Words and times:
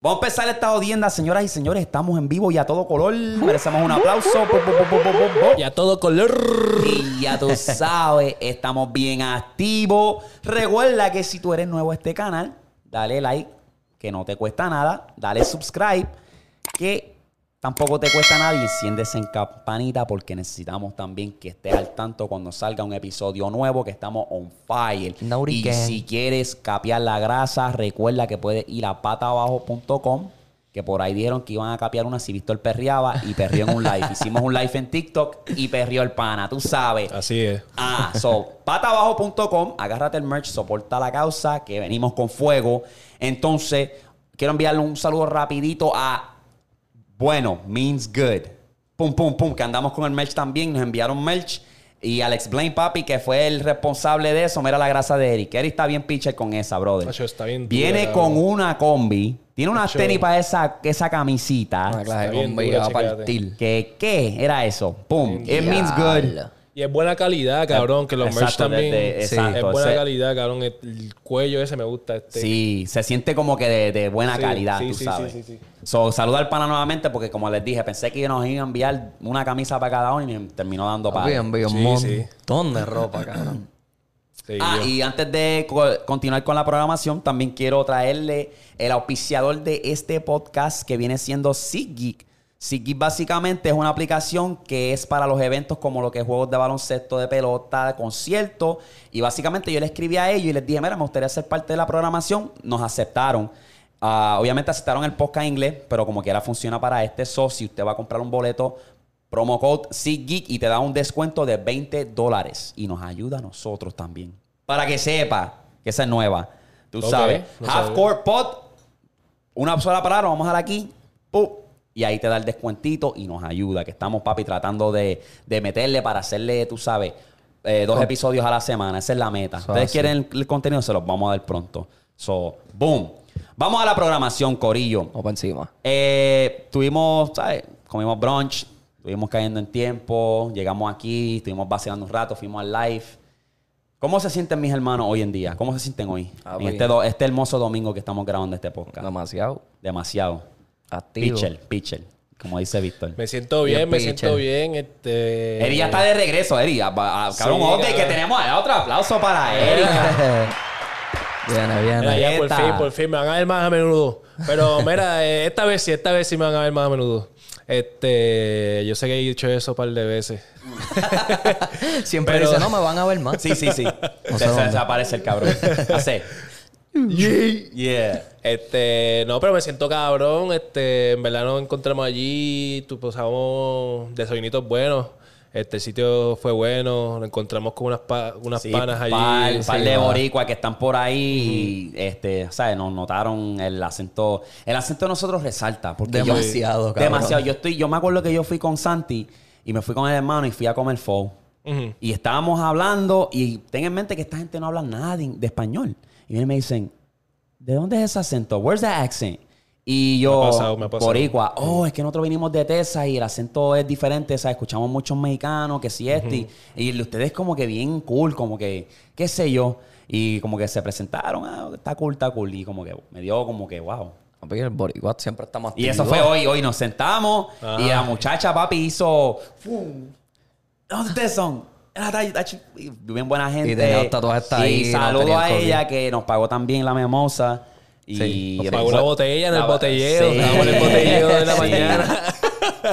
Vamos 0.00 0.22
a 0.22 0.26
empezar 0.26 0.48
esta 0.48 0.72
odienda, 0.74 1.10
señoras 1.10 1.42
y 1.42 1.48
señores. 1.48 1.82
Estamos 1.82 2.16
en 2.18 2.28
vivo 2.28 2.52
y 2.52 2.56
a 2.56 2.64
todo 2.64 2.86
color. 2.86 3.12
Merecemos 3.14 3.82
un 3.82 3.90
aplauso. 3.90 4.46
Y 5.56 5.62
a 5.64 5.74
todo 5.74 5.98
color. 5.98 6.84
Y 6.86 7.22
ya 7.22 7.36
tú 7.36 7.50
sabes, 7.56 8.36
estamos 8.38 8.92
bien 8.92 9.22
activos. 9.22 10.22
Recuerda 10.44 11.10
que 11.10 11.24
si 11.24 11.40
tú 11.40 11.52
eres 11.52 11.66
nuevo 11.66 11.90
a 11.90 11.94
este 11.94 12.14
canal, 12.14 12.54
dale 12.84 13.20
like, 13.20 13.50
que 13.98 14.12
no 14.12 14.24
te 14.24 14.36
cuesta 14.36 14.70
nada. 14.70 15.08
Dale 15.16 15.44
subscribe, 15.44 16.06
que 16.74 17.17
tampoco 17.60 17.98
te 17.98 18.10
cuesta 18.10 18.38
nada. 18.38 18.54
Y 18.54 18.62
enciendes 18.62 19.14
en 19.14 19.24
campanita 19.24 20.06
porque 20.06 20.34
necesitamos 20.36 20.94
también 20.94 21.32
que 21.32 21.48
estés 21.48 21.74
al 21.74 21.94
tanto 21.94 22.28
cuando 22.28 22.52
salga 22.52 22.84
un 22.84 22.92
episodio 22.92 23.50
nuevo, 23.50 23.84
que 23.84 23.90
estamos 23.90 24.26
on 24.30 24.50
fire. 24.66 25.14
Y 25.48 25.72
si 25.72 26.02
quieres 26.02 26.56
capear 26.56 27.00
la 27.00 27.18
grasa, 27.18 27.72
recuerda 27.72 28.26
que 28.26 28.38
puedes 28.38 28.64
ir 28.68 28.86
a 28.86 29.00
pataabajo.com. 29.02 30.30
Que 30.72 30.82
por 30.82 31.00
ahí 31.00 31.14
dieron 31.14 31.42
que 31.42 31.54
iban 31.54 31.72
a 31.72 31.78
capear 31.78 32.04
una 32.04 32.20
si 32.20 32.32
Víctor 32.32 32.60
perreaba 32.60 33.14
y 33.26 33.32
perrió 33.32 33.66
en 33.66 33.74
un 33.74 33.82
live. 33.82 34.06
Hicimos 34.12 34.42
un 34.42 34.52
live 34.52 34.70
en 34.74 34.90
TikTok 34.90 35.50
y 35.56 35.66
perrió 35.66 36.02
el 36.02 36.12
pana, 36.12 36.48
tú 36.48 36.60
sabes. 36.60 37.10
Así 37.10 37.40
es. 37.40 37.62
Ah, 37.76 38.12
so, 38.14 38.46
patabajo.com, 38.64 39.74
agárrate 39.78 40.18
el 40.18 40.24
merch, 40.24 40.44
soporta 40.44 41.00
la 41.00 41.10
causa, 41.10 41.64
que 41.64 41.80
venimos 41.80 42.12
con 42.12 42.28
fuego. 42.28 42.82
Entonces, 43.18 43.90
quiero 44.36 44.52
enviarle 44.52 44.80
un 44.80 44.94
saludo 44.94 45.24
rapidito 45.26 45.90
a 45.96 46.37
Bueno, 47.18 47.60
means 47.66 48.06
good. 48.06 48.48
Pum, 48.94 49.12
pum, 49.12 49.36
pum, 49.36 49.54
que 49.54 49.62
andamos 49.62 49.92
con 49.92 50.04
el 50.04 50.12
merch 50.12 50.34
también, 50.34 50.72
nos 50.72 50.82
enviaron 50.82 51.22
merch. 51.22 51.60
Y 52.00 52.20
Alex 52.20 52.48
Blaine, 52.48 52.72
papi, 52.72 53.02
que 53.02 53.18
fue 53.18 53.48
el 53.48 53.58
responsable 53.58 54.32
de 54.32 54.44
eso, 54.44 54.62
mira 54.62 54.78
la 54.78 54.88
grasa 54.88 55.16
de 55.16 55.34
Eric. 55.34 55.54
Eric 55.54 55.72
está 55.72 55.86
bien 55.88 56.04
pitcher 56.04 56.36
con 56.36 56.52
esa, 56.52 56.78
brother. 56.78 57.08
Está 57.08 57.44
bien 57.44 57.68
dura, 57.68 57.68
Viene 57.68 58.12
con 58.12 58.36
una 58.36 58.78
combi, 58.78 59.36
tiene 59.54 59.72
unas 59.72 59.92
tenis 59.92 60.20
para 60.20 60.38
esa, 60.38 60.78
esa 60.84 61.10
camisita. 61.10 61.90
Una 61.92 62.04
clase 62.04 62.28
de 62.30 62.42
combi 62.44 62.66
dura, 62.66 62.84
a 62.84 62.86
chécate. 62.86 63.16
partir. 63.16 63.56
¿Qué, 63.56 63.96
¿Qué 63.98 64.36
era 64.38 64.64
eso? 64.64 64.96
Pum, 65.08 65.42
it 65.44 65.62
means 65.62 65.90
good. 65.96 66.40
Y 66.78 66.82
es 66.84 66.92
buena 66.92 67.16
calidad, 67.16 67.66
cabrón, 67.66 68.06
que 68.06 68.14
los 68.16 68.26
merch 68.26 68.38
Exacto, 68.42 68.62
también. 68.70 68.92
de- 68.92 69.12
de- 69.14 69.26
Sí. 69.26 69.34
exacto, 69.34 69.56
es 69.56 69.62
buena 69.72 69.88
ese- 69.88 69.96
calidad, 69.98 70.36
cabrón. 70.36 70.62
El, 70.62 70.74
el 70.82 71.14
cuello 71.24 71.60
ese 71.60 71.76
me 71.76 71.82
gusta. 71.82 72.14
Este. 72.14 72.40
Sí, 72.40 72.84
se 72.86 73.02
siente 73.02 73.34
como 73.34 73.56
que 73.56 73.68
de, 73.68 73.90
de 73.90 74.08
buena 74.08 74.36
Sí, 74.36 74.42
calidad, 74.42 74.78
sí, 74.78 74.88
tú 74.90 74.94
sí, 74.94 75.04
sabes. 75.04 75.32
sí, 75.32 75.42
sí, 75.42 75.54
sí. 75.54 75.60
So, 75.82 76.12
saluda 76.12 76.38
al 76.38 76.48
pana 76.48 76.68
nuevamente 76.68 77.10
porque 77.10 77.30
como 77.30 77.50
les 77.50 77.64
dije, 77.64 77.82
pensé 77.82 78.12
que 78.12 78.28
nos 78.28 78.46
iban 78.46 78.58
a 78.60 78.62
enviar 78.68 79.10
una 79.22 79.44
camisa 79.44 79.80
para 79.80 79.90
cada 79.90 80.14
uno 80.14 80.30
y 80.30 80.38
me 80.38 80.48
terminó 80.50 80.86
dando 80.86 81.10
para. 81.12 81.24
Papi, 81.24 81.34
envió 81.36 81.66
un 81.68 81.98
Sí, 81.98 82.06
sí. 82.08 82.16
montón 82.46 82.72
de 82.74 82.84
ropa, 82.84 83.24
cabrón. 83.24 83.66
Sí, 84.46 84.56
Ah, 84.62 84.76
yo- 84.80 84.86
y 84.86 85.02
antes 85.02 85.30
de 85.32 85.66
co- 85.68 86.04
continuar 86.06 86.42
con 86.44 86.54
la 86.54 86.64
programación, 86.64 87.20
también 87.22 87.50
quiero 87.50 87.84
traerle 87.84 88.52
el 88.78 88.92
auspiciador 88.92 89.62
de 89.64 89.82
este 89.84 90.20
podcast 90.20 90.86
que 90.86 90.96
viene 90.96 91.18
siendo 91.18 91.52
SeatGeek. 91.52 92.24
SeatGeek 92.58 92.98
básicamente 92.98 93.68
es 93.68 93.74
una 93.74 93.88
aplicación 93.88 94.56
que 94.56 94.92
es 94.92 95.06
para 95.06 95.28
los 95.28 95.40
eventos 95.40 95.78
como 95.78 96.02
lo 96.02 96.10
que 96.10 96.18
es 96.18 96.26
juegos 96.26 96.50
de 96.50 96.56
baloncesto, 96.56 97.16
de 97.18 97.28
pelota, 97.28 97.94
conciertos. 97.96 98.78
Y 99.12 99.20
básicamente 99.20 99.72
yo 99.72 99.78
le 99.78 99.86
escribí 99.86 100.16
a 100.16 100.30
ellos 100.30 100.46
y 100.46 100.52
les 100.52 100.66
dije, 100.66 100.80
mira, 100.80 100.96
me 100.96 101.02
gustaría 101.02 101.28
ser 101.28 101.46
parte 101.46 101.72
de 101.72 101.76
la 101.76 101.86
programación. 101.86 102.50
Nos 102.64 102.82
aceptaron. 102.82 103.50
Ah, 104.00 104.38
obviamente 104.40 104.72
aceptaron 104.72 105.04
el 105.04 105.14
podcast 105.14 105.44
en 105.44 105.52
inglés, 105.52 105.74
pero 105.88 106.04
como 106.04 106.20
quiera 106.20 106.40
funciona 106.40 106.80
para 106.80 107.04
este. 107.04 107.24
So, 107.24 107.48
si 107.48 107.66
usted 107.66 107.84
va 107.84 107.92
a 107.92 107.96
comprar 107.96 108.20
un 108.20 108.30
boleto, 108.30 108.76
promo 109.30 109.60
code 109.60 109.88
SeatGeek 109.92 110.50
y 110.50 110.58
te 110.58 110.66
da 110.66 110.80
un 110.80 110.92
descuento 110.92 111.46
de 111.46 111.58
20 111.58 112.06
dólares. 112.06 112.72
Y 112.74 112.88
nos 112.88 113.00
ayuda 113.02 113.38
a 113.38 113.40
nosotros 113.40 113.94
también. 113.94 114.34
Para 114.66 114.84
que 114.84 114.98
sepa 114.98 115.54
que 115.84 115.90
esa 115.90 116.02
es 116.02 116.08
nueva. 116.08 116.48
Tú 116.90 117.02
sabes. 117.02 117.44
no 117.60 117.70
Half. 117.70 117.90
Court 117.90 118.24
Pod, 118.24 118.46
una 119.54 119.80
sola 119.80 120.02
palabra, 120.02 120.28
vamos 120.28 120.46
a 120.48 120.52
dar 120.52 120.60
aquí. 120.60 120.92
¡pum! 121.30 121.67
Y 121.98 122.04
ahí 122.04 122.20
te 122.20 122.28
da 122.28 122.36
el 122.36 122.44
descuentito 122.44 123.12
y 123.16 123.26
nos 123.26 123.42
ayuda. 123.42 123.84
Que 123.84 123.90
estamos, 123.90 124.22
papi, 124.22 124.44
tratando 124.44 124.92
de, 124.92 125.20
de 125.46 125.60
meterle 125.60 126.00
para 126.00 126.20
hacerle, 126.20 126.64
tú 126.66 126.78
sabes, 126.78 127.12
eh, 127.64 127.86
dos 127.88 128.00
episodios 128.00 128.46
a 128.46 128.52
la 128.52 128.60
semana. 128.60 128.98
Esa 128.98 129.14
es 129.14 129.18
la 129.18 129.32
meta. 129.32 129.56
Eso 129.58 129.72
Ustedes 129.72 129.86
así. 129.86 129.92
quieren 129.94 130.28
el, 130.30 130.38
el 130.38 130.46
contenido, 130.46 130.80
se 130.80 130.92
los 130.92 131.04
vamos 131.04 131.26
a 131.26 131.30
dar 131.32 131.44
pronto. 131.44 131.88
So, 132.14 132.58
boom. 132.72 133.10
Vamos 133.56 133.82
a 133.82 133.84
la 133.84 133.96
programación, 133.96 134.54
Corillo. 134.54 135.06
Vamos 135.06 135.22
para 135.24 135.30
encima. 135.30 135.68
Eh, 135.82 136.68
tuvimos, 136.70 137.32
¿sabes? 137.34 137.64
Comimos 137.88 138.16
brunch, 138.20 138.64
estuvimos 138.98 139.28
cayendo 139.28 139.58
en 139.58 139.66
tiempo, 139.66 140.52
llegamos 140.54 140.94
aquí, 140.94 141.38
estuvimos 141.38 141.68
vacilando 141.68 142.06
un 142.06 142.12
rato, 142.12 142.36
fuimos 142.36 142.60
al 142.60 142.70
live. 142.70 143.04
¿Cómo 143.98 144.20
se 144.20 144.30
sienten 144.30 144.60
mis 144.60 144.72
hermanos 144.72 145.08
hoy 145.10 145.22
en 145.22 145.32
día? 145.32 145.56
¿Cómo 145.56 145.72
se 145.72 145.80
sienten 145.80 146.08
hoy? 146.08 146.30
Ah, 146.44 146.52
en 146.52 146.58
bien. 146.58 146.80
este, 146.80 147.08
este 147.08 147.24
hermoso 147.24 147.58
domingo 147.58 147.92
que 147.92 147.98
estamos 147.98 148.24
grabando 148.24 148.54
este 148.54 148.70
podcast. 148.70 149.04
Demasiado 149.04 149.62
Demasiado. 149.82 150.57
Activo. 150.90 151.34
Pitcher, 151.36 151.58
pitcher, 151.68 152.00
como 152.40 152.58
dice 152.58 152.80
Víctor. 152.80 153.12
Me 153.16 153.26
siento 153.26 153.64
bien, 153.64 153.78
Bien 153.78 153.88
me 153.90 153.96
pitcher. 153.98 154.18
siento 154.18 154.36
bien. 154.36 154.74
Este... 154.74 155.64
Eri 155.64 155.76
ya 155.76 155.86
está 155.86 156.02
de 156.02 156.14
regreso, 156.14 156.58
Eri. 156.58 156.80
Ah, 156.80 156.92
ah, 156.96 157.30
Cabrón, 157.36 157.80
Sí, 157.84 157.92
que 157.94 158.04
tenemos 158.04 158.40
otro 158.56 158.72
aplauso 158.72 159.20
para 159.20 159.58
Eri. 159.58 159.82
viene, 161.48 161.82
viene. 161.82 162.00
Mira, 162.00 162.18
ya 162.18 162.36
por 162.38 162.48
fin, 162.54 162.74
por 162.78 162.92
fin 162.92 163.10
me 163.10 163.16
van 163.18 163.28
a 163.28 163.36
ver 163.36 163.46
más 163.46 163.66
a 163.66 163.70
menudo. 163.70 164.22
Pero 164.46 164.82
mira, 164.82 165.24
eh, 165.26 165.46
esta 165.46 165.64
vez 165.64 165.82
sí, 165.82 165.92
esta 165.92 166.12
vez 166.12 166.26
sí 166.28 166.36
me 166.36 166.44
van 166.44 166.54
a 166.54 166.60
ver 166.62 166.72
más 166.72 166.86
a 166.86 166.90
menudo. 166.90 167.28
Este, 167.66 168.82
yo 168.86 168.94
sé 168.94 169.06
que 169.08 169.14
he 169.14 169.18
dicho 169.20 169.46
eso 169.46 169.72
un 169.72 169.76
par 169.76 169.90
de 169.90 170.04
veces. 170.04 170.40
Siempre 172.04 172.38
Pero- 172.38 172.48
dice, 172.50 172.60
no, 172.60 172.70
me 172.70 172.78
van 172.78 172.96
a 172.98 173.04
ver 173.04 173.18
más. 173.20 173.42
Sí, 173.42 173.54
sí, 173.54 173.70
sí. 173.72 173.84
sé 173.84 173.90
se, 174.32 174.38
se 174.38 174.46
dónde. 174.46 174.64
desaparece 174.64 175.16
el 175.16 175.22
cabrón. 175.22 175.54
Hace. 175.94 176.22
Yeah. 177.06 178.22
Este, 178.42 179.24
no, 179.26 179.40
pero 179.40 179.52
me 179.52 179.60
siento 179.60 179.88
cabrón. 179.88 180.52
Este, 180.52 181.12
en 181.12 181.22
verdad 181.22 181.44
nos 181.44 181.62
encontramos 181.62 182.04
allí, 182.04 182.84
tu- 182.88 182.98
pasamos 182.98 184.14
desayunitos 184.14 184.66
buenos. 184.66 185.06
Este 185.52 185.78
el 185.78 185.80
sitio 185.80 186.36
fue 186.36 186.52
bueno, 186.52 187.18
nos 187.18 187.26
encontramos 187.26 187.72
con 187.72 187.86
unas, 187.88 188.00
pa- 188.00 188.34
unas 188.42 188.60
Sí, 188.60 188.70
panas 188.70 189.00
allí. 189.00 189.12
Par, 189.12 189.52
Sí, 189.62 189.66
par 189.66 189.80
de 189.82 189.96
boricuas 189.96 190.44
que 190.46 190.52
están 190.52 190.78
por 190.78 190.94
ahí 190.94 191.90
y, 191.94 191.98
este, 191.98 192.48
¿sabes? 192.52 192.76
Nos 192.76 192.92
notaron 192.92 193.58
el 193.58 193.82
acento. 193.82 194.42
El 194.66 194.76
acento 194.76 195.06
de 195.06 195.08
nosotros 195.08 195.42
resalta. 195.42 195.96
Porque 195.96 196.18
yo- 196.18 196.24
Demasiado, 196.26 196.92
cabrón. 196.92 197.12
Demasiado. 197.12 197.44
Yo 197.44 197.52
estoy, 197.52 197.76
yo 197.76 197.88
me 197.88 197.96
acuerdo 197.96 198.22
que 198.22 198.32
yo 198.32 198.44
fui 198.44 198.58
con 198.58 198.76
Santi 198.76 199.26
y 199.64 199.72
me 199.72 199.80
fui 199.80 199.94
con 199.94 200.08
el 200.08 200.16
hermano 200.16 200.46
y 200.46 200.50
fui 200.50 200.66
a 200.66 200.74
comer. 200.74 200.98
Ujú. 200.98 201.94
Y 201.98 202.12
estábamos 202.12 202.60
hablando 202.60 203.30
y 203.32 203.58
ten 203.58 203.84
en 203.84 203.94
mente 203.94 204.16
que 204.16 204.22
esta 204.22 204.36
gente 204.36 204.60
no 204.60 204.66
habla 204.66 204.82
nada 204.82 205.16
de, 205.16 205.28
de 205.28 205.46
español. 205.46 205.96
Y 206.28 206.32
vienen 206.34 206.44
y 206.44 206.46
me 206.46 206.54
dicen, 206.56 206.92
¿de 207.58 207.74
dónde 207.74 207.96
es 207.96 208.10
ese 208.10 208.18
acento? 208.18 208.58
Where's 208.58 208.82
that 208.82 209.02
accent? 209.02 209.40
Y 209.84 210.20
yo, 210.20 210.40
Me 210.42 210.46
ha 210.46 210.50
pasado, 210.50 210.76
me 210.76 210.84
ha 210.84 210.90
pasado. 210.90 211.08
boricua, 211.08 211.54
oh, 211.56 211.86
es 211.86 211.94
que 211.94 212.02
nosotros 212.02 212.24
vinimos 212.24 212.52
de 212.52 212.62
Texas 212.66 213.06
y 213.06 213.16
el 213.16 213.22
acento 213.22 213.74
es 213.74 213.86
diferente, 213.86 214.36
¿sabes? 214.36 214.56
Escuchamos 214.56 214.90
muchos 214.90 215.16
mexicanos, 215.16 215.80
que 215.80 215.88
si 215.88 216.10
este. 216.10 216.46
Y, 216.76 216.90
y 216.90 217.00
ustedes 217.00 217.32
como 217.32 217.56
que 217.56 217.64
bien 217.64 218.02
cool, 218.02 218.36
como 218.36 218.58
que, 218.58 218.86
qué 219.14 219.26
sé 219.26 219.50
yo. 219.50 219.78
Y 220.06 220.40
como 220.40 220.58
que 220.58 220.68
se 220.68 220.82
presentaron, 220.82 221.44
ah, 221.46 221.70
está 221.72 221.94
cool, 221.94 222.12
está 222.14 222.30
cool. 222.30 222.54
Y 222.54 222.64
como 222.66 222.84
que 222.84 222.94
me 223.10 223.22
dio 223.22 223.46
como 223.46 223.66
que, 223.66 223.80
wow. 223.80 224.10
Papi, 224.40 224.58
el 224.58 224.70
boricua 224.70 225.16
siempre 225.18 225.46
está 225.46 225.58
más 225.58 225.72
Y 225.74 225.88
eso 225.88 226.04
fue 226.04 226.20
hoy, 226.20 226.46
hoy 226.46 226.62
nos 226.62 226.76
sentamos 226.76 227.48
Ajá. 227.60 227.80
y 227.80 227.88
la 227.88 228.02
muchacha, 228.02 228.52
papi, 228.52 228.76
hizo. 228.76 229.38
¡fum! 229.58 230.06
¿Dónde 230.86 231.08
ustedes 231.08 231.34
son? 231.34 231.64
Ah, 232.00 232.12
Bien 233.02 233.28
buena 233.28 233.50
gente. 233.50 233.72
Y 233.72 233.76
tenía 233.76 234.08
ahí, 234.52 234.84
saludo 234.92 235.36
a 235.36 235.50
ella 235.50 235.86
que 235.88 236.10
nos 236.10 236.24
pagó 236.24 236.48
también 236.48 236.84
la 236.84 236.94
memosa. 236.94 237.64
Y 238.06 238.16
Sí, 238.16 238.58
Nos 238.62 238.70
pagó 238.72 238.88
una 238.88 239.00
botella 239.02 239.48
en 239.48 239.54
el 239.54 239.60
La- 239.60 239.66
botelleo. 239.66 240.32
Sí. 240.32 240.38
En 240.38 240.68
el 240.68 240.78
botelleo 240.78 241.28
de 241.28 241.44
la 241.46 241.52
Sí. 241.54 241.60
mañana. 241.60 242.22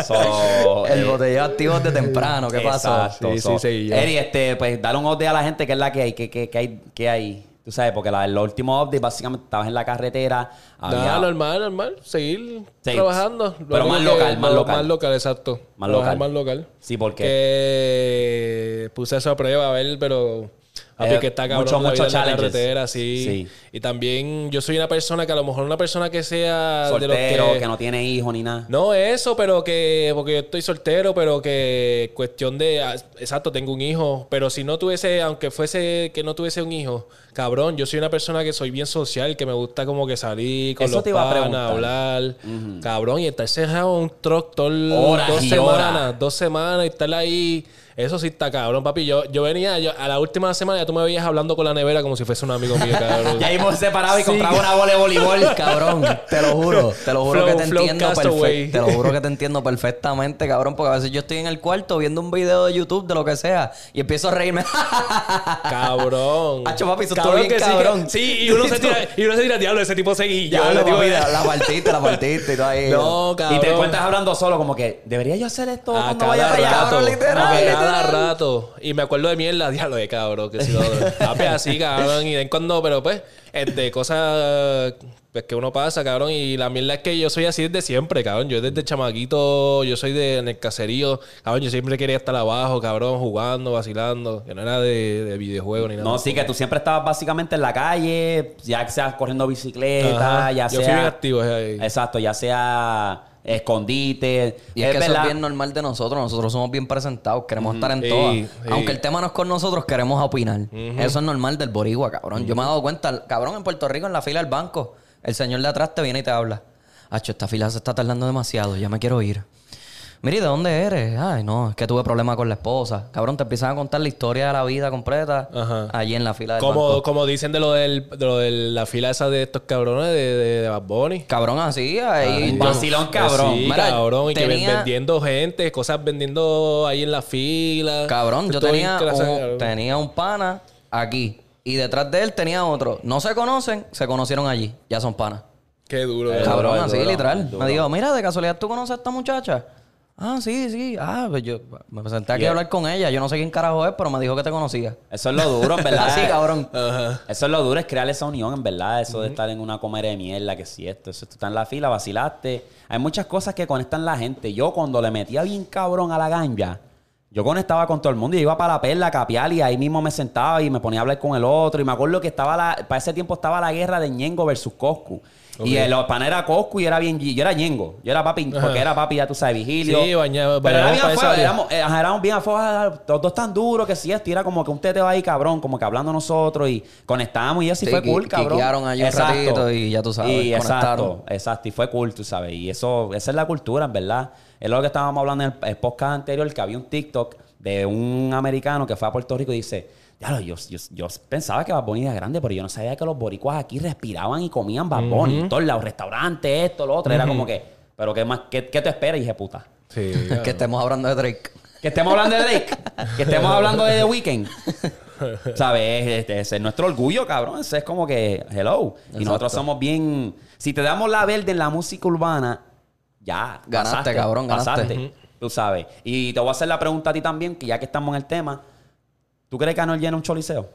So, 0.05 0.85
El 0.87 1.01
eh, 1.01 1.03
botellero 1.05 1.43
activo 1.45 1.79
de 1.79 1.91
temprano. 1.91 2.49
¿Qué 2.49 2.59
pasó? 2.59 2.89
Exacto. 3.05 3.31
Sí, 3.33 3.39
So, 3.39 3.59
sí, 3.59 3.87
sí. 3.87 3.93
Eri, 3.93 4.17
este, 4.17 4.55
pues 4.57 4.81
dale 4.81 4.97
un 4.97 5.05
update 5.05 5.27
a 5.27 5.33
la 5.33 5.43
gente 5.43 5.65
que 5.65 5.73
es 5.73 5.77
la 5.79 5.91
que 5.91 6.01
hay, 6.01 6.13
que, 6.13 6.29
que, 6.29 6.49
que 6.49 6.57
hay, 6.57 6.79
que 6.93 7.09
hay. 7.09 7.45
Tú 7.65 7.71
sabes, 7.71 7.93
porque 7.93 8.11
la, 8.11 8.23
el 8.25 8.37
último 8.37 8.79
update 8.79 8.99
básicamente 8.99 9.45
estabas 9.45 9.65
en 9.67 9.73
la 9.73 9.83
carretera. 9.83 10.51
Nada, 10.79 11.15
había- 11.15 11.19
normal, 11.27 11.59
normal. 11.61 11.95
Seguir 12.03 12.61
Sí. 12.81 12.91
trabajando. 12.93 13.55
Lo 13.59 13.67
Pero 13.67 13.87
más 13.87 14.01
local, 14.03 14.37
más 14.37 14.51
lo- 14.51 14.57
local. 14.57 14.75
Más 14.77 14.85
local, 14.85 15.13
exacto. 15.13 15.59
Más 15.77 15.89
local. 15.89 16.17
Más 16.19 16.29
local. 16.29 16.67
Sí, 16.79 16.95
porque 16.95 17.23
Que 17.23 18.89
puse 18.93 19.17
eso 19.17 19.31
a 19.31 19.35
prueba 19.35 19.67
a 19.69 19.71
ver, 19.71 19.97
pero... 19.97 20.51
Papi, 20.97 21.13
Eh, 21.15 21.19
que 21.19 21.27
está 21.27 21.47
cabrón 21.49 21.65
mucho- 21.65 21.81
la 21.81 21.89
mucho 21.89 22.05
vida 22.05 22.23
en 22.23 22.29
la 22.31 22.35
carretera, 22.37 22.87
sí. 22.87 23.25
Sí. 23.27 23.47
Y 23.73 23.79
también 23.81 24.49
yo 24.49 24.61
soy 24.61 24.77
una 24.77 24.87
persona 24.87 25.25
que 25.25 25.33
a 25.33 25.35
lo 25.35 25.43
mejor 25.43 25.65
una 25.65 25.75
persona 25.75 26.09
que 26.09 26.23
sea 26.23 26.85
de 26.85 26.91
los 26.91 27.17
soltero, 27.17 27.53
que... 27.53 27.59
que... 27.59 27.67
no 27.67 27.77
tiene 27.77 28.05
hijos 28.05 28.31
ni 28.33 28.43
nada. 28.43 28.65
No 28.69 28.93
eso, 28.93 29.35
pero 29.35 29.61
que... 29.63 30.11
Porque 30.15 30.31
yo 30.33 30.39
estoy 30.39 30.61
soltero, 30.61 31.13
pero 31.13 31.41
que 31.41 32.11
cuestión 32.13 32.57
de... 32.57 32.81
ah, 32.81 32.95
Exacto, 33.19 33.51
tengo 33.51 33.73
un 33.73 33.81
hijo. 33.81 34.27
Pero 34.29 34.49
si 34.49 34.63
no 34.63 34.79
tuviese... 34.79 35.21
Aunque 35.21 35.51
fuese 35.51 36.11
que 36.13 36.23
no 36.23 36.33
tuviese 36.33 36.61
un 36.61 36.71
hijo... 36.71 37.09
Cabrón, 37.33 37.75
yo 37.75 37.85
soy 37.85 37.99
una 37.99 38.09
persona 38.09 38.45
que 38.45 38.53
soy 38.53 38.71
bien 38.71 38.85
social. 38.85 39.35
Que 39.35 39.45
me 39.45 39.51
gusta 39.51 39.85
como 39.85 40.07
que 40.07 40.15
salir 40.15 40.73
con 40.77 40.85
Eso 40.85 40.95
los 40.95 41.03
te 41.03 41.09
iba 41.09 41.21
a 41.21 41.67
hablar. 41.69 42.35
Cabrón, 42.81 43.19
y 43.19 43.27
estar 43.27 43.45
cerrado 43.49 43.97
en 43.97 44.03
un 44.03 44.11
truck 44.21 44.55
todo 44.55 44.69
Horas 45.11 45.27
dos 45.27 45.41
semanas. 45.43 45.95
horas. 45.95 46.19
Dos 46.19 46.33
semanas 46.33 46.85
y 46.85 46.87
estar 46.87 47.13
ahí 47.13 47.65
Eso 47.97 48.19
sí 48.19 48.27
está 48.27 48.51
cabrón, 48.51 48.83
papi. 48.83 49.05
Yo, 49.05 49.23
yo 49.31 49.43
venía, 49.43 49.79
yo- 49.79 49.93
a 49.97 50.09
la 50.09 50.19
última 50.19 50.53
semana 50.53 50.79
ya 50.81 50.85
tú 50.85 50.91
me 50.91 51.01
veías 51.01 51.25
hablando 51.25 51.55
con 51.55 51.63
la 51.63 51.73
nevera 51.73 52.01
como 52.01 52.17
si 52.17 52.25
fuese 52.25 52.43
un 52.43 52.51
amigo 52.51 52.77
mío, 52.77 52.93
cabrón. 52.99 53.39
Ya 53.39 53.49
hemos 53.51 53.77
separado 53.79 54.19
y 54.19 54.23
Sí. 54.23 54.29
compraba 54.31 54.57
una 54.59 54.75
bola 54.75 54.91
de 54.91 54.97
voleibol. 54.99 55.39
Cabrón, 55.55 56.05
te 56.29 56.41
lo 56.41 56.49
juro, 56.55 56.93
te 57.05 57.13
lo 57.13 57.23
juro 57.23 57.39
Flow- 57.41 57.45
que 57.51 57.55
te 57.55 57.63
entiendo 57.63 58.07
perfectamente. 58.13 58.71
Te 58.73 58.79
lo 58.79 58.87
juro 58.91 59.11
que 59.13 59.21
te 59.21 59.27
entiendo 59.27 59.63
perfectamente, 59.63 60.47
cabrón, 60.47 60.75
porque 60.75 60.89
a 60.91 60.95
veces 60.95 61.11
yo 61.11 61.21
estoy 61.21 61.37
en 61.37 61.47
el 61.47 61.61
cuarto 61.61 61.97
viendo 61.97 62.19
un 62.19 62.31
video 62.31 62.65
de 62.65 62.73
YouTube 62.73 63.07
de 63.07 63.13
lo 63.15 63.23
que 63.23 63.37
sea 63.37 63.71
y 63.93 64.01
empiezo 64.01 64.27
a 64.27 64.31
reírme. 64.31 64.65
Cabrón. 65.63 66.63
Hacho, 66.67 66.85
papi, 66.87 67.05
eso 67.05 67.15
Cabrón 67.15 67.35
bien 67.35 67.47
que 67.49 67.59
sí, 67.59 67.65
cabrón. 67.65 68.03
que- 68.03 68.09
Sí, 68.09 68.37
y 68.41 68.51
uno 68.51 68.67
se 68.67 68.79
tira, 68.79 68.97
y 69.15 69.23
uno 69.23 69.35
se 69.35 69.41
tira, 69.43 69.57
diablo, 69.57 69.81
ese 69.81 69.95
tipo 69.95 70.13
seguí. 70.15 70.49
ya, 70.49 70.59
Yo, 70.67 70.73
la, 70.73 70.83
tipo, 70.83 70.97
papi, 70.97 71.09
la 71.09 71.43
partiste, 71.45 71.91
la 71.91 71.99
partiste 72.01 72.53
y 72.53 72.57
todo 72.57 72.67
ahí. 72.67 72.89
No, 72.89 73.35
cabrón. 73.37 73.57
Y 73.57 73.61
te 73.61 73.71
encuentras 73.71 74.01
hablando 74.03 74.35
solo, 74.35 74.57
como 74.57 74.75
que, 74.75 75.01
¿debería 75.05 75.35
yo 75.37 75.45
hacer 75.47 75.69
esto 75.69 75.95
A 75.95 76.03
cuando 76.05 76.27
vaya 76.27 76.53
allá? 76.53 76.69
rato. 76.71 76.83
cabrón, 76.89 77.05
literal, 77.05 77.47
a 77.47 77.84
cada 77.85 78.03
rato. 78.03 78.73
Y 78.81 78.93
me 78.93 79.01
acuerdo 79.03 79.29
de 79.29 79.35
mierda, 79.35 79.69
diablo 79.71 79.95
de 79.95 80.07
cabrón, 80.07 80.49
que 80.49 80.61
si 80.61 80.71
lo. 80.71 80.81
Papi, 81.19 81.43
así, 81.43 81.79
cabrón. 81.79 82.25
Y 82.27 82.33
de 82.33 82.49
cuando, 82.49 82.81
pero 82.81 83.01
pues, 83.01 83.21
es 83.53 83.75
de 83.75 83.91
cosas 83.91 84.93
pues, 85.31 85.45
que 85.45 85.55
uno 85.55 85.73
pasa, 85.73 86.03
cabrón. 86.03 86.31
Y 86.31 86.57
la 86.57 86.69
mierda 86.69 86.95
es 86.95 86.99
que 87.01 87.17
yo 87.17 87.29
soy 87.29 87.45
así 87.45 87.67
desde 87.67 87.81
siempre, 87.81 88.23
cabrón. 88.23 88.49
Yo 88.49 88.61
desde 88.61 88.83
chamaquito, 88.83 89.83
yo 89.83 89.97
soy 89.97 90.13
de 90.13 90.37
en 90.37 90.47
el 90.47 90.59
caserío, 90.59 91.19
cabrón. 91.43 91.63
Yo 91.63 91.69
siempre 91.69 91.97
quería 91.97 92.17
estar 92.17 92.35
abajo, 92.35 92.79
cabrón, 92.81 93.19
jugando, 93.19 93.71
vacilando. 93.73 94.43
Que 94.45 94.55
no 94.55 94.61
era 94.61 94.79
de, 94.79 95.25
de 95.25 95.37
videojuego 95.37 95.87
ni 95.87 95.95
nada. 95.95 96.09
No, 96.09 96.17
sí, 96.17 96.33
que 96.33 96.43
tú 96.43 96.53
siempre 96.53 96.77
estabas 96.77 97.05
básicamente 97.05 97.55
en 97.55 97.61
la 97.61 97.73
calle, 97.73 98.55
ya 98.63 98.87
sea 98.87 99.17
corriendo 99.17 99.45
bicicleta, 99.47 100.39
Ajá. 100.39 100.51
ya 100.51 100.67
Yo 100.67 100.79
sea... 100.79 100.85
fui 100.85 100.93
bien 100.93 101.05
activo 101.05 101.41
ahí. 101.41 101.77
Exacto, 101.81 102.19
ya 102.19 102.33
sea 102.33 103.34
escondite. 103.45 104.57
Y 104.73 104.83
es, 104.83 104.91
que 104.91 104.97
eso 104.97 105.13
es 105.13 105.23
bien 105.23 105.39
normal 105.41 105.73
de 105.73 105.81
nosotros. 105.81 106.19
Nosotros 106.21 106.51
somos 106.51 106.71
bien 106.71 106.87
presentados. 106.87 107.45
Queremos 107.47 107.75
estar 107.75 107.91
en 107.91 108.01
Sí, 108.01 108.09
todas. 108.09 108.33
sí. 108.35 108.47
Aunque 108.71 108.91
el 108.91 109.01
tema 109.01 109.21
no 109.21 109.27
es 109.27 109.33
con 109.33 109.47
nosotros, 109.47 109.85
queremos 109.85 110.23
opinar. 110.23 110.61
Eso 110.71 111.19
es 111.19 111.25
normal 111.25 111.57
del 111.57 111.69
boricua, 111.69 112.11
cabrón. 112.11 112.45
Yo 112.45 112.55
me 112.55 112.61
he 112.63 112.65
dado 112.65 112.81
cuenta, 112.81 113.25
cabrón, 113.27 113.55
en 113.55 113.63
Puerto 113.63 113.87
Rico, 113.87 114.07
en 114.07 114.13
la 114.13 114.21
fila 114.21 114.41
del 114.41 114.49
banco, 114.49 114.95
el 115.23 115.35
señor 115.35 115.61
de 115.61 115.67
atrás 115.67 115.93
te 115.95 116.01
viene 116.01 116.19
y 116.19 116.23
te 116.23 116.31
habla. 116.31 116.61
Hacho, 117.09 117.31
esta 117.31 117.47
fila 117.47 117.69
se 117.69 117.77
está 117.77 117.93
tardando 117.93 118.25
demasiado. 118.25 118.75
Ya 118.77 118.89
me 118.89 118.99
quiero 118.99 119.21
ir. 119.21 119.43
Mire, 120.21 120.39
¿de 120.41 120.45
dónde 120.47 120.71
eres? 120.83 121.19
Ay, 121.19 121.43
no, 121.43 121.69
es 121.69 121.75
que 121.75 121.85
tuve 121.85 122.03
problemas 122.03 122.35
con 122.35 122.49
la 122.49 122.55
esposa. 122.55 123.09
Cabrón, 123.11 123.37
te 123.37 123.43
empiezan 123.43 123.71
a 123.71 123.75
contar 123.75 124.01
la 124.01 124.07
historia 124.07 124.47
de 124.47 124.53
la 124.53 124.63
vida 124.63 124.89
completa 124.89 125.49
Ajá. 125.53 125.87
allí 125.93 126.15
en 126.15 126.23
la 126.23 126.33
fila 126.33 126.55
del 126.55 126.61
Como, 126.61 126.87
banco. 126.87 127.03
como 127.03 127.25
dicen 127.27 127.51
de 127.51 127.59
lo, 127.59 127.73
del, 127.73 128.09
de 128.09 128.25
lo 128.25 128.37
de 128.39 128.49
la 128.51 128.85
fila 128.87 129.11
esa 129.11 129.29
de 129.29 129.43
estos 129.43 129.63
cabrones 129.67 130.07
de, 130.07 130.13
de, 130.13 130.61
de 130.63 130.69
Bad 130.69 130.81
Bunny. 130.81 131.21
Cabrón, 131.23 131.59
así, 131.59 131.99
ahí. 131.99 132.57
Yo- 132.57 132.63
vacilón, 132.65 133.07
cabrón. 133.07 133.53
Sí, 133.53 133.59
Mira, 133.65 133.89
cabrón. 133.89 134.31
Y 134.31 134.33
que 134.33 134.47
vendiendo 134.47 135.21
gente, 135.21 135.71
cosas 135.71 136.03
vendiendo 136.03 136.85
ahí 136.87 137.03
en 137.03 137.11
la 137.11 137.21
fila. 137.21 138.05
Cabrón, 138.07 138.51
yo 138.51 138.59
tenía 138.59 138.97
un, 138.99 139.57
tenía 139.59 139.97
un 139.97 140.09
pana 140.09 140.61
aquí. 140.89 141.39
Y 141.63 141.75
detrás 141.75 142.09
de 142.09 142.23
él 142.23 142.33
tenía 142.33 142.65
otro. 142.65 142.99
No 143.03 143.19
se 143.21 143.33
conocen, 143.35 143.85
se 143.91 144.07
conocieron 144.07 144.47
allí. 144.47 144.73
Ya 144.89 144.99
son 144.99 145.13
panas. 145.13 145.41
Qué 145.87 146.01
duro. 146.03 146.31
Cabrón. 146.43 146.79
Así 146.79 146.97
duro, 146.97 147.09
literal. 147.11 147.49
duro. 147.51 147.63
Me 147.63 147.71
dijo, 147.71 147.87
mira, 147.89 148.11
de 148.11 148.21
casualidad 148.23 148.57
tú 148.57 148.67
conoces 148.67 148.91
a 148.91 148.95
esta 148.95 149.11
muchacha. 149.11 149.65
Ah, 150.17 150.39
sí, 150.39 150.69
sí. 150.69 150.95
Ah, 150.97 151.27
pues 151.29 151.43
yo 151.43 151.59
me 151.89 152.09
senté 152.09 152.31
aquí 152.31 152.41
Yeah. 152.43 152.49
a 152.49 152.51
hablar 152.51 152.69
con 152.69 152.87
ella. 152.87 153.09
Yo 153.09 153.19
no 153.19 153.27
sé 153.27 153.35
quién 153.35 153.51
carajo 153.51 153.85
es, 153.85 153.93
pero 153.97 154.09
me 154.09 154.17
dijo 154.21 154.33
que 154.33 154.43
te 154.43 154.49
conocía. 154.49 154.95
Eso 155.11 155.29
es 155.29 155.35
lo 155.35 155.43
duro, 155.49 155.77
en 155.77 155.83
verdad. 155.83 156.05
Así, 156.07 156.21
cabrón. 156.25 156.69
Eso 157.27 157.45
es 157.45 157.51
lo 157.51 157.61
duro, 157.63 157.79
es 157.81 157.85
crear 157.85 158.07
esa 158.07 158.25
unión, 158.25 158.53
en 158.53 158.63
verdad. 158.63 159.01
Eso 159.01 159.19
de 159.21 159.27
estar 159.27 159.49
en 159.49 159.59
una 159.59 159.77
comer 159.77 160.05
de 160.05 160.15
mierda, 160.15 160.55
que 160.55 160.65
si 160.65 160.87
esto, 160.87 161.09
eso, 161.09 161.25
tú 161.25 161.33
estás 161.33 161.49
en 161.49 161.55
la 161.55 161.65
fila, 161.65 161.89
vacilaste. 161.89 162.65
Hay 162.87 162.99
muchas 162.99 163.25
cosas 163.25 163.53
que 163.53 163.67
conectan 163.67 164.05
la 164.05 164.17
gente. 164.17 164.53
Yo, 164.53 164.71
cuando 164.71 165.01
le 165.01 165.11
metía 165.11 165.43
bien 165.43 165.65
cabrón 165.65 166.13
a 166.13 166.17
la 166.17 166.29
ganja, 166.29 166.79
yo 167.35 167.43
conectaba 167.43 167.85
con 167.85 168.01
todo 168.01 168.09
el 168.11 168.15
mundo. 168.15 168.35
Yo 168.37 168.41
iba 168.41 168.57
para 168.57 168.73
la 168.75 168.81
perla 168.81 169.07
a 169.07 169.11
capear 169.11 169.51
y 169.51 169.61
ahí 169.61 169.77
mismo 169.77 170.01
me 170.01 170.09
sentaba 170.09 170.61
y 170.61 170.69
me 170.69 170.79
ponía 170.79 171.01
a 171.01 171.01
hablar 171.01 171.19
con 171.19 171.35
el 171.35 171.43
otro. 171.43 171.81
Y 171.81 171.83
me 171.83 171.91
acuerdo 171.91 172.21
que 172.21 172.29
estaba 172.29 172.55
la, 172.55 172.85
para 172.87 172.97
ese 172.97 173.13
tiempo 173.13 173.33
estaba 173.33 173.59
la 173.59 173.73
guerra 173.73 173.99
de 173.99 174.09
Ñengo 174.09 174.45
versus 174.45 174.71
Coscu. 174.73 175.21
Y 175.63 175.77
el 175.77 175.93
pana 176.05 176.27
era 176.27 176.45
Coscu 176.45 176.79
y 176.81 176.85
era 176.85 176.97
bien. 176.99 177.17
Yo 177.19 177.41
era 177.41 177.51
Ñengo. 177.53 177.95
Yo 178.03 178.11
era 178.11 178.23
papi, 178.23 178.45
porque 178.45 178.79
era 178.79 178.93
papi, 178.95 179.15
ya 179.17 179.27
tú 179.27 179.33
sabes, 179.35 179.55
vigilio. 179.55 180.01
Sí, 180.03 180.13
baña- 180.13 180.59
Pero 180.61 180.77
era 180.77 180.91
bien 180.91 181.05
afuera, 181.05 181.35
éramos, 181.41 181.71
eh, 181.71 181.77
éramos 181.79 182.21
bien 182.21 182.35
afuera, 182.35 183.01
los 183.07 183.21
dos 183.21 183.33
tan 183.33 183.53
duros 183.53 183.85
que 183.87 183.95
si 183.95 184.11
esto, 184.11 184.29
y 184.29 184.33
era 184.33 184.43
como 184.43 184.63
que 184.65 184.71
un 184.71 184.79
teteo 184.79 185.07
ahí, 185.07 185.21
cabrón, 185.21 185.61
como 185.61 185.77
que 185.79 185.85
hablando 185.85 186.11
nosotros 186.11 186.69
y 186.69 186.83
conectábamos 187.05 187.63
y 187.63 187.69
eso 187.69 187.85
y 187.85 187.87
Sí, 187.87 187.91
fue 187.91 188.01
cool, 188.03 188.27
cabrón. 188.27 188.59
un 188.61 189.11
ratito 189.45 189.71
y 189.71 189.91
ya 189.91 190.01
tú 190.01 190.11
sabes, 190.13 190.31
Y 190.31 190.51
conectaron. 190.51 191.05
exacto, 191.05 191.23
exacto, 191.29 191.67
y 191.69 191.71
fue 191.71 191.89
cool, 191.89 192.13
tú 192.13 192.23
sabes. 192.25 192.51
Y 192.53 192.69
eso, 192.69 193.11
esa 193.13 193.31
es 193.31 193.35
la 193.35 193.45
cultura, 193.45 193.85
en 193.85 193.93
verdad. 193.93 194.31
Es 194.59 194.69
lo 194.69 194.81
que 194.81 194.87
estábamos 194.87 195.21
hablando 195.21 195.43
en 195.43 195.53
el, 195.61 195.69
el 195.69 195.77
podcast 195.77 196.13
anterior, 196.13 196.53
que 196.53 196.61
había 196.61 196.77
un 196.77 196.85
TikTok 196.85 197.35
de 197.59 197.85
un 197.85 198.31
americano 198.33 198.85
que 198.85 198.95
fue 198.95 199.07
a 199.07 199.11
Puerto 199.11 199.37
Rico 199.37 199.51
y 199.51 199.57
dice, 199.57 199.89
ya 200.19 200.39
yo, 200.39 200.55
yo, 200.69 200.77
yo 200.91 201.07
pensaba 201.27 201.65
que 201.65 201.73
Bad 201.73 201.83
Bunny 201.83 202.03
era 202.03 202.13
grande, 202.13 202.39
pero 202.39 202.53
yo 202.53 202.63
no 202.63 202.69
sabía 202.69 202.95
que 202.95 203.03
los 203.05 203.17
boricuas 203.17 203.57
aquí 203.57 203.79
respiraban 203.79 204.41
y 204.41 204.49
comían 204.49 204.87
Bad 204.87 205.03
Bunny. 205.03 205.39
En 205.41 205.49
todos 205.49 205.63
lados, 205.63 205.83
restaurantes, 205.83 206.71
esto, 206.71 206.85
lo 206.85 206.95
otro. 206.95 207.13
Era 207.13 207.27
como 207.27 207.45
que, 207.45 207.63
pero 207.95 208.13
¿qué 208.13 208.23
más? 208.23 208.41
¿Qué, 208.49 208.69
qué 208.69 208.81
te 208.81 208.89
espera? 208.89 209.17
Y 209.17 209.21
dije, 209.21 209.33
puta. 209.33 209.65
Sí, 209.89 210.11
que 210.43 210.51
estemos 210.51 210.81
hablando 210.81 211.09
de 211.09 211.15
Drake. 211.15 211.51
Que 211.81 211.89
estemos 211.89 212.13
hablando 212.13 212.35
de 212.35 212.43
Drake. 212.43 212.77
que 213.17 213.23
estemos 213.23 213.51
hablando 213.55 213.83
de 213.83 213.97
The 213.97 214.03
Weeknd. 214.03 214.47
¿Sabes? 215.55 216.07
Este, 216.07 216.39
ese 216.39 216.55
es 216.57 216.61
nuestro 216.61 216.87
orgullo, 216.87 217.25
cabrón. 217.25 217.59
Ese 217.59 217.79
es 217.79 217.83
como 217.83 218.05
que, 218.05 218.45
hello. 218.51 218.95
Y 219.17 219.25
nosotros 219.25 219.51
somos 219.51 219.79
bien. 219.79 220.35
Si 220.57 220.73
te 220.73 220.81
damos 220.81 221.09
la 221.09 221.25
verde 221.25 221.51
en 221.51 221.57
la 221.57 221.69
música 221.69 222.07
urbana, 222.07 222.61
ya. 223.25 223.61
Ganaste, 223.67 224.13
cabrón, 224.13 224.47
ganaste. 224.47 224.71
pasaste, 224.71 225.13
Tú 225.39 225.49
sabes. 225.49 225.85
Y 226.03 226.31
te 226.33 226.39
voy 226.39 226.49
a 226.49 226.51
hacer 226.51 226.67
la 226.67 226.79
pregunta 226.79 227.09
a 227.09 227.13
ti 227.13 227.21
también, 227.21 227.55
que 227.55 227.65
ya 227.65 227.77
que 227.79 227.85
estamos 227.85 228.15
en 228.15 228.21
el 228.21 228.25
tema, 228.25 228.61
¿tú 229.49 229.57
crees 229.57 229.75
que 229.75 229.81
Anuel 229.81 229.99
llena 229.99 230.15
un 230.15 230.23
choliseo? 230.23 230.69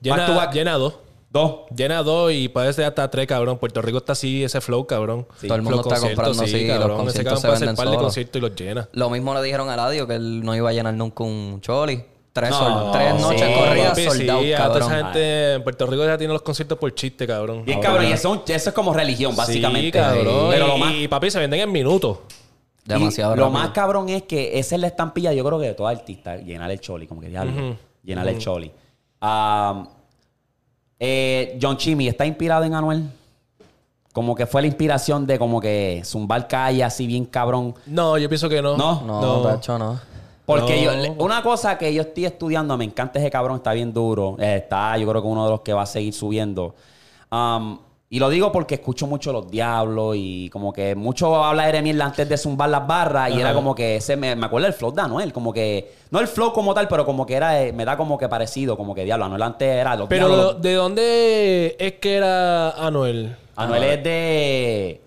Llena, 0.00 0.28
back. 0.30 0.52
llena 0.52 0.74
dos. 0.74 0.94
Dos. 1.30 1.62
Llena 1.74 2.02
dos 2.02 2.30
y 2.32 2.48
puede 2.48 2.72
ser 2.74 2.84
hasta 2.84 3.10
tres, 3.10 3.26
cabrón. 3.26 3.58
Puerto 3.58 3.80
Rico 3.80 3.98
está 3.98 4.12
así, 4.12 4.44
ese 4.44 4.60
flow, 4.60 4.86
cabrón. 4.86 5.26
Todo 5.40 5.54
el 5.54 5.62
mundo 5.62 5.82
Flow 5.82 5.94
está 5.94 6.06
comprando, 6.06 6.46
sí, 6.46 6.66
los 6.66 6.78
cabrón. 6.78 7.08
Ese 7.08 7.24
conciertos 7.24 7.24
cabrón 7.24 7.36
se 7.40 7.46
puede 7.46 7.54
hacer 7.54 7.68
venden 7.68 7.76
par 7.76 7.90
de 7.90 7.96
conciertos 7.96 8.38
y 8.38 8.40
los 8.40 8.54
llena. 8.54 8.88
Lo 8.92 9.10
mismo 9.10 9.34
le 9.34 9.42
dijeron 9.42 9.70
a 9.70 9.74
Eladio 9.74 10.06
que 10.06 10.14
él 10.16 10.42
no 10.44 10.54
iba 10.54 10.68
a 10.68 10.72
llenar 10.72 10.94
nunca 10.94 11.24
un 11.24 11.60
choli. 11.62 12.04
Tres, 12.32 12.48
No, 12.50 12.56
sol- 12.58 12.90
tres 12.92 13.14
sí, 13.16 13.22
noches 13.22 13.58
corridas 13.58 13.88
Papi, 13.90 14.04
soldados, 14.04 14.42
sí, 14.42 14.48
toda 14.50 14.58
cabrón. 14.58 14.82
esa 14.82 14.96
gente 15.04 15.52
en 15.54 15.62
Puerto 15.62 15.86
Rico 15.86 16.04
ya 16.06 16.16
tiene 16.16 16.32
los 16.32 16.42
conciertos 16.42 16.78
por 16.78 16.94
chiste, 16.94 17.26
cabrón. 17.26 17.62
Bien, 17.64 17.78
cabrón. 17.80 18.06
Y 18.08 18.12
eso, 18.12 18.42
eso 18.46 18.70
es 18.70 18.74
como 18.74 18.94
religión, 18.94 19.36
básicamente. 19.36 19.86
Sí, 19.86 19.92
cabrón. 19.92 20.46
Pero 20.50 20.66
lo 20.68 20.76
y, 20.76 20.80
más, 20.80 20.94
y, 20.94 21.08
papi, 21.08 21.30
se 21.30 21.38
venden 21.38 21.60
en 21.60 21.70
minutos. 21.70 22.18
Demasiado 22.84 23.34
Y 23.34 23.38
Lo 23.38 23.50
más 23.50 23.68
cabrón 23.70 24.08
es 24.08 24.22
que 24.22 24.58
esa 24.58 24.74
es 24.76 24.80
la 24.80 24.86
estampilla, 24.88 25.32
yo 25.34 25.44
creo 25.44 25.60
que 25.60 25.66
de 25.66 25.74
todo 25.74 25.86
artista, 25.88 26.36
llenar 26.38 26.70
el 26.70 26.80
choli, 26.80 27.06
como 27.06 27.20
que 27.20 27.28
diablo, 27.28 27.76
llenar 28.02 28.26
el 28.26 28.38
choli. 28.38 28.72
Eh, 30.98 31.58
John 31.60 31.76
Chimmy 31.76 32.08
está 32.08 32.24
inspirado 32.24 32.64
en 32.64 32.74
Anuel. 32.74 33.04
Como 34.12 34.34
que 34.34 34.46
fue 34.46 34.60
la 34.60 34.66
inspiración 34.68 35.26
de 35.26 35.38
como 35.38 35.60
que 35.60 36.02
zumbar 36.04 36.46
calle 36.46 36.84
así 36.84 37.06
bien 37.06 37.24
cabrón. 37.24 37.74
No, 37.86 38.18
yo 38.18 38.28
pienso 38.28 38.48
que 38.48 38.60
no. 38.60 38.76
No. 38.76 39.02
No, 39.02 39.42
de 39.48 39.56
hecho 39.56 39.78
no. 39.78 39.98
Porque 40.60 40.84
No. 40.84 41.04
yo, 41.04 41.12
una 41.24 41.42
cosa 41.42 41.76
que 41.78 41.92
yo 41.92 42.02
estoy 42.02 42.26
estudiando, 42.26 42.76
me 42.76 42.84
encanta 42.84 43.18
ese 43.18 43.30
cabrón, 43.30 43.56
está 43.56 43.72
bien 43.72 43.92
duro. 43.92 44.36
Eh, 44.38 44.56
está, 44.56 44.96
yo 44.98 45.08
creo 45.08 45.22
que 45.22 45.28
uno 45.28 45.44
de 45.44 45.50
los 45.50 45.60
que 45.60 45.72
va 45.72 45.82
a 45.82 45.86
seguir 45.86 46.12
subiendo. 46.12 46.74
Um, 47.30 47.78
y 48.10 48.18
lo 48.18 48.28
digo 48.28 48.52
porque 48.52 48.74
escucho 48.74 49.06
mucho 49.06 49.32
los 49.32 49.50
diablos 49.50 50.16
y 50.18 50.50
como 50.50 50.70
que 50.70 50.94
mucho 50.94 51.34
habla 51.42 51.72
de 51.72 51.80
mierda 51.80 52.04
antes 52.04 52.28
de 52.28 52.36
zumbar 52.36 52.68
las 52.68 52.86
barras 52.86 53.30
y 53.30 53.32
Ajá. 53.32 53.40
era 53.40 53.54
como 53.54 53.74
que 53.74 53.96
ese 53.96 54.16
me, 54.18 54.36
me 54.36 54.44
acuerdo 54.44 54.66
del 54.66 54.74
flow 54.74 54.92
de 54.92 55.00
Anuel, 55.00 55.32
como 55.32 55.50
que 55.50 55.94
no 56.10 56.20
el 56.20 56.28
flow 56.28 56.52
como 56.52 56.74
tal, 56.74 56.88
pero 56.88 57.06
como 57.06 57.24
que 57.24 57.32
era 57.36 57.62
eh, 57.62 57.72
me 57.72 57.86
da 57.86 57.96
como 57.96 58.18
que 58.18 58.28
parecido, 58.28 58.76
como 58.76 58.94
que 58.94 59.04
diablo, 59.04 59.24
Anuel 59.24 59.40
antes 59.42 59.66
era 59.66 59.96
los 59.96 60.08
Pero 60.08 60.28
diablos. 60.28 60.60
¿de 60.60 60.74
dónde 60.74 61.76
es 61.78 61.92
que 61.94 62.16
era 62.16 62.72
Anuel? 62.72 63.34
Anuel 63.56 63.82
es 63.84 64.04
de 64.04 65.00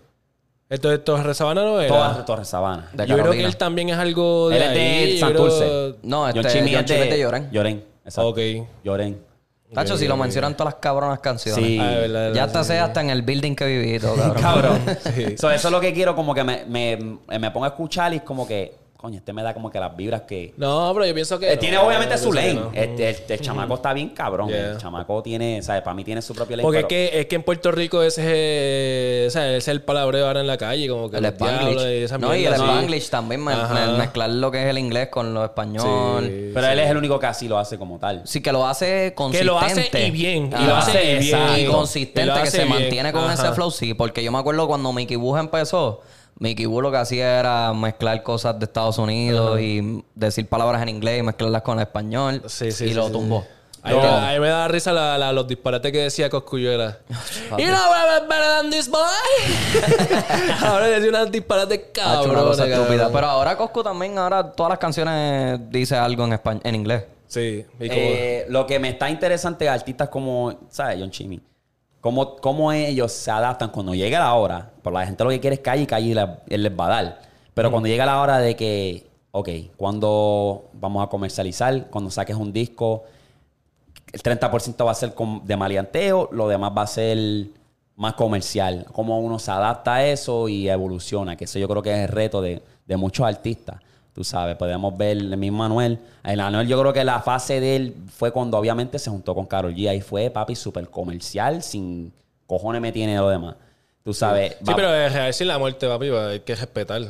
Entonces, 0.70 1.04
Torres 1.04 1.38
Sabana 1.38 1.64
no 1.64 1.80
era. 1.80 1.88
todas 1.94 2.26
Torres 2.26 2.48
Sabana. 2.48 2.90
De 2.94 3.06
yo 3.06 3.18
creo 3.18 3.32
que 3.32 3.44
él 3.44 3.56
también 3.58 3.90
es 3.90 3.98
algo 3.98 4.50
de 4.50 4.58
Él 4.58 4.64
es 4.64 4.70
de 5.14 5.20
Santurce. 5.20 5.58
creo- 5.60 5.96
No, 6.04 6.28
este, 6.28 6.42
John 6.42 6.52
Chimmy 6.52 6.74
John 6.74 6.84
es 6.84 6.88
de, 7.10 7.20
Lloren. 7.20 7.50
Lloren, 7.52 7.84
exacto. 8.04 8.30
Ok. 8.30 8.40
Lloren. 8.84 9.22
Tacho, 9.74 9.98
si 9.98 10.08
lo 10.08 10.16
mencionan 10.16 10.56
todas 10.56 10.74
las 10.74 10.80
cabronas 10.82 11.20
canciones. 11.20 11.64
Sí. 11.64 11.78
Ah, 11.82 11.94
es 11.96 12.00
verdad, 12.12 12.34
Ya 12.34 12.44
hasta 12.46 12.64
sí, 12.64 12.72
sí. 12.74 12.78
hasta 12.78 13.02
en 13.02 13.10
el 13.10 13.22
building 13.24 13.56
que 13.56 13.66
viví 13.66 13.96
y 13.96 14.00
todo, 14.00 14.16
cabrón. 14.16 14.42
Cabrón. 14.42 14.80
Sí. 15.16 15.38
So, 15.38 15.52
eso 15.52 15.68
es 15.68 15.72
lo 15.72 15.82
que 15.82 15.94
quiero, 15.94 16.16
como 16.16 16.34
que 16.34 16.44
me, 16.44 16.64
me, 16.66 16.98
me 17.40 17.52
pongo 17.52 17.66
a 17.66 17.70
escuchar 17.70 18.14
y 18.14 18.18
es 18.18 18.22
como 18.24 18.48
que, 18.48 18.74
coño, 19.06 19.18
este 19.20 19.34
me 19.34 19.44
da 19.44 19.54
como 19.54 19.70
que 19.70 19.80
las 19.80 19.96
vibras 19.96 20.22
que. 20.24 20.54
No, 20.58 20.90
pero 20.94 21.06
yo 21.06 21.14
pienso 21.14 21.38
que. 21.38 21.52
Eh, 21.52 21.56
no, 21.56 21.60
tiene 21.60 21.78
obviamente 21.78 22.18
su 22.18 22.34
lane. 22.34 22.54
no. 22.56 22.72
Este, 22.74 23.34
el 23.36 23.40
chamaco 23.40 23.76
está 23.76 23.94
bien 23.94 24.10
cabrón. 24.10 24.50
Yeah. 24.50 24.72
El 24.72 24.78
chamaco 24.80 25.22
tiene, 25.22 25.62
¿sabes? 25.62 25.84
Para 25.84 25.94
mí 25.94 26.04
tiene 26.04 26.24
su 26.24 26.34
propio 26.34 26.58
lane. 26.58 26.64
Porque 26.64 26.80
es 26.80 26.86
que, 26.86 27.20
es 27.20 27.26
que 27.28 27.36
en 27.36 27.44
Puerto 27.44 27.72
Rico 27.72 28.02
ese 28.02 28.22
es, 28.24 28.28
eh, 28.28 29.26
o 29.28 29.30
sea, 29.30 29.48
ese 29.50 29.58
es 29.58 29.68
el 29.68 29.84
palabreo 29.84 30.26
ahora 30.26 30.40
en 30.42 30.48
la 30.48 30.58
calle, 30.58 30.88
como 30.90 31.10
que 31.12 31.18
El 31.18 31.26
Spanglish. 31.26 31.76
No, 32.20 32.36
y 32.36 32.46
el 32.46 32.56
sí. 32.56 32.62
Spanglish 32.62 33.10
también, 33.12 33.44
me- 33.44 33.54
Ajá. 33.54 33.74
me- 33.92 33.98
mezclar 34.00 34.30
lo 34.32 34.50
que 34.50 34.64
es 34.64 34.70
el 34.70 34.80
inglés 34.80 35.10
con 35.10 35.34
lo 35.36 35.46
español. 35.46 36.24
Sí, 36.26 36.32
Sí. 36.36 36.52
Pero 36.54 36.68
él 36.68 36.80
es 36.80 36.90
el 36.90 36.98
único 36.98 37.20
que 37.20 37.28
así 37.28 37.48
lo 37.48 37.60
hace 37.60 37.78
como 37.78 38.00
tal. 38.00 38.24
que 38.44 38.52
lo 38.52 38.66
hace 38.66 39.14
consistente. 39.16 39.40
Que 39.40 39.44
lo 39.46 39.60
hace 39.60 40.08
y 40.08 40.12
bien. 40.12 40.50
Y 40.60 40.66
lo 40.66 40.76
hace 40.76 41.12
y 41.14 41.20
bien. 41.20 41.40
Y 41.58 41.66
consistente, 41.66 42.42
que 42.42 42.50
se 42.50 42.58
bien. 42.66 42.70
mantiene 42.70 43.12
con 43.12 43.24
Ajá. 43.26 43.34
ese 43.34 43.54
flow, 43.54 43.70
sí. 43.70 43.94
Porque 43.94 44.24
yo 44.24 44.32
me 44.32 44.40
acuerdo 44.40 44.68
cuando 44.68 44.92
Mickey 44.94 45.16
Buja 45.18 45.40
empezó, 45.42 46.02
Mickey 46.38 46.66
Boo 46.66 46.82
lo 46.82 46.92
que 46.92 46.98
hacía 46.98 47.40
era 47.40 47.74
mezclar 47.74 48.22
cosas 48.24 48.60
de 48.60 48.66
Estados 48.66 48.98
Unidos 48.98 49.60
y 49.62 50.04
decir 50.16 50.48
palabras 50.48 50.82
en 50.82 50.90
inglés 50.90 51.20
y 51.20 51.24
mezclarlas 51.24 51.62
con 51.62 51.80
español. 51.80 52.42
Sí, 52.48 52.72
sí, 52.72 52.86
y 52.86 52.88
sí, 52.90 52.94
lo 52.94 53.08
sí, 53.08 53.12
tumbó. 53.14 53.46
A 53.84 54.32
mí, 54.34 54.40
me, 54.40 54.48
da 54.48 54.68
risa 54.68 54.92
la- 54.92 55.16
la- 55.16 55.32
los 55.32 55.48
disparates 55.48 55.92
que 55.92 56.00
decía 56.00 56.28
Coscuyuela. 56.28 56.98
You 57.58 57.68
know 57.68 57.90
what 57.90 58.28
better 58.28 58.62
than 58.62 58.72
this 58.72 58.90
boy? 58.90 59.00
ahora 60.64 60.88
decía 60.88 61.10
unas 61.10 61.32
disparates 61.32 61.80
estúpida. 61.94 63.10
Pero 63.14 63.28
ahora 63.28 63.56
Coscu 63.56 63.84
también, 63.84 64.18
ahora 64.18 64.52
todas 64.52 64.72
las 64.72 64.80
canciones 64.80 65.60
dice 65.70 65.96
algo 65.96 66.26
en 66.26 66.34
español, 66.34 66.62
en 66.66 66.76
inglés. 66.76 67.04
Sí, 67.28 67.66
y 67.80 67.88
como- 67.88 68.00
Eh, 68.02 68.46
lo 68.50 68.66
que 68.66 68.80
me 68.80 68.90
está 68.90 69.10
interesante 69.10 69.70
artistas 69.70 70.10
como, 70.10 70.58
¿sabes? 70.70 70.98
John 71.00 71.12
Chimmy. 71.12 71.40
Cómo, 72.06 72.36
cómo 72.36 72.72
ellos 72.72 73.12
se 73.12 73.32
adaptan 73.32 73.72
cuando 73.72 73.96
llega 73.96 74.20
la 74.20 74.32
hora. 74.36 74.70
Pero 74.84 74.94
la 74.96 75.08
gente 75.08 75.24
lo 75.24 75.32
que 75.32 75.40
quiere 75.40 75.56
es 75.56 75.60
calle 75.62 75.82
y 75.82 75.88
calle 75.88 76.14
la- 76.14 76.44
él 76.48 76.62
les 76.62 76.72
va 76.72 76.86
a 76.86 76.90
dar. 76.90 77.20
Pero 77.56 77.72
cuando 77.72 77.88
llega 77.88 78.06
la 78.06 78.22
hora 78.22 78.38
de 78.38 78.56
que, 78.56 79.08
ok, 79.32 79.50
cuando 79.76 80.66
vamos 80.74 81.04
a 81.04 81.08
comercializar, 81.10 81.88
cuando 81.90 82.12
saques 82.12 82.36
un 82.36 82.54
disco, 82.54 83.06
el 84.14 84.22
30% 84.22 84.86
va 84.86 84.92
a 84.92 84.94
ser 84.94 85.16
de 85.16 85.58
maleanteo, 85.58 86.30
lo 86.32 86.48
demás 86.48 86.74
va 86.78 86.84
a 86.84 86.88
ser 86.88 87.48
más 87.96 88.14
comercial. 88.14 88.86
Cómo 88.92 89.18
uno 89.20 89.40
se 89.40 89.50
adapta 89.50 89.96
a 89.96 90.06
eso 90.06 90.48
y 90.48 90.70
evoluciona, 90.70 91.36
que 91.36 91.46
eso 91.46 91.58
yo 91.58 91.68
creo 91.68 91.82
que 91.82 91.92
es 91.92 92.00
el 92.02 92.10
reto 92.10 92.40
de, 92.40 92.62
de 92.86 92.98
muchos 92.98 93.26
artistas. 93.26 93.78
Tú 94.16 94.24
sabes, 94.24 94.56
podemos 94.56 94.98
ver 94.98 95.18
el 95.18 95.36
mismo 95.36 95.58
Manuel. 95.58 96.00
El 96.24 96.38
Manuel 96.38 96.66
yo 96.70 96.80
creo 96.80 96.94
que 96.94 97.04
la 97.04 97.20
fase 97.20 97.60
de 97.60 97.76
él 97.76 97.96
fue 98.18 98.32
cuando 98.32 98.58
obviamente 98.58 98.98
se 98.98 99.10
juntó 99.10 99.36
con 99.36 99.46
Karol 99.46 99.76
G. 99.76 99.90
Ahí 99.90 100.00
fue, 100.00 100.30
papi, 100.30 100.56
súper 100.56 100.90
comercial, 100.90 101.62
sin 101.62 102.14
cojones 102.48 102.82
me 102.82 102.94
tiene 102.94 103.18
lo 103.18 103.28
demás. 103.28 103.56
Tú 104.06 104.14
sabes. 104.14 104.56
Sí, 104.60 104.64
va- 104.70 104.76
pero 104.78 104.96
es 104.96 105.12
real 105.12 105.34
sin 105.34 105.48
la 105.50 105.58
muerte, 105.60 105.86
papi, 105.88 106.08
hay 106.12 106.40
que 106.40 106.56
respetar. 106.56 107.02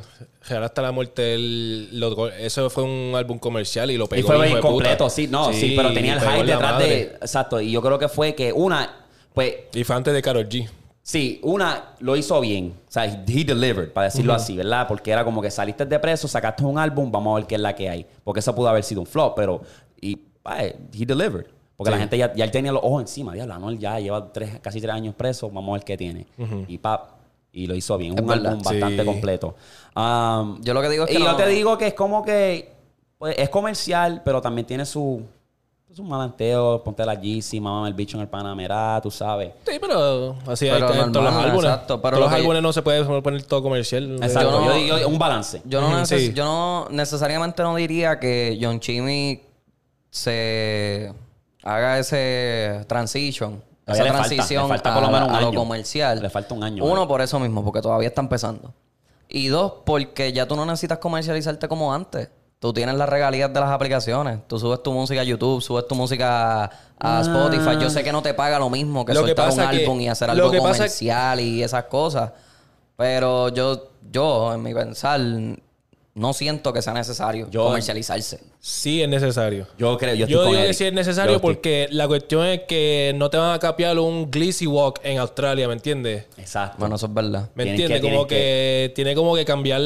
Real 0.50 0.64
hasta 0.64 0.82
la 0.82 0.92
muerte, 0.92 1.36
el- 1.36 2.04
eso 2.40 2.70
fue 2.72 2.84
un 2.84 3.14
álbum 3.16 3.38
comercial 3.38 3.92
y 3.92 3.98
lo 3.98 4.08
pegó. 4.08 4.22
Y 4.22 4.24
fue 4.24 4.48
bien 4.48 4.60
completo, 4.60 5.08
sí, 5.10 5.28
no, 5.28 5.54
sí, 5.54 5.74
pero 5.78 5.94
tenía 5.94 6.14
el 6.16 6.20
hype 6.22 6.44
detrás 6.46 6.80
de. 6.80 7.02
Exacto, 7.22 7.62
y 7.62 7.70
yo 7.70 7.84
creo 7.84 8.00
que 8.00 8.08
fue 8.10 8.34
que 8.34 8.52
una, 8.52 8.90
pues 9.34 9.54
Y 9.76 9.84
fue 9.84 9.96
antes 9.96 10.12
de 10.12 10.22
Karol 10.24 10.50
G. 10.50 10.68
Sí, 11.08 11.40
una 11.44 11.94
lo 12.00 12.16
hizo 12.16 12.42
bien. 12.42 12.74
O 12.88 12.92
sea, 12.92 13.06
he 13.06 13.44
delivered, 13.44 13.94
para 13.94 14.06
decirlo 14.06 14.34
así, 14.34 14.58
¿verdad? 14.58 14.88
Porque 14.88 15.12
era 15.12 15.24
como 15.24 15.40
que 15.40 15.52
saliste 15.52 15.86
de 15.86 16.00
preso, 16.00 16.28
sacaste 16.28 16.64
un 16.66 16.80
álbum, 16.80 17.12
vamos 17.12 17.34
a 17.34 17.36
ver 17.36 17.46
qué 17.48 17.54
es 17.56 17.62
la 17.62 17.76
que 17.76 17.88
hay. 17.88 18.08
Porque 18.24 18.40
eso 18.40 18.56
pudo 18.56 18.70
haber 18.70 18.84
sido 18.84 19.02
un 19.02 19.08
flop, 19.08 19.36
pero. 19.36 19.62
Y, 20.02 20.18
ay, 20.44 20.74
he 20.94 21.06
delivered. 21.06 21.46
Porque 21.78 21.92
la 21.92 22.00
gente 22.00 22.18
ya, 22.18 22.34
ya 22.34 22.44
él 22.44 22.50
tenía 22.50 22.72
los 22.72 22.82
ojos 22.84 23.02
encima. 23.04 23.34
Diablo, 23.34 23.54
Anuel 23.54 23.78
ya 23.78 24.00
lleva 24.00 24.34
tres, 24.34 24.60
casi 24.62 24.82
tres 24.82 24.94
años 24.96 25.14
preso, 25.14 25.48
vamos 25.52 25.70
a 25.70 25.74
ver 25.74 25.84
qué 25.84 25.96
tiene. 25.96 26.26
Y 26.68 26.80
pap, 26.80 27.12
y 27.52 27.68
lo 27.68 27.76
hizo 27.76 28.00
bien. 28.00 28.16
Es 28.16 28.22
un 28.22 28.28
verdad. 28.28 28.48
álbum 28.54 28.64
bastante 28.64 29.02
Sí. 29.04 29.06
completo. 29.06 29.56
Um, 29.96 30.60
Yo 30.64 30.74
lo 30.74 30.82
que 30.82 30.90
digo 30.90 31.04
es 31.04 31.12
que 31.12 31.20
y 31.20 31.24
yo 31.24 31.36
te 31.36 31.48
digo 31.50 31.78
que 31.78 31.86
es 31.88 31.94
como 31.94 32.24
que 32.24 32.74
pues, 33.20 33.36
es 33.38 33.50
comercial, 33.50 34.24
pero 34.26 34.42
también 34.42 34.66
tiene 34.66 34.86
su, 34.88 35.22
su 35.96 36.04
malanteo. 36.04 36.84
Ponte 36.84 37.06
la 37.06 37.14
Yeezy, 37.16 37.60
mamá 37.62 37.88
el 37.88 37.94
bicho 37.94 38.18
en 38.18 38.22
el 38.22 38.28
Panamera, 38.28 39.00
tú 39.02 39.10
sabes. 39.10 39.52
Sí, 39.66 39.78
pero 39.80 40.36
así 40.48 40.66
Pero 40.70 40.88
hay 40.88 40.94
que 40.94 41.00
en 41.00 41.12
todos 41.14 41.26
los 41.26 41.34
álbumes. 41.34 41.64
exacto, 41.66 42.02
pero 42.02 42.18
todos 42.18 42.30
lo 42.32 42.32
los 42.32 42.40
álbumes 42.42 42.62
no 42.64 42.74
se 42.74 42.82
puede 42.82 43.22
poner 43.22 43.44
todo 43.44 43.64
comercial. 43.64 44.18
Exacto, 44.22 44.52
Yo 44.66 44.70
no- 44.74 45.00
yo 45.00 45.08
un 45.08 45.18
balance. 45.18 45.62
Yo 45.66 45.80
no, 45.80 45.90
neces- 45.92 46.18
sí. 46.28 46.34
yo 46.34 46.44
no 46.44 46.88
necesariamente 46.92 47.64
no 47.64 47.76
diría 47.76 48.20
que 48.20 48.58
John 48.62 48.80
Chimmy 48.82 49.42
se 50.10 51.14
haga 51.64 52.00
ese 52.00 52.84
transition, 52.88 53.62
esa 53.86 54.04
le 54.04 54.10
falta, 54.12 54.28
transición 54.28 54.64
le 54.64 54.70
falta 54.70 54.92
a, 54.92 54.94
por 54.96 55.04
lo 55.04 55.10
menos 55.12 55.30
un 55.30 55.36
a 55.36 55.42
lo 55.42 55.54
comercial. 55.54 56.22
Le 56.22 56.30
falta 56.30 56.54
un 56.54 56.64
año, 56.64 56.84
Uno, 56.84 56.94
¿vale? 56.96 57.08
por 57.08 57.22
eso 57.22 57.40
mismo, 57.40 57.64
porque 57.64 57.82
todavía 57.82 58.10
está 58.10 58.22
empezando. 58.22 58.74
Y 59.30 59.48
dos, 59.48 59.74
porque 59.86 60.34
ya 60.34 60.46
tú 60.48 60.56
no 60.56 60.66
necesitas 60.66 60.98
comercializarte 61.00 61.68
como 61.68 61.94
antes. 61.94 62.30
Tú 62.66 62.74
tienes 62.74 62.96
las 62.96 63.08
regalías 63.08 63.54
de 63.54 63.60
las 63.60 63.70
aplicaciones. 63.70 64.40
Tú 64.48 64.58
subes 64.58 64.82
tu 64.82 64.92
música 64.92 65.22
a 65.22 65.24
YouTube, 65.24 65.62
subes 65.62 65.88
tu 65.88 65.94
música 65.94 66.64
a, 66.64 66.72
a 66.98 67.22
Spotify. 67.22 67.78
Yo 67.80 67.92
sé 67.92 68.04
que 68.04 68.12
no 68.12 68.24
te 68.24 68.34
paga 68.34 68.58
lo 68.58 68.72
mismo 68.72 69.06
que 69.06 69.14
Lo 69.14 69.22
que 69.22 69.36
soltar 69.36 69.52
un 69.52 69.60
álbum 69.60 70.02
y 70.02 70.10
hacer 70.10 70.32
algo 70.32 70.52
comercial 70.52 71.40
y 71.40 71.62
esas 71.62 71.84
cosas. 71.84 72.32
Pero 72.98 73.50
yo, 73.50 73.90
yo, 74.12 74.52
en 74.52 74.64
mi 74.64 74.74
pensar, 74.74 75.22
no 76.16 76.34
siento 76.34 76.74
que 76.74 76.82
sea 76.82 76.94
necesario 76.94 77.48
Yo- 77.52 77.66
comercializarse. 77.66 78.40
Sí 78.68 79.00
es 79.04 79.08
necesario. 79.08 79.68
Yo 79.78 79.96
creo, 79.96 80.16
yo, 80.16 80.26
Yo, 80.26 80.38
estoy 80.40 80.44
con 80.46 80.52
digo 80.56 80.68
que 80.68 80.74
sí 80.74 80.86
es 80.86 80.90
Yo 80.92 80.96
necesario 80.96 81.36
estoy- 81.36 81.54
porque 81.54 81.88
la 81.92 82.08
cuestión 82.08 82.48
es 82.48 82.62
que 82.62 83.14
no 83.16 83.30
te 83.30 83.38
van 83.38 83.54
a 83.54 83.60
capiar 83.60 84.00
un 84.00 84.32
Glizzy 84.32 84.66
Walk 84.66 85.02
en 85.04 85.20
Australia, 85.20 85.68
¿me 85.68 85.76
entiendes? 85.76 86.26
Exacto. 86.36 86.78
Bueno, 86.80 86.96
eso 86.96 87.06
es 87.06 87.14
verdad. 87.14 87.48
¿Me 87.54 87.70
entiendes? 87.70 88.02
como 88.02 88.26
que, 88.26 88.92
tiene 88.96 89.14
como 89.14 89.36
que 89.36 89.46
cambiar 89.46 89.82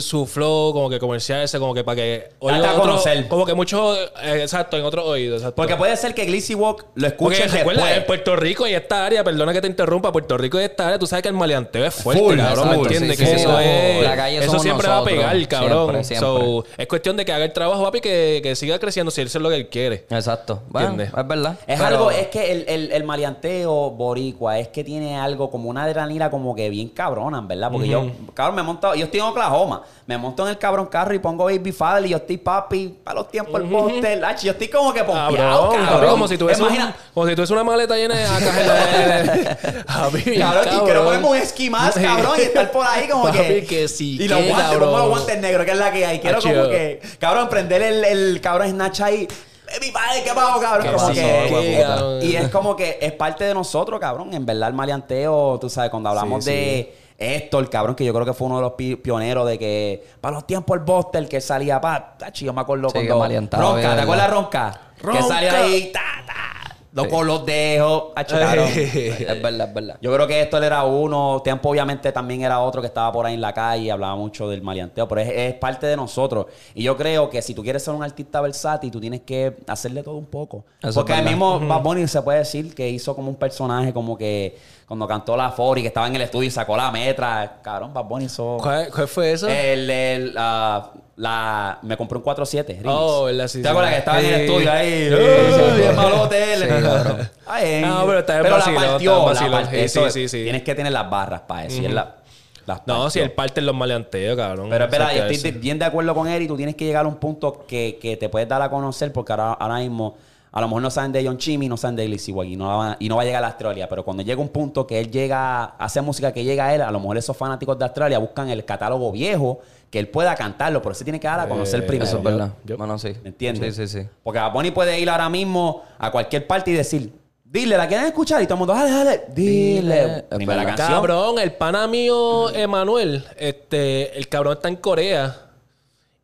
su 0.00 0.26
flow, 0.26 0.72
como 0.72 0.90
que 0.90 0.98
comerciarse, 0.98 1.60
como 1.60 1.72
que 1.72 1.84
para 1.84 1.94
que 1.94 2.28
Date 2.42 2.66
a 2.66 2.70
otro- 2.72 2.80
conocer. 2.80 3.28
como 3.28 3.46
que 3.46 3.54
mucho, 3.54 3.94
eh, 3.96 4.40
exacto, 4.42 4.76
en 4.76 4.84
otros 4.84 5.06
oídos, 5.06 5.36
exacto. 5.42 5.54
Porque 5.54 5.76
puede 5.76 5.96
ser 5.96 6.12
que 6.12 6.24
Glizzy 6.24 6.56
Walk 6.56 6.84
lo 6.96 7.08
Porque 7.16 7.36
escuche 7.36 7.58
recuerda, 7.58 7.82
después. 7.82 7.98
en 8.00 8.06
Puerto 8.06 8.34
Rico 8.34 8.66
y 8.66 8.74
esta 8.74 9.06
área, 9.06 9.22
perdona 9.22 9.52
que 9.52 9.60
te 9.60 9.68
interrumpa, 9.68 10.10
Puerto 10.10 10.36
Rico 10.36 10.60
y 10.60 10.64
esta 10.64 10.86
área, 10.88 10.98
tú 10.98 11.06
sabes 11.06 11.22
que 11.22 11.28
el 11.28 11.34
maleanteo 11.36 11.84
es 11.86 11.94
fuerte, 11.94 12.24
Full, 12.24 12.36
cabrón, 12.38 12.70
¿me 12.70 12.74
entiendes? 12.78 13.16
sí, 13.18 13.24
que 13.24 13.30
sí, 13.30 13.36
eso 13.42 13.60
es... 13.60 14.02
La 14.02 14.16
calle 14.16 14.38
eso 14.38 14.58
siempre 14.58 14.88
nosotros. 14.88 14.90
va 14.92 14.98
a 14.98 15.04
pegar, 15.04 15.48
cabrón. 15.48 16.04
Siempre, 16.04 16.04
siempre. 16.04 16.28
So, 16.28 16.64
es 16.76 16.86
cuestión 16.88 17.16
de 17.16 17.24
que 17.24 17.32
haga 17.32 17.44
el 17.44 17.52
trabajo, 17.52 17.84
papi, 17.84 18.00
que, 18.00 18.15
que 18.42 18.54
siga 18.56 18.78
creciendo 18.78 19.10
si 19.10 19.20
eso 19.22 19.38
es 19.38 19.42
lo 19.42 19.48
que 19.48 19.56
él 19.56 19.68
quiere. 19.68 20.06
Exacto. 20.10 20.62
Bueno, 20.68 20.90
¿Entiendes? 20.90 21.18
es 21.18 21.28
verdad. 21.28 21.58
Es 21.66 21.76
Pero- 21.80 21.86
algo, 21.86 22.10
es 22.10 22.28
que 22.28 22.52
el, 22.52 22.64
el, 22.68 22.92
el 22.92 23.04
maleanteo 23.04 23.90
boricua 23.90 24.58
es 24.58 24.68
que 24.68 24.84
tiene 24.84 25.16
algo 25.18 25.50
como 25.50 25.68
una 25.70 25.84
adrenalina 25.84 26.30
como 26.30 26.54
que 26.54 26.68
bien 26.70 26.88
cabrona, 26.90 27.40
¿verdad? 27.40 27.70
Porque 27.70 27.88
yo, 27.88 28.10
cabrón, 28.34 28.56
me 28.56 28.62
monto, 28.62 28.94
yo 28.94 29.04
estoy 29.06 29.20
en 29.20 29.26
Oklahoma, 29.26 29.82
me 30.06 30.16
monto 30.18 30.42
en 30.44 30.50
el 30.50 30.58
cabrón 30.58 30.86
carro 30.86 31.14
y 31.14 31.18
pongo 31.18 31.44
Baby 31.44 31.72
Father 31.72 32.06
y 32.06 32.10
yo 32.10 32.16
estoy 32.18 32.36
papi 32.36 32.96
para 33.02 33.16
los 33.20 33.28
tiempos 33.28 33.60
el 33.60 33.68
póster, 33.68 34.24
ach, 34.24 34.42
yo 34.42 34.52
estoy 34.52 34.68
como 34.68 34.92
que 34.92 35.02
pompeado, 35.04 35.70
Cabrón, 35.70 35.86
papi, 35.86 36.06
como 36.06 36.28
si 36.28 36.38
tuviese 36.38 36.62
un, 36.62 36.68
Imagina- 36.68 36.96
como 37.14 37.26
si 37.26 37.34
tuviese 37.34 37.52
una 37.52 37.64
maleta 37.64 37.96
llena 37.96 38.14
de 38.16 38.24
cajas. 38.24 39.56
Cabrón, 39.86 40.66
y 40.76 40.78
quiero 40.84 41.04
ponerme 41.04 41.28
un 41.28 41.36
esquí 41.36 41.70
más, 41.70 41.94
cabrón, 41.94 42.34
y 42.38 42.42
estar 42.42 42.70
por 42.70 42.86
ahí 42.86 43.08
como 43.08 43.24
Papi, 43.24 43.38
que... 43.38 43.64
que 43.66 43.88
sí, 43.88 44.16
Y 44.20 44.28
los 44.28 44.38
que, 44.40 44.48
guantes, 44.48 44.70
cabrón. 44.70 44.88
pongo 44.90 44.98
los 44.98 45.08
guantes 45.08 45.40
negros, 45.40 45.64
que 45.66 45.72
es 45.72 45.78
la 45.78 45.92
que 45.92 46.06
hay. 46.06 46.18
Quiero 46.20 46.40
como 46.40 46.68
que, 46.68 47.00
cabrón, 47.18 47.48
prender 47.48 47.82
el, 47.82 48.04
el 48.12 48.40
cabrón 48.40 48.70
Snatch 48.70 49.00
ahí. 49.00 49.22
"Eh, 49.68 49.78
Mi 49.80 49.90
padre, 49.90 50.22
¿qué 50.24 50.30
pasó, 50.34 50.60
cabrón? 50.60 50.82
¿Qué 50.86 50.92
Como 50.92 51.08
pasó, 51.08 51.12
que- 51.14 52.18
y 52.22 52.36
es 52.36 52.48
como 52.50 52.76
que 52.76 52.98
es 53.00 53.12
parte 53.12 53.44
de 53.44 53.54
nosotros, 53.54 53.98
cabrón. 54.00 54.32
En 54.34 54.46
verdad, 54.46 54.68
el 54.68 54.74
maleanteo, 54.74 55.58
tú 55.60 55.68
sabes, 55.68 55.90
cuando 55.90 56.08
hablamos 56.10 56.44
Sí, 56.44 56.50
de 56.50 56.96
esto, 57.18 57.58
el 57.58 57.68
cabrón, 57.70 57.94
que 57.96 58.04
yo 58.04 58.12
creo 58.12 58.24
que 58.26 58.32
fue 58.34 58.46
uno 58.46 58.56
de 58.56 58.62
los 58.62 58.72
pi- 58.72 58.96
pioneros 58.96 59.46
de 59.48 59.58
que 59.58 60.06
para 60.20 60.34
los 60.34 60.46
tiempos 60.46 60.76
el 60.76 60.82
Buster 60.84 61.26
que 61.28 61.40
salía, 61.40 61.80
pa, 61.80 62.14
tachi, 62.18 62.44
yo 62.44 62.52
me 62.52 62.60
acuerdo 62.60 62.90
Sí, 62.90 62.98
que 63.00 63.08
cuando 63.08 63.40
Ronca, 63.58 63.96
¿te 63.96 64.02
acuerdas 64.02 64.30
Ronca? 64.30 64.80
Que 64.96 65.02
Ronca. 65.02 65.22
salía 65.22 65.58
ahí, 65.58 65.90
ta, 65.92 66.00
ta, 66.26 66.34
lo- 67.04 67.10
con 67.10 67.26
los 67.26 67.44
cabrón. 68.46 68.68
Es 68.74 69.42
verdad, 69.42 69.68
es 69.68 69.74
verdad. 69.74 69.98
Yo 70.00 70.12
creo 70.14 70.26
que 70.26 70.40
esto 70.40 70.62
era 70.62 70.84
uno, 70.84 71.40
Tiempo 71.42 71.68
obviamente 71.70 72.10
también 72.12 72.42
era 72.42 72.60
otro 72.60 72.80
que 72.80 72.86
estaba 72.88 73.12
por 73.12 73.26
ahí 73.26 73.34
en 73.34 73.40
la 73.40 73.52
calle, 73.52 73.90
hablaba 73.90 74.16
mucho 74.16 74.48
del 74.48 74.62
maleanteo, 74.62 75.06
pero 75.06 75.20
es, 75.20 75.28
es 75.28 75.54
parte 75.54 75.86
de 75.86 75.96
nosotros. 75.96 76.46
Y 76.74 76.82
yo 76.82 76.96
creo 76.96 77.28
que 77.30 77.42
si 77.42 77.54
tú 77.54 77.62
quieres 77.62 77.82
ser 77.82 77.94
un 77.94 78.02
artista 78.02 78.40
versátil, 78.40 78.90
tú 78.90 79.00
tienes 79.00 79.20
que 79.22 79.56
hacerle 79.66 80.02
todo 80.02 80.16
un 80.16 80.26
poco. 80.26 80.64
Eso 80.82 81.00
Porque 81.00 81.14
el 81.18 81.24
mismo 81.24 81.60
Bad 81.60 81.82
Bunny 81.82 82.06
se 82.08 82.22
puede 82.22 82.38
decir 82.38 82.74
que 82.74 82.88
hizo 82.88 83.14
como 83.14 83.28
un 83.28 83.36
personaje 83.36 83.92
como 83.92 84.16
que 84.16 84.56
cuando 84.86 85.06
cantó 85.08 85.36
la 85.36 85.50
Fori, 85.50 85.82
que 85.82 85.88
estaba 85.88 86.06
en 86.06 86.14
el 86.16 86.22
estudio 86.22 86.46
y 86.48 86.50
sacó 86.50 86.76
la 86.76 86.90
metra. 86.92 87.58
Cabrón, 87.62 87.92
Bad 87.92 88.04
Bunny 88.04 88.26
hizo... 88.26 88.56
¿Cuál, 88.60 88.88
cuál 88.94 89.08
fue 89.08 89.32
eso? 89.32 89.48
El, 89.48 89.90
el, 89.90 90.34
ah, 90.38 90.90
la, 91.16 91.78
me 91.82 91.96
compré 91.96 92.18
un 92.18 92.24
4-7. 92.24 92.66
remix. 92.68 92.84
Oh, 92.86 93.24
¿verdad? 93.24 93.48
Sí, 93.48 93.62
¿Te 93.62 93.68
acuerdas 93.68 93.92
que 93.92 93.98
estaba 93.98 94.20
en 94.20 94.26
el 94.26 94.40
estudio 94.42 94.72
ahí? 94.72 95.08
Sí, 95.08 95.14
¡Uy, 95.14 95.20
sí, 95.54 95.70
sí. 95.74 95.80
bien 95.80 95.96
malote 95.96 96.54
él! 96.54 96.60
No, 97.82 98.06
pero 98.06 98.18
está 98.20 98.36
en 98.36 98.42
pero 98.42 98.54
vacilón, 98.56 98.82
la 98.82 98.88
partió, 98.90 99.32
la 99.32 99.50
partió. 99.50 99.78
Sí, 99.78 99.84
Eso, 99.84 100.10
sí, 100.10 100.28
sí. 100.28 100.42
Tienes 100.44 100.62
que 100.62 100.74
tener 100.74 100.92
las 100.92 101.10
barras 101.10 101.40
para 101.42 101.64
eso. 101.66 101.82
y 101.82 101.86
él 101.86 101.94
la- 101.94 102.16
las 102.66 102.84
No, 102.86 103.08
si 103.10 103.20
el 103.20 103.30
parte 103.32 103.60
en 103.60 103.66
los 103.66 103.74
maleanteos, 103.76 104.36
cabrón. 104.36 104.68
Pero 104.70 104.84
espera, 104.86 105.12
yo 105.14 105.24
estoy 105.24 105.50
eso. 105.50 105.60
bien 105.60 105.78
de 105.78 105.84
acuerdo 105.84 106.14
con 106.14 106.26
él 106.28 106.42
y 106.42 106.48
tú 106.48 106.56
tienes 106.56 106.74
que 106.74 106.84
llegar 106.84 107.04
a 107.04 107.08
un 107.08 107.16
punto 107.16 107.64
que, 107.66 107.98
que 108.00 108.16
te 108.16 108.28
puedes 108.28 108.48
dar 108.48 108.60
a 108.60 108.68
conocer 108.70 109.12
porque 109.12 109.32
ahora, 109.32 109.52
ahora 109.52 109.76
mismo 109.78 110.16
a 110.56 110.60
lo 110.62 110.68
mejor 110.68 110.80
no 110.82 110.90
saben 110.90 111.12
de 111.12 111.22
John 111.24 111.36
Chimmy, 111.36 111.68
no 111.68 111.76
saben 111.76 111.96
de 111.96 112.08
Lizzy 112.08 112.32
y 112.32 112.56
no, 112.56 112.78
van 112.78 112.92
a- 112.92 112.96
y 112.98 113.08
no 113.10 113.16
va 113.16 113.22
a 113.22 113.24
llegar 113.26 113.44
a 113.44 113.48
Australia. 113.48 113.88
Pero 113.90 114.04
cuando 114.04 114.22
llega 114.22 114.40
un 114.40 114.48
punto 114.48 114.86
que 114.86 114.98
él 114.98 115.10
llega 115.10 115.64
a 115.64 115.64
hacer 115.78 116.02
música 116.02 116.32
que 116.32 116.44
llega 116.44 116.64
a 116.66 116.74
él, 116.74 116.80
a 116.80 116.90
lo 116.90 116.98
mejor 116.98 117.18
esos 117.18 117.36
fanáticos 117.36 117.78
de 117.78 117.84
Australia 117.84 118.18
buscan 118.18 118.48
el 118.48 118.64
catálogo 118.64 119.12
viejo 119.12 119.58
que 119.90 119.98
él 119.98 120.08
pueda 120.08 120.34
cantarlo, 120.34 120.80
pero 120.80 120.94
se 120.94 121.04
tiene 121.04 121.20
que 121.20 121.26
dar 121.28 121.40
a 121.40 121.48
conocer 121.48 121.80
Eh, 121.80 121.86
primero. 121.86 122.06
Eso 122.08 122.16
es 122.18 122.22
verdad. 122.24 122.50
yo- 122.64 122.76
Bueno, 122.78 122.98
sí. 122.98 123.12
¿Me 123.22 123.28
entiendes? 123.28 123.76
Sí, 123.76 123.86
sí, 123.86 124.00
sí. 124.02 124.08
Porque 124.22 124.40
Bunny 124.52 124.70
puede 124.70 124.98
ir 124.98 125.10
ahora 125.10 125.28
mismo 125.28 125.82
a 125.98 126.10
cualquier 126.10 126.46
parte 126.46 126.70
y 126.70 126.74
decir, 126.74 127.12
dile, 127.44 127.76
¿la 127.76 127.86
quieren 127.86 128.06
escuchar? 128.06 128.42
Y 128.42 128.46
todo 128.46 128.54
el 128.54 128.58
mundo, 128.60 128.72
dale, 128.74 128.90
dale, 128.90 129.24
dile. 129.34 130.24
Primera 130.30 130.64
canción. 130.64 130.88
Cabrón, 130.88 131.38
el 131.38 131.52
pana 131.52 131.86
mío, 131.86 132.48
Emanuel, 132.54 133.24
este, 133.36 134.16
el 134.18 134.26
cabrón 134.28 134.54
está 134.54 134.68
en 134.68 134.76
Corea. 134.76 135.42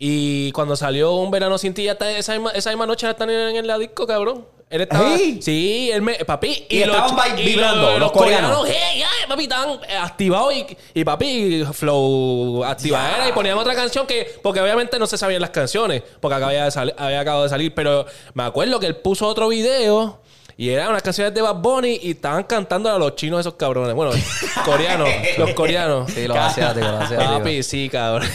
Y 0.04 0.50
cuando 0.50 0.74
salió 0.74 1.12
Un 1.14 1.30
Verano 1.30 1.56
Sin 1.58 1.74
Ti, 1.74 1.84
ya 1.84 1.92
está, 1.92 2.10
esa, 2.10 2.32
misma, 2.32 2.50
esa 2.50 2.70
misma 2.70 2.86
noche 2.86 3.06
ya 3.06 3.12
están 3.12 3.30
en, 3.30 3.54
en 3.54 3.66
la 3.68 3.78
disco, 3.78 4.04
cabrón. 4.04 4.44
Él 4.68 4.80
estaba. 4.80 5.16
¿Sí? 5.16 5.38
Sí, 5.40 5.90
él 5.92 6.02
me. 6.02 6.14
Papi. 6.24 6.66
Y 6.68 6.82
estaban 6.82 7.36
vi- 7.36 7.42
vibrando, 7.44 7.98
los 8.00 8.10
coreanos. 8.10 8.66
hey, 8.66 9.04
ay, 9.04 9.28
papi, 9.28 9.42
estaban 9.44 9.78
eh, 9.88 9.96
activados 9.96 10.54
y, 10.54 10.66
y 10.94 11.04
papi, 11.04 11.62
flow 11.72 12.64
activadera. 12.64 13.28
Y 13.28 13.32
ponían 13.32 13.58
otra 13.58 13.76
canción 13.76 14.04
que. 14.06 14.40
Porque 14.42 14.60
obviamente 14.60 14.98
no 14.98 15.06
se 15.06 15.16
sabían 15.16 15.40
las 15.40 15.50
canciones. 15.50 16.02
Porque 16.18 16.34
acababa 16.34 16.52
de 16.70 16.94
había 16.98 17.20
acabado 17.20 17.44
de 17.44 17.50
salir. 17.50 17.72
Pero 17.72 18.04
me 18.34 18.42
acuerdo 18.42 18.80
que 18.80 18.86
él 18.86 18.96
puso 18.96 19.28
otro 19.28 19.46
video. 19.48 20.21
Y 20.62 20.70
eran 20.70 20.90
unas 20.90 21.02
canciones 21.02 21.34
de 21.34 21.42
Bad 21.42 21.56
Bunny 21.56 21.98
y 22.04 22.12
estaban 22.12 22.44
cantando 22.44 22.88
a 22.88 22.96
los 22.96 23.16
chinos 23.16 23.40
esos 23.40 23.54
cabrones. 23.54 23.94
Bueno, 23.96 24.12
coreanos, 24.64 25.08
los 25.36 25.50
coreanos. 25.54 26.08
Sí, 26.12 26.28
los 26.28 26.36
asiáticos, 26.36 26.88
los 26.88 27.00
asiáticos. 27.00 27.38
Papi, 27.38 27.62
sí, 27.64 27.88
cabrón. 27.88 28.28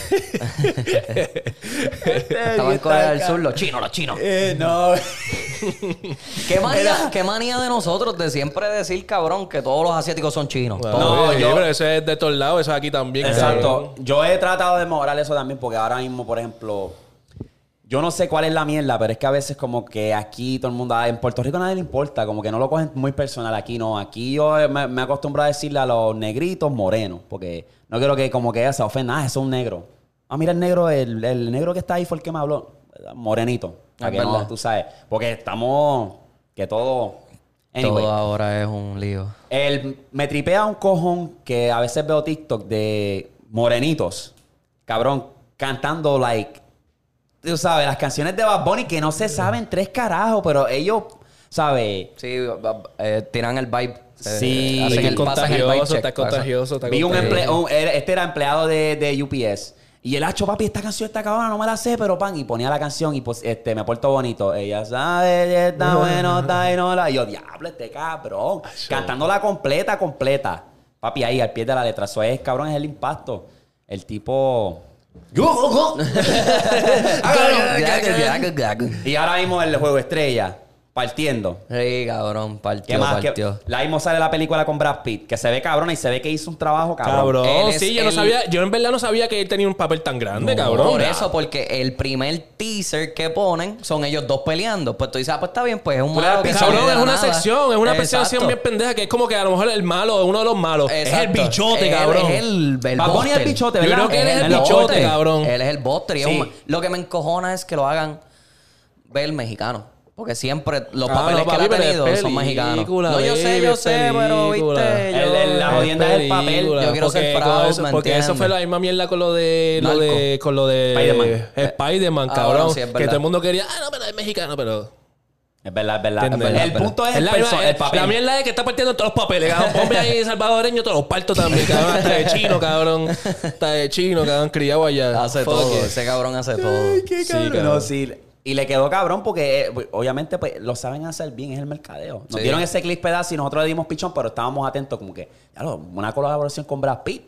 Estaban 2.05 2.73
en 2.73 2.79
Corea 2.79 3.11
del 3.11 3.21
Sur, 3.23 3.39
los 3.39 3.55
chinos, 3.55 3.79
los 3.79 3.91
chinos. 3.91 4.17
Eh, 4.21 4.57
no. 4.59 4.91
¿Qué 6.49 6.59
manía, 6.59 7.09
qué 7.13 7.23
manía 7.23 7.59
de 7.59 7.69
nosotros 7.69 8.17
de 8.17 8.29
siempre 8.29 8.67
decir, 8.67 9.05
cabrón, 9.05 9.47
que 9.47 9.61
todos 9.61 9.85
los 9.87 9.95
asiáticos 9.95 10.33
son 10.33 10.49
chinos? 10.49 10.81
No, 10.81 11.31
yo- 11.31 11.53
pero 11.53 11.65
eso 11.65 11.85
es 11.85 12.05
de 12.05 12.17
todos 12.17 12.33
lados, 12.33 12.59
eso 12.59 12.71
es 12.71 12.77
aquí 12.77 12.91
también. 12.91 13.25
cabrón. 13.25 13.45
Exacto. 13.55 13.95
Yo 13.99 14.25
he 14.25 14.37
tratado 14.37 14.75
de 14.79 14.85
mejorar 14.85 15.17
eso 15.17 15.33
también 15.33 15.57
porque 15.57 15.77
ahora 15.77 15.95
mismo, 15.99 16.27
por 16.27 16.39
ejemplo, 16.39 16.91
yo 17.89 18.01
no 18.01 18.11
sé 18.11 18.27
cuál 18.27 18.43
es 18.43 18.53
la 18.53 18.65
mierda, 18.65 18.99
pero 18.99 19.13
es 19.13 19.17
que 19.17 19.25
a 19.25 19.31
veces 19.31 19.55
como 19.55 19.85
que 19.85 20.13
aquí 20.13 20.59
todo 20.59 20.69
el 20.69 20.77
mundo, 20.77 20.93
ah, 20.93 21.07
en 21.07 21.17
Puerto 21.19 21.41
Rico 21.41 21.57
nadie 21.57 21.75
le 21.75 21.81
importa, 21.81 22.25
como 22.25 22.41
que 22.41 22.51
no 22.51 22.59
lo 22.59 22.69
cogen 22.69 22.91
muy 22.95 23.13
personal. 23.13 23.55
Aquí 23.55 23.77
no, 23.77 23.97
aquí 23.97 24.33
yo 24.33 24.59
eh, 24.59 24.67
me, 24.67 24.87
me 24.87 25.01
acostumbro 25.01 25.41
a 25.41 25.47
decirle 25.47 25.79
a 25.79 25.85
los 25.85 26.13
negritos 26.13 26.69
morenos, 26.69 27.21
porque 27.29 27.65
no 27.87 27.97
quiero 27.97 28.15
que 28.15 28.29
como 28.29 28.51
que 28.51 28.71
se 28.73 28.83
ofenda, 28.83 29.17
ah, 29.17 29.25
eso 29.25 29.39
es 29.39 29.45
un 29.45 29.49
negro. 29.51 29.85
Ah, 30.27 30.37
mira 30.37 30.51
el 30.51 30.59
negro, 30.59 30.89
el, 30.89 31.23
el 31.23 31.49
negro 31.49 31.71
que 31.71 31.79
está 31.79 31.93
ahí 31.93 32.03
fue 32.03 32.17
el 32.17 32.23
que 32.23 32.31
me 32.31 32.39
habló, 32.39 32.73
morenito. 33.15 33.75
Para 33.97 34.11
Es 34.11 34.19
que 34.19 34.25
no, 34.25 34.47
tú 34.47 34.57
sabes, 34.57 34.85
porque 35.07 35.31
estamos, 35.31 36.15
que 36.53 36.67
todo... 36.67 37.25
Anyway. 37.73 38.03
Todo 38.03 38.11
ahora 38.11 38.61
es 38.61 38.67
un 38.67 38.99
lío. 38.99 39.27
El, 39.49 39.99
me 40.11 40.27
tripea 40.27 40.65
un 40.65 40.75
cojón 40.75 41.35
que 41.43 41.71
a 41.71 41.79
veces 41.79 42.05
veo 42.07 42.23
TikTok 42.23 42.65
de 42.65 43.31
morenitos, 43.49 44.33
cabrón, 44.83 45.27
cantando 45.57 46.17
like, 46.17 46.59
tú 47.47 47.57
sabes, 47.57 47.85
las 47.87 47.97
canciones 47.97 48.35
de 48.35 48.43
Bad 48.43 48.63
Bunny 48.63 48.85
que 48.85 48.99
no 49.01 49.11
se 49.11 49.27
saben 49.29 49.67
tres 49.69 49.89
carajos, 49.89 50.41
pero 50.43 50.67
ellos, 50.67 51.03
¿sabes? 51.49 52.09
Sí, 52.17 52.37
eh, 52.97 53.27
tiran 53.31 53.57
el 53.57 53.65
vibe. 53.67 53.93
eh, 53.93 54.03
Sí. 54.19 54.87
que 54.97 55.07
el, 55.09 55.13
es 55.13 55.19
pasan 55.19 55.45
el 55.51 55.57
vibe 55.61 55.65
contagioso, 55.67 55.93
check, 55.93 56.05
está 56.05 56.09
pasa. 56.13 56.29
contagioso, 56.29 56.75
está 56.75 56.89
Vi 56.89 57.03
un 57.03 57.11
contagioso. 57.11 57.37
empleo, 57.41 57.59
un- 57.61 57.69
este 57.71 58.11
era 58.11 58.23
empleado 58.23 58.65
de, 58.67 58.95
de 58.95 59.21
UPS. 59.23 59.75
Y 60.03 60.15
el 60.15 60.23
hacho, 60.23 60.45
papi, 60.45 60.65
esta 60.65 60.81
canción 60.81 61.07
está 61.07 61.21
cabrona, 61.21 61.49
no 61.49 61.57
me 61.57 61.65
la 61.65 61.75
sé, 61.75 61.97
pero 61.97 62.17
pan. 62.17 62.35
Y 62.37 62.43
ponía 62.45 62.69
la 62.69 62.79
canción 62.79 63.13
y 63.13 63.19
pues, 63.21 63.41
este, 63.43 63.75
me 63.75 63.83
porto 63.83 64.09
bonito. 64.09 64.53
Ella 64.53 64.85
sabe, 64.85 65.67
está 65.69 65.95
bueno, 65.95 66.39
está 66.39 66.71
y 66.71 66.75
no 66.77 66.95
la. 66.95 67.09
Y 67.09 67.15
yo, 67.15 67.25
diablo, 67.25 67.67
este 67.67 67.89
cabrón. 67.91 68.61
Cantándola 68.87 69.41
completa, 69.41 69.99
completa. 69.99 70.63
Papi, 70.99 71.23
ahí, 71.23 71.41
al 71.41 71.51
pie 71.51 71.65
de 71.65 71.75
la 71.75 71.83
letra. 71.83 72.05
Eso 72.05 72.23
es, 72.23 72.39
cabrón, 72.39 72.69
es 72.69 72.75
el 72.75 72.85
impacto. 72.85 73.47
El 73.85 74.05
tipo. 74.05 74.81
y 79.05 79.15
ahora 79.15 79.37
mismo 79.37 79.61
el 79.61 79.77
juego 79.77 79.97
estrella, 79.97 80.57
partiendo. 80.97 81.59
Sí, 81.69 82.05
cabrón, 82.07 82.55
¿Qué 82.57 82.61
partió, 82.63 82.99
más? 82.99 83.21
¿Qué- 83.21 83.27
partió. 83.27 83.59
La 83.67 83.81
mismo 83.81 83.99
sale 83.99 84.17
la 84.17 84.31
película 84.31 84.65
con 84.65 84.79
Brad 84.79 85.03
Pitt, 85.03 85.27
que 85.27 85.37
se 85.37 85.51
ve 85.51 85.61
cabrona 85.61 85.93
y 85.93 85.95
se 85.95 86.09
ve 86.09 86.21
que 86.21 86.29
hizo 86.31 86.49
un 86.49 86.57
trabajo 86.57 86.95
cabrón. 86.95 87.43
Cabrón, 87.45 87.73
sí, 87.73 87.93
yo 87.93 88.03
no 88.03 88.11
sabía, 88.11 88.49
yo 88.49 88.63
en 88.63 88.71
verdad 88.71 88.89
no 88.89 88.97
sabía 88.97 89.27
que 89.27 89.39
él 89.39 89.47
tenía 89.47 89.67
un 89.67 89.75
papel 89.75 90.01
tan 90.01 90.17
grande, 90.17 90.55
cabrón. 90.55 90.87
Por 90.87 91.01
eso, 91.03 91.31
porque 91.31 91.67
el 91.81 91.93
primer 91.93 92.39
teaser 92.57 93.13
que 93.13 93.29
ponen 93.29 93.77
son 93.83 94.03
ellos 94.05 94.25
dos 94.25 94.41
peleando. 94.43 94.97
Pues 94.97 95.11
tú 95.11 95.19
dices, 95.19 95.31
ah, 95.35 95.39
pues 95.39 95.51
está 95.51 95.61
bien, 95.63 95.77
pues 95.77 95.97
es 95.97 96.03
un 96.03 96.15
malo 96.15 96.41
que 96.41 96.51
Cabrón, 96.51 96.89
es 96.89 96.95
una 96.95 97.05
nada. 97.05 97.17
sección, 97.17 97.71
es 97.71 97.77
una 97.77 97.91
Exacto. 97.95 98.25
sección 98.25 98.47
bien 98.47 98.59
pendeja 98.63 98.95
que 98.95 99.03
es 99.03 99.07
como 99.07 99.27
que 99.27 99.35
a 99.35 99.43
lo 99.43 99.51
mejor 99.51 99.69
el 99.69 99.83
malo, 99.83 100.25
uno 100.25 100.39
de 100.39 100.45
los 100.45 100.55
malos, 100.57 100.91
es 100.91 101.07
el 101.13 101.13
Exacto. 101.13 101.41
bichote, 101.43 101.87
Él 101.89 101.93
cabrón. 101.95 102.25
Es 102.31 102.39
el, 102.39 102.79
el 102.83 103.45
bichote, 103.45 103.77
Yo 103.77 103.81
¿verdad? 103.83 103.95
creo 103.97 104.09
que 104.09 104.21
él 104.23 104.27
es 104.29 104.35
el 104.37 104.51
el 104.51 104.59
bichote, 104.59 104.81
bote. 104.81 105.01
cabrón. 105.03 105.45
Él 105.45 105.61
es 105.61 105.67
el 105.67 105.77
Buster. 105.77 106.17
y 106.17 106.21
es 106.21 106.27
Sí. 106.27 106.39
un- 106.41 106.51
lo 106.65 106.81
que 106.81 106.89
me 106.89 106.97
encojona 106.97 107.53
es 107.53 107.65
que 107.65 107.75
lo 107.75 107.87
hagan 107.87 108.19
ver 109.05 109.31
mexicano. 109.31 109.95
Porque 110.17 110.33
siempre 110.33 110.87
los 110.93 111.07
Ah, 111.11 111.13
papeles 111.13 111.45
no, 111.45 111.51
que 111.51 111.55
él 111.55 111.61
ha 111.61 111.69
tenido 111.77 112.17
son 112.17 112.33
mexicanos. 112.33 112.73
película, 112.73 113.11
No, 113.11 113.19
yo 113.19 113.35
sé, 113.35 113.61
yo 113.61 113.75
sé, 113.75 114.09
pero 114.11 114.49
viste. 114.49 115.09
El- 115.09 115.15
yo- 115.15 115.35
el- 115.35 115.59
la 115.59 115.69
jodienda 115.69 116.13
es 116.15 116.21
el 116.21 116.27
papel. 116.27 116.65
Yo 116.65 116.91
quiero 116.91 117.09
ser 117.11 117.33
Porque 117.33 117.45
proud, 117.45 117.61
con 117.61 117.69
eso- 117.69 117.81
¿me 117.83 117.91
Porque 117.91 118.17
eso 118.17 118.33
fue 118.35 118.49
la 118.49 118.57
misma 118.57 118.79
mierda 118.79 119.07
con 119.07 119.19
lo 119.19 119.31
de... 119.33 119.79
Lo 119.83 119.95
de 119.99 120.39
con 120.41 120.55
lo 120.55 120.65
de... 120.65 120.93
Spider-Man. 120.95 121.49
Spider-Man, 121.55 122.29
Ah, 122.31 122.33
cabrón. 122.33 122.73
sí, 122.73 122.81
que 122.97 123.05
todo 123.05 123.15
el 123.15 123.21
mundo 123.21 123.39
quería... 123.39 123.65
Ah, 123.69 123.75
no, 123.83 123.91
pero 123.91 124.05
es 124.05 124.15
mexicano, 124.15 124.57
pero... 124.57 124.91
Es 125.63 125.71
verdad, 125.73 125.97
es 125.97 126.01
verdad. 126.03 126.25
El 126.25 126.33
Es 126.33 126.39
verdad, 126.39 126.77
punto 126.79 127.03
es, 127.05 127.11
Es 127.11 127.17
el, 127.17 127.25
la, 127.25 127.31
perso- 127.33 127.51
misma- 127.57 127.69
el 127.69 127.75
papel. 127.75 127.99
la 127.99 128.07
mierda 128.07 128.37
es 128.39 128.43
que 128.43 128.49
está 128.49 128.63
partiendo 128.65 128.95
todos 128.95 129.11
los 129.15 129.23
papeles, 129.23 129.53
cabrón. 129.53 129.73
Ponme 129.73 129.97
ahí 129.99 130.23
salvadoreño, 130.25 130.81
todos 130.81 130.97
los 130.97 131.05
partos 131.05 131.37
también, 131.37 131.63
cabrón. 131.67 131.95
Hasta 131.97 132.09
de 132.09 132.25
chino, 132.25 132.59
cabrón. 132.59 133.07
Hasta 133.43 133.71
de 133.71 133.89
chino, 133.89 134.25
cabrón, 134.25 134.49
criado 134.49 134.83
allá. 134.85 135.23
Hace 135.23 135.43
Fuck 135.43 135.53
todo. 135.53 135.77
it. 135.77 135.83
Ese 135.83 136.05
cabrón 136.05 136.35
hace 136.35 136.55
todo. 136.55 136.95
Qué 137.07 137.23
Sí, 137.23 137.31
cabrón. 137.31 137.51
cabrón. 137.51 137.73
No, 137.75 137.81
sí. 137.81 138.11
Y 138.47 138.53
le 138.53 138.65
quedó 138.65 138.89
cabrón 138.89 139.23
porque 139.23 139.65
eh, 139.65 139.71
pues, 139.73 139.87
obviamente 139.91 140.37
pues, 140.37 140.53
lo 140.61 140.73
saben 140.73 141.05
hacer 141.05 141.31
bien, 141.31 141.51
es 141.51 141.59
el 141.59 141.65
mercadeo. 141.65 142.23
Nos 142.29 142.37
Sí. 142.37 142.43
dieron 142.43 142.61
ese 142.61 142.81
clip 142.81 143.01
pedazo 143.01 143.33
y 143.33 143.37
nosotros 143.37 143.63
le 143.63 143.67
dimos 143.67 143.87
pichón, 143.87 144.13
pero 144.13 144.29
estábamos 144.29 144.65
atentos 144.65 144.97
como 144.97 145.13
que, 145.13 145.27
ya 145.53 145.63
lo, 145.63 145.75
una 145.75 146.13
colaboración 146.13 146.65
con 146.65 146.79
Brad 146.79 146.99
Pitt. 147.03 147.23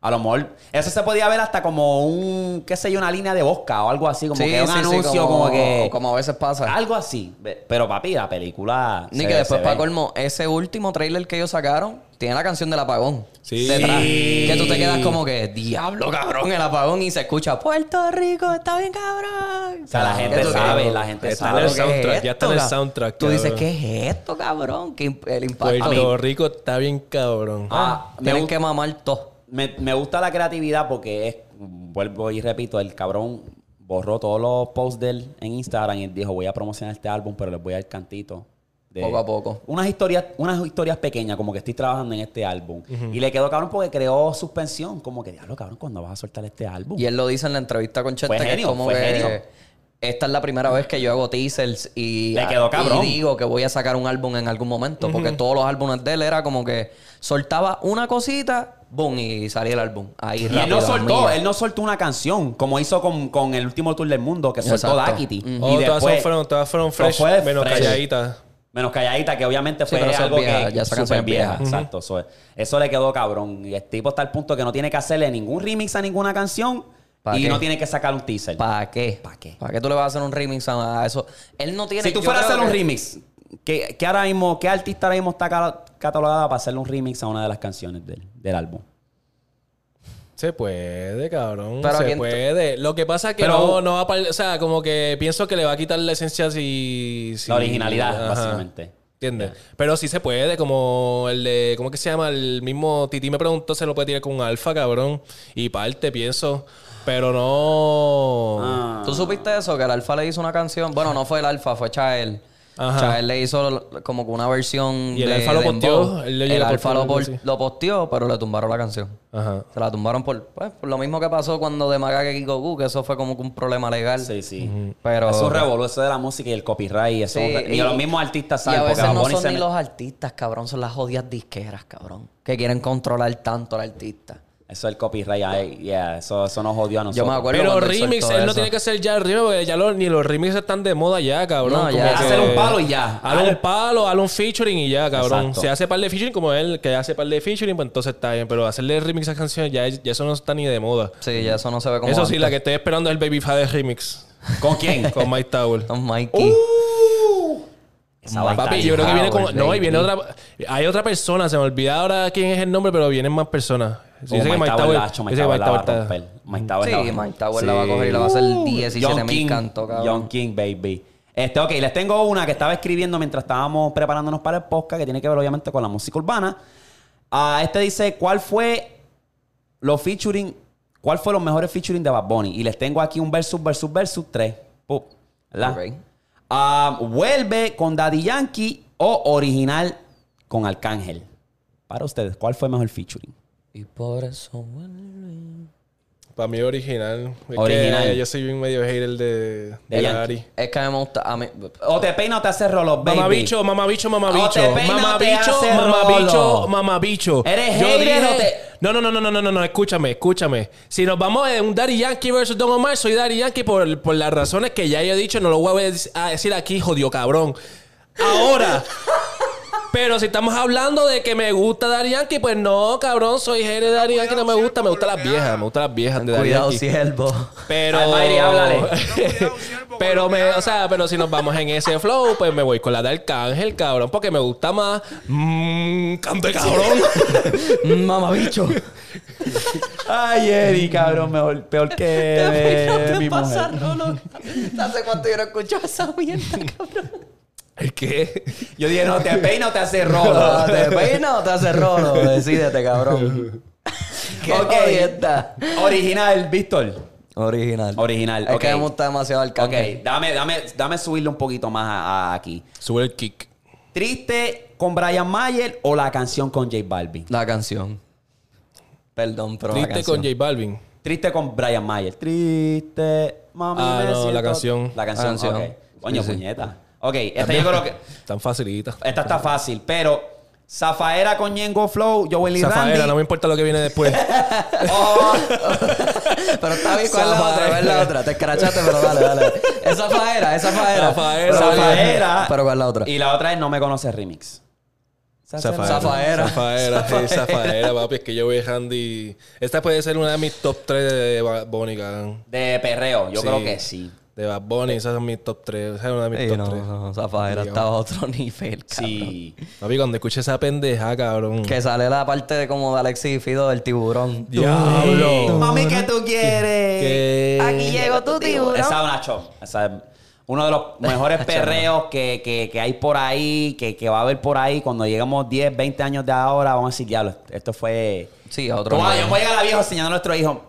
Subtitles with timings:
[0.00, 3.34] A lo mejor, eso se podía ver hasta como un, qué sé yo, una línea
[3.34, 5.88] de Bosca o algo así, como Sí, que un sí, sí, anuncio, como, que...
[5.90, 6.72] Como a veces pasa.
[6.72, 7.34] Algo así.
[7.66, 9.08] Pero papi, la película...
[9.10, 12.44] Ni se que ve- después, para colmo, ese último trailer que ellos sacaron tiene la
[12.44, 13.26] canción del apagón.
[13.42, 13.66] Sí.
[13.66, 14.00] Detrás.
[14.02, 17.02] Que tú te quedas como que, diablo, cabrón, el apagón.
[17.02, 19.82] Y se escucha, Puerto Rico, está bien, cabrón.
[19.84, 21.60] O sea, la gente Que sabe, la gente Está sabe.
[21.62, 23.52] en el ¿Qué es soundtrack, ya está en el soundtrack, Tú dices.
[23.54, 24.94] ¿qué es esto, cabrón?
[24.94, 25.76] Que el impacto.
[25.84, 27.66] Puerto Rico está bien cabrón.
[27.72, 29.37] Ah, Tienen gusta- que mamar todo.
[29.50, 33.42] Me, me gusta la creatividad porque es, vuelvo y repito, el cabrón
[33.78, 37.08] borró todos los posts de él en Instagram y él dijo, voy a promocionar este
[37.08, 38.44] álbum, pero les voy a dar cantito.
[38.90, 39.62] de- Poco a poco.
[39.66, 42.82] Unas historias, unas historias pequeñas, como que estoy trabajando en este álbum.
[43.12, 46.44] Y le quedó cabrón porque creó suspensión, como que, diablo, cabrón, ¿cuándo vas a soltar
[46.44, 46.98] este álbum?
[46.98, 48.94] Y él lo dice en la entrevista con Chente, Fue que genio, es como fue
[48.94, 49.28] que genio.
[50.00, 53.04] esta es la primera vez que yo hago teasers y, Le quedó cabrón.
[53.04, 55.10] y digo que voy a sacar un álbum en algún momento.
[55.10, 59.74] Porque todos los álbumes de él era como que soltaba una cosita, boom, y salía
[59.74, 60.08] el álbum.
[60.18, 61.36] Ahí Y él no soltó, mía.
[61.36, 64.62] él no soltó una canción, como hizo con, con el último tour del mundo, que
[64.62, 64.94] soltó.
[64.96, 65.40] Daquiti.
[65.44, 65.62] Mm.
[65.62, 67.78] Oh, Y todas, después, son fueron, todas fueron fresh, fue menos fresh.
[67.78, 68.36] calladitas.
[68.70, 71.56] Menos calladita, que obviamente Sí, fue pero algo vieja, que ya súper vieja.
[71.56, 71.64] vieja.
[71.64, 71.98] Exacto.
[71.98, 72.24] Eso,
[72.54, 73.64] eso le quedó cabrón.
[73.64, 76.32] Y el tipo está al punto que no tiene que hacerle ningún remix a ninguna
[76.34, 76.84] canción
[77.22, 77.48] ¿Pa y qué?
[77.48, 78.56] no tiene que sacar un teaser.
[78.58, 79.18] ¿Para qué?
[79.22, 79.56] ¿Pa qué?
[79.58, 81.26] ¿Para qué tú le vas a hacer un remix a eso?
[81.56, 82.02] Él no tiene...
[82.04, 83.18] si tú fueras a hacer un que- remix,
[83.64, 87.22] ¿qué, qué ahora mismo, qué artista ahora mismo está ca- catalogada para hacerle un remix
[87.22, 88.80] a una de las canciones del, del álbum?
[90.34, 91.80] Se puede, cabrón.
[91.82, 92.76] Pero se ¿quién- puede.
[92.76, 94.20] Lo que pasa es que Pero- no, no va a...
[94.30, 97.34] O sea, como que pienso que le va a quitar la esencia si...
[97.36, 98.28] si- La originalidad, Ajá.
[98.28, 98.92] básicamente.
[99.14, 99.50] ¿Entiendes?
[99.76, 101.74] Pero sí se puede, como el de...
[101.76, 102.28] ¿Cómo que se llama?
[102.28, 105.20] El mismo Titi me preguntó, se lo puede tirar con un alfa, cabrón.
[105.56, 106.66] Y parte, pienso.
[107.04, 108.58] Pero no...
[108.62, 109.02] Ah.
[109.04, 109.76] ¿Tú supiste eso?
[109.76, 110.92] Que el Alfa le hizo una canción.
[110.92, 112.40] Bueno, no fue el Alfa, fue Chael.
[112.78, 112.96] Ajá.
[112.96, 114.94] O sea, él le hizo como que una versión.
[115.16, 117.14] Y el de Alfa lo posteó, él le El llega a Alfa lo, postear algo
[117.14, 117.40] por- así.
[117.44, 119.08] lo posteó, pero le tumbaron la canción.
[119.32, 119.64] Ajá.
[119.74, 121.98] Se la tumbaron por, pues, por lo mismo que pasó cuando de
[122.38, 124.20] y Goku, que eso fue como que un problema legal.
[124.20, 124.94] Sí, sí.
[125.02, 125.30] Pero.
[125.30, 127.16] Es un revolú eso de la música y el copyright.
[127.18, 128.80] y Eso, Sí, ni y- los mismos artistas Y saben.
[128.80, 132.28] a porque veces no son ni me- los artistas, cabrón, son las jodidas disqueras, cabrón.
[132.42, 134.40] Que quieren controlar tanto al artista.
[134.68, 135.42] Eso es el copyright.
[135.44, 137.26] ay, yeah, eso, eso nos jodió a nosotros.
[137.26, 138.54] Yo me acuerdo Pero cuando él remix, soltó él no eso.
[138.56, 141.20] tiene que hacer ya el remix, porque ya lo- ni los remixes están de moda
[141.20, 141.72] ya, cabrón.
[141.72, 142.08] No, Como ya.
[142.10, 143.18] que- Hacer un palo y ya.
[143.22, 145.38] Hazle un palo, hazle un featuring y ya, cabrón.
[145.46, 145.60] Exacto.
[145.62, 148.34] Si hace par de featuring como él, que hace par de featuring, pues entonces está
[148.34, 148.46] bien.
[148.46, 151.12] Pero hacerle remix a canciones, ya, ya eso no está ni de moda.
[151.20, 152.40] Sí, ya eso no se ve como Eso sí, antes.
[152.42, 154.26] la que estoy esperando es el Baby Fade remix.
[154.60, 155.10] ¿Con quién?
[155.10, 155.86] con Mike Tower.
[155.86, 156.54] Don Mikey.
[158.30, 159.56] Esa Papi, yo creo que viene con...
[159.56, 160.16] No, y viene otra...
[160.68, 163.98] Hay otra persona, se me olvida ahora quién es el nombre, pero vienen más personas.
[164.24, 166.24] Sí, Oh, dice que Mike Tower la va a Tower está- romper.
[166.44, 169.06] Mike Tower Sí, Mike Tower la va a coger y la va a hacer 17
[169.06, 170.06] John mil King, cantos, cabrón.
[170.06, 171.04] John King, baby.
[171.34, 175.04] Este, ok, les tengo una que estaba escribiendo mientras estábamos preparándonos para el podcast, que
[175.04, 176.56] tiene que ver obviamente con la música urbana.
[177.30, 178.96] Ah, este dice, ¿cuál fue
[179.80, 180.52] los featuring,
[181.00, 182.56] cuál fue los mejores featuring de Bad Bunny?
[182.56, 184.54] Y les tengo aquí un versus, versus, versus, tres.
[184.86, 185.04] Pup,
[185.52, 185.72] ¿verdad?
[185.78, 185.94] Ok.
[186.50, 189.98] Ah, vuelve con Daddy Yankee o original
[190.48, 191.22] con Arcángel.
[191.86, 193.34] Para ustedes, ¿cuál fue mejor featuring?
[193.72, 195.68] Y por eso vuelve.
[196.38, 197.34] Para mí original.
[197.50, 198.04] Es Original.
[198.04, 200.44] Que yo soy un medio hater de, de, Dari.
[200.56, 201.20] Es que me gusta.
[201.22, 201.46] A mí,
[201.80, 203.16] O te peina o te hace rolos, baby.
[203.16, 204.44] Mamabicho, mamabicho, mamabicho.
[204.46, 207.42] O te peina, Mamabicho, te hace mamabicho, mamabicho.
[207.44, 210.12] ¿Eres Yo hater dije- o te- No, no, no, no, no, no, no, no, escúchame,
[210.12, 210.70] escúchame.
[210.86, 214.14] Si nos vamos en un Daddy Yankee versus Don Omar, soy Daddy Yankee por, por
[214.14, 217.52] las razones que ya yo he dicho, no lo voy a decir aquí, jodido cabrón.
[218.16, 218.84] Ahora.
[219.92, 223.84] Pero si estamos hablando de que me gusta Daddy Yankee, pues no, cabrón, soy hater
[223.84, 226.32] de Daddy Yankee, no me gusta, me gustan las viejas, me gustan las viejas de
[226.32, 226.78] Daddy cuidado, Yankee.
[226.78, 227.50] siervo.
[227.66, 227.98] Pero.
[227.98, 228.86] Ay, Mayri, háblale.
[229.98, 232.92] pero me, o sea, pero si nos vamos en ese flow, pues me voy con
[232.92, 235.02] la de Arcángel, cabrón, porque me gusta más.
[235.26, 236.98] Mmm, cante cabrón.
[238.06, 238.68] Mamá bicho.
[240.08, 243.70] Ay, Eddie, cabrón, mejor, peor que mi mujer.
[244.78, 247.37] ¿Hace cuánto yo no escucho esa mierda, cabrón?
[247.78, 248.44] ¿El qué?
[248.76, 250.64] Yo dije, no, te peina o te hace No, rolo.
[250.66, 252.14] ¿Te peina o te hace rolo?
[252.14, 253.62] Decídete, cabrón.
[254.44, 254.72] ¿Qué Ok.
[254.72, 255.56] jodienda?
[255.82, 256.94] Original, Víctor.
[257.34, 257.94] Original.
[257.96, 258.60] Original, Es ok.
[258.60, 260.00] que me gusta demasiado el Ok, cante.
[260.04, 262.64] dame, dame, dame subirle un poquito más a- a aquí.
[262.78, 263.48] Sube el kick.
[263.92, 267.26] ¿Triste con Brian Mayer o la canción con J Balvin?
[267.28, 268.00] La canción.
[269.14, 270.16] Perdón, pero la Triste canción.
[270.16, 270.78] con J Balvin.
[271.02, 272.14] Triste con Brian Mayer.
[272.14, 273.80] Triste, mami.
[273.82, 274.92] Ah, me no, la siento- canción.
[274.96, 275.56] La canción, La canción.
[275.56, 275.72] ok.
[276.02, 276.34] Coño, Sí, sí.
[276.34, 276.76] puñeta.
[277.00, 277.94] Ok, esta yo creo que...
[278.26, 278.96] Tan facilita.
[279.04, 280.36] Esta está fácil, pero...
[280.70, 283.08] Zafaera con Ñengo Flow, Joel y Zafaera, Randy.
[283.08, 284.12] no me importa lo que viene después.
[284.92, 285.32] Oh,
[286.60, 287.66] Pero está bien, ¿cuál es la otra?
[287.68, 288.22] ¿Cuál es la otra?
[288.24, 289.52] Te escrachaste, pero dale, dale.
[289.82, 291.08] Esa faera, esa faera.
[291.08, 291.52] Zafaera.
[291.58, 292.44] Pero- Zafaera.
[292.48, 293.08] Pero ¿cuál es la otra?
[293.08, 294.62] Y la otra es No Me Conoce Remix.
[295.46, 295.86] Zafaera.
[296.00, 296.48] Zafaera.
[296.48, 298.14] Zafaera, sí, Zafaera, papi.
[298.16, 299.36] Es que yo voy Randy.
[299.60, 302.44] Esta puede ser una de mis top 3 de cabrón.
[302.46, 303.46] De perreo, yo Sí.
[303.46, 304.12] creo que sí.
[304.38, 305.96] De Bad Bunny, esas son mis top 3.
[305.96, 306.82] Esa es una de mis Sí, top no, 3.
[306.84, 309.08] no, esa faera estaba a otro nivel, cabrón.
[309.10, 309.56] Sí.
[309.80, 311.64] Papi, cuando escuché esa pendeja, cabrón.
[311.64, 314.46] Que sale la parte de como de Alexis y Fido del tiburón.
[314.48, 315.58] Diablo.
[315.58, 317.02] Mami, ¿qué tú quieres?
[317.02, 317.60] ¿Qué?
[317.60, 318.76] Aquí llegó tu tiburón.
[318.76, 319.40] Esa es una show.
[319.60, 319.92] Esa es
[320.46, 324.22] uno de los mejores perreos que, que, que hay por ahí, que, que va a
[324.22, 324.82] haber por ahí.
[324.82, 328.28] Cuando lleguemos 10, 20 años de ahora, vamos a decir, diablo, esto fue...
[328.50, 330.62] Sí, a otro Como, yo voy a llegar a la vieja enseñando a nuestro hijo.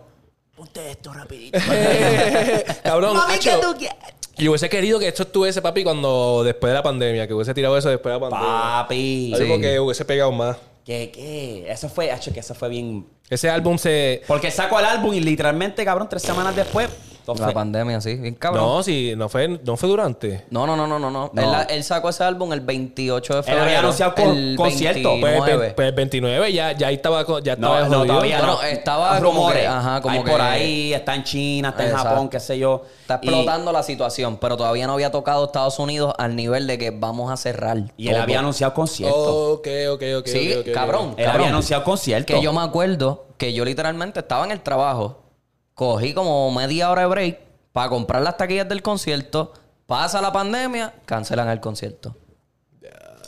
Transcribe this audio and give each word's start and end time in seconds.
Ponte 0.60 0.90
esto 0.90 1.10
rapidito. 1.14 1.58
cabrón, 2.82 3.16
Mami, 3.16 3.38
¿qué 3.38 3.52
tú 3.62 3.74
quieres? 3.78 3.96
Y 4.36 4.46
hubiese 4.46 4.68
querido 4.68 4.98
que 4.98 5.08
esto 5.08 5.22
estuviese, 5.22 5.62
papi, 5.62 5.82
cuando 5.84 6.42
después 6.44 6.70
de 6.70 6.74
la 6.74 6.82
pandemia. 6.82 7.26
Que 7.26 7.32
hubiese 7.32 7.54
tirado 7.54 7.78
eso 7.78 7.88
después 7.88 8.12
de 8.14 8.20
la 8.20 8.28
pandemia. 8.28 8.56
Papi. 8.82 9.32
Algo 9.36 9.54
Sí. 9.54 9.60
que 9.62 9.80
hubiese 9.80 10.04
pegado 10.04 10.32
más. 10.32 10.58
¿Qué, 10.84 11.10
qué? 11.14 11.64
Eso 11.66 11.88
fue, 11.88 12.12
hacho, 12.12 12.30
que 12.30 12.40
eso 12.40 12.54
fue 12.54 12.68
bien... 12.68 13.06
Ese 13.30 13.48
álbum 13.48 13.78
se... 13.78 14.20
Porque 14.26 14.50
sacó 14.50 14.78
el 14.80 14.84
álbum 14.84 15.14
y 15.14 15.20
literalmente, 15.20 15.82
cabrón, 15.82 16.10
tres 16.10 16.20
semanas 16.20 16.54
después... 16.54 16.90
La 17.38 17.52
pandemia, 17.52 18.00
sí. 18.00 18.14
Bien 18.16 18.34
cabrón. 18.34 18.64
No, 18.64 18.82
sí, 18.82 19.14
no 19.16 19.28
fue, 19.28 19.48
no 19.48 19.76
fue 19.76 19.88
durante. 19.88 20.44
No, 20.50 20.66
no, 20.66 20.76
no, 20.76 20.86
no, 20.86 20.98
no. 20.98 21.10
no. 21.10 21.30
Él, 21.34 21.66
él 21.70 21.84
sacó 21.84 22.08
ese 22.08 22.24
álbum 22.24 22.52
el 22.52 22.60
28 22.60 23.32
de 23.34 23.38
Él 23.38 23.44
febrero. 23.44 23.64
había 23.64 23.78
anunciado 23.80 24.14
con- 24.14 24.36
el 24.36 24.56
concierto. 24.56 25.10
Pues, 25.20 25.32
29. 25.32 25.58
pues, 25.58 25.74
pues 25.74 25.88
el 25.88 25.94
29 25.94 26.52
ya, 26.52 26.72
ya 26.72 26.86
ahí 26.88 26.94
estaba, 26.96 27.24
ya 27.42 27.52
estaba 27.54 27.80
No, 27.82 27.88
no, 27.88 28.06
todavía 28.06 28.38
no. 28.40 28.56
Bueno, 28.56 28.62
estaba 28.62 29.20
como 29.20 29.50
que- 29.50 29.66
ajá, 29.66 30.00
como 30.00 30.18
Hay 30.18 30.24
que- 30.24 30.30
por 30.30 30.40
ahí, 30.40 30.92
está 30.92 31.14
en 31.14 31.24
China, 31.24 31.68
está 31.70 31.82
en 31.84 31.88
Exacto. 31.90 32.08
Japón, 32.10 32.28
qué 32.28 32.40
sé 32.40 32.58
yo. 32.58 32.82
Está 33.02 33.20
Y- 33.22 33.28
explotando 33.28 33.72
la 33.72 33.82
situación, 33.82 34.38
pero 34.38 34.56
todavía 34.56 34.86
no 34.86 34.94
había 34.94 35.10
tocado 35.10 35.44
Estados 35.46 35.78
Unidos 35.78 36.14
al 36.18 36.36
nivel 36.36 36.66
de 36.66 36.78
que 36.78 36.90
vamos 36.90 37.30
a 37.30 37.36
cerrar. 37.36 37.78
Y, 37.96 38.08
él 38.08 38.14
todo. 38.14 38.22
había 38.22 38.38
anunciado 38.40 38.74
concierto. 38.74 39.52
Ok, 39.54 39.68
ok, 39.92 40.02
ok. 40.18 40.26
Sí, 40.26 40.54
cabrón. 40.74 41.14
él 41.16 41.24
cabrón. 41.24 41.34
había 41.34 41.48
anunciado 41.48 41.84
concierto. 41.84 42.34
Que 42.34 42.42
yo 42.42 42.52
me 42.52 42.60
acuerdo 42.62 43.26
que 43.36 43.52
yo 43.52 43.64
literalmente 43.64 44.20
estaba 44.20 44.44
en 44.44 44.50
el 44.50 44.60
trabajo, 44.60 45.19
cogí 45.80 46.12
como 46.12 46.50
media 46.50 46.90
hora 46.90 47.00
de 47.00 47.06
break 47.08 47.38
para 47.72 47.88
comprar 47.88 48.20
las 48.20 48.36
taquillas 48.36 48.68
del 48.68 48.82
concierto, 48.82 49.54
pasa 49.86 50.20
la 50.20 50.30
pandemia, 50.30 50.92
cancelan 51.06 51.48
el 51.48 51.58
concierto. 51.58 52.14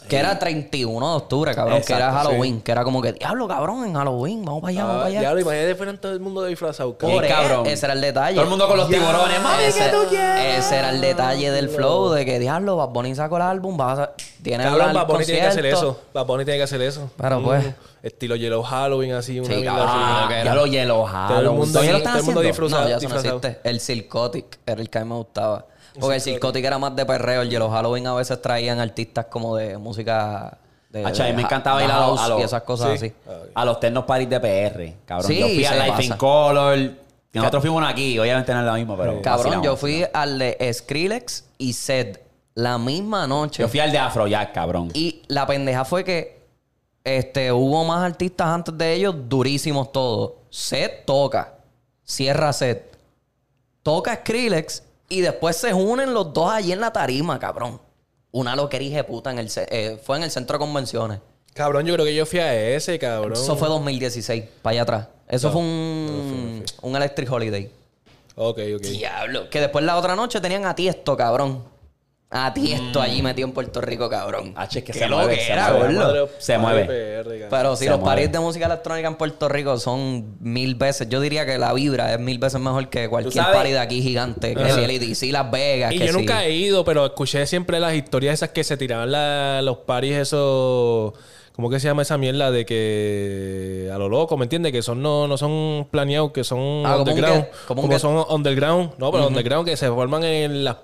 Que 0.06 0.18
era 0.18 0.38
31 0.38 1.08
de 1.10 1.16
octubre, 1.16 1.54
cabrón, 1.54 1.80
que 1.86 1.94
era 1.94 2.12
Halloween, 2.12 2.60
que 2.60 2.70
era 2.72 2.84
como 2.84 3.00
que, 3.00 3.14
diablo, 3.14 3.48
cabrón, 3.48 3.86
en 3.86 3.94
Halloween, 3.94 4.44
vamos 4.44 4.60
para 4.60 4.70
allá, 4.70 4.82
vamos 4.84 4.96
Ah, 4.96 4.98
para 5.04 5.08
allá. 5.08 5.22
ya 5.22 5.32
lo 5.32 5.40
imagínate, 5.40 5.74
fueran 5.76 5.96
todo 5.98 6.12
el 6.12 6.20
mundo 6.20 6.44
disfrazado, 6.44 6.94
cabrón. 6.98 7.66
Ese 7.66 7.86
era 7.86 7.94
el 7.94 8.02
detalle. 8.02 8.34
Todo 8.34 8.44
el 8.44 8.50
mundo 8.50 8.68
con 8.68 8.76
los 8.76 8.88
tiburones. 8.90 9.40
Mami, 9.42 9.62
ese, 9.64 9.78
¿qué 9.84 9.88
tú 9.88 10.08
quieres? 10.10 10.58
ese 10.66 10.76
era 10.76 10.90
el 10.90 11.00
detalle 11.00 11.50
del 11.52 11.70
flow, 11.70 12.10
de 12.10 12.26
que, 12.26 12.38
diablo, 12.38 12.76
Bad 12.76 12.88
Bunny 12.90 13.14
sacó 13.14 13.36
el 13.36 13.42
álbum, 13.44 13.78
vas 13.78 13.98
a... 13.98 14.12
Tiene 14.42 14.64
Cabrón, 14.64 14.88
el 14.90 14.94
Bad 14.94 15.06
Bunny 15.06 15.24
tiene 15.24 15.40
que 15.40 15.46
hacer 15.46 15.64
eso. 15.64 16.00
Bad 16.12 16.26
Bunny 16.26 16.44
tiene 16.44 16.58
que 16.58 16.64
hacer 16.64 16.82
eso. 16.82 17.10
Pero, 17.16 17.42
pues. 17.42 17.64
Estilo 18.02 18.34
Yellow 18.36 18.62
Halloween, 18.62 19.12
así. 19.12 19.38
Una 19.38 19.48
Sí, 19.48 19.60
mierda 19.60 19.76
cabrón. 19.78 19.88
así. 19.88 20.34
Ah, 20.34 20.42
que 20.42 20.50
lo 20.54 20.66
hielo 20.66 20.94
Todo 21.28 21.40
el 21.40 21.50
mundo- 21.50 21.66
¿Todavía 21.66 21.92
lo 21.92 21.96
sí, 21.98 22.02
están 22.02 22.12
todo 22.12 22.18
el 22.18 22.24
mundo 22.24 22.68
No, 22.68 22.88
ya 22.88 23.08
no 23.08 23.14
existe. 23.16 23.60
El 23.64 23.80
Silcotic 23.80 24.58
era 24.66 24.80
el 24.80 24.90
que 24.90 24.98
a 24.98 25.04
mí 25.04 25.08
me 25.10 25.16
gustaba. 25.16 25.66
Porque 26.00 26.16
el 26.16 26.20
Circotic 26.22 26.64
era 26.64 26.78
más 26.78 26.96
de 26.96 27.04
perreo. 27.06 27.42
El 27.42 27.50
Yellow 27.50 27.70
Halloween 27.70 28.06
a 28.06 28.14
veces 28.14 28.40
traían 28.42 28.80
artistas 28.80 29.26
como 29.26 29.56
de 29.56 29.76
música... 29.78 30.58
De, 30.90 31.04
a 31.06 31.08
mí 31.10 31.16
de 31.16 31.32
me 31.32 31.42
encantaba 31.42 31.82
ir 31.82 31.90
a 31.90 31.96
los- 32.00 32.06
house 32.18 32.20
a 32.20 32.28
los- 32.28 32.40
y 32.40 32.42
esas 32.42 32.62
cosas 32.62 32.98
Sí. 33.00 33.06
así. 33.06 33.14
A 33.54 33.64
los 33.64 33.78
Techno 33.80 34.04
Parties 34.04 34.28
de 34.30 34.40
PR, 34.40 34.94
cabrón. 35.06 35.26
Sí, 35.28 35.38
yo 35.38 35.46
fui 35.46 35.64
a 35.64 35.86
Life 35.86 36.04
in 36.04 36.12
Color. 36.16 36.78
Nosotros 37.34 37.62
fuimos 37.62 37.82
aquí, 37.88 38.18
obviamente 38.18 38.52
no 38.52 38.60
es 38.60 38.66
lo 38.66 38.74
mismo, 38.74 38.96
pero. 38.96 39.22
Cabrón, 39.22 39.62
yo 39.62 39.76
fui 39.76 40.04
al 40.12 40.38
de 40.38 40.70
Skrillex 40.74 41.44
y 41.56 41.72
Zed 41.72 42.18
la 42.54 42.76
misma 42.76 43.26
noche. 43.26 43.62
Yo 43.62 43.68
fui 43.68 43.80
al 43.80 43.90
de 43.90 43.98
Afrojack, 43.98 44.52
cabrón. 44.52 44.90
Y 44.92 45.22
la 45.28 45.46
pendeja 45.46 45.86
fue 45.86 46.04
que 46.04 46.41
este, 47.04 47.52
hubo 47.52 47.84
más 47.84 48.04
artistas 48.04 48.46
antes 48.46 48.76
de 48.76 48.94
ellos, 48.94 49.14
durísimos 49.28 49.92
todos. 49.92 50.32
Set 50.50 51.04
toca, 51.04 51.54
cierra 52.04 52.52
set, 52.52 52.96
toca 53.82 54.16
Skrillex 54.16 54.82
y 55.08 55.20
después 55.20 55.56
se 55.56 55.74
unen 55.74 56.14
los 56.14 56.32
dos 56.32 56.50
allí 56.50 56.72
en 56.72 56.80
la 56.80 56.92
tarima, 56.92 57.38
cabrón. 57.38 57.80
Una 58.30 58.56
loquería 58.56 58.96
de 58.96 59.04
puta 59.04 59.30
en 59.30 59.38
el 59.38 59.50
eh, 59.56 60.00
fue 60.02 60.16
en 60.16 60.22
el 60.22 60.30
centro 60.30 60.58
de 60.58 60.64
convenciones. 60.64 61.18
Cabrón, 61.54 61.84
yo 61.84 61.92
creo 61.94 62.06
que 62.06 62.14
yo 62.14 62.24
fui 62.24 62.38
a 62.38 62.54
ese, 62.54 62.98
cabrón. 62.98 63.34
Eso 63.34 63.56
fue 63.56 63.68
2016, 63.68 64.44
para 64.62 64.72
allá 64.72 64.82
atrás. 64.82 65.08
Eso 65.28 65.50
fue 65.50 65.60
un, 65.60 66.64
un 66.80 66.96
Electric 66.96 67.30
Holiday. 67.30 67.70
Ok, 68.36 68.58
ok. 68.76 68.82
Diablo. 68.82 69.50
Que 69.50 69.60
después 69.60 69.84
la 69.84 69.96
otra 69.96 70.16
noche 70.16 70.40
tenían 70.40 70.64
a 70.64 70.74
Tiesto, 70.74 71.16
cabrón. 71.16 71.62
A 72.34 72.54
Tiesto 72.54 73.00
allí 73.02 73.20
metido 73.20 73.46
en 73.46 73.52
Puerto 73.52 73.80
Rico, 73.82 74.08
cabrón. 74.08 74.54
Hacho, 74.56 74.78
es 74.78 74.84
que 74.86 74.94
se 74.94 75.06
mueve, 75.06 75.36
se 75.38 75.54
mueve. 75.54 76.28
Se 76.38 76.56
mueve. 76.58 77.46
Pero 77.50 77.76
sí, 77.76 77.84
Se 77.84 77.90
los 77.90 78.00
paris 78.00 78.32
de 78.32 78.40
música 78.40 78.64
electrónica 78.66 79.06
en 79.08 79.16
Puerto 79.16 79.50
Rico 79.50 79.76
son 79.78 80.36
mil 80.40 80.74
veces. 80.74 81.08
Yo 81.10 81.20
diría 81.20 81.44
que 81.44 81.58
la 81.58 81.74
vibra 81.74 82.14
es 82.14 82.18
mil 82.18 82.38
veces 82.38 82.58
mejor 82.58 82.88
que 82.88 83.08
cualquier 83.08 83.44
party 83.44 83.72
de 83.72 83.78
aquí 83.78 84.00
gigante. 84.00 84.54
Que 84.54 84.70
si 84.72 84.80
el 84.80 84.90
EDC 84.90 85.30
Las 85.30 85.50
Vegas. 85.50 85.92
Y 85.92 85.98
que 85.98 86.06
yo 86.06 86.12
si- 86.14 86.18
nunca 86.20 86.44
he 86.44 86.52
ido, 86.52 86.84
pero 86.86 87.04
escuché 87.04 87.46
siempre 87.46 87.78
las 87.80 87.92
historias 87.94 88.32
esas 88.34 88.48
que 88.48 88.64
se 88.64 88.78
tiraban 88.78 89.12
la- 89.12 89.60
los 89.62 89.78
paris 89.78 90.14
esos... 90.16 91.12
¿Cómo 91.54 91.68
que 91.68 91.78
se 91.80 91.86
llama 91.88 92.00
esa 92.00 92.16
mierda 92.16 92.50
de 92.50 92.64
que 92.64 93.90
a 93.92 93.98
lo 93.98 94.08
loco, 94.08 94.38
¿me 94.38 94.44
entiendes? 94.46 94.72
Que 94.72 94.80
son 94.80 95.02
no, 95.02 95.28
no 95.28 95.36
son 95.36 95.86
planeados, 95.90 96.32
que 96.32 96.44
son 96.44 96.82
Ah, 96.86 96.92
como 96.96 97.02
un 97.02 97.08
underground. 97.10 97.44
que- 97.44 97.50
como 97.50 97.66
como 97.66 97.82
un 97.82 97.90
que- 97.90 97.98
son 97.98 98.24
underground. 98.30 98.90
No, 98.96 99.10
pero 99.12 99.26
underground 99.28 99.68
que 99.68 99.76
se 99.76 99.88
forman 99.88 100.24
en 100.24 100.64
las 100.64 100.76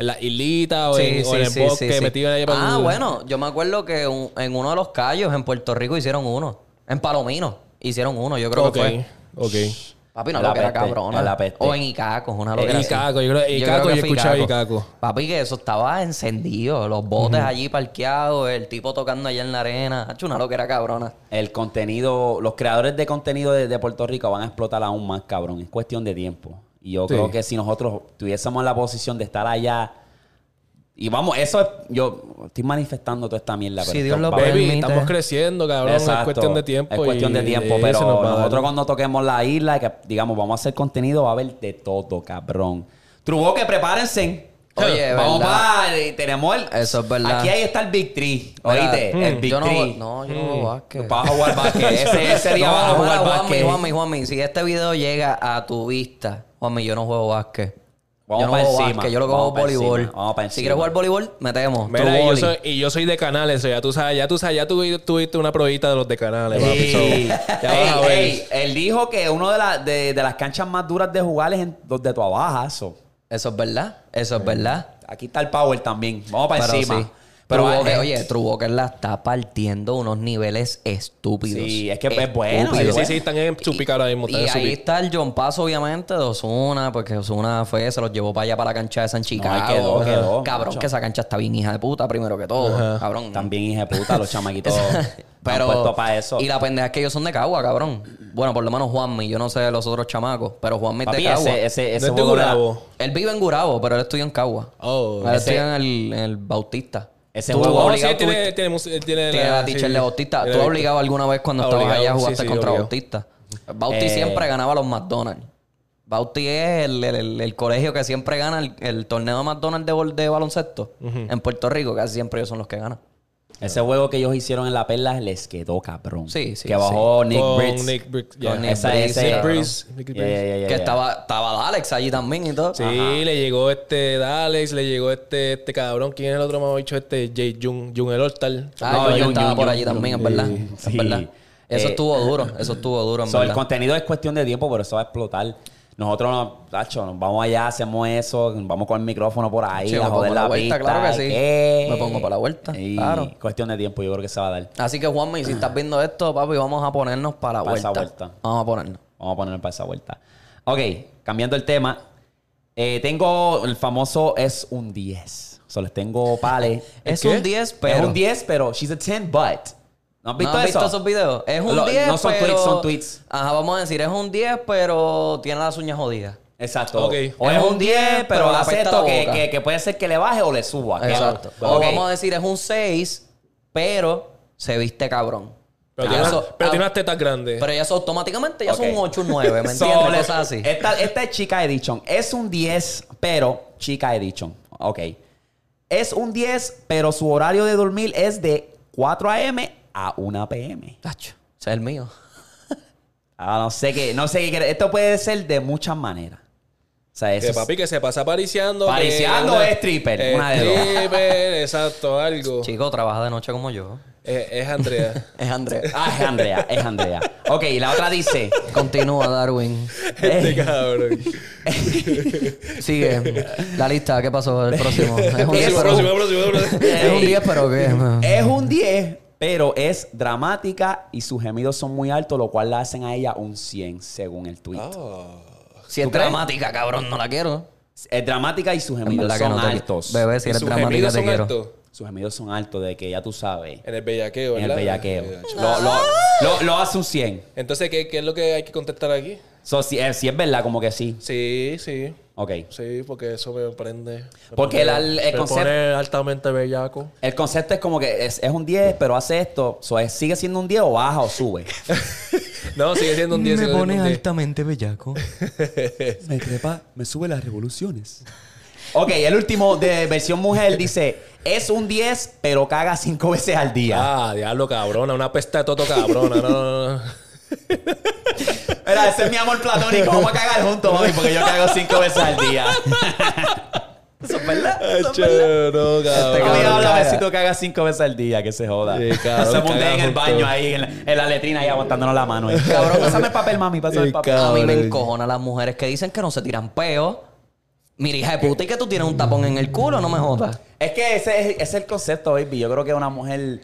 en 0.00 0.06
las 0.06 0.20
islitas 0.22 0.94
o, 0.94 0.98
en, 0.98 1.24
o 1.26 1.34
en 1.36 1.42
el 1.42 1.50
bosque 1.68 2.00
metido 2.00 2.32
ahí 2.32 2.44
para 2.46 2.74
Ah, 2.74 2.78
bueno. 2.78 3.24
Yo 3.26 3.38
me 3.38 3.46
acuerdo 3.46 3.84
que 3.84 4.06
un- 4.08 4.30
en 4.36 4.56
uno 4.56 4.70
de 4.70 4.76
los 4.76 4.88
callos 4.88 5.32
en 5.34 5.44
Puerto 5.44 5.74
Rico 5.74 5.96
hicieron 5.96 6.26
uno. 6.26 6.58
En 6.88 6.98
Palomino 7.00 7.58
hicieron 7.78 8.16
uno. 8.18 8.36
Yo 8.38 8.50
creo 8.50 8.64
Ok, 8.66 8.74
que 8.74 8.80
fue. 8.80 9.06
ok. 9.36 9.74
Papi, 10.12 10.30
una 10.30 10.42
La 10.42 10.52
peste, 10.52 10.72
cabrona. 10.72 11.22
la 11.22 11.36
peste. 11.36 11.56
O 11.60 11.72
en 11.72 11.82
Icacos, 11.84 12.34
una 12.36 12.56
loquera. 12.56 12.80
Icaco, 12.80 13.20
yo 13.22 13.30
creo- 13.30 13.48
Icaco, 13.48 13.88
que 13.88 13.94
yo 13.94 13.96
he 13.96 14.00
fue 14.00 14.08
escuchado 14.08 14.36
Icaco. 14.38 14.86
Papi, 14.98 15.28
que 15.28 15.40
eso 15.40 15.54
estaba 15.54 16.02
encendido. 16.02 16.88
Los 16.88 17.04
botes 17.04 17.40
allí 17.40 17.68
parqueados, 17.68 18.50
el 18.50 18.66
tipo 18.68 18.92
tocando 18.92 19.28
allá 19.28 19.42
en 19.42 19.52
la 19.52 19.60
arena. 19.60 20.06
Ha 20.08 20.12
hecho 20.14 20.26
una 20.26 20.36
loquera 20.36 20.66
cabrona. 20.66 21.12
El 21.30 21.52
contenido, 21.52 22.40
los 22.40 22.54
creadores 22.54 22.96
de 22.96 23.06
contenido 23.06 23.52
de, 23.52 23.68
de 23.68 23.78
Puerto 23.78 24.04
Rico 24.06 24.30
van 24.30 24.42
a 24.42 24.46
explotar 24.46 24.82
aún 24.82 25.06
más, 25.06 25.22
cabrón. 25.28 25.60
Es 25.60 25.68
cuestión 25.68 26.02
de 26.02 26.12
tiempo. 26.14 26.58
Y 26.80 26.92
yo 26.92 27.02
Sí. 27.06 27.14
creo 27.14 27.30
que 27.30 27.42
si 27.42 27.56
nosotros 27.56 28.02
tuviésemos 28.16 28.64
la 28.64 28.74
posición 28.74 29.18
de 29.18 29.24
estar 29.24 29.46
allá. 29.46 29.92
Y 30.96 31.08
vamos, 31.08 31.38
eso 31.38 31.60
es. 31.60 31.66
Yo 31.88 32.22
estoy 32.46 32.62
manifestando 32.64 33.26
toda 33.28 33.38
esta 33.38 33.56
mierda. 33.56 33.84
Si 33.84 33.92
pero 33.92 34.04
Dios 34.04 34.16
esto 34.16 34.30
lo 34.30 34.30
Baby, 34.30 34.42
permite. 34.44 34.74
estamos 34.80 35.04
creciendo, 35.06 35.66
cabrón. 35.68 35.94
Es 35.94 36.08
cuestión 36.24 36.54
de 36.54 36.62
tiempo. 36.62 36.94
Es 36.94 37.00
cuestión 37.00 37.30
y- 37.30 37.34
de 37.34 37.42
tiempo, 37.42 37.78
y 37.78 37.82
pero 37.82 38.00
nos 38.00 38.22
nosotros 38.38 38.60
cuando 38.62 38.84
toquemos 38.86 39.24
la 39.24 39.42
isla, 39.44 39.78
que 39.80 39.90
digamos, 40.06 40.36
vamos 40.36 40.52
a 40.52 40.60
hacer 40.60 40.74
contenido, 40.74 41.22
va 41.22 41.30
a 41.30 41.32
haber 41.32 41.58
de 41.58 41.72
todo, 41.72 42.22
cabrón. 42.22 42.84
Truboque, 43.24 43.64
prepárense. 43.64 44.49
Oye, 44.84 45.12
vamos 45.14 45.40
para. 45.42 45.92
Tenemos 46.16 46.56
el. 46.56 46.68
Eso 46.72 47.00
es 47.00 47.08
verdad. 47.08 47.38
Aquí 47.40 47.48
ahí 47.48 47.62
está 47.62 47.80
el 47.80 47.90
Big 47.90 48.14
Oíste, 48.62 49.12
mm, 49.14 49.22
el 49.22 49.36
Big 49.36 49.50
yo 49.50 49.60
no, 49.60 49.66
Tree. 49.66 49.94
no, 49.98 50.24
yo 50.26 50.34
no 50.34 50.40
juego 50.48 50.62
básquet. 50.68 51.08
Vas 51.08 51.28
a 51.28 51.32
jugar 51.32 51.56
básquet. 51.64 51.90
Ese, 51.92 52.32
ese 52.32 52.54
día 52.54 52.66
No, 52.66 52.72
vas 52.72 52.84
a 52.84 52.94
jugar 52.94 53.24
básquet. 53.24 53.62
Juanmi, 53.62 53.62
Juanmi, 53.62 53.90
Juanmi, 53.90 54.26
si 54.26 54.40
este 54.40 54.62
video 54.62 54.94
llega 54.94 55.38
a 55.40 55.66
tu 55.66 55.86
vista, 55.86 56.44
Juanmi, 56.58 56.84
yo 56.84 56.94
no 56.94 57.06
juego 57.06 57.28
básquet. 57.28 57.76
Vamos 58.26 58.42
yo 58.42 58.46
no 58.46 58.52
juego 58.52 58.70
encima. 58.70 58.96
básquet, 58.96 59.12
yo 59.12 59.18
lo 59.18 59.26
que 59.26 59.32
Vamos 59.32 59.50
juego 59.50 59.60
voleibol. 59.66 60.12
Vamos 60.14 60.54
Si 60.54 60.60
quieres 60.60 60.76
jugar 60.76 60.92
voleibol, 60.92 61.32
metemos. 61.40 61.90
Mira, 61.90 62.20
y 62.20 62.26
yo, 62.28 62.36
soy, 62.36 62.58
y 62.62 62.78
yo 62.78 62.88
soy 62.88 63.04
de 63.04 63.16
canales, 63.16 63.64
o 63.64 63.68
ya 63.68 63.80
tú 63.80 63.92
sabes, 63.92 64.16
ya 64.16 64.28
tú 64.28 64.38
sabes, 64.38 64.54
ya 64.56 64.68
tú 64.68 64.80
tuviste 65.00 65.36
una 65.36 65.50
probita 65.50 65.90
de 65.90 65.96
los 65.96 66.06
de 66.06 66.16
canales, 66.16 66.62
papi. 66.62 66.92
So, 66.92 66.98
ya 67.60 67.72
vas 67.72 67.96
a 67.96 68.00
ey, 68.02 68.08
ver. 68.08 68.18
ey, 68.18 68.42
él 68.52 68.74
dijo 68.74 69.10
que 69.10 69.28
uno 69.28 69.50
de, 69.50 69.58
la- 69.58 69.78
de, 69.78 70.14
de 70.14 70.22
las 70.22 70.36
canchas 70.36 70.68
más 70.68 70.86
duras 70.86 71.12
de 71.12 71.20
jugar 71.20 71.52
es 71.54 71.58
en 71.58 71.76
donde 71.82 72.14
tú 72.14 72.22
abajas. 72.22 72.72
Eso. 72.76 72.96
Eso 73.30 73.50
es 73.50 73.56
verdad, 73.56 73.96
eso 74.12 74.36
es 74.36 74.44
verdad. 74.44 74.88
Aquí 75.06 75.26
está 75.26 75.40
el 75.40 75.50
power 75.50 75.78
también. 75.80 76.24
Vamos 76.30 76.48
para 76.48 76.66
Pero 76.66 76.78
encima. 76.78 76.98
sí. 76.98 77.06
Pero 77.50 77.64
True 77.64 77.74
eh, 77.74 77.78
Walker, 77.78 77.98
oye, 77.98 78.24
True 78.24 78.42
Walker 78.42 78.70
la 78.70 78.86
está 78.86 79.24
partiendo 79.24 79.96
unos 79.96 80.16
niveles 80.18 80.80
estúpidos. 80.84 81.64
Sí, 81.64 81.90
es 81.90 81.98
que 81.98 82.06
es 82.06 82.32
bueno, 82.32 82.72
Sí, 82.72 82.82
es 82.82 82.94
sí, 82.94 83.06
sí, 83.06 83.16
están 83.16 83.36
en 83.36 83.56
su 83.60 83.76
pica 83.76 83.94
ahora 83.94 84.06
mismo. 84.06 84.28
Y 84.28 84.36
ahí 84.36 84.72
está 84.72 85.00
el 85.00 85.10
John 85.12 85.34
Pass, 85.34 85.58
obviamente, 85.58 86.14
de 86.14 86.20
Osuna, 86.20 86.92
porque 86.92 87.16
Osuna 87.16 87.64
fue, 87.64 87.90
se 87.90 88.00
los 88.00 88.12
llevó 88.12 88.32
para 88.32 88.44
allá, 88.44 88.56
para 88.56 88.70
la 88.70 88.74
cancha 88.74 89.02
de 89.02 89.08
San 89.08 89.24
Chicago. 89.24 89.64
ahí 89.66 89.74
quedó, 89.74 90.04
quedó, 90.04 90.44
Cabrón, 90.44 90.78
que 90.78 90.86
esa 90.86 91.00
cancha 91.00 91.22
está 91.22 91.36
bien 91.36 91.52
hija 91.56 91.72
de 91.72 91.80
puta, 91.80 92.06
primero 92.06 92.38
que 92.38 92.46
todo. 92.46 92.98
Cabrón. 93.00 93.32
También, 93.32 93.64
hija 93.64 93.84
de 93.84 93.96
puta, 93.98 94.16
los 94.16 94.30
chamaquitos. 94.30 94.72
Pero. 95.42 95.64
han 95.64 95.72
puesto 95.72 95.94
para 95.96 96.18
eso. 96.18 96.40
Y 96.40 96.46
la 96.46 96.60
pendeja 96.60 96.86
es 96.86 96.92
que 96.92 97.00
ellos 97.00 97.12
son 97.12 97.24
de 97.24 97.32
Cagua, 97.32 97.62
cabrón. 97.62 98.02
Bueno, 98.34 98.52
por 98.52 98.62
lo 98.62 98.70
menos 98.70 98.90
Juanmi. 98.90 99.26
Yo 99.26 99.38
no 99.38 99.48
sé 99.48 99.60
de 99.60 99.70
los 99.70 99.86
otros 99.86 100.06
chamacos, 100.06 100.52
pero 100.60 100.78
Juanmi 100.78 101.04
es 101.04 101.16
de 101.16 101.24
Cagua. 101.24 101.50
ese, 101.50 101.64
ese, 101.66 101.96
ese 101.96 102.06
No 102.08 102.12
es 102.12 102.16
de 102.16 102.22
Gurabo. 102.22 102.82
Él 102.98 103.10
vive 103.10 103.30
en 103.30 103.40
Gurabo, 103.40 103.80
pero 103.80 103.94
él 103.96 104.02
estudia 104.02 104.22
en 104.24 104.30
Cagua. 104.30 104.68
Oh. 104.78 105.22
él 105.24 105.28
Ese- 105.30 105.36
estudia 105.36 105.76
en 105.76 105.82
el, 105.82 106.12
en 106.12 106.18
el 106.18 106.36
Bautista. 106.36 107.08
Ese 107.32 107.52
Tú 107.52 107.58
juego- 107.60 107.80
sí, 107.82 107.86
obligado 107.88 108.10
él 108.12 108.16
tiene, 108.18 108.32
la 109.50 109.60
sí. 109.60 109.72
teacher 109.72 109.92
de 109.92 110.00
Bautista. 110.00 110.42
Tiene 110.44 110.58
¿Tú 110.58 110.64
obligado 110.64 110.98
alguna 110.98 111.26
vez 111.26 111.40
cuando 111.40 111.62
estabas 111.62 111.84
Obligado, 111.84 112.00
allá 112.02 112.12
sí, 112.12 112.18
jugaste 112.18 112.42
sí, 112.42 112.48
contra 112.48 112.70
obligado. 112.70 112.84
Bautista? 112.84 113.26
Bauti 113.74 113.96
Eh, 114.04 114.08
siempre 114.10 114.46
ganaba 114.48 114.74
los 114.74 114.86
McDonald's. 114.86 115.46
Bauti 116.06 116.46
es 116.48 116.84
el, 116.86 117.04
el- 117.04 117.14
el- 117.14 117.40
el 117.40 117.54
colegio 117.54 117.92
que 117.92 118.02
siempre 118.02 118.36
gana 118.36 118.58
el, 118.58 118.74
el 118.80 119.06
torneo 119.06 119.38
de 119.38 119.44
McDonald's 119.44 120.16
de 120.16 120.28
baloncesto 120.28 120.92
en 121.00 121.40
Puerto 121.40 121.68
Rico. 121.70 121.94
Casi 121.94 122.14
siempre 122.14 122.40
ellos 122.40 122.48
son 122.48 122.58
los 122.58 122.66
que 122.66 122.76
ganan. 122.78 122.98
Ese 123.60 123.80
juego 123.80 124.08
que 124.08 124.16
ellos 124.16 124.34
hicieron 124.34 124.66
en 124.66 124.72
la 124.74 124.86
perla 124.86 125.20
les 125.20 125.46
quedó 125.46 125.80
cabrón. 125.80 126.30
Sí, 126.30 126.56
sí, 126.56 126.66
Que 126.68 126.76
bajó 126.76 127.24
Nick 127.24 127.38
Con. 127.40 127.86
Nick 127.86 128.10
Briggs. 128.10 128.36
Con 128.36 128.42
ya. 128.42 128.56
Nick 128.56 128.70
Esa- 128.72 128.94
ese- 128.96 129.22
Nick. 129.42 129.44
Nick 129.96 130.14
Yeah, 130.14 130.26
yeah, 130.26 130.42
yeah, 130.42 130.54
Que 130.62 130.66
yeah. 130.68 130.76
estaba, 130.76 131.12
estaba 131.12 131.68
Alex 131.68 131.92
allí 131.92 132.10
también 132.10 132.46
y 132.46 132.52
todo. 132.52 132.74
Sí, 132.74 132.84
le 132.84 133.36
llegó 133.36 133.70
este 133.70 134.16
Dalex, 134.18 134.72
le 134.72 134.86
llegó 134.86 135.10
este, 135.10 135.54
este 135.54 135.72
cabrón. 135.72 136.12
¿Quién 136.12 136.30
es 136.30 136.36
el 136.36 136.40
otro 136.42 136.58
más 136.60 136.74
bicho? 136.76 136.96
Este 136.96 137.30
Jay 137.34 137.58
Jung, 137.60 137.92
Jung 137.96 138.10
el 138.12 138.20
Hortal. 138.20 138.70
Ah, 138.80 139.08
No, 139.10 139.28
estaba 139.28 139.54
por 139.54 139.68
allí 139.68 139.84
también, 139.84 140.16
es 140.16 140.22
verdad. 140.22 140.46
Sí. 140.78 140.88
Es 140.90 140.96
verdad. 140.96 141.20
Eso 141.68 141.86
Eh, 141.86 141.90
estuvo 141.90 142.18
duro, 142.18 142.48
eso 142.58 142.72
estuvo 142.72 143.00
duro, 143.04 143.22
en 143.24 143.30
So, 143.30 143.42
el 143.42 143.52
contenido 143.52 143.94
es 143.94 144.02
cuestión 144.02 144.34
de 144.34 144.44
tiempo, 144.44 144.68
pero 144.68 144.82
eso 144.82 144.96
va 144.96 145.02
a 145.02 145.04
explotar. 145.04 145.54
Nosotros, 146.00 146.30
no, 146.32 146.52
tacho, 146.70 147.04
nos 147.04 147.18
vamos 147.18 147.44
allá, 147.44 147.66
hacemos 147.66 148.08
eso, 148.08 148.54
vamos 148.56 148.86
con 148.88 148.98
el 149.00 149.06
micrófono 149.06 149.50
por 149.50 149.66
ahí, 149.66 149.90
Sí, 149.90 149.96
a 149.96 150.06
joder 150.06 150.32
la 150.32 150.42
la 150.42 150.48
vuelta, 150.48 150.76
pista. 150.76 150.90
claro 150.90 151.06
que 151.08 151.12
sí. 151.22 151.28
¿qué? 151.28 151.86
Me 151.90 151.96
pongo 151.98 152.22
para 152.22 152.30
la 152.30 152.36
vuelta, 152.38 152.72
Y 152.78 152.96
claro. 152.96 153.30
cuestión 153.38 153.68
de 153.68 153.76
tiempo, 153.76 154.02
yo 154.02 154.10
creo 154.12 154.22
que 154.22 154.28
se 154.30 154.40
va 154.40 154.46
a 154.48 154.50
dar. 154.50 154.70
Así 154.78 154.98
que, 154.98 155.06
Juanmi, 155.06 155.44
si 155.44 155.52
estás 155.52 155.74
viendo 155.74 156.00
esto, 156.00 156.32
papi, 156.34 156.56
vamos 156.56 156.82
a 156.82 156.90
ponernos 156.90 157.34
para 157.34 157.58
la 157.58 157.64
Para 157.64 157.70
vuelta. 157.72 157.90
esa 157.90 158.00
vuelta. 158.00 158.30
Vamos 158.42 158.62
a 158.62 158.64
ponernos. 158.64 158.98
Vamos 159.18 159.32
a 159.34 159.36
ponerlo 159.36 159.60
para 159.60 159.70
esa 159.70 159.84
vuelta. 159.84 160.18
Ok, 160.64 160.78
cambiando 161.22 161.54
el 161.54 161.64
tema. 161.64 161.98
eh, 162.76 162.98
tengo 163.02 163.62
el 163.66 163.76
famoso 163.76 164.34
es 164.38 164.66
un 164.70 164.94
10. 164.94 165.60
Solo 165.66 165.84
les 165.84 165.92
tengo 165.92 166.38
pales. 166.40 166.82
Es 167.04 167.20
qué? 167.20 167.28
un 167.28 167.42
10, 167.42 167.74
pero... 167.74 167.94
Es 167.98 168.04
un 168.06 168.12
10, 168.14 168.44
pero 168.46 168.72
she's 168.72 168.90
a 168.90 168.96
10, 168.96 169.30
but. 169.30 169.74
¿No 170.22 170.30
has 170.32 170.34
¿No 170.34 170.38
visto 170.38 170.56
has 170.58 170.64
eso? 170.68 170.78
visto 170.80 170.86
esos 170.86 171.04
videos? 171.04 171.44
Es 171.46 171.60
un 171.60 171.76
Lo- 171.76 171.84
10, 171.86 172.06
no 172.08 172.18
son 172.18 172.32
pero... 172.32 172.46
tweets, 172.46 172.62
son 172.64 172.82
tweets. 172.82 173.20
Ajá, 173.30 173.52
vamos 173.52 173.76
a 173.76 173.80
decir, 173.80 174.00
es 174.02 174.08
un 174.08 174.30
10, 174.30 174.60
pero 174.66 175.40
tiene 175.42 175.60
las 175.60 175.78
uñas 175.78 175.96
jodidas. 175.96 176.36
Exacto. 176.58 177.06
Ok. 177.06 177.14
O 177.38 177.50
es 177.50 177.62
un 177.62 177.78
10, 177.78 177.98
pero 177.98 178.26
pero 178.28 178.50
hace 178.50 178.82
esto 178.82 179.00
la 179.00 179.06
que, 179.06 179.30
que, 179.32 179.50
que 179.50 179.60
puede 179.62 179.78
ser 179.78 179.96
que 179.96 180.06
le 180.08 180.18
baje 180.18 180.42
o 180.42 180.52
le 180.52 180.62
suba. 180.62 181.00
Exacto. 181.08 181.50
O 181.60 181.80
vamos 181.80 182.06
a 182.06 182.10
decir, 182.10 182.34
es 182.34 182.40
un 182.42 182.58
6, 182.58 183.28
pero 183.72 184.30
se 184.56 184.76
viste 184.76 185.08
cabrón. 185.08 185.52
Pero, 185.94 186.08
Ah, 186.08 186.12
tiene, 186.12 186.28
eso- 186.28 186.38
una- 186.40 186.56
pero 186.58 186.68
ah, 186.68 186.70
tiene 186.70 186.84
unas 186.84 186.92
tetas 186.94 187.18
grandes. 187.18 187.58
Pero 187.60 187.72
ya 187.72 187.82
eso 187.82 187.94
automáticamente 187.94 188.64
ya 188.66 188.72
Ok. 188.72 188.76
son 188.78 188.90
un 188.90 188.96
8, 188.98 189.20
un 189.22 189.28
9, 189.28 189.62
¿me 189.62 189.74
So, 189.74 189.84
entiendes? 189.90 190.20
Cosas 190.26 190.36
así. 190.46 190.62
Esta, 190.64 191.00
esta 191.00 191.22
es 191.22 191.30
chica 191.30 191.64
edition. 191.64 192.02
Es 192.06 192.34
un 192.34 192.50
10, 192.50 193.06
pero 193.20 193.62
chica 193.78 194.14
edition. 194.14 194.54
Ok. 194.78 194.98
Es 195.88 196.12
un 196.12 196.30
10, 196.32 196.82
pero 196.86 197.10
su 197.10 197.30
horario 197.30 197.64
de 197.64 197.72
dormir 197.74 198.12
es 198.14 198.40
de 198.42 198.70
4 198.94 199.30
a.m. 199.30 199.74
a 199.94 200.14
1 200.16 200.48
p.m. 200.48 200.98
Tacho, 201.00 201.34
ese 201.58 201.70
es 201.70 201.74
el 201.74 201.80
mío. 201.80 202.08
Ah, 203.42 203.58
no 203.58 203.70
sé 203.70 203.94
qué, 203.94 204.12
no 204.12 204.28
sé 204.28 204.50
qué. 204.50 204.70
Esto 204.70 204.90
puede 204.90 205.16
ser 205.16 205.46
de 205.46 205.60
muchas 205.60 205.96
maneras. 205.96 206.40
sea, 207.10 207.34
eso 207.34 207.46
Que 207.46 207.50
es- 207.52 207.56
papi 207.56 207.74
que 207.74 207.86
se 207.86 207.98
pasa 207.98 208.22
pariciando. 208.22 208.84
Pariciando 208.86 209.54
o 209.54 209.60
es 209.62 209.72
stripper, 209.76 210.34
una 210.34 210.50
de 210.50 210.64
dos. 210.66 210.78
Stripper, 210.78 211.54
exacto, 211.62 212.20
algo. 212.20 212.60
Chico, 212.62 212.90
trabaja 212.90 213.24
de 213.24 213.30
noche 213.30 213.50
como 213.50 213.70
yo. 213.70 213.98
Es, 214.22 214.46
es 214.52 214.68
Andrea. 214.68 215.24
Es 215.38 215.50
Andrés. 215.50 215.90
Ah, 215.94 216.14
es 216.20 216.26
Andrea, 216.26 216.66
es 216.68 216.84
Andrea. 216.84 217.20
Ok, 217.48 217.64
la 217.78 217.92
otra 217.92 218.10
dice... 218.10 218.50
Continúa, 218.74 219.26
Darwin. 219.28 219.88
este 220.20 220.54
cabrón. 220.56 221.18
Sigue. 222.80 223.46
La 223.78 223.88
lista, 223.88 224.20
¿qué 224.20 224.30
pasó? 224.30 224.68
El 224.68 224.78
próximo. 224.78 225.18
Es 225.18 225.32
un 225.46 225.52
10, 225.52 225.68
Eso. 225.68 225.76
pero... 225.82 225.82
Próximo, 225.96 226.14
próximo, 226.14 226.42
próximo. 226.50 226.80
Es 226.82 227.10
un 227.12 227.20
10, 227.22 227.40
pero 227.46 227.70
¿qué? 227.70 228.36
Es 228.38 228.42
un 228.44 228.68
10, 228.68 229.16
pero 229.40 229.72
es 229.74 230.08
dramática 230.12 231.08
y 231.12 231.22
sus 231.22 231.42
gemidos 231.42 231.74
son 231.74 231.92
muy 231.96 232.10
altos, 232.10 232.38
lo 232.38 232.50
cual 232.50 232.68
la 232.68 232.80
hacen 232.80 233.04
a 233.04 233.14
ella 233.14 233.32
un 233.34 233.56
100, 233.56 234.02
según 234.02 234.44
el 234.44 234.60
tweet. 234.60 234.78
Si 235.88 236.02
es 236.02 236.12
dramática, 236.12 236.70
cabrón, 236.70 237.08
no 237.08 237.16
la 237.16 237.26
quiero. 237.26 237.66
Es 238.10 238.26
dramática 238.26 238.74
y 238.74 238.80
sus 238.80 238.98
gemidos 238.98 239.32
son 239.38 239.52
no 239.52 239.60
te 239.62 239.66
altos. 239.66 240.12
Bebé, 240.12 240.38
si 240.40 240.48
¿Y 240.48 240.50
eres 240.50 240.60
sus 240.60 240.68
dramática, 240.68 240.90
gemidos 240.90 241.12
te 241.14 241.18
son 241.20 241.26
quiero. 241.26 241.42
altos? 241.44 241.68
Sus 241.90 242.06
gemidos 242.06 242.34
son 242.34 242.50
altos 242.50 242.82
de 242.82 242.98
que 242.98 243.08
ya 243.08 243.22
tú 243.22 243.32
sabes. 243.32 243.80
En 243.82 243.94
el 243.94 244.02
bellaqueo, 244.02 244.58
En 244.58 244.64
el 244.64 244.76
bellaqueo. 244.76 245.24
Lo, 245.56 245.80
lo, 245.80 245.92
lo, 246.42 246.62
lo 246.62 246.76
hace 246.76 246.98
un 246.98 247.04
100. 247.04 247.42
Entonces, 247.56 247.88
¿qué, 247.88 248.08
¿qué 248.08 248.18
es 248.18 248.24
lo 248.24 248.34
que 248.34 248.52
hay 248.52 248.62
que 248.62 248.72
contestar 248.72 249.10
aquí? 249.10 249.38
So, 249.62 249.82
si, 249.82 249.98
eh, 249.98 250.12
si 250.12 250.28
es 250.28 250.36
verdad, 250.36 250.62
como 250.62 250.82
que 250.82 250.90
sí. 250.90 251.16
Sí, 251.18 251.76
sí. 251.78 252.12
Ok. 252.42 252.50
Sí, 252.70 253.02
porque 253.06 253.34
eso 253.34 253.52
me 253.52 253.68
prende. 253.72 254.24
Me 254.50 254.56
Porque 254.56 254.78
pone- 254.78 254.96
el- 254.96 255.18
el 255.18 255.32
me 255.34 255.38
concepto- 255.38 255.54
pone 255.62 255.92
altamente 255.92 256.50
bellaco. 256.50 257.10
El 257.20 257.34
concepto 257.34 257.74
es 257.74 257.80
como 257.80 258.00
que 258.00 258.24
es, 258.24 258.38
es 258.42 258.50
un 258.50 258.64
10, 258.64 258.94
pero 258.98 259.14
hace 259.14 259.40
esto. 259.40 259.78
So, 259.82 259.98
es- 259.98 260.12
¿Sigue 260.12 260.34
siendo 260.36 260.58
un 260.58 260.66
10 260.66 260.80
o 260.80 260.92
baja 260.92 261.20
o 261.20 261.28
sube? 261.28 261.66
No, 262.76 262.94
sigue 262.94 263.14
siendo 263.16 263.34
un 263.36 263.42
10. 263.44 263.58
sigue 263.58 263.66
siendo 263.68 263.82
un 263.82 263.90
10. 263.90 264.00
altamente 264.02 264.62
bellaco. 264.64 265.14
me 266.28 266.38
trepa, 266.38 266.80
me 266.94 267.04
sube 267.04 267.26
las 267.28 267.44
revoluciones. 267.44 268.22
Ok, 268.92 269.10
el 269.10 269.34
último 269.34 269.76
de 269.76 270.06
versión 270.06 270.38
mujer 270.38 270.76
dice: 270.76 271.18
Es 271.44 271.68
un 271.68 271.88
10, 271.88 272.34
pero 272.40 272.66
caga 272.68 272.96
5 272.96 273.30
veces 273.30 273.56
al 273.56 273.72
día. 273.74 273.96
Ah, 274.30 274.34
diablo, 274.34 274.66
cabrona. 274.68 275.12
Una 275.14 275.30
pesta 275.32 275.58
de 275.58 275.64
toto 275.64 275.84
cabrona. 275.84 276.36
No, 276.36 276.48
no, 276.50 276.96
no. 276.96 277.02
Mira, 278.86 279.08
ese 279.08 279.24
es 279.24 279.30
mi 279.30 279.36
amor 279.36 279.60
platónico. 279.60 280.06
Vamos 280.06 280.30
a 280.30 280.32
cagar 280.32 280.62
juntos, 280.62 280.92
mami, 280.92 281.12
porque 281.12 281.34
yo 281.34 281.40
cago 281.40 281.68
5 281.72 282.00
veces 282.00 282.18
al 282.22 282.36
día. 282.36 282.66
Eso 284.22 284.36
es 284.36 284.46
verdad. 284.46 284.82
Eso 284.98 285.10
es 285.10 285.16
verdad. 285.18 285.72
no, 285.72 285.98
Este 285.98 286.40
cabrón 286.40 286.66
háblame 286.66 287.00
caga. 287.00 287.10
si 287.10 287.18
tú 287.18 287.30
cagas 287.32 287.58
5 287.58 287.84
veces 287.84 288.00
al 288.02 288.16
día, 288.16 288.42
que 288.42 288.52
se 288.52 288.66
joda. 288.68 288.98
Sí, 288.98 289.08
cabrón, 289.22 289.48
Hacemos 289.48 289.70
un 289.70 289.76
día 289.78 289.90
en 289.94 289.96
caga 289.96 290.04
el 290.08 290.14
baño 290.14 290.46
ahí, 290.46 290.74
en 290.74 290.80
la, 290.82 290.88
en 291.06 291.16
la 291.16 291.26
letrina, 291.26 291.60
ahí 291.60 291.68
aguantándonos 291.68 292.14
la 292.14 292.26
mano. 292.26 292.48
ahí. 292.48 292.58
Cabrón, 292.68 292.98
pásame 293.00 293.26
el 293.28 293.32
papel, 293.32 293.58
mami, 293.58 293.80
pásame 293.80 294.06
el 294.06 294.12
papel. 294.12 294.36
A 294.36 294.52
mí 294.52 294.64
me 294.64 294.74
encojona 294.74 295.26
las 295.26 295.40
mujeres 295.40 295.76
que 295.76 295.86
dicen 295.86 296.10
que 296.10 296.20
no 296.20 296.30
se 296.30 296.42
tiran 296.42 296.68
peo. 296.70 297.24
Mira, 297.96 298.16
hija 298.18 298.32
de 298.36 298.38
puta, 298.46 298.64
y 298.64 298.66
que 298.66 298.76
tú 298.76 298.86
tienes 298.86 299.06
un 299.06 299.16
tapón 299.16 299.44
en 299.44 299.58
el 299.58 299.70
culo, 299.70 300.00
no 300.00 300.08
me 300.08 300.18
jodas. 300.18 300.58
Es 300.78 300.92
que 300.92 301.16
ese 301.16 301.38
es, 301.40 301.46
ese 301.56 301.62
es 301.62 301.74
el 301.74 301.86
concepto, 301.86 302.32
baby. 302.32 302.58
Yo 302.58 302.70
creo 302.70 302.84
que 302.84 302.94
una 302.94 303.10
mujer 303.10 303.60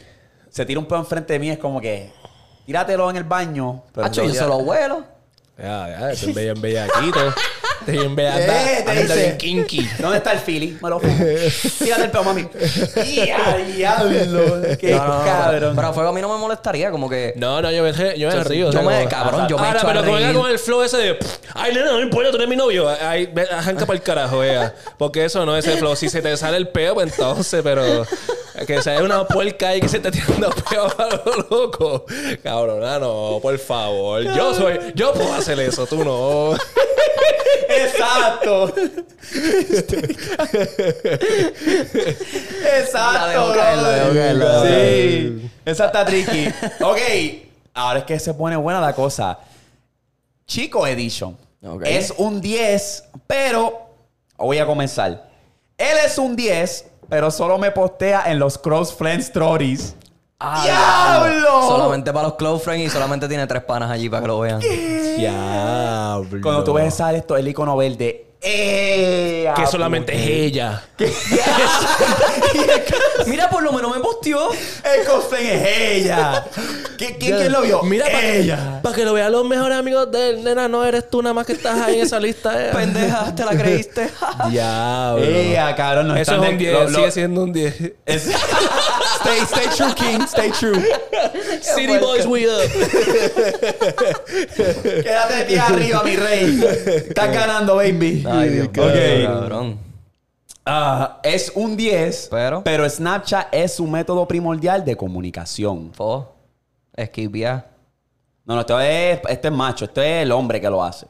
se 0.51 0.64
tira 0.66 0.79
un 0.79 0.87
pedo 0.87 0.99
enfrente 0.99 1.33
de 1.35 1.38
mí, 1.38 1.51
es 1.51 1.59
como 1.59 1.81
que 1.81 2.12
tíratelo 2.66 3.09
en 3.11 3.16
el 3.16 3.24
baño. 3.24 3.83
Pero 3.94 4.07
Hacho, 4.07 4.24
yo 4.24 4.35
se 4.35 4.46
lo 4.46 4.59
vuelo. 4.59 5.05
Ya, 5.59 5.88
ya, 5.88 6.12
estoy 6.12 6.35
bien 6.35 6.61
bellaquito. 6.61 7.33
Estoy 7.81 7.96
bien 7.98 8.14
bellaquito. 8.14 8.52
Eh, 8.52 8.83
te 8.85 8.90
Anda 8.90 9.02
dice. 9.14 9.22
bien 9.22 9.37
kinky. 9.38 9.88
¿Dónde 10.00 10.18
está 10.18 10.33
el 10.33 10.40
Philly? 10.40 10.76
Me 10.83 10.90
lo 10.90 11.00
fumo. 11.00 11.16
Tírate 11.79 12.02
el 12.05 12.11
pedo, 12.11 12.24
mami. 12.24 12.46
¡Ya, 13.26 13.57
diablo! 13.57 14.62
¡Qué 14.79 14.90
No, 14.90 14.98
no, 15.07 15.18
no, 15.20 15.24
cabrón! 15.24 15.76
Pero 15.76 15.88
a 15.88 15.92
fuego 15.94 16.11
a 16.11 16.12
mí 16.12 16.20
no 16.20 16.29
me 16.31 16.38
molestaría, 16.38 16.90
como 16.90 17.09
que. 17.09 17.33
No, 17.37 17.62
no, 17.62 17.70
yo 17.70 17.83
me, 17.85 17.92
yo 17.92 18.29
me 18.29 18.35
Yo- 18.35 18.44
río. 18.44 18.70
yo 18.70 18.83
me- 18.83 19.09
cabrón, 19.09 19.48
yo 19.48 19.57
me 19.57 19.66
Ahora, 19.66 19.81
pero 19.87 20.00
como 20.00 20.12
venga 20.12 20.35
con 20.35 20.50
el 20.50 20.59
flow 20.59 20.83
ese 20.83 20.98
de... 20.98 21.14
"Pff, 21.14 21.38
Ay, 21.55 21.72
nena, 21.72 21.87
no 21.92 21.96
me 21.98 22.02
importa, 22.02 22.31
tú 22.31 22.37
eres 22.37 22.48
mi 22.48 22.57
novio. 22.57 22.87
Ay, 22.88 23.33
arranca 23.50 23.87
para 23.87 23.96
el 23.96 24.02
carajo, 24.02 24.38
vea. 24.40 24.74
Porque 24.98 25.24
eso 25.24 25.46
no 25.46 25.57
es 25.57 25.66
el 25.66 25.79
flow. 25.79 25.96
Si 25.96 26.11
se 26.11 26.20
te 26.20 26.37
sale 26.37 26.59
el 26.59 26.68
peo, 26.68 26.92
pues 26.94 27.11
entonces, 27.12 27.62
pero... 27.64 28.05
Que 28.64 28.81
sea 28.81 29.03
una 29.03 29.27
puerca 29.27 29.69
ahí 29.69 29.81
que 29.81 29.88
se 29.88 29.99
está 29.99 30.11
tirando 30.11 30.51
peo 30.71 30.87
a 30.87 31.09
lo 31.09 31.47
loco. 31.51 32.07
Cabrona, 32.42 32.99
no, 32.99 33.38
por 33.42 33.59
favor. 33.59 34.23
Yo 34.23 34.55
soy... 34.55 34.79
Yo 34.95 35.12
puedo 35.12 35.35
hacer 35.35 35.61
eso, 35.61 35.87
tú 35.87 36.05
no. 36.05 36.55
¡Exacto! 37.69 38.73
¡Exacto! 42.79 43.12
La 43.12 43.29
dejo 43.29 43.55
caer, 43.55 44.37
la 44.37 44.62
Sí. 44.62 45.51
Esa 45.64 45.87
está 45.87 46.05
tricky. 46.05 46.49
Ok. 46.81 46.99
Ahora 47.75 47.99
es 48.01 48.05
que 48.05 48.19
se 48.19 48.33
pone 48.33 48.57
buena 48.57 48.81
la 48.81 48.95
cosa. 48.95 49.38
Chico 50.47 50.87
Edition. 50.87 51.37
Ok. 51.62 51.83
Es 51.85 52.14
un 52.16 52.40
10, 52.40 53.05
pero... 53.27 53.83
Voy 54.38 54.59
a 54.59 54.66
comenzar. 54.66 55.29
Él 55.77 55.97
es 56.05 56.19
un 56.19 56.37
10, 56.37 56.87
pero 57.09 57.31
solo 57.31 57.59
me 57.59 57.71
postea 57.71 58.25
en 58.31 58.38
los 58.38 58.59
Cross 58.59 58.95
Friends 58.95 59.27
Stories. 59.27 59.97
¡Ah, 60.38 60.62
¡Diablo! 61.31 61.62
Solamente 61.66 62.12
para 62.12 62.29
los 62.29 62.37
close 62.37 62.62
friends 62.62 62.87
y 62.87 62.90
solamente 62.90 63.27
tiene 63.27 63.47
tres 63.47 63.62
panas 63.62 63.90
allí 63.90 64.09
para 64.11 64.23
que 64.23 64.29
lo 64.29 64.40
vean. 64.40 64.61
Diablo. 64.61 66.40
Cuando 66.42 66.62
tú 66.62 66.75
ves 66.75 66.92
esa, 66.92 67.12
esto, 67.14 67.37
el 67.37 67.49
icono 67.49 67.75
verde. 67.77 68.36
¡Eh! 68.48 69.50
Que 69.56 69.66
solamente 69.66 70.14
es 70.14 70.28
ella. 70.28 70.82
Mira, 73.26 73.50
por 73.50 73.62
lo 73.62 73.72
menos 73.72 73.94
me 73.94 74.00
posteó. 74.02 74.50
El 74.52 75.04
cosplay 75.06 75.46
es 75.48 75.68
ella. 75.80 76.44
¿Qui- 76.96 77.16
¿Quién, 77.18 77.37
quién 77.37 77.52
lo 77.52 77.61
vio? 77.62 77.82
Mira, 77.82 78.06
para 78.06 78.24
ella. 78.24 78.80
que, 78.94 79.04
lo 79.04 79.12
vean 79.12 79.32
los 79.32 79.44
mejores 79.44 79.76
amigos 79.76 80.11
de 80.12 80.30
él, 80.30 80.44
nena, 80.44 80.68
no 80.68 80.85
eres 80.85 81.11
tú 81.11 81.20
nada 81.22 81.35
más 81.35 81.44
que 81.46 81.52
estás 81.54 81.78
ahí 81.80 81.98
en 81.98 82.06
esa 82.06 82.20
lista. 82.20 82.68
eh. 82.68 82.70
Pendeja, 82.72 83.35
¿te 83.35 83.44
la 83.44 83.50
creíste? 83.56 84.09
Diablo. 84.50 85.24
Ella, 85.24 85.74
cabrón. 85.74 86.09
nos 86.09 86.18
Eso 86.18 86.32
es 86.35 86.38
un 86.38 86.44
de- 86.46 86.56
10, 86.56 86.72
lo- 86.72 86.88
lo- 86.88 86.98
sigue 86.98 87.11
siendo 87.11 87.42
un 87.42 87.52
10. 87.52 87.74
es- 88.06 88.26
stay, 88.26 89.38
stay 89.42 89.66
true, 89.76 89.94
King. 89.94 90.20
Stay 90.26 90.50
true. 90.52 90.80
City 91.61 91.98
Boys, 91.98 92.26
we 92.26 92.46
up. 92.46 92.62
Quédate 95.02 95.35
de 95.37 95.44
pie 95.44 95.59
arriba, 95.61 96.02
mi 96.04 96.16
rey. 96.16 96.61
Estás 97.09 97.32
ganando, 97.32 97.76
baby. 97.76 98.24
Ay, 98.38 98.49
Dios 98.51 98.68
mío, 98.72 98.85
Ok. 98.85 99.25
cabrón. 99.40 99.79
Ah, 100.64 101.20
es 101.22 101.53
un 101.55 101.77
10, 101.77 102.29
Pero- 102.31 102.62
pero 102.64 102.88
Snapchat 102.88 103.49
es 103.55 103.77
su 103.77 103.87
método 103.87 104.27
primordial 104.27 104.85
de 104.85 104.96
comunicación. 104.96 105.92
Fo. 105.94 106.33
Esquiviar. 106.96 107.68
No, 108.44 108.55
no, 108.55 108.61
esto 108.61 108.81
es, 108.81 109.20
este 109.29 109.49
es 109.49 109.55
macho. 109.55 109.85
Esto 109.85 110.03
es 110.03 110.22
el 110.22 110.33
hombre 110.33 110.61
que 110.61 110.68
lo 110.70 110.83
hace. 110.83 111.07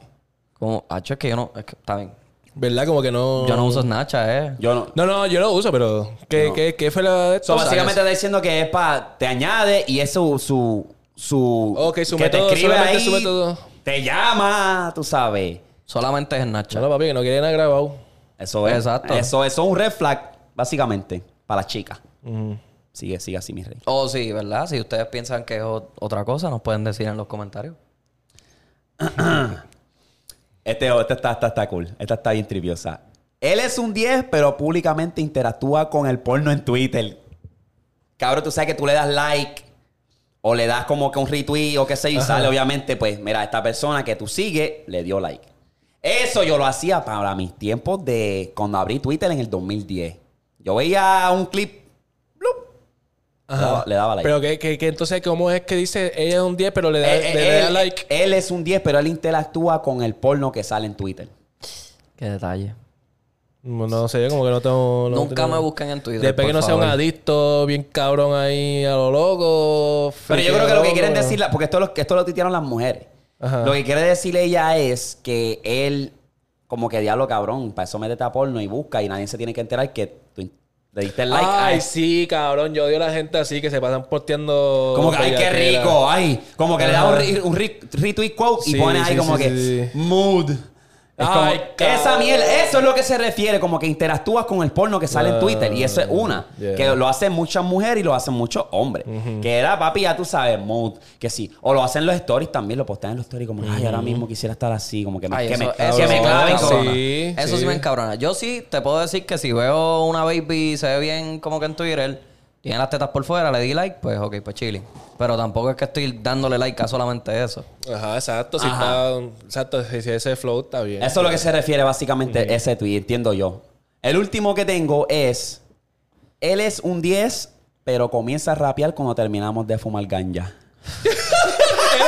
Como, 0.59 0.85
hacho, 0.89 1.13
es 1.13 1.19
que 1.19 1.29
yo 1.29 1.35
no. 1.35 1.51
Es 1.55 1.65
que, 1.65 1.71
está 1.75 1.95
bien. 1.97 2.11
¿Verdad? 2.53 2.85
Como 2.87 3.01
que 3.01 3.11
no. 3.11 3.47
Yo 3.47 3.55
no 3.55 3.65
uso 3.65 3.81
Snapchat, 3.81 4.27
eh. 4.29 4.55
Yo 4.59 4.73
no. 4.75 4.87
No, 4.95 5.05
no, 5.05 5.25
yo 5.27 5.39
lo 5.39 5.51
uso, 5.51 5.71
pero. 5.71 6.11
¿Qué, 6.27 6.47
No. 6.49 6.53
qué, 6.53 6.75
qué 6.75 6.91
fue 6.91 7.01
la 7.03 7.31
de 7.31 7.37
So, 7.37 7.53
esto? 7.53 7.55
básicamente 7.55 7.99
está 7.99 8.09
diciendo 8.09 8.41
que 8.41 8.61
es 8.61 8.69
para... 8.69 9.17
Te 9.17 9.27
añade 9.27 9.85
y 9.87 9.99
es 9.99 10.11
su... 10.13 10.37
su, 10.39 10.85
su 11.15 11.75
Ok, 11.77 11.99
su 12.03 12.17
que 12.17 12.23
método, 12.23 12.47
te 12.47 12.53
escribe 12.55 12.75
ahí, 12.77 12.99
su 12.99 13.11
método. 13.11 13.57
Te 13.83 14.01
llama, 14.03 14.91
tú 14.95 15.03
sabes. 15.03 15.59
Solamente 15.87 16.37
es 16.37 16.43
Snapchat. 16.43 16.81
No, 16.81 16.89
papi, 16.89 17.05
que 17.05 17.13
no 17.13 17.21
quiere 17.21 17.39
nada 17.39 17.53
grabado. 17.53 17.95
Eso 18.37 18.67
es. 18.67 18.75
Exacto. 18.75 19.13
Eso, 19.13 19.45
eso 19.45 19.63
es 19.63 19.69
un 19.69 19.77
red 19.77 19.89
flag, 19.89 20.33
básicamente, 20.53 21.23
para 21.45 21.61
las 21.61 21.67
chicas. 21.67 21.99
Sigue, 22.91 23.19
sigue 23.21 23.37
así, 23.37 23.53
mi 23.53 23.63
rey. 23.63 23.77
Oh, 23.85 24.09
sí, 24.09 24.33
¿verdad? 24.33 24.67
Si 24.67 24.77
ustedes 24.81 25.05
piensan 25.07 25.45
que 25.45 25.55
es 25.55 25.63
otra 25.63 26.25
cosa, 26.25 26.49
nos 26.49 26.61
pueden 26.61 26.83
decir 26.83 27.07
en 27.07 27.15
los 27.15 27.27
comentarios. 27.27 27.75
Este, 30.65 30.87
esta 30.87 31.13
está, 31.13 31.31
esta 31.31 31.47
está 31.47 31.69
cool. 31.69 31.95
Esta 31.97 32.15
está 32.15 32.31
bien 32.31 32.45
triviosa. 32.45 32.99
Él 33.39 33.61
es 33.61 33.79
un 33.79 33.93
10, 33.93 34.25
pero 34.29 34.57
públicamente 34.57 35.21
interactúa 35.21 35.89
con 35.89 36.07
el 36.07 36.19
porno 36.19 36.51
en 36.51 36.65
Twitter. 36.65 37.17
Cabrón, 38.17 38.43
tú 38.43 38.51
sabes 38.51 38.67
que 38.67 38.73
tú 38.73 38.85
le 38.85 38.91
das 38.91 39.07
like 39.07 39.63
o 40.41 40.53
le 40.53 40.67
das 40.67 40.83
como 40.83 41.09
que 41.09 41.19
un 41.19 41.27
retweet 41.27 41.77
o 41.77 41.87
qué 41.87 41.95
sé 41.95 42.11
yo, 42.11 42.19
y 42.19 42.21
sale 42.21 42.49
obviamente, 42.49 42.97
pues, 42.97 43.17
mira, 43.17 43.45
esta 43.45 43.63
persona 43.63 44.03
que 44.03 44.17
tú 44.17 44.27
sigues 44.27 44.79
le 44.87 45.03
dio 45.03 45.21
like. 45.21 45.47
Eso 46.07 46.43
yo 46.43 46.57
lo 46.57 46.65
hacía 46.65 47.03
para 47.03 47.35
mis 47.35 47.53
tiempos 47.53 48.03
de 48.05 48.53
cuando 48.55 48.77
abrí 48.77 48.99
Twitter 48.99 49.29
en 49.31 49.39
el 49.39 49.49
2010. 49.49 50.15
Yo 50.59 50.75
veía 50.75 51.29
un 51.33 51.45
clip, 51.47 51.81
¡blup! 52.35 52.55
Le 53.49 53.55
daba- 53.57 53.83
le 53.85 53.95
daba 53.95 54.15
like. 54.15 54.27
Pero 54.27 54.41
que, 54.41 54.59
que, 54.59 54.77
que 54.77 54.87
entonces, 54.87 55.21
¿cómo 55.21 55.51
es 55.51 55.61
que 55.61 55.75
dice 55.75 56.11
ella 56.15 56.35
es 56.37 56.41
un 56.41 56.55
10, 56.57 56.71
pero 56.71 56.91
le 56.91 56.99
da, 56.99 57.15
Eh, 57.15 57.31
eh, 57.31 57.33
le 57.35 57.51
da 57.51 57.67
él, 57.67 57.73
like? 57.73 58.05
él 58.09 58.33
es 58.33 58.51
un 58.51 58.63
10, 58.63 58.81
pero 58.81 58.99
él 58.99 59.07
interactúa 59.07 59.81
con 59.81 60.01
el 60.03 60.13
porno 60.15 60.51
que 60.51 60.63
sale 60.63 60.85
en 60.85 60.95
Twitter. 60.95 61.27
Qué 62.15 62.29
detalle. 62.29 62.73
No, 63.63 63.85
no 63.85 64.07
sé, 64.07 64.23
yo 64.23 64.29
como 64.29 64.45
que 64.45 64.51
no 64.51 64.61
tengo. 64.61 65.07
no 65.09 65.15
Nunca 65.17 65.35
tengo- 65.35 65.49
me 65.49 65.57
busquen 65.59 65.89
en 65.89 66.01
Twitter. 66.01 66.21
Después 66.21 66.47
que 66.47 66.53
no 66.53 66.61
sea 66.61 66.75
un 66.75 66.83
adicto 66.83 67.65
bien 67.65 67.83
cabrón 67.83 68.33
ahí 68.33 68.85
a 68.85 68.91
lo 68.91 69.11
loco. 69.11 70.13
Pero 70.27 70.41
yo 70.41 70.53
creo 70.53 70.67
que 70.67 70.73
lo 70.73 70.83
que 70.83 70.93
quieren 70.93 71.13
decir, 71.13 71.43
porque 71.51 71.65
esto 71.65 71.79
lo, 71.79 71.91
esto 71.93 72.15
lo 72.15 72.23
tuitearon 72.23 72.53
las 72.53 72.63
mujeres. 72.63 73.03
Ajá. 73.39 73.63
Lo 73.65 73.73
que 73.73 73.83
quiere 73.83 74.01
decir 74.01 74.35
ella 74.35 74.77
es 74.77 75.19
que 75.21 75.61
él, 75.63 76.13
como 76.67 76.89
que 76.89 76.99
diablo 76.99 77.27
cabrón, 77.27 77.71
para 77.71 77.85
eso 77.85 77.99
métete 77.99 78.23
a 78.23 78.31
porno 78.31 78.59
y 78.61 78.67
busca 78.67 79.01
y 79.03 79.09
nadie 79.09 79.27
se 79.27 79.37
tiene 79.37 79.53
que 79.53 79.61
enterar 79.61 79.93
que 79.93 80.07
tú 80.33 80.49
le 80.93 81.01
diste 81.03 81.23
el 81.23 81.29
like. 81.29 81.47
Ay, 81.47 81.81
sí, 81.81 82.25
cabrón. 82.27 82.73
Yo 82.73 82.85
odio 82.85 82.97
a 82.97 83.07
la 83.07 83.13
gente 83.13 83.37
así 83.37 83.61
que 83.61 83.69
se 83.69 83.79
pasan 83.79 84.05
posteando. 84.09 84.93
Como 84.95 85.11
que, 85.11 85.17
ay, 85.17 85.35
qué 85.35 85.49
rico, 85.51 86.09
ay. 86.09 86.39
Como 86.55 86.77
que 86.77 86.87
le 86.87 86.93
da 86.93 87.07
un, 87.43 87.55
retweet 87.55 88.35
quote 88.35 88.69
y 88.69 88.73
Sí, 88.73 88.79
pone 88.79 88.99
ahí 88.99 89.13
sí, 89.13 89.17
como 89.17 89.37
sí, 89.37 89.43
que 89.43 89.91
mood. 89.93 90.51
Es 91.17 91.25
como- 91.27 91.41
Ay, 91.41 91.59
esa 91.79 92.19
mierda, 92.19 92.45
eso 92.63 92.77
es 92.77 92.83
lo 92.83 92.93
que 92.93 93.01
se 93.01 93.17
refiere, 93.17 93.59
como 93.59 93.79
que 93.79 93.87
interactúas 93.87 94.45
con 94.45 94.61
el 94.61 94.71
porno 94.71 94.99
que 94.99 95.07
sale 95.07 95.29
en 95.29 95.35
Ah, 95.35 95.39
Twitter. 95.39 95.73
Y 95.73 95.83
eso 95.83 95.99
es 96.01 96.07
una. 96.11 96.45
yeah. 96.59 96.75
Que 96.75 96.95
lo 96.95 97.07
hacen 97.07 97.31
muchas 97.31 97.63
mujeres 97.63 98.01
y 98.01 98.03
lo 98.03 98.13
hacen 98.13 98.35
muchos 98.35 98.65
hombres. 98.69 99.03
Que 99.41 99.57
era, 99.57 99.79
papi, 99.79 100.01
ya 100.01 100.15
tú 100.15 100.23
sabes, 100.25 100.59
mood. 100.59 100.93
Que 101.17 101.31
sí. 101.31 101.51
O 101.61 101.73
lo 101.73 101.81
hacen 101.83 102.05
los 102.05 102.13
stories 102.13 102.51
también, 102.51 102.77
lo 102.77 102.85
postean 102.85 103.11
en 103.13 103.17
los 103.17 103.25
stories 103.25 103.47
como, 103.47 103.63
ay, 103.67 103.83
ahora 103.87 104.01
mismo 104.03 104.27
quisiera 104.27 104.53
estar 104.53 104.71
así, 104.71 105.03
como 105.03 105.19
que 105.19 105.27
me, 105.27 105.35
Ay, 105.37 105.47
que 105.47 105.55
eso, 105.55 105.63
me, 105.63 105.69
eso 105.87 105.97
que 105.97 106.07
sí 106.07 106.13
me 106.13 106.21
claven 106.21 106.55
Eso 106.55 106.81
sí. 107.55 107.57
sí. 107.57 107.65
me 107.65 107.73
encabrona. 107.73 108.13
Yo 108.13 108.35
sí 108.35 108.63
te 108.69 108.79
puedo 108.81 108.99
decir 108.99 109.25
que 109.25 109.39
si 109.39 109.51
veo 109.51 110.03
una 110.05 110.23
baby 110.23 110.73
y 110.73 110.77
se 110.77 110.85
ve 110.85 110.99
bien 110.99 111.39
como 111.39 111.59
que 111.59 111.65
en 111.65 111.75
Twitter, 111.75 112.21
tiene 112.67 112.79
las 112.79 112.89
tetas 112.89 113.09
por 113.09 113.23
fuera, 113.23 113.51
le 113.51 113.59
di 113.61 113.73
like, 113.73 113.97
pues 114.01 114.19
ok, 114.19 114.41
pues 114.43 114.55
chilling. 114.55 114.83
Pero 115.17 115.37
tampoco 115.37 115.69
es 115.69 115.75
que 115.77 115.85
estoy 115.85 116.19
dándole 116.21 116.57
like 116.57 116.81
a 116.83 116.87
solamente 116.87 117.43
eso. 117.43 117.63
Ajá, 117.93 118.15
exacto. 118.15 118.59
Si 118.59 118.67
Ajá. 118.67 119.17
está, 119.17 119.19
exacto, 119.45 119.83
si 119.83 120.01
si 120.01 120.11
ese 120.11 120.35
flow 120.35 120.59
está 120.59 120.81
bien. 120.83 121.01
Eso 121.01 121.21
es 121.21 121.23
lo 121.23 121.29
que 121.29 121.37
se 121.37 121.51
refiere 121.51 121.83
básicamente 121.83 122.53
ese 122.53 122.75
tweet, 122.75 122.97
entiendo 122.97 123.33
yo. 123.33 123.61
El 124.01 124.17
último 124.17 124.53
que 124.53 124.65
tengo 124.65 125.05
es, 125.09 125.61
él 126.41 126.59
es 126.59 126.79
un 126.81 127.01
10, 127.01 127.53
pero 127.83 128.09
comienza 128.11 128.51
a 128.51 128.55
rapear 128.55 128.93
cuando 128.93 129.15
terminamos 129.15 129.65
de 129.65 129.77
fumar 129.77 130.05
ganja. 130.05 130.53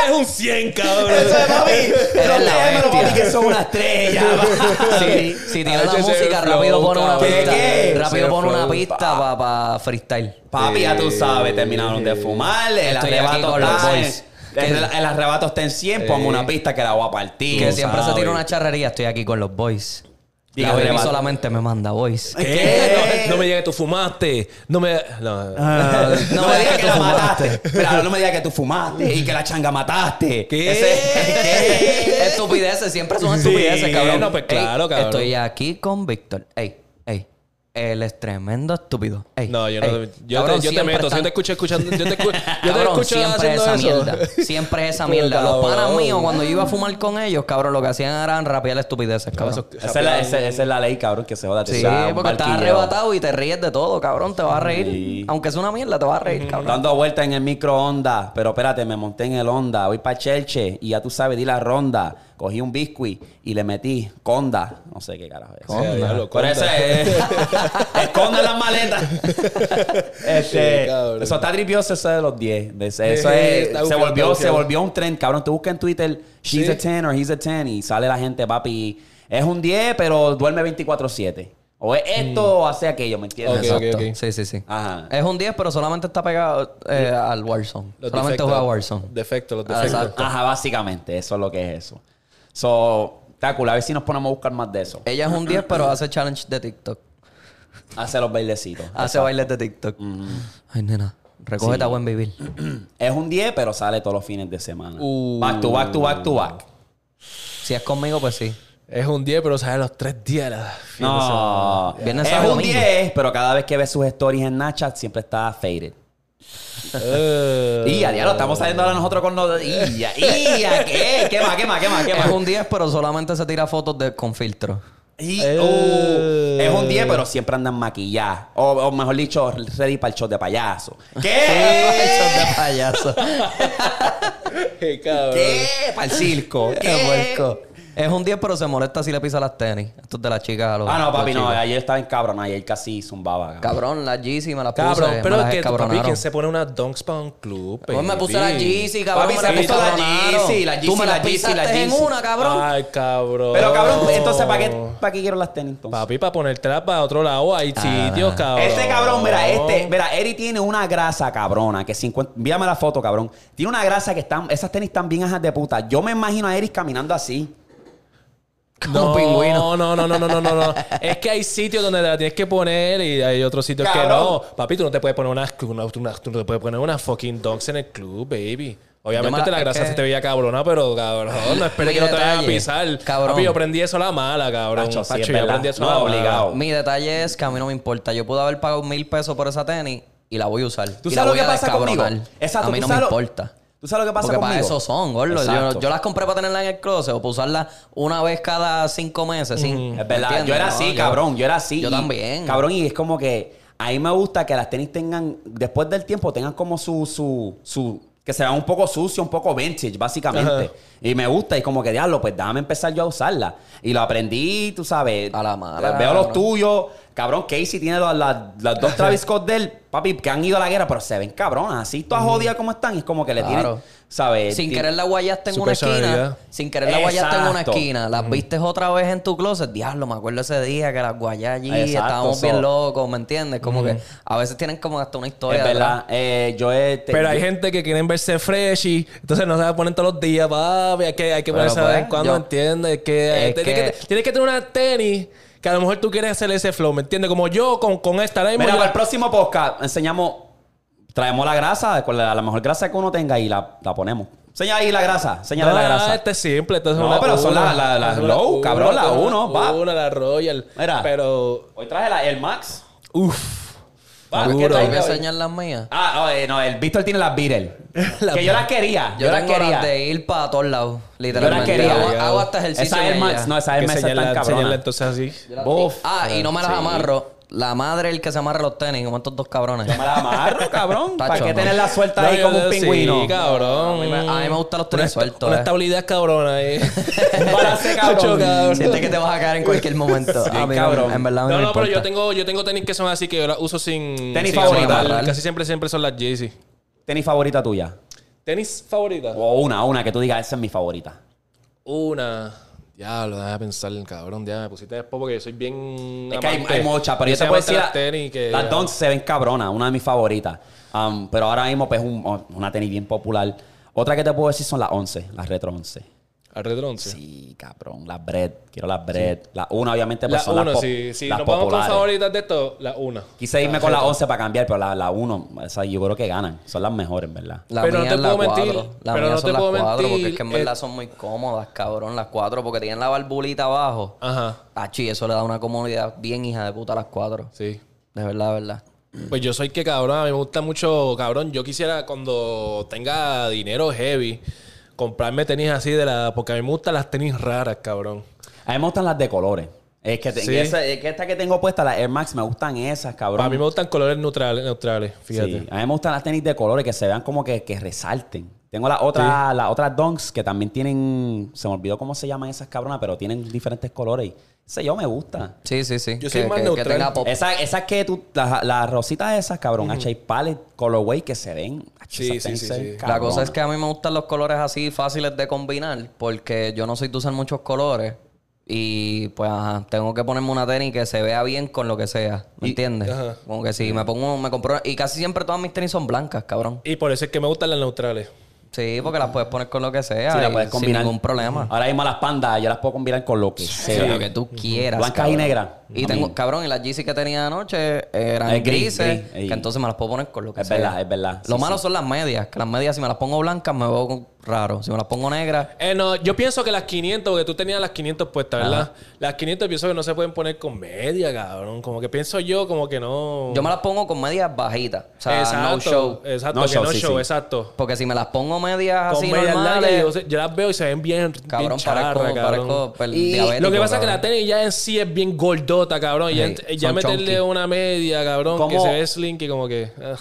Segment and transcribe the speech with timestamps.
[0.10, 1.12] Es un 100, cabrón.
[1.12, 1.72] Eso es, papi.
[1.72, 4.24] Eres la Protégemelo, papi, que son una estrella.
[5.00, 7.54] Si, si tiene la música, rápido pone una pista.
[7.96, 10.36] Rápido pone una pista para freestyle.
[10.50, 13.58] Papi, ya tú sabes, terminaron de fumar, el arrebato
[14.56, 17.60] el, el arrebato está en 100, ponme una pista que la voy a partir.
[17.60, 18.88] Que siempre se tira una charrería.
[18.88, 20.04] Estoy aquí con los boys.
[20.60, 21.04] Y La arrebato.
[21.04, 22.34] solamente me manda boys.
[22.36, 22.44] ¿Qué?
[22.44, 23.26] ¿Qué?
[23.28, 24.50] No, no me digas que tú fumaste.
[24.68, 24.94] No me.
[25.22, 25.56] No.
[25.58, 27.60] Ah, no, No me digas que que la tú mataste.
[27.72, 30.48] Pero no me digas que tú fumaste y que la changa mataste.
[30.48, 30.72] ¿Qué?
[30.72, 34.20] Ese- Estupideces, siempre son Sí, estupideces, cabrón.
[34.20, 35.08] no, pues claro, Ey, cabrón.
[35.08, 36.46] Estoy aquí con Víctor.
[36.56, 36.76] Ey.
[37.80, 39.26] Él es tremendo estúpido.
[39.36, 39.88] Ey, No, yo no.
[39.88, 40.12] ey.
[40.28, 41.00] Yo, Cabrón, te, yo te meto.
[41.02, 41.92] Si están- yo te escucho escuchando.
[41.96, 43.84] Yo te, escu- yo te escucho siempre haciendo esa eso.
[44.04, 44.26] mierda.
[44.44, 45.42] Siempre esa mierda.
[45.42, 48.42] Los panas míos, cuando yo iba a fumar con ellos, cabrón, lo que hacían era
[48.42, 49.54] rapear estupideces, cabrón.
[49.60, 51.66] Eso- Esa es, la, esa- esa es la ley, cabrón, que se joda.
[51.66, 54.36] Sí, porque estás arrebatado y te ríes de todo, cabrón.
[54.36, 54.86] Te vas a reír.
[54.88, 55.26] Sí.
[55.28, 56.68] Aunque es una mierda, te vas a reír, cabrón.
[56.68, 58.32] Dando vueltas en el microondas.
[58.36, 59.88] Pero espérate, me monté en el Honda.
[59.88, 62.16] Voy para Chelche y ya tú sabes, di la ronda.
[62.40, 64.82] Cogí un biscuit y le metí conda.
[64.94, 65.68] No sé qué carajo es.
[65.68, 66.78] Sí, diablo, Por eso conda.
[66.78, 67.08] es.
[68.04, 69.04] Esconde las maletas.
[70.26, 72.78] este, Sí, eso está tripioso, eso de los 10.
[72.80, 75.44] De ese- Eso Sí, es, se, volvió, se volvió un trend, cabrón.
[75.44, 76.72] Tú buscas en Twitter, she's Sí.
[76.72, 79.02] a 10 or he's a 10 y sale la gente, papi.
[79.28, 81.50] Es un 10, pero duerme 24-7.
[81.82, 83.70] O es esto o hace aquello, ¿me entiendes?
[83.70, 83.76] Mm.
[83.76, 84.06] Ok, Exacto.
[84.10, 84.16] ok.
[84.16, 84.64] Sí, sí, sí.
[84.66, 85.08] Ajá.
[85.12, 87.94] Es un 10, pero solamente está pegado eh, al Warzone.
[88.00, 88.48] Los solamente defectos.
[88.48, 89.06] juega Warzone.
[89.12, 90.14] Defectos, los defectos.
[90.26, 92.02] Ajá, básicamente, eso es lo que es eso.
[92.60, 93.70] So, está cool.
[93.70, 95.02] A ver si nos ponemos a buscar más de eso.
[95.06, 97.00] Ella es un 10, pero hace challenge de TikTok.
[97.96, 98.86] Hace los bailecitos.
[98.94, 99.96] Hace bailes de TikTok.
[100.74, 101.16] Ay, nena.
[101.46, 101.84] Recógete Sí.
[101.84, 102.34] a buen vivir.
[103.00, 104.98] Es un 10, pero sale todos los fines de semana.
[105.00, 105.40] Uh.
[105.40, 106.66] Back to back to back to back.
[107.64, 108.54] Si es conmigo, pues sí.
[108.90, 110.52] Es un 10, pero sale los 3 días.
[111.00, 111.96] No.
[112.04, 112.78] Viernes, es sábado, un domingo.
[112.78, 115.94] 10, pero cada vez que ves sus stories en Snapchat siempre está faded.
[116.94, 117.84] Eh.
[117.88, 119.62] Y a diablo, estamos saliendo ahora nosotros con los.
[119.62, 120.12] ¡Y ya!
[120.18, 120.84] ¡Y ya!
[120.86, 121.28] ¿Qué?
[121.30, 121.56] ¿Qué más?
[121.56, 121.80] ¿Qué más?
[121.80, 122.06] ¿Qué más?
[122.06, 122.26] ¿Qué más?
[122.26, 124.82] Es un 10, pero solamente se tira fotos de, con filtro.
[125.18, 125.60] Y- Eh.
[125.60, 128.40] uh, es un 10, pero siempre andan maquilladas.
[128.56, 130.98] O, o mejor dicho, ready para el show de payaso.
[131.22, 131.30] ¿Qué?
[131.30, 133.14] de payaso.
[134.80, 135.34] Qué cabrón.
[135.34, 135.68] ¿Qué?
[135.94, 136.72] Para el circo.
[136.80, 137.36] Qué.
[138.00, 139.90] Es un 10, pero se molesta si le pisa las tenis.
[140.02, 140.88] Esto es de las chicas a los.
[140.90, 141.50] Ah, no, papi, no.
[141.50, 142.40] Ayer estaba en cabrón.
[142.40, 143.60] Ayer casi zumbaba.
[143.60, 143.62] cabrón.
[143.62, 144.88] Cabrón, las Yeezy me las puse.
[144.88, 146.00] Cabrón, me pero las que papi.
[146.00, 147.82] ¿quién se pone una Dunks para un club?
[147.86, 149.36] Pues me puse las Yeezy, cabrón.
[149.36, 149.98] Papi, me se puso las.
[149.98, 152.04] Yeezy, las Yeezy, me las las Yeezy, las en Yeezy.
[152.04, 152.58] una, cabrón.
[152.62, 153.52] Ay, cabrón.
[153.54, 156.00] Pero cabrón, entonces, ¿para qué, ¿para qué quiero las tenis entonces?
[156.00, 157.54] Papi, para ponértelas para otro lado.
[157.54, 158.66] Hay sitios, cabrón.
[158.66, 163.02] Este cabrón, mira, este, mira, Eri tiene una grasa cabrona que 50, envíame la foto,
[163.02, 163.30] cabrón.
[163.56, 165.86] Tiene una grasa que están, esas tenis están bien ajas de puta.
[165.86, 167.54] Yo me imagino a Eri caminando así.
[168.86, 169.76] Como no, pingüino.
[169.78, 170.76] No, no, no, no, no, no, no.
[171.02, 174.42] es que hay sitios donde la tienes que poner y hay otros sitios que no.
[174.56, 176.98] Papi, tú no te puedes poner una, una- una- tú no te puedes poner una
[176.98, 178.78] fucking dogs en el club, baby.
[179.02, 182.02] Obviamente me la- la grasa que- se te veía cabrona, pero cabrón, no esperes que
[182.02, 183.00] no te vayas a pisar.
[183.00, 183.32] cabrón.
[183.32, 184.86] Papi, yo aprendí eso a la mala, cabrón.
[184.88, 185.50] Pacho, Pacho, es yo verdad.
[185.50, 186.16] aprendí eso a No, la mala.
[186.18, 186.56] obligado.
[186.56, 188.12] Mi detalle es que a mí no me importa.
[188.14, 190.90] Yo pude haber pagado mil pesos por esa tenis y la voy a usar.
[190.90, 192.04] ¿Tú Y la sabes lo voy que a pasa conmigo?
[192.42, 193.54] Exacto, A mí ¿tú no me lo- importa.
[193.80, 194.54] ¿Tú sabes lo que pasa Porque conmigo?
[194.56, 195.80] para eso son, gordo.
[195.80, 199.26] Yo, las compré para tenerlas en el closet o para usarlas una vez cada cinco
[199.26, 199.62] meses.
[199.62, 199.72] ¿sí?
[199.72, 200.48] Es ¿Me verdad, entiendes?
[200.48, 201.80] yo era así, cabrón, yo era así.
[201.80, 202.46] Yo Y- también.
[202.46, 206.04] Cabrón, y es como que a mí me gusta que las tenis tengan, después del
[206.04, 209.98] tiempo, tengan como su, su, su, que se vean un poco sucio, un poco vintage,
[209.98, 210.52] básicamente.
[210.52, 210.68] Ajá.
[211.02, 213.56] Y me gusta, y como que diablo, pues déjame empezar yo a usarla.
[213.82, 215.34] Y lo aprendí, tú sabes.
[215.34, 216.88] A la mala, Veo los tuyos.
[217.20, 220.56] Cabrón, Casey tiene las, las- las dos Travis Scott de él, papi, que han ido
[220.56, 221.82] a la guerra, pero se ven cabronas.
[221.82, 223.56] Así todas jodidas como están, y es como que le Claro.
[223.58, 224.56] tienen, ¿sabes?
[224.56, 226.38] Sin querer la guayaste en Su una esquina.
[226.50, 228.08] Sin querer la guayaste en una esquina.
[228.08, 229.70] Las vistes otra vez en tu closet.
[229.74, 231.70] Diablo, me acuerdo ese día que las guayé allí.
[231.72, 233.60] Exacto, estábamos so- bien locos, ¿me entiendes?
[233.60, 235.60] Como que a veces tienen como hasta una historia.
[235.60, 236.06] Es verdad.
[236.08, 237.00] Eh, yo he...
[237.00, 239.76] te- Pero hay yo- gente que quieren verse fresh y entonces no se va a
[239.76, 241.04] poner todos los días, papi.
[241.04, 243.00] Hay que, hay que ponerse de vez en pues, cuando, yo- ¿entiendes?
[243.04, 244.08] Que, Es tienes que- que...
[244.08, 245.28] tienes que tener una tenis
[245.62, 247.30] que a lo mejor tú quieres hacer ese flow, ¿me entiendes?
[247.30, 248.44] Como yo con, con esta.
[248.44, 250.34] Mismo Mira, para el próximo podcast enseñamos,
[251.14, 254.28] traemos la grasa, la, la mejor grasa que uno tenga y la, la ponemos.
[254.54, 255.44] Señala ahí la grasa.
[255.44, 256.16] Señala la Ah, grasa.
[256.16, 256.78] este es simple.
[256.78, 257.74] Esta es No, una, pero son una.
[257.74, 259.72] las- una- low, cabrón, la uno, va.
[259.72, 260.66] Una, la Royal.
[260.78, 261.02] Mira.
[261.04, 262.84] Pero, Hoy traje la, el Max.
[263.14, 263.69] uff.
[264.34, 264.58] Va, Duro.
[264.58, 265.10] ¿qué ¿Tengo traes que hoy?
[265.12, 265.88] enseñar las mías?
[265.92, 267.72] Ah, no, eh, no, el Víctor tiene las Beatles.
[268.36, 269.16] que yo las quería.
[269.18, 269.70] Yo, Yo, las tengo quería.
[269.72, 271.66] las de ir para todos lados, literalmente.
[271.78, 271.94] quería.
[271.94, 274.02] Hago, hago hasta ejercicio Esa Air Max, no, esa Que Max
[274.34, 274.76] cabrona.
[274.76, 275.34] entonces así.
[276.04, 276.78] Ah, y no me las Sí.
[276.78, 277.39] amarro.
[277.50, 279.88] La madre el que se amarra los tenis, como estos dos cabrones.
[279.88, 281.18] Yo me las amarro, cabrón.
[281.18, 281.56] ¿Para qué no.
[281.56, 283.28] tener la suelta No, ahí como un sí, pingüino?
[283.28, 284.00] cabrón.
[284.00, 285.48] A mí, me, a mí me gustan los Una, tenis esta- sueltos.
[285.48, 285.60] una eh.
[285.60, 286.78] estabilidad cabrona ahí.
[287.40, 288.40] Un balance, cabrón.
[288.40, 288.76] Cabrón.
[288.76, 290.44] Sientes que te vas a caer en cualquier momento.
[290.46, 291.12] Sí, a mí, cabrón.
[291.12, 293.38] En verdad, No, me no, pero yo tengo, yo tengo tenis que son así que
[293.38, 294.16] yo las uso sin.
[294.32, 295.00] Tenis sin favorita.
[295.00, 295.26] amarrar.
[295.26, 296.54] Casi siempre, siempre son las Yeezy.
[297.04, 297.96] ¿Tenis favorita tuya?
[298.44, 299.30] ¿Tenis favorita?
[299.36, 301.16] O una, una que tú digas, esa es mi favorita.
[301.84, 302.54] Una.
[303.00, 304.46] Diablo, déjame pensar, cabrón.
[304.46, 306.30] Ya me pusiste después porque yo soy bien.
[306.34, 308.52] Es que hay, muchas, pero yo te puedo decir, de la- las tenis que.
[308.52, 310.60] las Dunks se ven cabronas, una de mis favoritas.
[310.94, 313.56] Um, pero ahora mismo, pues, un- una tenis bien popular.
[313.94, 316.04] Otra que te puedo decir son las 11, las Retro 11.
[316.60, 317.10] Al Red 11.
[317.12, 318.52] Sí, cabrón, las Bread.
[318.72, 319.40] Quiero las Bread.
[319.54, 321.14] La una, obviamente, pues La son 1, las, sí.
[321.14, 323.22] Si las nos vamos con favoritas de esto, la 1.
[323.40, 326.28] Quise irme con la 11 para cambiar, pero la, la 1, esa yo creo que
[326.28, 326.60] ganan.
[326.66, 327.62] Son las mejores, ¿verdad?
[327.70, 328.96] La Pero no mía te es la puedo mentir, 4.
[329.04, 330.76] La pero mía no son te las puedo 4 porque es que en verdad eh,
[330.76, 334.18] son muy cómodas, cabrón, las 4 porque tienen la barbulita abajo.
[334.20, 334.58] Ajá.
[334.76, 337.50] Achi, eso le da una comodidad bien hija de puta a las 4.
[337.54, 337.80] Sí.
[338.14, 338.84] De verdad, de verdad.
[339.30, 341.52] Pues yo soy que cabrón, a mí me gusta mucho, cabrón.
[341.52, 344.40] Yo quisiera cuando tenga dinero heavy,
[345.00, 346.34] comprarme tenis así de la.
[346.36, 348.22] Porque a mí me gustan las tenis raras, cabrón.
[348.66, 349.68] A mí me gustan las de colores.
[350.04, 350.56] Es que, te- Sí.
[350.58, 353.46] esa- es que esta que tengo puesta, las Air Max, me gustan esas, cabrón.
[353.46, 355.62] A mí me gustan colores neutrales, neutrales fíjate.
[355.62, 357.80] Sí, a mí me gustan las tenis de colores que se vean como que, que
[357.80, 358.50] resalten.
[358.72, 362.50] Tengo las otras, las otras donks que también tienen, se me olvidó cómo se llaman
[362.50, 364.28] esas cabronas, pero tienen diferentes colores.
[364.28, 364.36] y
[364.68, 365.56] Ese yo me gusta.
[365.64, 366.14] Sí, sí, sí.
[366.20, 366.86] Yo que, soy más que- neutral.
[366.88, 367.28] que tenga pop.
[367.28, 370.16] Esas esas que tú, las, las rositas esas, cabrón, H.A.
[370.28, 371.84] Palette, Colorway, que se ven.
[372.08, 372.98] Sí, sí, sí.
[373.08, 376.74] La cosa es que a mí me gustan los colores así fáciles de combinar porque
[376.76, 378.14] yo no soy de usar muchos colores
[378.68, 382.06] y pues ajá, tengo que ponerme una tenis que se vea bien con lo que
[382.06, 383.10] sea, ¿me Y- entiendes?
[383.10, 383.36] Ajá.
[383.48, 386.44] Como que si me pongo, me compro y casi siempre todas mis tenis son blancas,
[386.44, 386.82] cabrón.
[386.84, 388.30] Y por eso es que me gustan las neutrales.
[388.72, 391.02] Sí, porque las puedes poner con lo que sea Sí, la y puedes combinar.
[391.02, 391.66] sin ningún problema.
[391.70, 394.06] Ahora mismo las pandas, yo las puedo combinar con lo que Sí, sea.
[394.06, 395.00] lo que tú quieras.
[395.00, 395.68] Blancas y negras.
[395.92, 399.54] Y tengo, cabrón, y las GC que tenía anoche eran Es gris, grises, gris, que
[399.54, 400.78] entonces me las puedo poner con lo que Es sea.
[400.78, 401.42] verdad, es verdad.
[401.48, 401.82] Lo Sí, malo sí.
[401.82, 404.84] son las medias, que las medias si me las pongo blancas me veo con- raro.
[404.84, 407.80] Si me las pongo negras, Eh, no, yo pienso que las 500, porque tú tenías
[407.80, 408.92] las 500 puestas, ¿verdad?
[409.20, 411.82] Las 500 pienso que no se pueden poner con media, cabrón.
[411.82, 413.54] Como que pienso yo, como que no.
[413.54, 415.06] yo me las pongo con medias bajitas.
[415.18, 416.22] O sea, no show.
[416.26, 417.20] Exacto, No que show, no sí, show, sí.
[417.20, 417.74] exacto.
[417.76, 420.56] Porque si me las pongo medias Con así medias largas, normales, yo, sé- yo las
[420.56, 422.36] veo y se ven bien, cabrón, bien parezco, charras, cabrón.
[422.36, 424.32] parezco pel- Y Lo que pasa es que la cabrón.
[424.32, 426.32] tenis ya en sí es bien gordota, cabrón.
[426.32, 427.50] Y ya, ya meterle chunky.
[427.50, 428.86] una media, cabrón, que ¿Cómo?
[428.86, 429.92] se ve slinky como que...
[429.98, 430.18] ugh.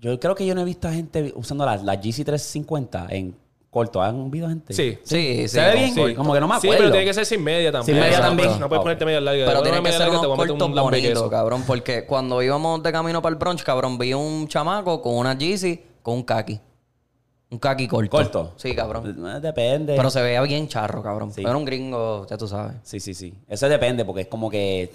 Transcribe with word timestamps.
Yo 0.00 0.18
creo 0.20 0.34
que 0.34 0.46
yo 0.46 0.54
no 0.54 0.60
he 0.60 0.64
visto 0.64 0.86
a 0.88 0.92
gente 0.92 1.32
usando 1.34 1.64
las 1.66 1.82
la 1.82 2.00
GC350 2.00 3.06
en 3.10 3.34
corto. 3.70 4.00
¿Han 4.00 4.30
visto 4.30 4.48
gente? 4.48 4.72
Sí. 4.72 4.98
Sí, 5.02 5.36
sí. 5.42 5.48
¿Se 5.48 5.60
ve 5.60 5.72
bien? 5.74 5.94
sí. 5.94 6.14
Como 6.14 6.32
que 6.32 6.40
no 6.40 6.48
me 6.48 6.54
Sí, 6.60 6.68
acuerdo. 6.68 6.78
pero 6.84 6.90
tiene 6.92 7.06
que 7.06 7.14
ser 7.14 7.26
sin 7.26 7.42
media 7.42 7.72
también. 7.72 7.86
Sin 7.86 7.94
media 7.96 8.08
Exacto. 8.18 8.28
también. 8.36 8.60
No 8.60 8.68
puedes 8.68 8.82
ponerte 8.82 9.04
media 9.04 9.20
larga. 9.20 9.46
Pero 9.46 9.62
tiene 9.62 9.82
que 9.82 9.92
ser 9.92 10.08
unos 10.08 10.20
voy 10.26 10.34
a 10.34 10.36
meter 10.36 10.58
cortos 10.58 10.82
bonitos, 10.82 11.30
cabrón. 11.30 11.64
Porque 11.66 12.06
cuando 12.06 12.42
íbamos 12.42 12.82
de 12.82 12.92
camino 12.92 13.20
para 13.22 13.32
el 13.32 13.38
brunch, 13.38 13.62
cabrón, 13.62 13.98
vi 13.98 14.14
un 14.14 14.46
chamaco 14.48 15.02
con 15.02 15.14
una 15.16 15.36
Yeezy 15.36 15.80
con 16.02 16.14
un 16.14 16.22
kaki. 16.22 16.60
Un 17.50 17.58
kaki 17.58 17.88
corto. 17.88 18.10
¿Corto? 18.10 18.52
Sí, 18.56 18.74
cabrón. 18.74 19.26
Eh, 19.26 19.40
Depende. 19.40 19.96
Pero 19.96 20.10
se 20.10 20.20
veía 20.22 20.42
bien 20.42 20.68
charro, 20.68 21.02
cabrón. 21.02 21.32
Sí. 21.32 21.40
Era 21.40 21.56
un 21.56 21.64
gringo, 21.64 22.26
ya 22.28 22.36
tú 22.36 22.46
sabes. 22.46 22.76
Sí, 22.82 23.00
sí, 23.00 23.14
sí. 23.14 23.34
Eso 23.48 23.68
depende 23.68 24.04
porque 24.04 24.22
es 24.22 24.28
como 24.28 24.50
que 24.50 24.92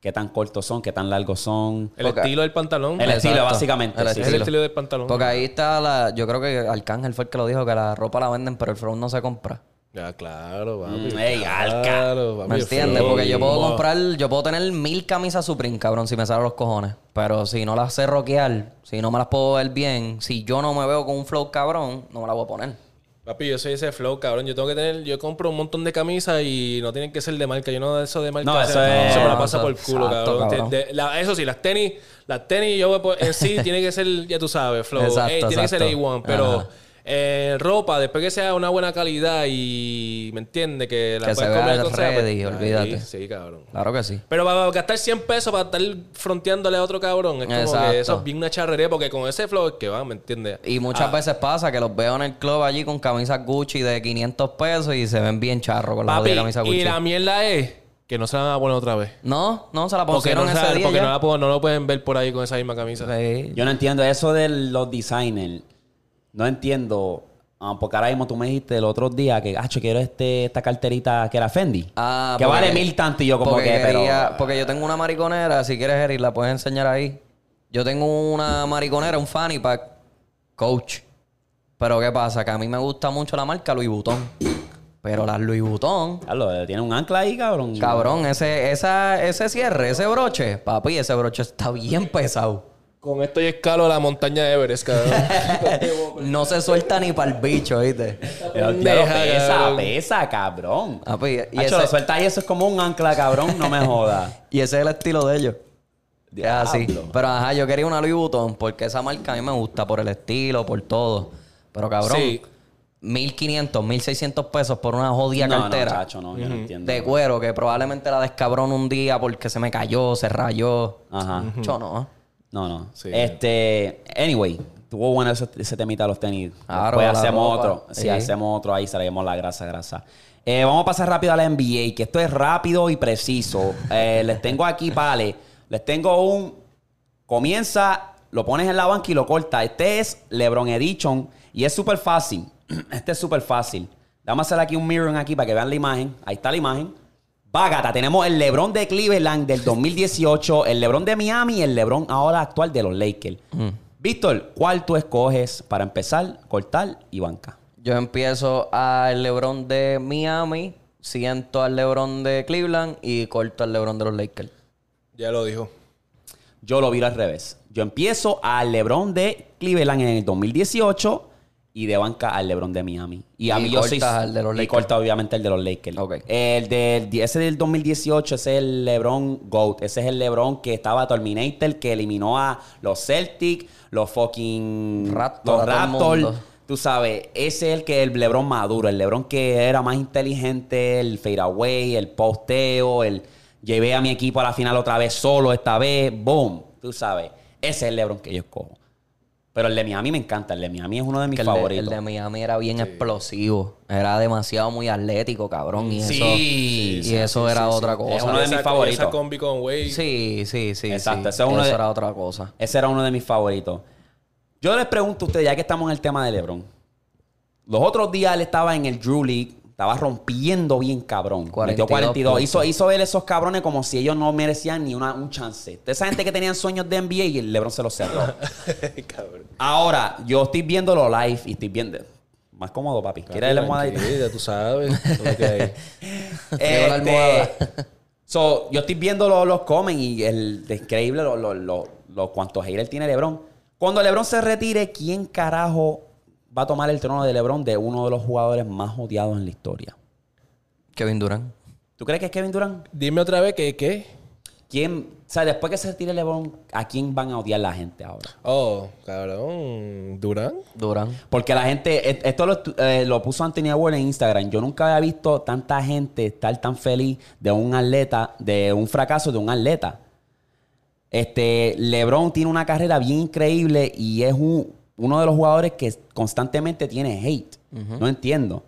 qué 0.00 0.12
tan 0.12 0.28
cortos 0.28 0.64
son, 0.66 0.80
qué 0.82 0.92
tan 0.92 1.10
largos 1.10 1.40
son. 1.40 1.90
El 1.96 2.06
estilo 2.06 2.42
del 2.42 2.52
pantalón. 2.52 3.00
El 3.00 3.10
estilo, 3.10 3.44
básicamente. 3.44 4.00
El 4.00 4.08
sí, 4.10 4.20
es 4.20 4.26
sí. 4.28 4.34
el 4.34 4.40
estilo 4.42 4.60
del 4.60 4.70
pantalón. 4.72 5.06
Porque 5.06 5.24
ahí 5.24 5.44
está 5.44 5.80
la... 5.80 6.10
Yo 6.14 6.26
creo 6.26 6.40
que 6.40 6.58
Arcángel 6.68 7.14
fue 7.14 7.24
el 7.24 7.30
que 7.30 7.38
lo 7.38 7.46
dijo, 7.46 7.64
que 7.66 7.74
la 7.74 7.94
ropa 7.94 8.20
la 8.20 8.28
venden, 8.30 8.56
pero 8.56 8.72
el 8.72 8.76
flow 8.78 8.94
no 8.96 9.08
se 9.08 9.20
compra. 9.22 9.62
Ya, 9.94 10.12
claro, 10.12 10.82
papi. 10.82 11.14
Mm, 11.14 11.18
ey, 11.18 11.44
alca. 11.44 11.82
Claro, 11.82 12.36
papi, 12.38 12.50
¿Me 12.50 12.58
entiendes? 12.60 13.02
Porque 13.02 13.26
yo 13.26 13.38
puedo 13.40 13.54
Wow. 13.54 13.68
comprar... 13.68 13.96
Yo 14.16 14.28
puedo 14.28 14.42
tener 14.44 14.70
mil 14.70 15.06
camisas 15.06 15.44
Supreme, 15.44 15.78
cabrón, 15.78 16.06
si 16.06 16.16
me 16.16 16.26
salen 16.26 16.44
los 16.44 16.54
cojones. 16.54 16.94
Pero 17.12 17.46
si 17.46 17.64
no 17.64 17.74
las 17.74 17.94
sé 17.94 18.06
rockear, 18.06 18.74
si 18.82 19.00
no 19.00 19.10
me 19.10 19.18
las 19.18 19.28
puedo 19.28 19.54
ver 19.54 19.70
bien, 19.70 20.20
si 20.20 20.44
yo 20.44 20.62
no 20.62 20.74
me 20.74 20.86
veo 20.86 21.04
con 21.06 21.16
un 21.16 21.26
flow 21.26 21.50
cabrón, 21.50 22.04
no 22.12 22.20
me 22.20 22.26
la 22.26 22.34
voy 22.34 22.44
a 22.44 22.46
poner. 22.46 22.87
Papi, 23.28 23.46
yo 23.46 23.58
soy 23.58 23.74
ese 23.74 23.92
flow, 23.92 24.18
cabrón. 24.18 24.46
Yo 24.46 24.54
tengo 24.54 24.66
que 24.66 24.74
tener... 24.74 25.04
Yo 25.04 25.18
compro 25.18 25.50
un 25.50 25.56
montón 25.56 25.84
de 25.84 25.92
camisas 25.92 26.40
y 26.42 26.80
no 26.82 26.92
tienen 26.94 27.12
que 27.12 27.20
ser 27.20 27.34
de 27.36 27.46
marca. 27.46 27.70
Yo 27.70 27.78
no 27.78 28.00
eso 28.02 28.22
de 28.22 28.32
marca. 28.32 28.50
No, 28.50 28.58
eso 28.62 28.82
es- 28.82 29.16
me 29.16 29.24
la 29.24 29.36
pasa 29.38 29.58
eso- 29.58 29.62
por 29.62 29.70
el 29.72 29.76
culo, 29.76 30.06
exacto, 30.06 30.30
cabrón. 30.38 30.48
cabrón. 30.50 30.70
De- 30.70 30.84
de- 30.86 30.94
la- 30.94 31.20
eso 31.20 31.34
sí, 31.34 31.44
las 31.44 31.60
tenis... 31.60 31.92
Las 32.26 32.48
tenis 32.48 32.78
yo 32.80 33.02
en 33.20 33.34
sí 33.34 33.58
tiene 33.62 33.82
que 33.82 33.92
ser, 33.92 34.26
ya 34.26 34.38
tú 34.38 34.48
sabes, 34.48 34.86
flow. 34.86 35.02
Exacto, 35.02 35.32
Ey, 35.34 35.40
tiene 35.44 35.62
que 35.62 35.68
ser 35.68 35.82
exacto. 35.82 35.98
A1, 35.98 36.22
pero... 36.26 36.44
Ajá. 36.60 36.68
Eh, 37.08 37.56
ropa, 37.58 37.98
después 37.98 38.22
que 38.22 38.30
sea 38.30 38.54
una 38.54 38.68
buena 38.68 38.92
calidad 38.92 39.44
y... 39.48 40.30
¿Me 40.34 40.40
entiendes? 40.40 40.88
Que 40.88 41.18
la 41.20 41.28
Que 41.28 41.34
puedes 41.34 41.50
se 41.52 41.58
vea 41.58 41.82
pues, 41.82 41.96
ready, 41.96 42.28
ahí, 42.30 42.44
olvídate. 42.44 43.00
Sí, 43.00 43.26
cabrón. 43.28 43.62
Claro 43.70 43.92
que 43.92 44.02
sí. 44.04 44.20
Pero 44.28 44.44
para 44.44 44.70
gastar 44.70 44.98
100 44.98 45.20
pesos 45.22 45.50
para 45.52 45.64
estar 45.64 45.80
fronteándole 46.12 46.76
a 46.76 46.82
otro 46.82 47.00
cabrón, 47.00 47.38
es 47.40 47.46
como 47.46 47.58
Exacto. 47.60 47.90
que 47.90 48.00
eso 48.00 48.16
es 48.18 48.24
bien 48.24 48.36
una 48.36 48.50
charrería, 48.50 48.88
porque 48.88 49.08
con 49.10 49.26
ese 49.28 49.48
flow 49.48 49.68
es 49.68 49.74
que 49.80 49.88
van, 49.88 50.06
¿me 50.06 50.14
entiendes? 50.14 50.58
Y 50.64 50.80
muchas 50.80 51.10
veces 51.10 51.34
pasa 51.34 51.72
que 51.72 51.80
los 51.80 51.94
veo 51.96 52.16
en 52.16 52.22
el 52.22 52.34
club 52.34 52.62
allí 52.62 52.84
con 52.84 52.98
camisas 52.98 53.44
Gucci 53.44 53.80
de 53.80 54.00
500 54.02 54.50
pesos 54.50 54.94
y 54.94 55.06
se 55.06 55.18
ven 55.20 55.40
bien 55.40 55.60
charros 55.60 55.96
con 55.96 56.06
la 56.06 56.22
camisa 56.22 56.60
Gucci. 56.62 56.76
y 56.80 56.84
la 56.84 57.00
mierda 57.00 57.44
es 57.44 57.72
que 58.06 58.16
no 58.18 58.26
se 58.26 58.36
la 58.38 58.44
van 58.44 58.52
a 58.54 58.58
poner 58.58 58.76
otra 58.76 58.94
vez. 58.96 59.10
No, 59.22 59.68
no, 59.74 59.88
se 59.88 59.96
la 59.96 60.06
Porque, 60.06 60.16
pusieron 60.18 60.46
no, 60.46 60.50
ese 60.50 60.60
sabe- 60.60 60.76
día 60.76 60.84
porque 60.86 60.96
ya. 60.96 61.02
no, 61.04 61.10
la 61.10 61.20
puedo- 61.20 61.36
no 61.38 61.48
lo 61.48 61.60
pueden 61.60 61.86
ver 61.86 62.02
por 62.04 62.16
ahí 62.16 62.32
con 62.32 62.42
esa 62.42 62.56
misma 62.56 62.74
camisa. 62.74 63.04
Sí. 63.18 63.52
Yo 63.54 63.66
no 63.66 63.70
entiendo 63.70 64.02
eso 64.02 64.32
de 64.32 64.48
los 64.48 64.90
designers. 64.90 65.62
No 66.38 66.46
entiendo. 66.46 67.24
ah, 67.58 67.76
porque 67.80 67.96
ahora 67.96 68.10
mismo 68.10 68.24
tú 68.28 68.36
me 68.36 68.46
dijiste 68.46 68.76
el 68.76 68.84
otro 68.84 69.10
día 69.10 69.40
que, 69.42 69.56
ah, 69.58 69.66
yo 69.68 69.80
quiero 69.80 69.98
este, 69.98 70.44
esta 70.44 70.62
carterita 70.62 71.28
que 71.28 71.36
era 71.36 71.48
Fendi. 71.48 71.90
Ah, 71.96 72.36
que 72.38 72.44
porque- 72.44 72.60
vale 72.60 72.72
mil 72.72 72.94
tanto 72.94 73.24
y 73.24 73.26
yo 73.26 73.40
como 73.40 73.50
porque 73.50 73.72
que, 73.72 73.80
pero... 73.84 74.00
Porque 74.38 74.56
yo 74.56 74.64
tengo 74.64 74.84
una 74.84 74.96
mariconera, 74.96 75.64
si 75.64 75.76
quieres, 75.76 75.96
Eric, 75.96 76.20
la 76.20 76.32
puedes 76.32 76.52
enseñar 76.52 76.86
ahí. 76.86 77.20
Yo 77.72 77.82
tengo 77.84 78.32
una 78.32 78.64
mariconera, 78.66 79.18
un 79.18 79.26
fanny 79.26 79.58
pack, 79.58 79.82
coach. 80.54 80.98
Pero 81.76 81.98
¿qué 81.98 82.12
pasa? 82.12 82.44
Que 82.44 82.52
a 82.52 82.58
mí 82.58 82.68
me 82.68 82.78
gusta 82.78 83.10
mucho 83.10 83.36
la 83.36 83.44
marca 83.44 83.74
Louis 83.74 83.88
Vuitton. 83.88 84.18
Pero 85.02 85.26
las 85.26 85.40
Louis 85.40 85.60
Vuitton, 85.60 86.18
Carlos, 86.20 86.66
tiene 86.68 86.82
un 86.82 86.92
ancla 86.92 87.18
ahí, 87.20 87.36
cabrón. 87.36 87.76
cabrón, 87.80 88.26
ese, 88.26 88.70
esa, 88.70 89.20
ese 89.24 89.48
cierre, 89.48 89.90
ese 89.90 90.06
broche, 90.06 90.58
papi, 90.58 90.98
ese 90.98 91.14
broche 91.14 91.42
está 91.42 91.72
bien 91.72 92.08
pesado. 92.08 92.77
Con 93.00 93.22
esto 93.22 93.40
yo 93.40 93.48
escalo 93.48 93.86
la 93.88 94.00
montaña 94.00 94.42
de 94.44 94.52
Everest, 94.54 94.84
cabrón. 94.86 95.10
No 96.22 96.44
se 96.44 96.60
suelta 96.60 96.98
ni 96.98 97.12
para 97.12 97.30
el 97.30 97.36
bicho, 97.40 97.78
¿viste? 97.78 98.18
Pero, 98.52 98.74
tío, 98.74 98.82
pesa, 98.82 99.46
cabrón. 99.48 99.76
pesa, 99.76 100.28
cabrón. 100.28 101.00
Ah, 101.06 101.16
pues, 101.16 101.48
y, 101.52 101.58
Hacho, 101.58 101.76
ese, 101.76 101.78
lo 101.82 101.86
suelta 101.86 102.20
y 102.20 102.24
eso 102.24 102.40
es 102.40 102.46
como 102.46 102.66
un 102.66 102.80
ancla, 102.80 103.14
cabrón. 103.14 103.56
No 103.56 103.70
me 103.70 103.78
jodas. 103.84 104.32
y 104.50 104.60
ese 104.60 104.76
es 104.76 104.82
el 104.82 104.88
estilo 104.88 105.24
de 105.26 105.36
ellos. 105.36 105.54
Es 106.36 106.44
así. 106.46 106.86
Pero 107.12 107.28
ajá, 107.28 107.52
yo 107.54 107.66
quería 107.66 107.86
una 107.86 108.00
Louis 108.00 108.12
Vuitton 108.14 108.54
porque 108.56 108.84
esa 108.86 109.00
marca 109.00 109.32
a 109.32 109.36
mí 109.36 109.42
me 109.42 109.52
gusta 109.52 109.86
por 109.86 110.00
el 110.00 110.08
estilo, 110.08 110.66
por 110.66 110.82
todo. 110.82 111.30
Pero 111.72 111.88
cabrón, 111.88 112.18
Sí. 112.18 112.42
1500, 113.00 113.84
1600 113.84 114.46
pesos 114.46 114.78
por 114.80 114.96
una 114.96 115.10
jodida 115.10 115.46
No, 115.46 115.54
no, 115.54 115.62
cartera 115.62 115.92
chacho, 115.92 116.20
no, 116.20 116.36
yo 116.36 116.48
no 116.48 116.56
entiendo. 116.56 116.92
de 116.92 117.00
cuero 117.04 117.38
que 117.38 117.54
probablemente 117.54 118.10
la 118.10 118.20
descabrón 118.20 118.72
un 118.72 118.88
día 118.88 119.20
porque 119.20 119.48
se 119.48 119.60
me 119.60 119.70
cayó, 119.70 120.16
se 120.16 120.28
rayó. 120.28 120.98
Ajá. 121.12 121.44
Yo 121.62 121.78
no. 121.78 122.08
No, 122.50 122.68
no. 122.68 122.86
Sí. 122.94 123.10
Este, 123.12 124.02
anyway, 124.16 124.58
tuvo 124.88 125.12
bueno 125.12 125.30
ese, 125.30 125.48
ese 125.58 125.76
temita 125.76 126.04
de 126.04 126.08
los 126.08 126.20
tenis. 126.20 126.52
Claro, 126.66 126.98
Después 126.98 127.18
hacemos 127.18 127.56
ropa. 127.56 127.68
otro. 127.72 127.86
Sí, 127.94 128.02
Sí. 128.02 128.08
hacemos 128.08 128.58
otro 128.58 128.74
ahí, 128.74 128.86
salimos 128.86 129.24
la 129.24 129.36
grasa, 129.36 129.66
grasa. 129.66 130.04
Eh, 130.46 130.64
vamos 130.64 130.82
a 130.82 130.84
pasar 130.86 131.08
rápido 131.10 131.32
a 131.34 131.36
la 131.36 131.44
NBA, 131.44 131.94
que 131.94 132.04
esto 132.04 132.18
es 132.20 132.30
rápido 132.30 132.88
y 132.88 132.96
preciso. 132.96 133.74
Eh, 133.90 134.22
les 134.24 134.40
tengo 134.40 134.64
aquí, 134.64 134.90
vale. 134.90 135.34
Les 135.68 135.84
tengo 135.84 136.22
un. 136.22 136.54
Comienza, 137.26 138.12
lo 138.30 138.44
pones 138.46 138.66
en 138.68 138.76
la 138.76 138.86
banca 138.86 139.10
y 139.10 139.14
lo 139.14 139.26
corta. 139.26 139.62
Este 139.62 140.00
es 140.00 140.22
LeBron 140.30 140.68
Edition 140.68 141.28
y 141.52 141.64
es 141.64 141.74
súper 141.74 141.98
fácil. 141.98 142.46
Este 142.90 143.12
es 143.12 143.18
súper 143.18 143.42
fácil. 143.42 143.86
Vamos 144.24 144.46
a 144.46 144.54
hacer 144.54 144.60
aquí 144.60 144.76
un 144.76 144.86
mirroring 144.86 145.16
aquí 145.16 145.36
para 145.36 145.46
que 145.46 145.52
vean 145.54 145.68
la 145.68 145.74
imagen. 145.74 146.14
Ahí 146.24 146.36
está 146.36 146.50
la 146.50 146.56
imagen. 146.56 146.94
Bágata, 147.50 147.94
tenemos 147.94 148.26
el 148.26 148.38
LeBron 148.38 148.74
de 148.74 148.86
Cleveland 148.86 149.46
del 149.46 149.64
2018, 149.64 150.66
el 150.66 150.80
LeBron 150.80 151.06
de 151.06 151.16
Miami 151.16 151.54
y 151.54 151.62
el 151.62 151.74
LeBron 151.74 152.04
ahora 152.10 152.42
actual 152.42 152.74
de 152.74 152.82
los 152.82 152.94
Lakers. 152.94 153.38
Víctor, 153.98 154.52
¿cuál 154.54 154.84
tú 154.84 154.96
escoges 154.96 155.62
para 155.62 155.84
empezar, 155.84 156.40
cortar 156.46 156.98
y 157.10 157.20
banca? 157.20 157.58
Yo 157.78 157.96
empiezo 157.96 158.68
al 158.70 159.22
LeBron 159.22 159.66
de 159.66 159.98
Miami, 159.98 160.74
siento 161.00 161.62
al 161.62 161.74
LeBron 161.74 162.22
de 162.22 162.44
Cleveland 162.46 162.98
y 163.00 163.26
corto 163.28 163.64
al 163.64 163.72
LeBron 163.72 163.98
de 163.98 164.04
los 164.04 164.14
Lakers. 164.14 164.50
ya 165.16 165.32
lo 165.32 165.44
dijo. 165.44 165.70
Yo 166.60 166.82
lo 166.82 166.90
viro 166.90 167.06
al 167.06 167.14
revés. 167.14 167.56
Yo 167.70 167.82
empiezo 167.82 168.40
al 168.42 168.72
LeBron 168.72 169.14
de 169.14 169.46
Cleveland 169.58 170.02
en 170.02 170.08
el 170.08 170.24
2018 170.24 171.27
y 171.80 171.86
de 171.86 171.96
banca 171.96 172.30
al 172.30 172.48
LeBron 172.48 172.72
de 172.72 172.82
Miami. 172.82 173.22
Y 173.36 173.50
a 173.50 173.60
Y 173.60 173.64
mí 173.64 173.70
yo 173.70 173.84
soy. 173.84 174.00
al 174.02 174.34
de 174.34 174.42
los 174.42 174.52
Y 174.52 174.58
Lakers. 174.58 174.68
corta 174.68 174.98
obviamente 174.98 175.36
el 175.36 175.44
de 175.44 175.50
los 175.50 175.62
Lakers. 175.62 175.96
Ok. 175.96 176.14
El 176.26 176.68
del, 176.68 177.08
ese 177.20 177.38
del 177.38 177.56
2018, 177.56 178.34
ese 178.34 178.52
es 178.54 178.58
el 178.58 178.84
LeBron 178.84 179.48
GOAT. 179.48 179.82
Ese 179.82 180.00
es 180.00 180.06
el 180.06 180.18
LeBron 180.18 180.60
que 180.60 180.74
estaba 180.74 181.06
Terminator, 181.06 181.76
que 181.76 181.92
eliminó 181.92 182.36
a 182.36 182.58
los 182.82 182.98
Celtics, 183.06 183.66
los 183.90 184.10
fucking. 184.10 185.12
Raptors, 185.12 186.20
los. 186.20 186.34
Tú 186.66 186.76
sabes, 186.76 187.28
ese 187.32 187.72
es 187.72 187.78
el 187.78 187.84
que 187.84 188.02
el 188.02 188.12
LeBron 188.12 188.44
maduro, 188.46 188.88
el 188.88 188.98
LeBron 188.98 189.24
que 189.24 189.54
era 189.54 189.80
más 189.80 189.94
inteligente, 189.94 190.98
el 191.00 191.18
fadeaway, 191.18 191.94
el 191.94 192.08
posteo, 192.08 193.04
el 193.04 193.22
llevé 193.62 193.94
a 193.94 194.00
mi 194.00 194.10
equipo 194.10 194.40
a 194.40 194.42
la 194.42 194.52
final 194.52 194.76
otra 194.76 194.98
vez 194.98 195.14
solo, 195.14 195.52
esta 195.52 195.78
vez, 195.78 196.12
boom, 196.12 196.62
tú 196.82 196.92
sabes, 196.92 197.30
ese 197.62 197.70
es 197.70 197.82
el 197.84 197.96
LeBron 197.96 198.18
que 198.18 198.32
yo 198.34 198.38
escojo. 198.40 198.77
Pero 199.58 199.66
el 199.66 199.74
de 199.74 199.82
Miami 199.82 200.12
me 200.12 200.18
encanta, 200.18 200.54
el 200.54 200.60
de 200.60 200.70
Miami 200.70 200.98
es 200.98 201.02
uno 201.04 201.20
de 201.20 201.26
mis 201.26 201.34
Que 201.34 201.42
el, 201.42 201.46
de, 201.48 201.52
favoritos. 201.52 201.82
el 201.84 201.90
de 201.90 202.00
Miami 202.00 202.42
era 202.44 202.58
bien 202.58 202.78
explosivo. 202.78 203.74
Era 203.88 204.16
demasiado 204.20 204.70
muy 204.70 204.86
atlético, 204.88 205.50
cabrón. 205.50 205.90
Y 205.90 206.00
Sí, 206.00 206.14
eso, 206.14 206.24
sí, 206.36 206.96
y 207.00 207.02
sí, 207.02 207.16
eso 207.16 207.48
era 207.48 207.68
otra 207.68 207.94
Es 207.94 207.98
cosa. 207.98 208.24
uno 208.26 208.38
de 208.38 208.44
Esa- 208.44 208.54
mis 208.54 208.62
favoritos. 208.62 209.00
Esa 209.00 209.10
combi 209.10 209.36
con 209.36 209.60
Wade. 209.60 209.90
Sí, 209.90 210.44
sí, 210.46 210.76
sí. 210.76 210.92
Exacto, 210.92 211.24
sí. 211.24 211.28
ese 211.30 211.42
es 211.42 211.48
uno 211.48 211.58
eso 211.58 211.68
de- 211.70 211.74
era 211.74 211.90
otra 211.90 212.12
cosa. 212.14 212.54
Ese 212.56 212.78
era 212.78 212.86
uno 212.86 213.02
de 213.02 213.10
mis 213.10 213.24
favoritos. 213.24 213.80
Yo 214.60 214.76
les 214.76 214.86
pregunto 214.86 215.24
a 215.24 215.26
ustedes, 215.26 215.44
ya 215.46 215.56
que 215.56 215.62
estamos 215.62 215.88
en 215.88 215.92
el 215.92 216.00
tema 216.00 216.24
de 216.24 216.30
LeBron. 216.30 216.64
Los 217.66 217.80
otros 217.82 218.12
días 218.12 218.34
él 218.36 218.42
estaba 218.42 218.76
en 218.76 218.86
el 218.86 219.00
Drew 219.00 219.24
League, 219.24 219.54
estaba 219.78 219.94
rompiendo 219.96 220.80
bien 220.80 221.00
cabrón. 221.02 221.46
42 221.46 221.66
Metió 221.68 221.86
42. 221.86 222.40
Hizo, 222.42 222.52
puntos. 222.58 222.68
hizo 222.68 222.86
ver 222.86 223.00
esos 223.00 223.22
cabrones 223.22 223.62
como 223.62 223.84
si 223.84 223.98
ellos 223.98 224.16
no 224.16 224.32
merecían 224.32 224.84
ni 224.84 224.92
una, 224.92 225.14
un 225.14 225.30
chance. 225.30 225.78
Esa 225.86 226.06
gente 226.06 226.24
que 226.24 226.32
tenían 226.32 226.56
sueños 226.56 226.88
de 226.88 227.00
NBA 227.00 227.24
y 227.26 227.38
el 227.38 227.52
LeBron 227.52 227.70
se 227.70 227.84
los 227.84 227.94
cerró. 227.94 228.34
Ahora, 229.58 230.16
yo 230.26 230.42
estoy 230.42 230.62
viéndolo 230.62 231.08
live 231.08 231.40
y 231.44 231.52
estoy 231.52 231.68
viendo. 231.68 231.96
Más 232.58 232.72
cómodo, 232.72 233.00
papi. 233.00 233.22
¿Quieres 233.22 233.54
la 233.54 233.60
almohadita? 233.60 234.28
Tú 234.32 234.40
sabes. 234.40 234.90
La 236.58 236.94
almohada. 236.96 237.42
Este, 237.44 237.84
so, 238.24 238.68
yo 238.72 238.80
estoy 238.80 238.96
viendo 238.96 239.28
los, 239.28 239.46
los 239.46 239.60
comments 239.60 240.02
y 240.02 240.24
el 240.24 240.64
es 240.68 240.80
increíble 240.80 241.22
lo, 241.22 241.36
lo, 241.36 241.54
lo, 241.54 241.86
lo- 242.08 242.32
cuántos 242.32 242.64
haters 242.66 242.90
tiene 242.90 243.06
LeBron. 243.06 243.42
Cuando 243.78 244.02
LeBron 244.02 244.24
se 244.24 244.40
retire, 244.40 244.90
¿quién 244.90 245.26
carajo 245.26 246.07
va 246.56 246.62
a 246.62 246.66
tomar 246.66 246.90
el 246.90 247.00
trono 247.00 247.24
de 247.24 247.32
LeBron 247.32 247.64
de 247.64 247.76
uno 247.76 248.04
de 248.04 248.10
los 248.10 248.22
jugadores 248.22 248.66
más 248.66 248.98
odiados 248.98 249.36
en 249.36 249.44
la 249.44 249.50
historia? 249.50 249.96
Kevin 250.94 251.18
Durant. 251.18 251.52
¿Tú 251.96 252.04
crees 252.04 252.20
que 252.20 252.26
es 252.26 252.32
Kevin 252.32 252.52
Durant? 252.52 252.86
Dime 252.92 253.20
otra 253.20 253.40
vez 253.40 253.54
que 253.54 253.76
qué. 253.76 254.06
¿Quién, 254.70 255.08
o 255.20 255.24
sea, 255.26 255.46
después 255.46 255.70
que 255.70 255.78
se 255.78 255.88
retire 255.88 256.12
LeBron, 256.12 256.52
¿a 256.72 256.86
quién 256.86 257.14
van 257.14 257.30
a 257.30 257.38
odiar 257.38 257.58
la 257.60 257.72
gente 257.72 258.04
ahora? 258.04 258.28
Oh, 258.42 258.88
cabrón. 259.06 260.20
¿Durán? 260.20 260.56
Durant. 260.74 261.10
Porque 261.30 261.54
la 261.54 261.62
gente, 261.62 262.10
et- 262.10 262.26
esto 262.26 262.44
lo, 262.44 262.60
eh, 262.76 263.06
lo 263.06 263.22
puso 263.22 263.44
Anthony 263.44 263.70
Award 263.70 263.94
en 263.94 264.02
Instagram. 264.02 264.50
Yo 264.50 264.60
nunca 264.60 264.84
había 264.94 265.00
visto 265.12 265.40
tanta 265.40 265.82
gente 265.82 266.26
estar 266.26 266.60
tan 266.60 266.76
feliz 266.76 267.16
de 267.40 267.50
un 267.50 267.74
atleta, 267.74 268.34
de 268.38 268.70
un 268.74 268.86
fracaso 268.86 269.32
de 269.32 269.38
un 269.38 269.48
atleta. 269.48 270.00
Este, 271.10 271.74
LeBron 271.78 272.30
tiene 272.32 272.50
una 272.50 272.66
carrera 272.66 272.98
bien 272.98 273.20
increíble 273.20 273.90
y 273.96 274.22
es 274.22 274.34
un- 274.34 274.70
uno 274.98 275.18
de 275.20 275.26
los 275.26 275.34
jugadores 275.34 275.72
que 275.72 275.92
constantemente 276.12 276.86
tiene 276.88 277.20
hate. 277.26 277.56
No 277.98 278.06
entiendo. 278.06 278.64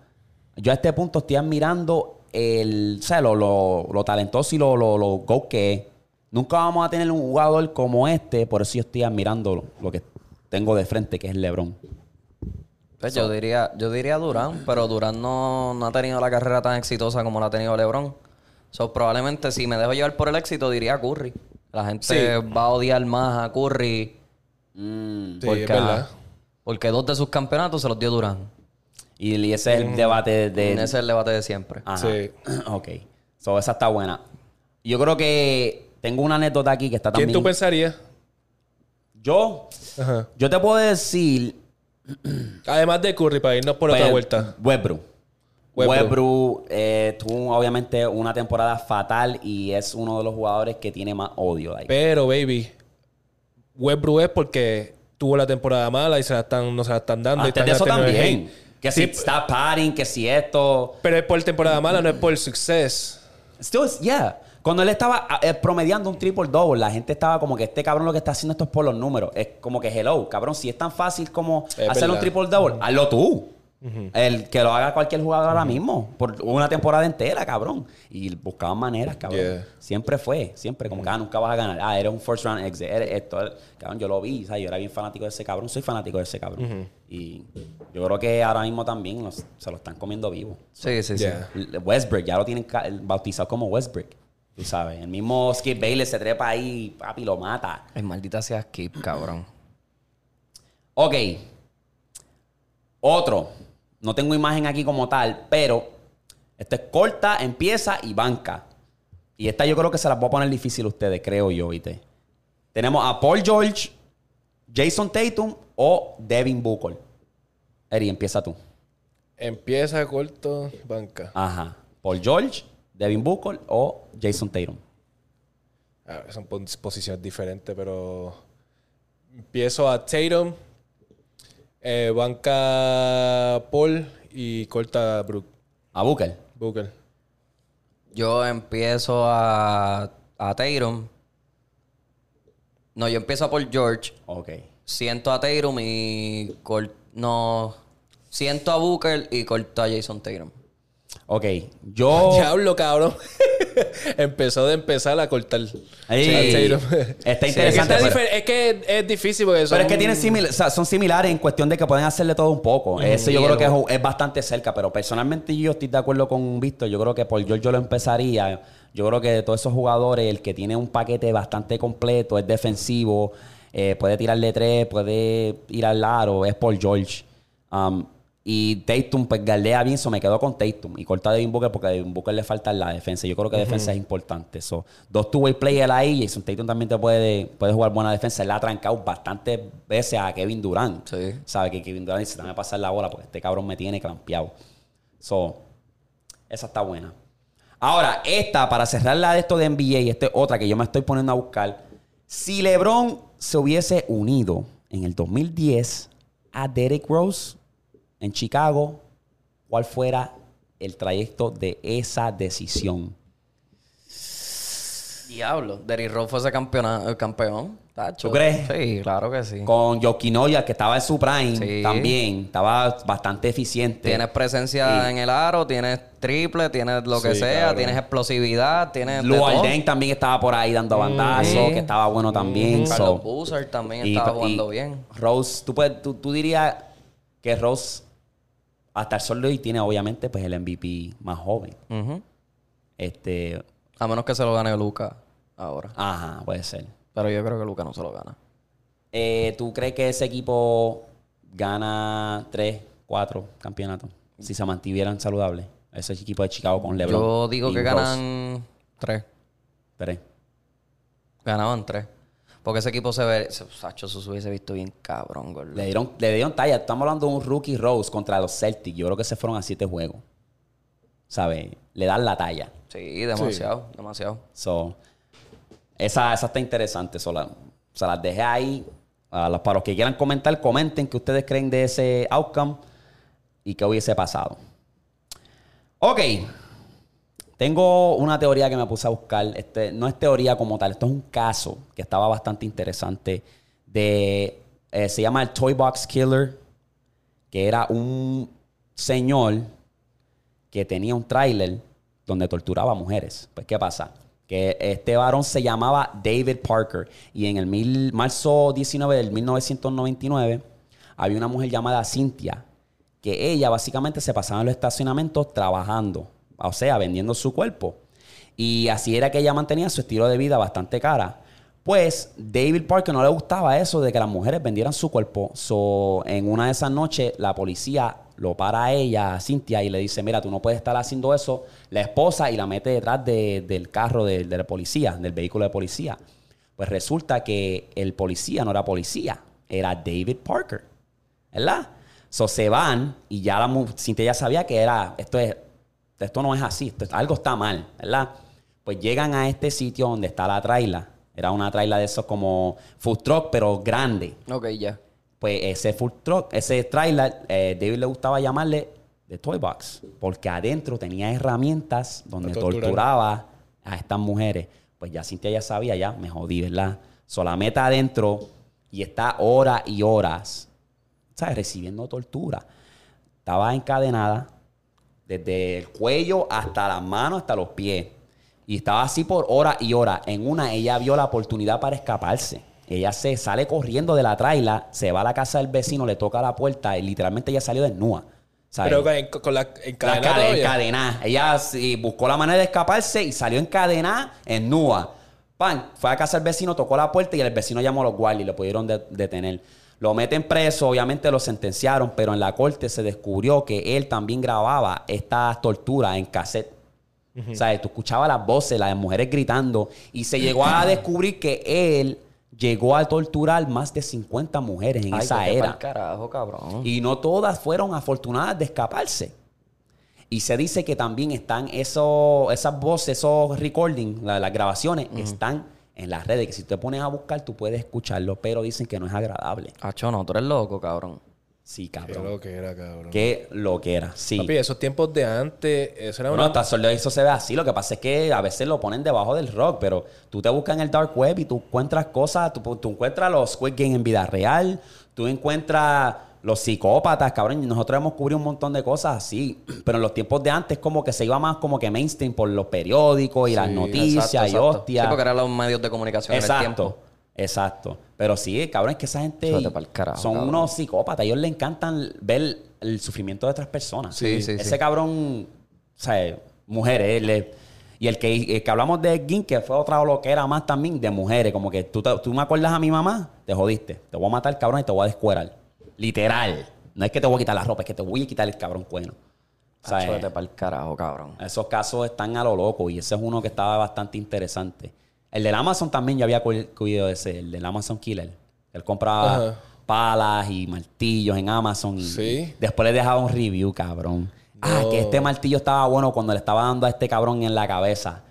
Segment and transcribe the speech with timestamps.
[0.57, 4.76] Yo a este punto estoy admirando el, o sea, lo, lo- lo talentoso y lo,
[4.76, 5.83] lo, lo go que es.
[6.31, 9.91] Nunca vamos a tener un jugador como este, por eso yo estoy admirando lo, lo
[9.91, 10.03] que
[10.49, 11.74] tengo de frente, que es LeBron.
[13.01, 16.76] Pues yo diría, yo diría Durant, pero Durant no, no ha tenido la carrera tan
[16.76, 18.14] exitosa como la ha tenido LeBron.
[18.70, 21.33] So, probablemente si me dejo llevar por el éxito, diría Curry.
[21.72, 22.47] La gente Sí.
[22.55, 24.16] va a odiar más a Curry
[24.72, 25.41] Mm.
[25.41, 26.09] Sí, porque, es verdad.
[26.71, 28.39] Porque dos de sus campeonatos se los dio Durant.
[29.18, 30.75] Y, y ese es el debate de...
[30.75, 31.83] Ese es el debate de siempre.
[31.85, 31.97] Ajá.
[31.97, 32.31] Sí.
[32.66, 32.89] Ok.
[33.39, 34.21] So, esa está buena.
[34.85, 37.41] Yo creo que tengo una anécdota aquí que está ¿Quién también...
[37.41, 37.97] tú pensarías?
[39.21, 39.68] Yo...
[40.01, 40.29] Ajá.
[40.37, 41.57] Yo te puedo decir...
[42.68, 44.55] Además de Curry, para irnos por otra vuelta.
[44.62, 45.01] Westbrook.
[45.75, 46.66] Westbrook.
[46.71, 51.33] Eh, tuvo obviamente una temporada fatal y es uno de los jugadores que tiene más
[51.35, 51.73] odio.
[51.73, 51.89] like.
[51.89, 52.71] Pero, baby,
[53.75, 57.23] Westbrook es porque tuvo la temporada mala y se la están, no se la están
[57.23, 57.45] dando.
[57.45, 58.53] y Antes están de eso el también.
[58.81, 60.95] Que Sí, si está padding, que si esto...
[61.03, 63.21] Pero es por temporada mala, no es por success.
[63.62, 64.41] Still, yeah.
[64.62, 68.07] Cuando él estaba eh, promediando un triple double, la gente estaba como que este cabrón
[68.07, 69.31] lo que está haciendo esto es por los números.
[69.35, 72.77] Es como que hello, cabrón, si es tan fácil como Es hacer un triple double,
[72.81, 73.49] hazlo tú.
[74.12, 77.87] El que lo haga cualquier jugador ahora mismo, por una temporada entera, cabrón.
[78.11, 79.41] Y buscaban maneras, cabrón.
[79.41, 79.66] Yeah.
[79.78, 81.78] Siempre fue, siempre, como que ah, nunca vas a ganar.
[81.81, 83.41] Ah, eres un first round exit, eres esto.
[83.41, 84.61] eres- Cabrón, yo lo vi, ¿sabes?
[84.62, 86.89] yo era bien fanático de ese cabrón, soy fanático de ese cabrón.
[87.09, 87.43] Y
[87.95, 90.59] yo creo que ahora mismo también los- se lo están comiendo vivo.
[90.72, 91.24] Sí, sí, sí.
[91.24, 91.49] Yeah.
[91.83, 92.66] Westbrook, ya lo tienen
[93.03, 94.09] bautizado como Westbrook.
[94.55, 97.87] Tú sabes, el mismo Skip Bayless se trepa ahí, papi, lo mata.
[97.95, 99.47] Ay, maldita sea Skip, cabrón.
[100.93, 101.14] Ok.
[103.01, 103.49] Otro.
[104.01, 105.90] No tengo imagen aquí como tal, pero
[106.57, 108.66] esta es corta, empieza y banca.
[109.36, 111.68] Y esta yo creo que se las voy a poner difícil a ustedes, creo yo,
[111.68, 112.01] ¿viste?
[112.72, 113.90] Tenemos a Paul George
[114.72, 116.96] Jason Tatum o Devin Booker.
[117.90, 118.55] Eri, empieza tú.
[119.36, 121.32] Empieza corto, banca.
[121.34, 121.76] Ajá.
[122.03, 124.76] Paul George, Devin Booker o Jason Tatum.
[126.28, 128.34] Son pos- posiciones diferentes, pero
[129.34, 130.53] empiezo a Tatum,
[131.81, 135.47] eh, banca Paul y corta Brook.
[135.93, 136.37] A Booker.
[136.55, 136.93] Booker.
[138.12, 141.07] Yo empiezo a, a Tatum.
[142.95, 144.12] No, yo empiezo a por George.
[144.26, 144.51] Ok.
[144.85, 147.74] Siento a Tatum y cor- no.
[148.28, 150.51] Siento a Booker y corto a Jason Tatum.
[151.27, 151.45] Ok.
[151.95, 152.31] Yo.
[152.35, 153.15] Diablo, cabrón.
[154.17, 155.61] Empezó de empezar a cortar.
[155.61, 155.77] Está
[156.09, 156.23] Sí,
[157.49, 159.77] interesante, Es que, pero- es que es difícil porque son...
[159.77, 162.35] Pero es que tienen simil- o sea, son similares en cuestión de que pueden hacerle
[162.35, 163.01] todo un poco.
[163.01, 166.59] Ese yo creo que es, es bastante cerca, pero personalmente yo estoy de acuerdo con
[166.61, 166.89] Víctor.
[166.89, 168.61] Yo creo que por George yo lo empezaría.
[168.93, 172.47] Yo creo que de todos esos jugadores, el que tiene un paquete bastante completo, es
[172.47, 173.33] defensivo,
[173.73, 177.25] eh, puede tirarle tres, puede ir al aro, es Paul George.
[177.71, 178.05] Um,
[178.43, 180.99] y Tatum, pues galdea bien, so me quedo con Tatum.
[180.99, 183.26] Y corta a Devin Booker porque a Devin Booker le falta la defensa.
[183.26, 184.62] Yo creo que defensa es importante.
[184.62, 186.22] So, dos two-way players ahí.
[186.22, 188.43] Jason Tatum también te puede, puede jugar buena defensa.
[188.43, 191.07] Él ha trancado bastantes veces a Kevin Durant.
[191.07, 191.34] Sí.
[191.45, 194.53] Sabe que Kevin Durant dice, dame pasar la bola porque este cabrón me tiene clampeado.
[195.18, 195.57] So,
[196.49, 197.12] esa está buena.
[197.78, 200.76] Ahora, esta, para cerrar la de esto de NBA, y esta es otra que yo
[200.76, 201.84] me estoy poniendo a buscar.
[202.26, 206.09] Si LeBron se hubiese unido en el 2010
[206.53, 207.60] a Derek Rose
[208.21, 209.01] en Chicago,
[209.68, 210.33] ¿cuál fuera
[210.79, 213.14] el trayecto de esa decisión?
[215.29, 215.77] Diablo.
[215.87, 217.79] Derrick Rose fue ese campeona- campeón.
[217.95, 218.29] tacho.
[218.29, 218.66] ¿Tú crees?
[218.68, 219.62] Sí, claro que sí.
[219.64, 221.83] Con Jokinoya, que estaba en su prime Sí.
[221.83, 224.09] también, estaba bastante eficiente.
[224.09, 225.11] Tienes presencia Sí.
[225.11, 229.23] en el aro, tienes triple, tienes lo que Sí, sea, tienes explosividad, tienes.
[229.23, 229.47] de Lou todo.
[229.49, 231.73] Alden también estaba por ahí dando bandazos, Sí.
[231.75, 232.87] que estaba bueno también.
[232.87, 235.05] so- Carlos Boozer también Y- estaba y jugando bien.
[235.16, 236.77] Rose, tú, puedes- tú, tú dirías
[237.43, 238.03] que Rose,
[239.01, 241.74] hasta el sol de hoy, tiene obviamente pues el MVP más joven.
[242.98, 243.62] Este,
[243.98, 245.16] A menos que se lo gane Luca
[245.57, 245.90] ahora.
[245.96, 246.86] ajá, puede ser.
[247.12, 248.36] Pero yo creo que Luca no se lo gana.
[249.12, 251.03] Eh, ¿Tú crees que ese equipo
[251.53, 254.11] gana tres, cuatro campeonatos?
[254.38, 255.66] Si se mantuvieran saludables.
[255.92, 257.20] Ese equipo de Chicago con LeBron.
[257.20, 258.64] Yo digo que ganan
[258.98, 259.24] tres.
[259.96, 260.18] Tres.
[261.44, 262.07] Ganaban tres.
[262.63, 263.51] Porque ese equipo se ve.
[263.51, 265.73] se- Sacho, eso se hubiese visto bien cabrón, gordo.
[265.75, 266.77] Le dieron, le dieron talla.
[266.77, 268.97] Estamos hablando de un rookie Rose contra los Celtics.
[268.97, 270.17] Yo creo que se fueron a siete juegos.
[271.27, 271.71] ¿Sabes?
[271.95, 272.71] Le dan la talla.
[272.89, 274.39] Sí, demasiado, demasiado.
[274.53, 274.95] So,
[275.97, 277.19] esa, esa está interesante.
[277.19, 277.49] So, la-
[277.95, 278.87] se las dejé ahí.
[279.31, 282.77] A los- para los que quieran comentar, comenten qué ustedes creen de ese outcome
[283.63, 284.57] y qué hubiese pasado.
[286.01, 286.19] Ok.
[287.61, 289.53] Tengo una teoría que me puse a buscar.
[289.55, 293.43] Este, no es teoría como tal, esto es un caso que estaba bastante interesante.
[293.85, 296.59] De, eh, se llama el Toy Box Killer,
[297.51, 298.49] que era un
[298.95, 299.59] señor
[300.71, 301.83] que tenía un tráiler
[302.25, 303.47] donde torturaba a mujeres.
[303.53, 304.11] Pues, ¿qué pasa?
[304.47, 310.63] Que este varón se llamaba David Parker y en el mil, marzo 19 del 1999
[311.15, 312.65] había una mujer llamada Cynthia
[313.21, 316.27] que ella básicamente se pasaba en los estacionamientos trabajando,
[316.61, 317.97] o sea, vendiendo su cuerpo.
[318.57, 321.41] Y así era que ella mantenía su estilo de vida bastante cara.
[321.83, 325.51] Pues David Parker no le gustaba eso de que las mujeres vendieran su cuerpo.
[325.55, 329.89] So, en una de esas noches, la policía lo para a ella, a Cynthia, y
[329.89, 331.65] le dice: Mira, tú no puedes estar haciendo eso.
[331.89, 335.65] La esposa y la mete detrás de- del carro de, de la policía, del vehículo
[335.65, 336.19] de policía.
[336.77, 340.85] Pues resulta que el policía no era policía, era David Parker.
[341.53, 341.89] ¿Verdad?
[342.29, 345.57] So, se van y ya la Cintia ya sabía que era, esto es,
[346.27, 348.31] esto no es así, esto algo está mal, ¿verdad?
[348.85, 351.09] Pues llegan a este sitio donde está la traila.
[351.35, 354.35] Era una traila de esos como food truck, pero grande.
[354.51, 354.99] Ok, ya.
[355.39, 358.89] Pues ese food truck, ese trailer, eh, David le gustaba llamarle
[359.29, 363.47] The Toy Box, porque adentro tenía herramientas donde torturaba
[363.85, 364.66] a estas mujeres.
[364.99, 366.99] Pues ya Cintia ya sabía, ya me jodí, ¿verdad?
[367.27, 368.41] So la meta adentro
[368.91, 370.68] y está horas y horas,
[371.35, 371.55] ¿sabes?
[371.55, 372.66] Recibiendo tortura.
[373.39, 374.49] Estaba encadenada
[375.39, 378.07] desde el cuello hasta las manos, hasta los pies.
[378.66, 380.20] Y estaba así por horas y horas.
[380.26, 382.62] En una, ella vio la oportunidad para escaparse.
[382.89, 386.16] Ella se sale corriendo de la traila, se va a la casa del vecino, le
[386.16, 388.24] toca la puerta y literalmente ella salió desnuda.
[388.68, 388.93] ¿sabes?
[388.93, 390.62] Pero con, con la La encadenada encade- todavía.
[390.64, 391.20] encadenada.
[391.24, 395.14] Ella sí, buscó la manera de escaparse y salió encadenada en nua.
[395.57, 398.14] Pan, fue a casa del vecino, tocó la puerta y el vecino llamó a los
[398.14, 399.61] guardias y lo pudieron de- detener.
[400.01, 404.40] Lo meten preso, obviamente lo sentenciaron, pero en la corte se descubrió que él también
[404.40, 406.72] grababa estas torturas en cassette.
[407.51, 411.62] O sea, tú escuchabas las voces, las mujeres gritando y se llegó a descubrir que
[411.64, 412.18] él
[412.59, 415.78] llegó a torturar más de 50 mujeres en Ay, esa era.
[415.78, 416.82] carajo, cabrón.
[416.84, 419.32] Y no todas fueron afortunadas de escaparse.
[420.28, 425.64] Y se dice que también están esos, esas voces, esos recordings, la- las grabaciones, están
[426.03, 426.46] en las redes.
[426.46, 429.72] Que si te pones a buscar, tú puedes escucharlo, pero dicen que no es agradable.
[429.80, 431.20] Acho, no, tú eres loco, cabrón.
[431.62, 432.24] Sí, Qué cabrón.
[432.24, 433.11] lo que era, cabrón.
[433.12, 434.11] Qué lo que era.
[434.16, 434.38] Sí.
[434.38, 436.46] Papi, esos tiempos de antes, eso era Bueno, una...
[436.48, 437.55] hasta solo eso se ve así.
[437.55, 440.48] Lo que pasa es que a veces lo ponen debajo del rock, pero tú te
[440.48, 443.94] buscas en el dark web y tú encuentras cosas, tú, tú encuentras los Squid Game
[443.94, 444.80] en vida real,
[445.14, 447.62] tú encuentras los psicópatas, cabrón.
[447.62, 450.78] y Nosotros hemos cubierto un montón de cosas así, pero en los tiempos de antes
[450.78, 454.47] como que se iba más como que mainstream por los periódicos y las noticias Exacto,
[454.47, 454.66] y exacto.
[454.66, 455.05] hostias.
[455.05, 456.82] Sí, porque eran los medios de comunicación en el tiempo.
[456.82, 456.99] Exacto.
[457.36, 457.97] Exacto.
[458.16, 459.51] Pero sí, cabrón, es que esa gente
[459.93, 460.49] carajo, son cabrón.
[460.51, 461.20] unos psicópatas.
[461.20, 464.14] A ellos les encantan ver el sufrimiento de otras personas.
[464.14, 464.78] Sí, sí, Ese sí.
[464.78, 466.36] cabrón, o sea,
[466.66, 467.22] mujeres.
[467.22, 467.55] le-
[467.99, 471.11] y el que, el que hablamos de Gin, que fue otra loquera más también de
[471.11, 471.53] mujeres.
[471.53, 473.95] Como que tú, te- tú me acuerdas a mi mamá, te jodiste.
[474.11, 475.55] Te voy a matar, cabrón, y te voy a descuerar.
[476.01, 476.66] Literal.
[476.94, 478.48] No es que te voy a quitar la ropa, es que te voy a quitar
[478.48, 479.12] el cabrón cueno.
[479.82, 481.36] Sea, Acho, vete pa'l carajo, cabrón.
[481.40, 484.92] esos casos están a lo loco y ese es uno que estaba bastante interesante.
[485.30, 488.30] El del Amazon también yo había cu- cuidado de ese, el del Amazon Killer.
[488.72, 489.55] Él compraba Ajá.
[489.86, 492.55] palas y martillos en Amazon y Sí.
[492.59, 494.30] después le dejaba un review, cabrón.
[494.62, 497.66] Ah, que este martillo estaba bueno cuando le estaba dando a este cabrón en la
[497.66, 498.22] cabeza.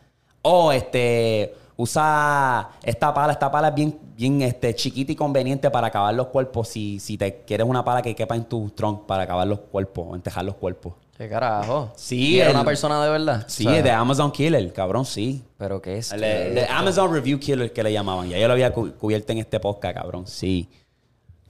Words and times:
O 0.43 0.71
este 0.71 1.55
usa 1.83 2.69
esta 2.83 3.13
pala, 3.13 3.33
esta 3.33 3.49
pala 3.51 3.69
es 3.69 3.75
bien, 3.75 3.97
bien 4.15 4.41
este, 4.41 4.75
chiquita 4.75 5.11
y 5.11 5.15
conveniente 5.15 5.71
para 5.71 5.87
acabar 5.87 6.13
los 6.13 6.27
cuerpos. 6.27 6.67
Si, 6.67 6.99
si 6.99 7.17
te 7.17 7.41
quieres 7.45 7.65
una 7.67 7.83
pala 7.85 8.01
que 8.01 8.13
quepa 8.15 8.35
en 8.35 8.43
tu 8.45 8.69
tronco 8.71 9.07
para 9.07 9.23
acabar 9.23 9.47
los 9.47 9.59
cuerpos, 9.59 10.07
o 10.09 10.15
entejar 10.15 10.43
los 10.45 10.55
cuerpos. 10.55 10.93
¿Qué 11.17 11.27
carajo? 11.27 11.91
Sí, 11.95 12.35
¿Y 12.35 12.39
era 12.39 12.49
el- 12.51 12.55
una 12.55 12.63
persona 12.65 13.03
de 13.03 13.09
verdad? 13.09 13.45
Sí, 13.47 13.67
O 13.67 13.71
sea, 13.71 13.81
de 13.81 13.91
Amazon 13.91 14.31
Killer, 14.31 14.71
cabrón, 14.71 15.05
sí. 15.05 15.43
Pero 15.57 15.81
qué 15.81 15.97
es. 15.97 16.09
De 16.11 16.65
Amazon 16.69 17.13
Review 17.13 17.39
Killer 17.39 17.71
que 17.73 17.83
le 17.83 17.91
llamaban. 17.91 18.29
Ya 18.29 18.37
yo 18.37 18.47
lo 18.47 18.53
había 18.53 18.71
cu- 18.73 18.91
cubierto 18.93 19.31
en 19.33 19.39
este 19.39 19.59
podcast, 19.59 19.95
cabrón. 19.95 20.27
Sí. 20.27 20.69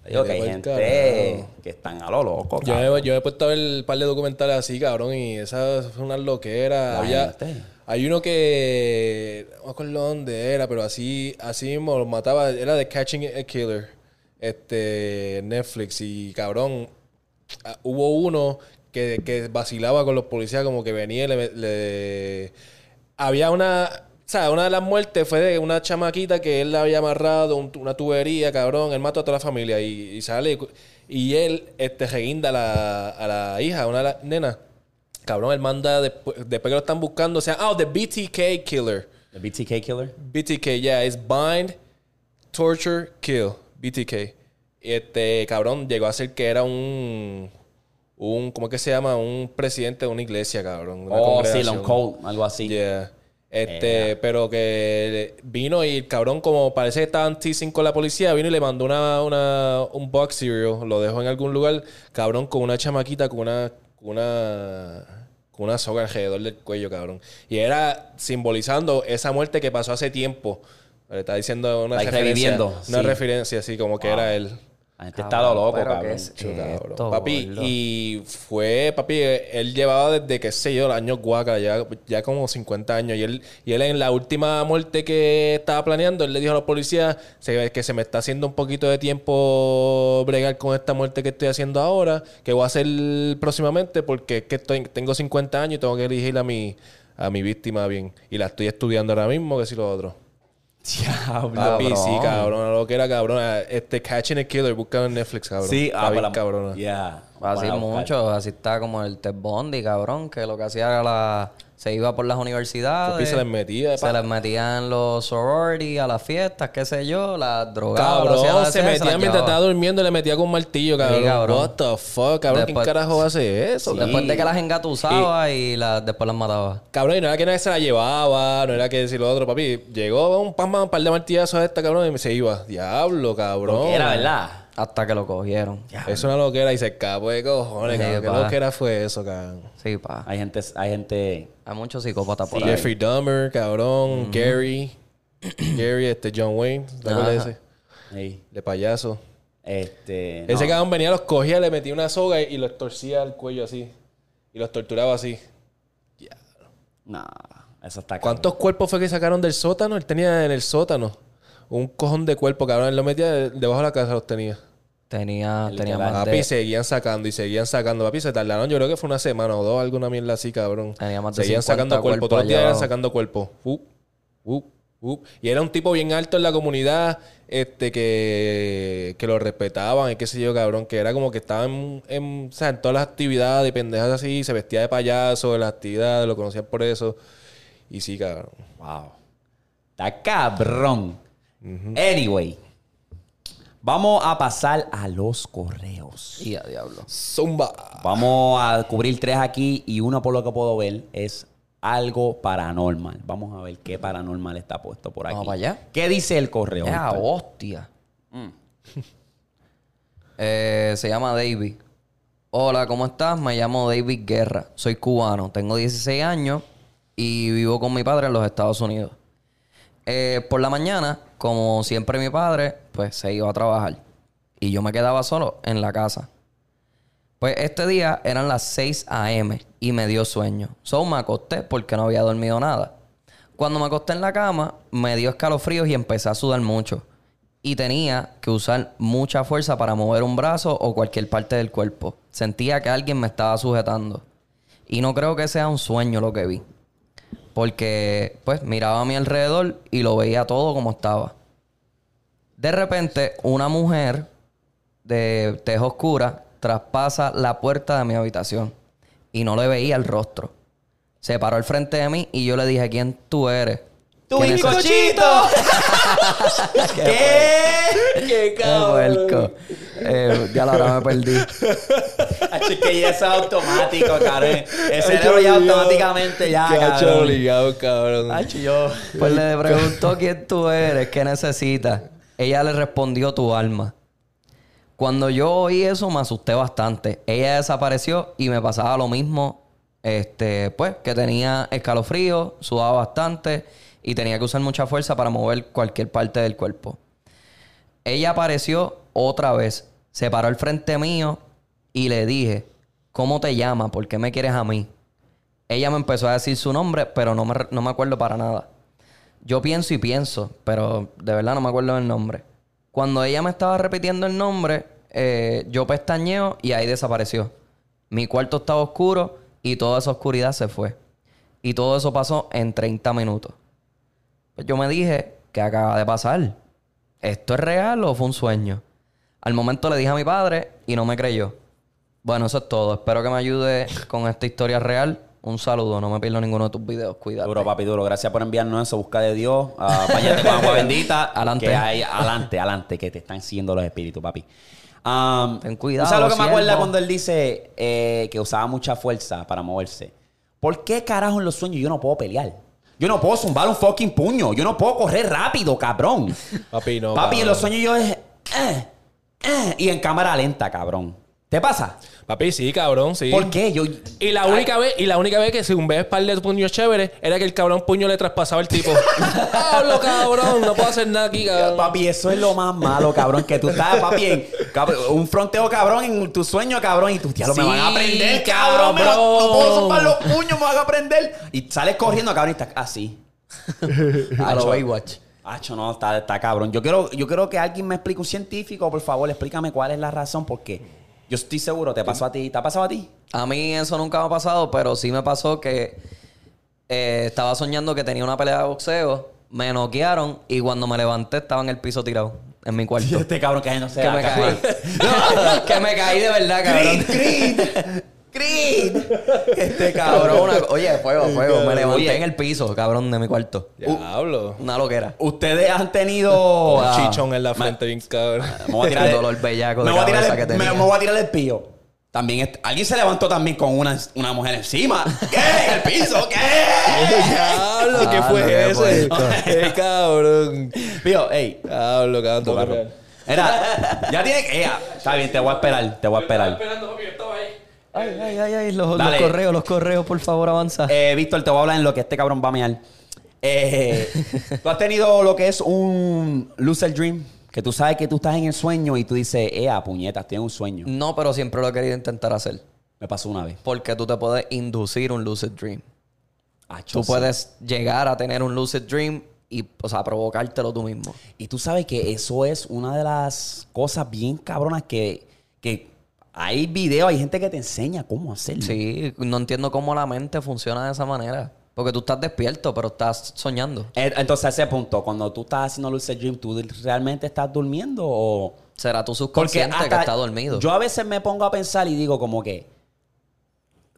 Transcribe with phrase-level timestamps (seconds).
[0.07, 1.49] Digo que hay gente carajo.
[1.61, 2.93] que están a lo loco, Yo cabrón.
[2.95, 6.03] me, yo he puesto a ver un par de documentales así, cabrón, y esa fue
[6.03, 6.93] una loquera.
[6.93, 7.63] La Había, gente.
[7.91, 12.51] Hay uno que no me acuerdo dónde era, pero así, así mismo lo mataba.
[12.51, 13.89] Era de Catching a Killer.
[14.39, 15.99] Este Netflix.
[16.01, 16.87] Y cabrón,
[17.65, 18.59] ah, hubo uno
[18.91, 22.53] que, que vacilaba con los policías, como que venía y le,
[23.17, 23.89] había una.
[24.25, 27.55] O sea, una de las muertes fue de una chamaquita que él le había amarrado
[27.55, 28.93] un- una tubería, cabrón.
[28.93, 29.87] Él mató a toda la familia y,
[30.17, 30.57] y sale.
[31.07, 34.57] Y él este, reguinda a la, a la hija, una de las nenas.
[35.25, 37.39] Cabrón, él manda después, después que lo están buscando.
[37.39, 39.07] O sea, ah, the BTK Killer.
[39.31, 40.13] The BTK Killer.
[40.17, 41.75] BTK, yeah, es Bind,
[42.51, 43.51] Torture, Kill.
[43.81, 44.35] BTK.
[44.81, 47.49] Este cabrón llegó a ser que era un.
[48.17, 49.15] un ¿Cómo es que se llama?
[49.15, 51.01] Un presidente de una iglesia, cabrón.
[51.01, 51.63] una Oh, sí.
[51.63, 52.67] Long Cold, algo así.
[52.67, 53.11] Yeah.
[53.49, 58.33] Este, pero que vino y el cabrón, como parece que estaban teasing con la policía,
[58.35, 62.45] vino y le mandó una, una, un box cereal, lo dejó en algún lugar, cabrón,
[62.45, 65.05] con una chamaquita, con una, con una,
[65.51, 67.21] con una soga alrededor del cuello, cabrón.
[67.49, 70.61] Y era simbolizando esa muerte que pasó hace tiempo.
[71.09, 72.55] Le está diciendo una Like referencia.
[72.55, 73.01] Una sí.
[73.01, 74.51] referencia, así como que era él.
[74.99, 76.11] La gente está lo loco, cabrón.
[76.11, 77.61] esto, papi, gordo.
[77.63, 82.49] y fue, papi, él llevaba desde, qué sé yo, el año guaca, ya, ya como
[82.49, 83.17] 50 años.
[83.17, 86.55] Y él, y él en la última muerte que estaba planeando, él le dijo a
[86.55, 91.23] los policías que se me está haciendo un poquito de tiempo bregar con esta muerte
[91.23, 92.85] que estoy haciendo ahora, que voy a hacer
[93.39, 96.75] próximamente, porque es que estoy, tengo 50 años y tengo que elegir a mi,
[97.15, 98.11] a mi víctima bien.
[98.29, 100.28] Y la estoy estudiando ahora mismo, que si lo otro.
[100.83, 101.53] Diablo.
[101.53, 101.97] Papi, Cabrón.
[101.97, 103.43] sí, cabrón, lo que era cabrón.
[103.69, 105.69] Este Catching a Killer, buscado en Netflix, cabrón.
[105.69, 106.75] Sí, ah, bien la- cabrona.
[106.75, 107.23] Yeah.
[107.41, 111.51] Así mucho, así está como el Ted Bundy, cabrón, que lo que hacía era la...
[111.79, 113.29] Se iba por las universidades.
[113.29, 117.73] Se les metía, Se les metían los sorority a las fiestas, qué sé yo, las
[117.73, 118.17] drogadas.
[118.17, 121.23] Cabrón, se hacer, metía las mientras estaba durmiendo y le metía con un martillo, cabrón.
[121.23, 121.57] cabrón.
[121.57, 122.65] What the fuck, cabrón.
[122.65, 123.93] Después- ¿Quién carajo hace eso?
[123.93, 126.81] Después de que las engatusaba y, las, después las mataba.
[126.91, 129.47] Cabrón, y no era que nadie se la llevaba, no era que decir lo otro,
[129.47, 129.77] papi.
[129.93, 132.61] Llegó un, pam, pam, un par de martillazos a esta, cabrón, y se iba.
[132.65, 133.77] Diablo, cabrón.
[133.77, 134.49] Porque era verdad.
[134.75, 135.81] Hasta que lo cogieron.
[135.91, 138.21] Eso es una loquera y se escapó de cojones, Sí, cabrón.
[138.21, 139.61] ¿Qué loquera fue eso, cabrón?
[139.81, 140.23] Sí, pa.
[140.25, 141.49] Hay gente, hay gente.
[141.69, 142.69] Hay muchos psicópatas por ahí.
[142.69, 144.31] Jeffrey Dahmer, cabrón.
[144.31, 144.91] Gary.
[145.77, 146.85] Gary, este John Wayne.
[147.03, 147.49] ¿Te acuerdas de Ajá.
[148.11, 148.17] ese?
[148.19, 149.19] Ey, De payaso.
[149.63, 150.51] este.
[150.51, 153.91] Ese cabrón venía, los cogía, le metía una soga y los torcía al cuello así.
[154.51, 155.37] Y los torturaba así.
[157.05, 157.23] No,
[157.83, 159.95] eso está ¿Cuántos cuerpos fue que sacaron del sótano?
[159.95, 161.11] Él tenía en el sótano
[161.69, 162.87] un cojón de cuerpo, cabrón.
[162.89, 164.57] Él lo metía de- debajo de la casa, los tenía.
[165.09, 166.43] Tenía, tenía más Papi, de...
[166.43, 168.05] seguían sacando y seguían sacando.
[168.05, 170.93] Papi, se tardaron, yo creo que fue una semana o dos, alguna mierda así, cabrón.
[170.93, 172.09] Tenía más de seguían 50 sacando cuerpo.
[172.09, 173.51] cuerpos Todos los días iban sacando cuerpo.
[173.63, 173.79] Uh,
[174.43, 174.63] uh,
[175.01, 175.19] uh.
[175.41, 180.15] Y era un tipo bien alto en la comunidad, este, que, que lo respetaban y
[180.15, 180.85] qué sé yo, cabrón.
[180.85, 184.11] Que era como que estaba en, en, o sea, en todas las actividades y pendejas
[184.11, 184.43] así.
[184.43, 187.17] Se vestía de payaso en las actividades, lo conocían por eso.
[187.89, 188.51] Y sí, cabrón.
[188.77, 189.11] Wow.
[189.89, 191.17] Está cabrón.
[191.97, 192.59] Anyway,
[193.81, 196.41] Vamos a pasar a los correos.
[196.41, 197.03] Y a diablo.
[197.07, 197.73] Zumba.
[198.03, 201.47] Vamos a cubrir tres aquí y uno por lo que puedo ver es
[201.79, 203.21] algo paranormal.
[203.25, 205.33] Vamos a ver qué paranormal está puesto por aquí.
[205.33, 205.87] Vamos para allá.
[205.93, 206.85] ¿Qué dice el correo?
[206.87, 207.89] ¡Ah, hostia!
[210.41, 211.75] Eh, se llama David.
[212.49, 213.37] Hola, ¿cómo estás?
[213.37, 214.67] Me llamo David Guerra.
[214.75, 215.51] Soy cubano.
[215.51, 216.63] Tengo 16 años
[217.17, 219.11] y vivo con mi padre en los Estados Unidos.
[220.11, 223.97] Eh, por la mañana, como siempre mi padre, pues se iba a trabajar.
[224.59, 226.29] Y yo me quedaba solo en la casa.
[227.37, 229.61] Pues este día eran las 6 a.m.
[229.79, 230.69] y me dio sueño.
[230.81, 232.95] So me acosté porque no había dormido nada.
[233.55, 237.03] Cuando me acosté en la cama, me dio escalofríos y empecé a sudar mucho.
[237.61, 242.15] Y tenía que usar mucha fuerza para mover un brazo o cualquier parte del cuerpo.
[242.31, 244.23] Sentía que alguien me estaba sujetando.
[244.87, 246.63] Y no creo que sea un sueño lo que vi.
[247.59, 251.33] Porque, pues, miraba a mi alrededor y lo veía todo como estaba.
[252.55, 254.27] De repente, una mujer
[255.03, 258.71] de tez oscura traspasa la puerta de mi habitación
[259.33, 260.53] y no le veía el rostro.
[261.19, 263.81] Se paró al frente de mí y yo le dije, ¿quién tú eres?
[264.29, 265.23] ¡Tu ¿Quién es ese- bizcochito!
[266.95, 267.17] ¿Qué?
[268.27, 269.51] ¡Qué Qué puerco.
[270.01, 271.35] Eh, ya la hora me perdí.
[272.69, 274.63] Es que ya es automático, cabrón.
[274.91, 277.19] El cerebro ya automáticamente ya, cabrón.
[277.23, 278.31] obligado, cabrón.
[278.31, 278.91] Hacho, yo...
[279.17, 282.01] Pues le preguntó quién tú eres, qué necesitas.
[282.37, 283.93] Ella le respondió tu alma.
[284.95, 287.21] Cuando yo oí eso me asusté bastante.
[287.25, 289.63] Ella desapareció y me pasaba lo mismo.
[290.03, 293.65] Este, pues, que tenía escalofrío, sudaba bastante
[294.01, 296.97] y tenía que usar mucha fuerza para mover cualquier parte del cuerpo.
[298.03, 301.39] Ella apareció otra vez, se paró al frente mío
[301.93, 302.67] y le dije,
[303.11, 303.91] ¿cómo te llamas?
[303.91, 304.87] ¿Por qué me quieres a mí?
[305.67, 308.69] Ella me empezó a decir su nombre, pero no me, no me acuerdo para nada.
[309.41, 312.43] Yo pienso y pienso, pero de verdad no me acuerdo del nombre.
[312.91, 317.51] Cuando ella me estaba repitiendo el nombre, eh, yo pestañeo y ahí desapareció.
[318.09, 320.97] Mi cuarto estaba oscuro y toda esa oscuridad se fue.
[321.61, 323.53] Y todo eso pasó en 30 minutos.
[324.59, 326.57] Pues yo me dije, ¿qué acaba de pasar?
[327.21, 328.81] ¿Esto es real o fue un sueño?
[329.39, 331.55] Al momento le dije a mi padre y no me creyó.
[332.23, 332.95] Bueno, eso es todo.
[332.95, 335.17] Espero que me ayude con esta historia real.
[335.43, 336.01] Un saludo.
[336.01, 337.15] No me pierdo ninguno de tus videos.
[337.15, 337.47] Cuídate.
[337.47, 338.03] Duro, papi, duro.
[338.03, 338.97] Gracias por enviarnos eso.
[338.97, 339.69] Busca de Dios.
[339.77, 341.23] Uh, bañate con agua bendita.
[341.33, 341.65] Adelante.
[341.65, 344.43] Que hay, adelante, adelante, que te están siguiendo los espíritus, papi.
[345.05, 348.67] Um, Ten cuidado, ¿tú ¿Sabes lo que me acuerda cuando él dice eh, que usaba
[348.67, 350.11] mucha fuerza para moverse?
[350.59, 352.67] ¿Por qué carajo en los sueños yo no puedo pelear?
[352.99, 354.53] Yo no puedo zumbar un fucking puño.
[354.53, 356.35] Yo no puedo correr rápido, cabrón.
[356.71, 357.13] Papi, no.
[357.15, 358.11] papi, en los sueños yo es...
[358.11, 358.87] eh,
[359.41, 361.15] eh, y en cámara lenta, cabrón.
[361.47, 361.97] ¿Te pasa?
[362.29, 363.31] Papi, sí, cabrón, sí.
[363.31, 363.71] ¿Por qué?
[363.71, 363.85] Yo...
[364.19, 367.09] Y la única vez, y la única vez que según ves par de puños chéveres,
[367.23, 368.91] era que el cabrón puño le traspasaba el tipo.
[369.51, 371.75] Hablo, cabrón, no puedo hacer nada aquí, cabrón.
[371.75, 373.45] Papi, eso es lo más malo, cabrón.
[373.45, 377.13] Que tú estás, papi, en cabrón, un fronteo, cabrón, en tu sueño, cabrón.
[377.13, 378.93] Y tú, diablo, me Sí, van a prender, cabrón.
[378.93, 379.39] Me cabrón.
[379.39, 381.35] no puedo zumbar los puños, me van a prender.
[381.51, 383.17] Y sales corriendo, cabrón, y estás así.
[384.45, 385.15] A lo Baywatch.
[385.43, 386.71] Acho, no, está, está cabrón.
[386.71, 389.97] Yo quiero, yo quiero que alguien me explique, un científico, por favor, explícame cuál es
[389.97, 390.99] la razón, porque
[391.29, 392.49] yo estoy seguro, te pasó a ti.
[392.49, 393.09] ¿Te ha pasado a ti?
[393.31, 395.97] A mí eso nunca me ha pasado, pero sí me pasó que
[396.89, 401.37] eh, estaba soñando que tenía una pelea de boxeo, me noquearon y cuando me levanté
[401.37, 403.15] estaba en el piso tirado, en mi cuarto.
[403.19, 404.01] Este cabrón que no sé.
[404.01, 404.59] que me caí.
[405.67, 407.03] Que me caí de verdad, cabrón.
[407.03, 408.03] Creed, Creed.
[408.33, 411.61] Este Cabrón, una- oye, fuego, fuego.
[411.65, 412.15] Me levanté Oye.
[412.15, 413.69] en el piso, cabrón, de mi cuarto.
[413.77, 414.55] Diablo.
[414.59, 415.15] Una loquera.
[415.19, 416.75] Ustedes han tenido.
[416.75, 418.45] Un ah, chichón en la frente, bien cabrón.
[418.67, 420.45] Me voy a tirar El dolor bellaco de me voy a tirar el- que me-
[420.45, 420.73] tenía.
[420.73, 421.67] me voy a tirar el pío.
[422.11, 425.03] También est- alguien se levantó también con una, una mujer encima.
[425.29, 425.37] ¿Qué?
[425.75, 426.27] ¿El piso?
[426.27, 426.35] ¿Qué?
[427.29, 429.09] Diablo, ¿qué Ah, fue qué ese?
[429.45, 430.71] Qué cabrón.
[431.03, 431.59] Pío, ey.
[431.63, 432.43] Diablo, cabrón.
[432.45, 432.75] Tu carro.
[433.27, 434.61] Era, ya tiene que.
[434.61, 436.51] ea, está bien, te voy a esperar, te voy a esperar.
[436.53, 437.28] esperando, papi, estaba ahí.
[437.93, 439.17] Ay, ay, ay, ay, los, los Dale.
[439.17, 440.87] correos, los correos, por favor, avanza.
[440.89, 442.79] Eh, Víctor, te voy a hablar en lo que este cabrón va a mear.
[443.41, 444.07] Eh,
[444.63, 448.35] tú has tenido lo que es un lucid dream, que tú sabes que tú estás
[448.35, 450.85] en el sueño y tú dices, ea, puñetas, tengo un sueño.
[450.87, 452.61] No, pero siempre lo he querido intentar hacer.
[452.99, 453.57] Me pasó una vez.
[453.63, 455.81] Porque tú te puedes inducir un lucid dream.
[456.91, 457.07] Tú sí.
[457.07, 461.15] puedes llegar a tener un lucid dream y, o sea, provocártelo tú mismo.
[461.37, 465.27] Y tú sabes que eso es una de las cosas bien cabronas que,
[465.61, 465.89] que
[466.33, 468.63] hay videos, hay gente que te enseña cómo hacerlo.
[468.63, 471.53] Sí, no entiendo cómo la mente funciona de esa manera.
[471.73, 473.85] Porque tú estás despierto, pero estás soñando.
[473.95, 478.03] Eh, Entonces, a ese punto, cuando tú estás haciendo lucid dream, ¿tú realmente estás durmiendo
[478.05, 478.55] o...?
[478.75, 480.59] Será tu Porque subconsciente que está dormido.
[480.59, 482.67] Yo a veces me pongo a pensar y digo como que...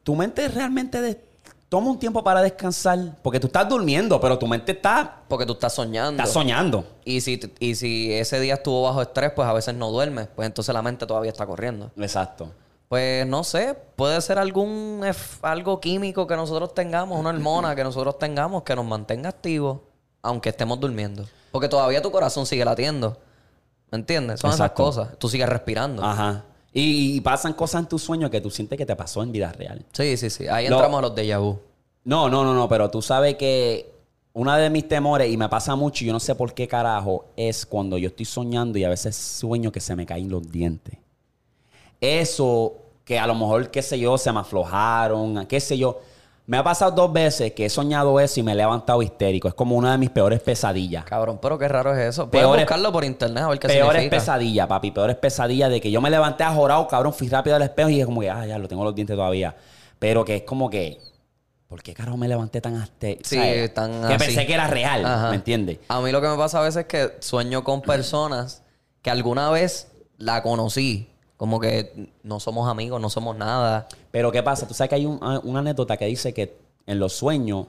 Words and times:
¿Tu 0.03 0.15
mente 0.15 0.47
realmente 0.47 1.30
toma 1.71 1.89
un 1.89 1.97
tiempo 1.97 2.21
para 2.21 2.41
descansar. 2.41 2.99
Porque 3.21 3.39
tú 3.39 3.47
estás 3.47 3.69
durmiendo, 3.69 4.19
pero 4.19 4.37
tu 4.37 4.45
mente 4.45 4.73
está, 4.73 5.21
Porque 5.29 5.45
tú 5.45 5.53
estás 5.53 5.73
soñando. 5.73 6.21
está 6.21 6.25
soñando. 6.31 6.83
y, 7.05 7.21
si, 7.21 7.39
y 7.59 7.75
si 7.75 8.11
ese 8.11 8.41
día 8.41 8.55
estuvo 8.55 8.83
bajo 8.83 9.01
estrés, 9.01 9.31
pues 9.33 9.47
a 9.47 9.53
veces 9.53 9.73
no 9.75 9.89
duermes. 9.89 10.27
Pues 10.35 10.47
entonces 10.47 10.73
la 10.73 10.81
mente 10.81 11.05
todavía 11.05 11.31
está 11.31 11.45
corriendo. 11.45 11.89
Exacto. 11.95 12.51
Pues 12.89 13.25
no 13.25 13.45
sé, 13.45 13.77
puede 13.95 14.19
ser 14.19 14.37
algún 14.37 15.01
algo 15.43 15.79
químico 15.79 16.27
que 16.27 16.35
nosotros 16.35 16.73
tengamos, 16.73 17.17
una 17.17 17.29
hormona 17.29 17.73
que 17.73 17.85
nosotros 17.85 18.19
tengamos 18.19 18.63
que 18.63 18.75
nos 18.75 18.83
mantenga 18.83 19.29
activos, 19.29 19.79
aunque 20.21 20.49
estemos 20.49 20.77
durmiendo. 20.77 21.25
Porque 21.53 21.69
todavía 21.69 22.01
tu 22.01 22.11
corazón 22.11 22.45
sigue 22.45 22.65
latiendo. 22.65 23.17
¿Me 23.91 23.97
entiendes? 23.97 24.41
Son 24.41 24.51
Exacto. 24.51 24.83
esas 24.83 25.03
cosas. 25.05 25.19
Tú 25.19 25.29
sigues 25.29 25.47
respirando. 25.47 26.03
Ajá. 26.03 26.43
Y, 26.73 27.17
y 27.17 27.21
pasan 27.21 27.53
cosas 27.53 27.81
en 27.81 27.89
tus 27.89 28.01
sueños 28.01 28.29
que 28.29 28.39
tú 28.39 28.49
sientes 28.49 28.77
que 28.77 28.85
te 28.85 28.95
pasó 28.95 29.21
en 29.23 29.31
vida 29.31 29.51
real. 29.51 29.85
Sí, 29.91 30.15
sí, 30.17 30.29
sí. 30.29 30.47
Ahí 30.47 30.67
entramos 30.67 30.99
a 30.99 31.01
los 31.01 31.15
déjà 31.15 31.39
vu. 31.39 31.59
No, 32.03 32.29
no, 32.29 32.43
no, 32.43 32.53
no, 32.53 32.67
pero 32.67 32.89
tú 32.89 33.01
sabes 33.01 33.35
que 33.35 33.91
uno 34.33 34.55
de 34.55 34.69
mis 34.69 34.87
temores, 34.87 35.31
y 35.31 35.37
me 35.37 35.49
pasa 35.49 35.75
mucho, 35.75 36.03
y 36.03 36.07
yo 36.07 36.13
no 36.13 36.19
sé 36.19 36.35
por 36.35 36.53
qué 36.53 36.67
carajo, 36.67 37.25
es 37.35 37.65
cuando 37.65 37.97
yo 37.97 38.07
estoy 38.07 38.25
soñando 38.25 38.77
y 38.79 38.83
a 38.83 38.89
veces 38.89 39.15
sueño 39.15 39.71
que 39.71 39.79
se 39.79 39.95
me 39.95 40.05
caen 40.05 40.29
los 40.29 40.49
dientes. 40.49 40.97
Eso, 41.99 42.75
que 43.03 43.19
a 43.19 43.27
lo 43.27 43.35
mejor, 43.35 43.69
qué 43.69 43.81
sé 43.81 43.99
yo, 43.99 44.17
se 44.17 44.31
me 44.31 44.39
aflojaron, 44.39 45.45
qué 45.45 45.59
sé 45.59 45.77
yo. 45.77 45.99
Me 46.47 46.57
ha 46.57 46.63
pasado 46.63 46.91
dos 46.91 47.13
veces 47.13 47.53
que 47.53 47.65
he 47.65 47.69
soñado 47.69 48.19
eso 48.19 48.39
y 48.39 48.43
me 48.43 48.51
he 48.51 48.55
levantado 48.55 49.01
histérico. 49.01 49.47
Es 49.47 49.53
como 49.53 49.75
una 49.75 49.91
de 49.93 49.97
mis 49.97 50.09
peores 50.09 50.41
pesadillas. 50.41 51.05
Cabrón, 51.05 51.39
pero 51.41 51.57
qué 51.57 51.67
raro 51.67 51.93
es 51.93 51.99
eso. 51.99 52.29
Puedes 52.29 52.45
Peores- 52.45 52.63
buscarlo 52.65 52.91
por 52.91 53.05
internet 53.05 53.43
a 53.43 53.47
ver 53.49 53.59
qué 53.59 53.67
Peores 53.67 53.91
significa. 54.01 54.17
pesadillas, 54.17 54.67
papi. 54.67 54.91
Peores 54.91 55.15
pesadillas 55.17 55.69
de 55.69 55.79
que 55.79 55.91
yo 55.91 56.01
me 56.01 56.09
levanté 56.09 56.43
ajorado, 56.43 56.87
cabrón, 56.87 57.13
fui 57.13 57.29
rápido 57.29 57.55
al 57.55 57.61
espejo 57.61 57.89
y 57.89 57.99
es 58.01 58.05
como 58.05 58.21
que, 58.21 58.29
ah, 58.29 58.45
ya 58.45 58.57
lo 58.57 58.67
tengo 58.67 58.83
los 58.83 58.93
dientes 58.95 59.15
todavía. 59.15 59.55
Pero 59.99 60.25
que 60.25 60.37
es 60.37 60.41
como 60.43 60.69
que, 60.69 60.99
¿por 61.67 61.81
qué 61.83 61.93
carajo 61.93 62.17
me 62.17 62.27
levanté 62.27 62.59
tan 62.59 62.75
hasta 62.75 63.07
Sí, 63.23 63.39
tan 63.73 64.01
Que 64.07 64.15
así. 64.15 64.25
pensé 64.25 64.45
que 64.45 64.53
era 64.53 64.67
real, 64.67 65.05
Ajá. 65.05 65.29
¿me 65.29 65.35
entiendes? 65.35 65.77
A 65.87 66.01
mí 66.01 66.11
lo 66.11 66.19
que 66.21 66.27
me 66.27 66.35
pasa 66.37 66.59
a 66.59 66.63
veces 66.63 66.81
es 66.81 66.85
que 66.87 67.11
sueño 67.19 67.63
con 67.63 67.81
personas 67.81 68.63
que 69.03 69.09
alguna 69.11 69.49
vez 69.51 69.89
la 70.17 70.41
conocí. 70.43 71.07
Como 71.41 71.59
que 71.59 72.11
no 72.21 72.39
somos 72.39 72.69
amigos, 72.69 73.01
no 73.01 73.09
somos 73.09 73.35
nada. 73.35 73.87
Pero 74.11 74.31
¿qué 74.31 74.43
pasa? 74.43 74.67
Tú 74.67 74.75
sabes 74.75 74.89
que 74.89 74.95
hay 74.97 75.07
un- 75.07 75.17
ah, 75.23 75.41
una 75.43 75.57
anécdota 75.61 75.97
que 75.97 76.05
dice 76.05 76.35
que 76.35 76.55
en 76.85 76.99
los 76.99 77.13
sueños, 77.13 77.65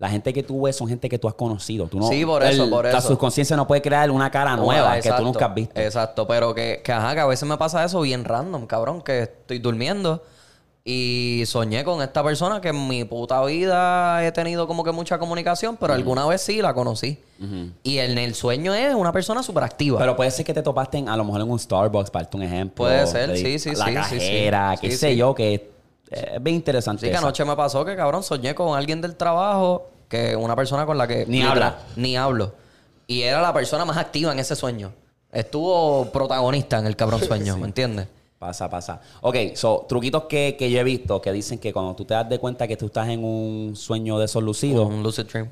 la 0.00 0.08
gente 0.10 0.32
que 0.32 0.42
tú 0.42 0.62
ves 0.62 0.74
son 0.74 0.88
gente 0.88 1.08
que 1.08 1.16
tú 1.16 1.28
has 1.28 1.34
conocido. 1.34 1.86
Tú 1.86 2.00
no, 2.00 2.08
Sí, 2.08 2.26
por 2.26 2.42
eso, 2.42 2.68
por 2.68 2.86
La 2.86 2.98
eso. 2.98 3.06
subconsciencia 3.06 3.54
no 3.56 3.68
puede 3.68 3.82
crear 3.82 4.10
una 4.10 4.32
cara 4.32 4.56
nueva 4.56 4.94
que 4.94 4.98
Exacto, 4.98 5.18
tú 5.22 5.26
nunca 5.26 5.46
has 5.46 5.54
visto. 5.54 5.80
Exacto, 5.80 6.26
pero 6.26 6.52
que, 6.56 6.80
que, 6.84 6.90
ajá, 6.90 7.14
que 7.14 7.20
a 7.20 7.26
veces 7.26 7.48
me 7.48 7.56
pasa 7.56 7.84
eso 7.84 8.00
bien 8.00 8.24
random, 8.24 8.66
cabrón, 8.66 9.00
que 9.00 9.20
estoy 9.22 9.60
durmiendo 9.60 10.20
y 10.86 11.44
soñé 11.46 11.82
con 11.82 12.02
esta 12.02 12.22
persona 12.22 12.60
que 12.60 12.68
en 12.68 12.86
mi 12.88 13.04
puta 13.04 13.42
vida 13.44 14.22
he 14.24 14.32
tenido 14.32 14.66
como 14.66 14.84
que 14.84 14.92
mucha 14.92 15.18
comunicación, 15.18 15.78
pero 15.78 15.94
alguna 15.94 16.26
vez 16.26 16.42
sí 16.42 16.60
la 16.60 16.74
conocí. 16.74 17.18
Y 17.82 17.98
en 17.98 18.18
el 18.18 18.34
sueño 18.34 18.74
es 18.74 18.94
una 18.94 19.10
persona 19.12 19.42
súper 19.42 19.64
activa. 19.64 19.98
Pero 19.98 20.14
puede 20.14 20.30
ser 20.30 20.44
que 20.44 20.52
te 20.54 20.62
topaste 20.62 20.98
en- 20.98 21.08
a 21.08 21.16
lo 21.16 21.24
mejor 21.24 21.40
en 21.40 21.50
un 21.50 21.58
Starbucks, 21.58 22.10
para 22.10 22.24
darte 22.24 22.36
un 22.36 22.42
ejemplo. 22.42 22.84
Puede 22.84 23.06
ser, 23.06 23.30
de 23.30 23.36
sí, 23.38 23.58
sí, 23.58 23.70
La 23.74 23.84
sí, 23.86 23.90
sí, 23.90 23.94
cajera, 23.94 24.74
sí. 24.76 24.80
qué 24.82 24.90
Sí, 24.92 24.96
sé 24.98 25.10
sí. 25.12 25.16
yo, 25.16 25.34
que 25.34 25.70
es 26.10 26.42
bien 26.42 26.56
interesante. 26.56 27.06
Sí, 27.06 27.10
que 27.10 27.16
anoche 27.16 27.44
me 27.46 27.56
pasó 27.56 27.82
que, 27.84 27.96
cabrón, 27.96 28.22
soñé 28.22 28.54
con 28.54 28.76
alguien 28.76 29.00
del 29.00 29.16
trabajo, 29.16 29.88
que 30.08 30.36
una 30.36 30.54
persona 30.54 30.84
con 30.84 30.98
la 30.98 31.06
que... 31.08 31.24
Ni 31.26 31.40
habla. 31.42 31.78
Ni 31.96 32.16
hablo. 32.16 32.52
Y 33.06 33.22
era 33.22 33.40
la 33.40 33.52
persona 33.54 33.84
más 33.86 33.96
activa 33.96 34.32
en 34.32 34.38
ese 34.38 34.54
sueño. 34.54 34.92
Estuvo 35.32 36.06
protagonista 36.12 36.78
en 36.78 36.86
el 36.86 36.94
cabrón 36.94 37.20
sueño, 37.26 37.56
¿me 37.56 37.66
entiendes? 37.66 38.06
Pasa, 38.44 38.68
pasa. 38.68 39.00
Ok, 39.22 39.36
so, 39.54 39.86
truquitos 39.88 40.24
que, 40.24 40.54
que 40.58 40.70
yo 40.70 40.78
he 40.78 40.84
visto 40.84 41.22
que 41.22 41.32
dicen 41.32 41.58
que 41.58 41.72
cuando 41.72 41.94
tú 41.96 42.04
te 42.04 42.12
das 42.12 42.28
de 42.28 42.38
cuenta 42.38 42.68
que 42.68 42.76
tú 42.76 42.86
estás 42.86 43.08
en 43.08 43.24
un 43.24 43.74
sueño 43.74 44.18
de 44.18 44.26
esos 44.26 44.42
lucidos, 44.42 44.86
Un 44.86 45.02
lucid 45.02 45.24
dream. 45.24 45.48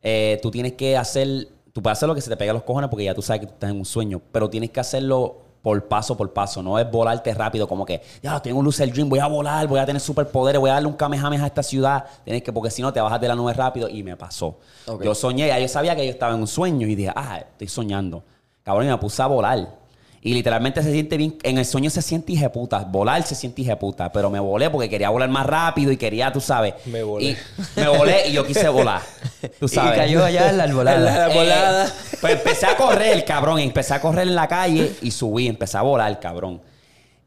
eh, 0.00 0.38
tú 0.40 0.52
tienes 0.52 0.74
que 0.74 0.96
hacer, 0.96 1.48
tú 1.72 1.82
puedes 1.82 1.98
hacer 1.98 2.08
lo 2.08 2.14
que 2.14 2.20
se 2.20 2.30
te 2.30 2.36
pega 2.36 2.52
a 2.52 2.54
los 2.54 2.62
cojones 2.62 2.88
porque 2.88 3.04
ya 3.04 3.14
tú 3.16 3.22
sabes 3.22 3.40
que 3.40 3.46
tú 3.48 3.54
estás 3.54 3.70
en 3.70 3.78
un 3.78 3.84
sueño, 3.84 4.20
pero 4.30 4.48
tienes 4.48 4.70
que 4.70 4.78
hacerlo 4.78 5.38
por 5.60 5.88
paso 5.88 6.16
por 6.16 6.32
paso, 6.32 6.62
no 6.62 6.78
es 6.78 6.88
volarte 6.88 7.34
rápido 7.34 7.66
como 7.66 7.84
que, 7.84 8.00
ya, 8.22 8.40
tengo 8.40 8.60
un 8.60 8.64
lucid 8.64 8.92
dream, 8.92 9.08
voy 9.08 9.18
a 9.18 9.26
volar, 9.26 9.66
voy 9.66 9.80
a 9.80 9.84
tener 9.84 10.00
superpoderes, 10.00 10.60
voy 10.60 10.70
a 10.70 10.74
darle 10.74 10.86
un 10.86 10.94
kamehameha 10.94 11.42
a 11.42 11.46
esta 11.48 11.64
ciudad, 11.64 12.04
tienes 12.22 12.44
que, 12.44 12.52
porque 12.52 12.70
si 12.70 12.80
no 12.80 12.92
te 12.92 13.00
bajas 13.00 13.20
de 13.20 13.26
la 13.26 13.34
nube 13.34 13.52
rápido 13.54 13.88
y 13.88 14.04
me 14.04 14.16
pasó. 14.16 14.56
Ok. 14.86 15.02
Yo 15.02 15.16
soñé, 15.16 15.48
ya 15.48 15.58
yo 15.58 15.66
sabía 15.66 15.96
que 15.96 16.04
yo 16.04 16.12
estaba 16.12 16.32
en 16.34 16.42
un 16.42 16.46
sueño 16.46 16.86
y 16.86 16.94
dije, 16.94 17.10
ah, 17.16 17.40
estoy 17.40 17.66
soñando. 17.66 18.22
Cabrón, 18.62 18.86
y 18.86 18.90
me 18.90 18.98
puse 18.98 19.20
a 19.20 19.26
volar. 19.26 19.85
Y 20.26 20.34
literalmente 20.34 20.82
se 20.82 20.90
siente 20.90 21.16
bien, 21.16 21.38
en 21.44 21.56
el 21.56 21.64
sueño 21.64 21.88
se 21.88 22.02
siente 22.02 22.32
hijeputa, 22.32 22.80
volar 22.80 23.22
se 23.22 23.36
siente 23.36 23.62
hijeputa, 23.62 24.10
pero 24.10 24.28
me 24.28 24.40
volé 24.40 24.68
porque 24.70 24.88
quería 24.88 25.08
volar 25.08 25.28
más 25.28 25.46
rápido 25.46 25.92
y 25.92 25.96
quería, 25.96 26.32
tú 26.32 26.40
sabes. 26.40 26.74
Me 26.86 27.04
volé. 27.04 27.26
Y 27.26 27.36
me 27.76 27.86
volé 27.86 28.26
y 28.26 28.32
yo 28.32 28.44
quise 28.44 28.68
volar. 28.68 29.02
Tú 29.60 29.68
sabes. 29.68 29.94
Y 29.94 30.00
cayó 30.00 30.24
allá 30.24 30.50
en 30.50 30.58
la 30.58 30.64
arbolada. 30.64 31.28
En 31.32 31.48
la-. 31.48 31.86
Eh, 31.86 31.90
pues 32.20 32.32
empecé 32.32 32.66
a 32.66 32.76
correr, 32.76 33.24
cabrón. 33.24 33.60
Empecé 33.60 33.94
a 33.94 34.00
correr 34.00 34.26
en 34.26 34.34
la 34.34 34.48
calle 34.48 34.96
y 35.00 35.12
subí. 35.12 35.46
Empecé 35.46 35.78
a 35.78 35.82
volar, 35.82 36.18
cabrón. 36.18 36.60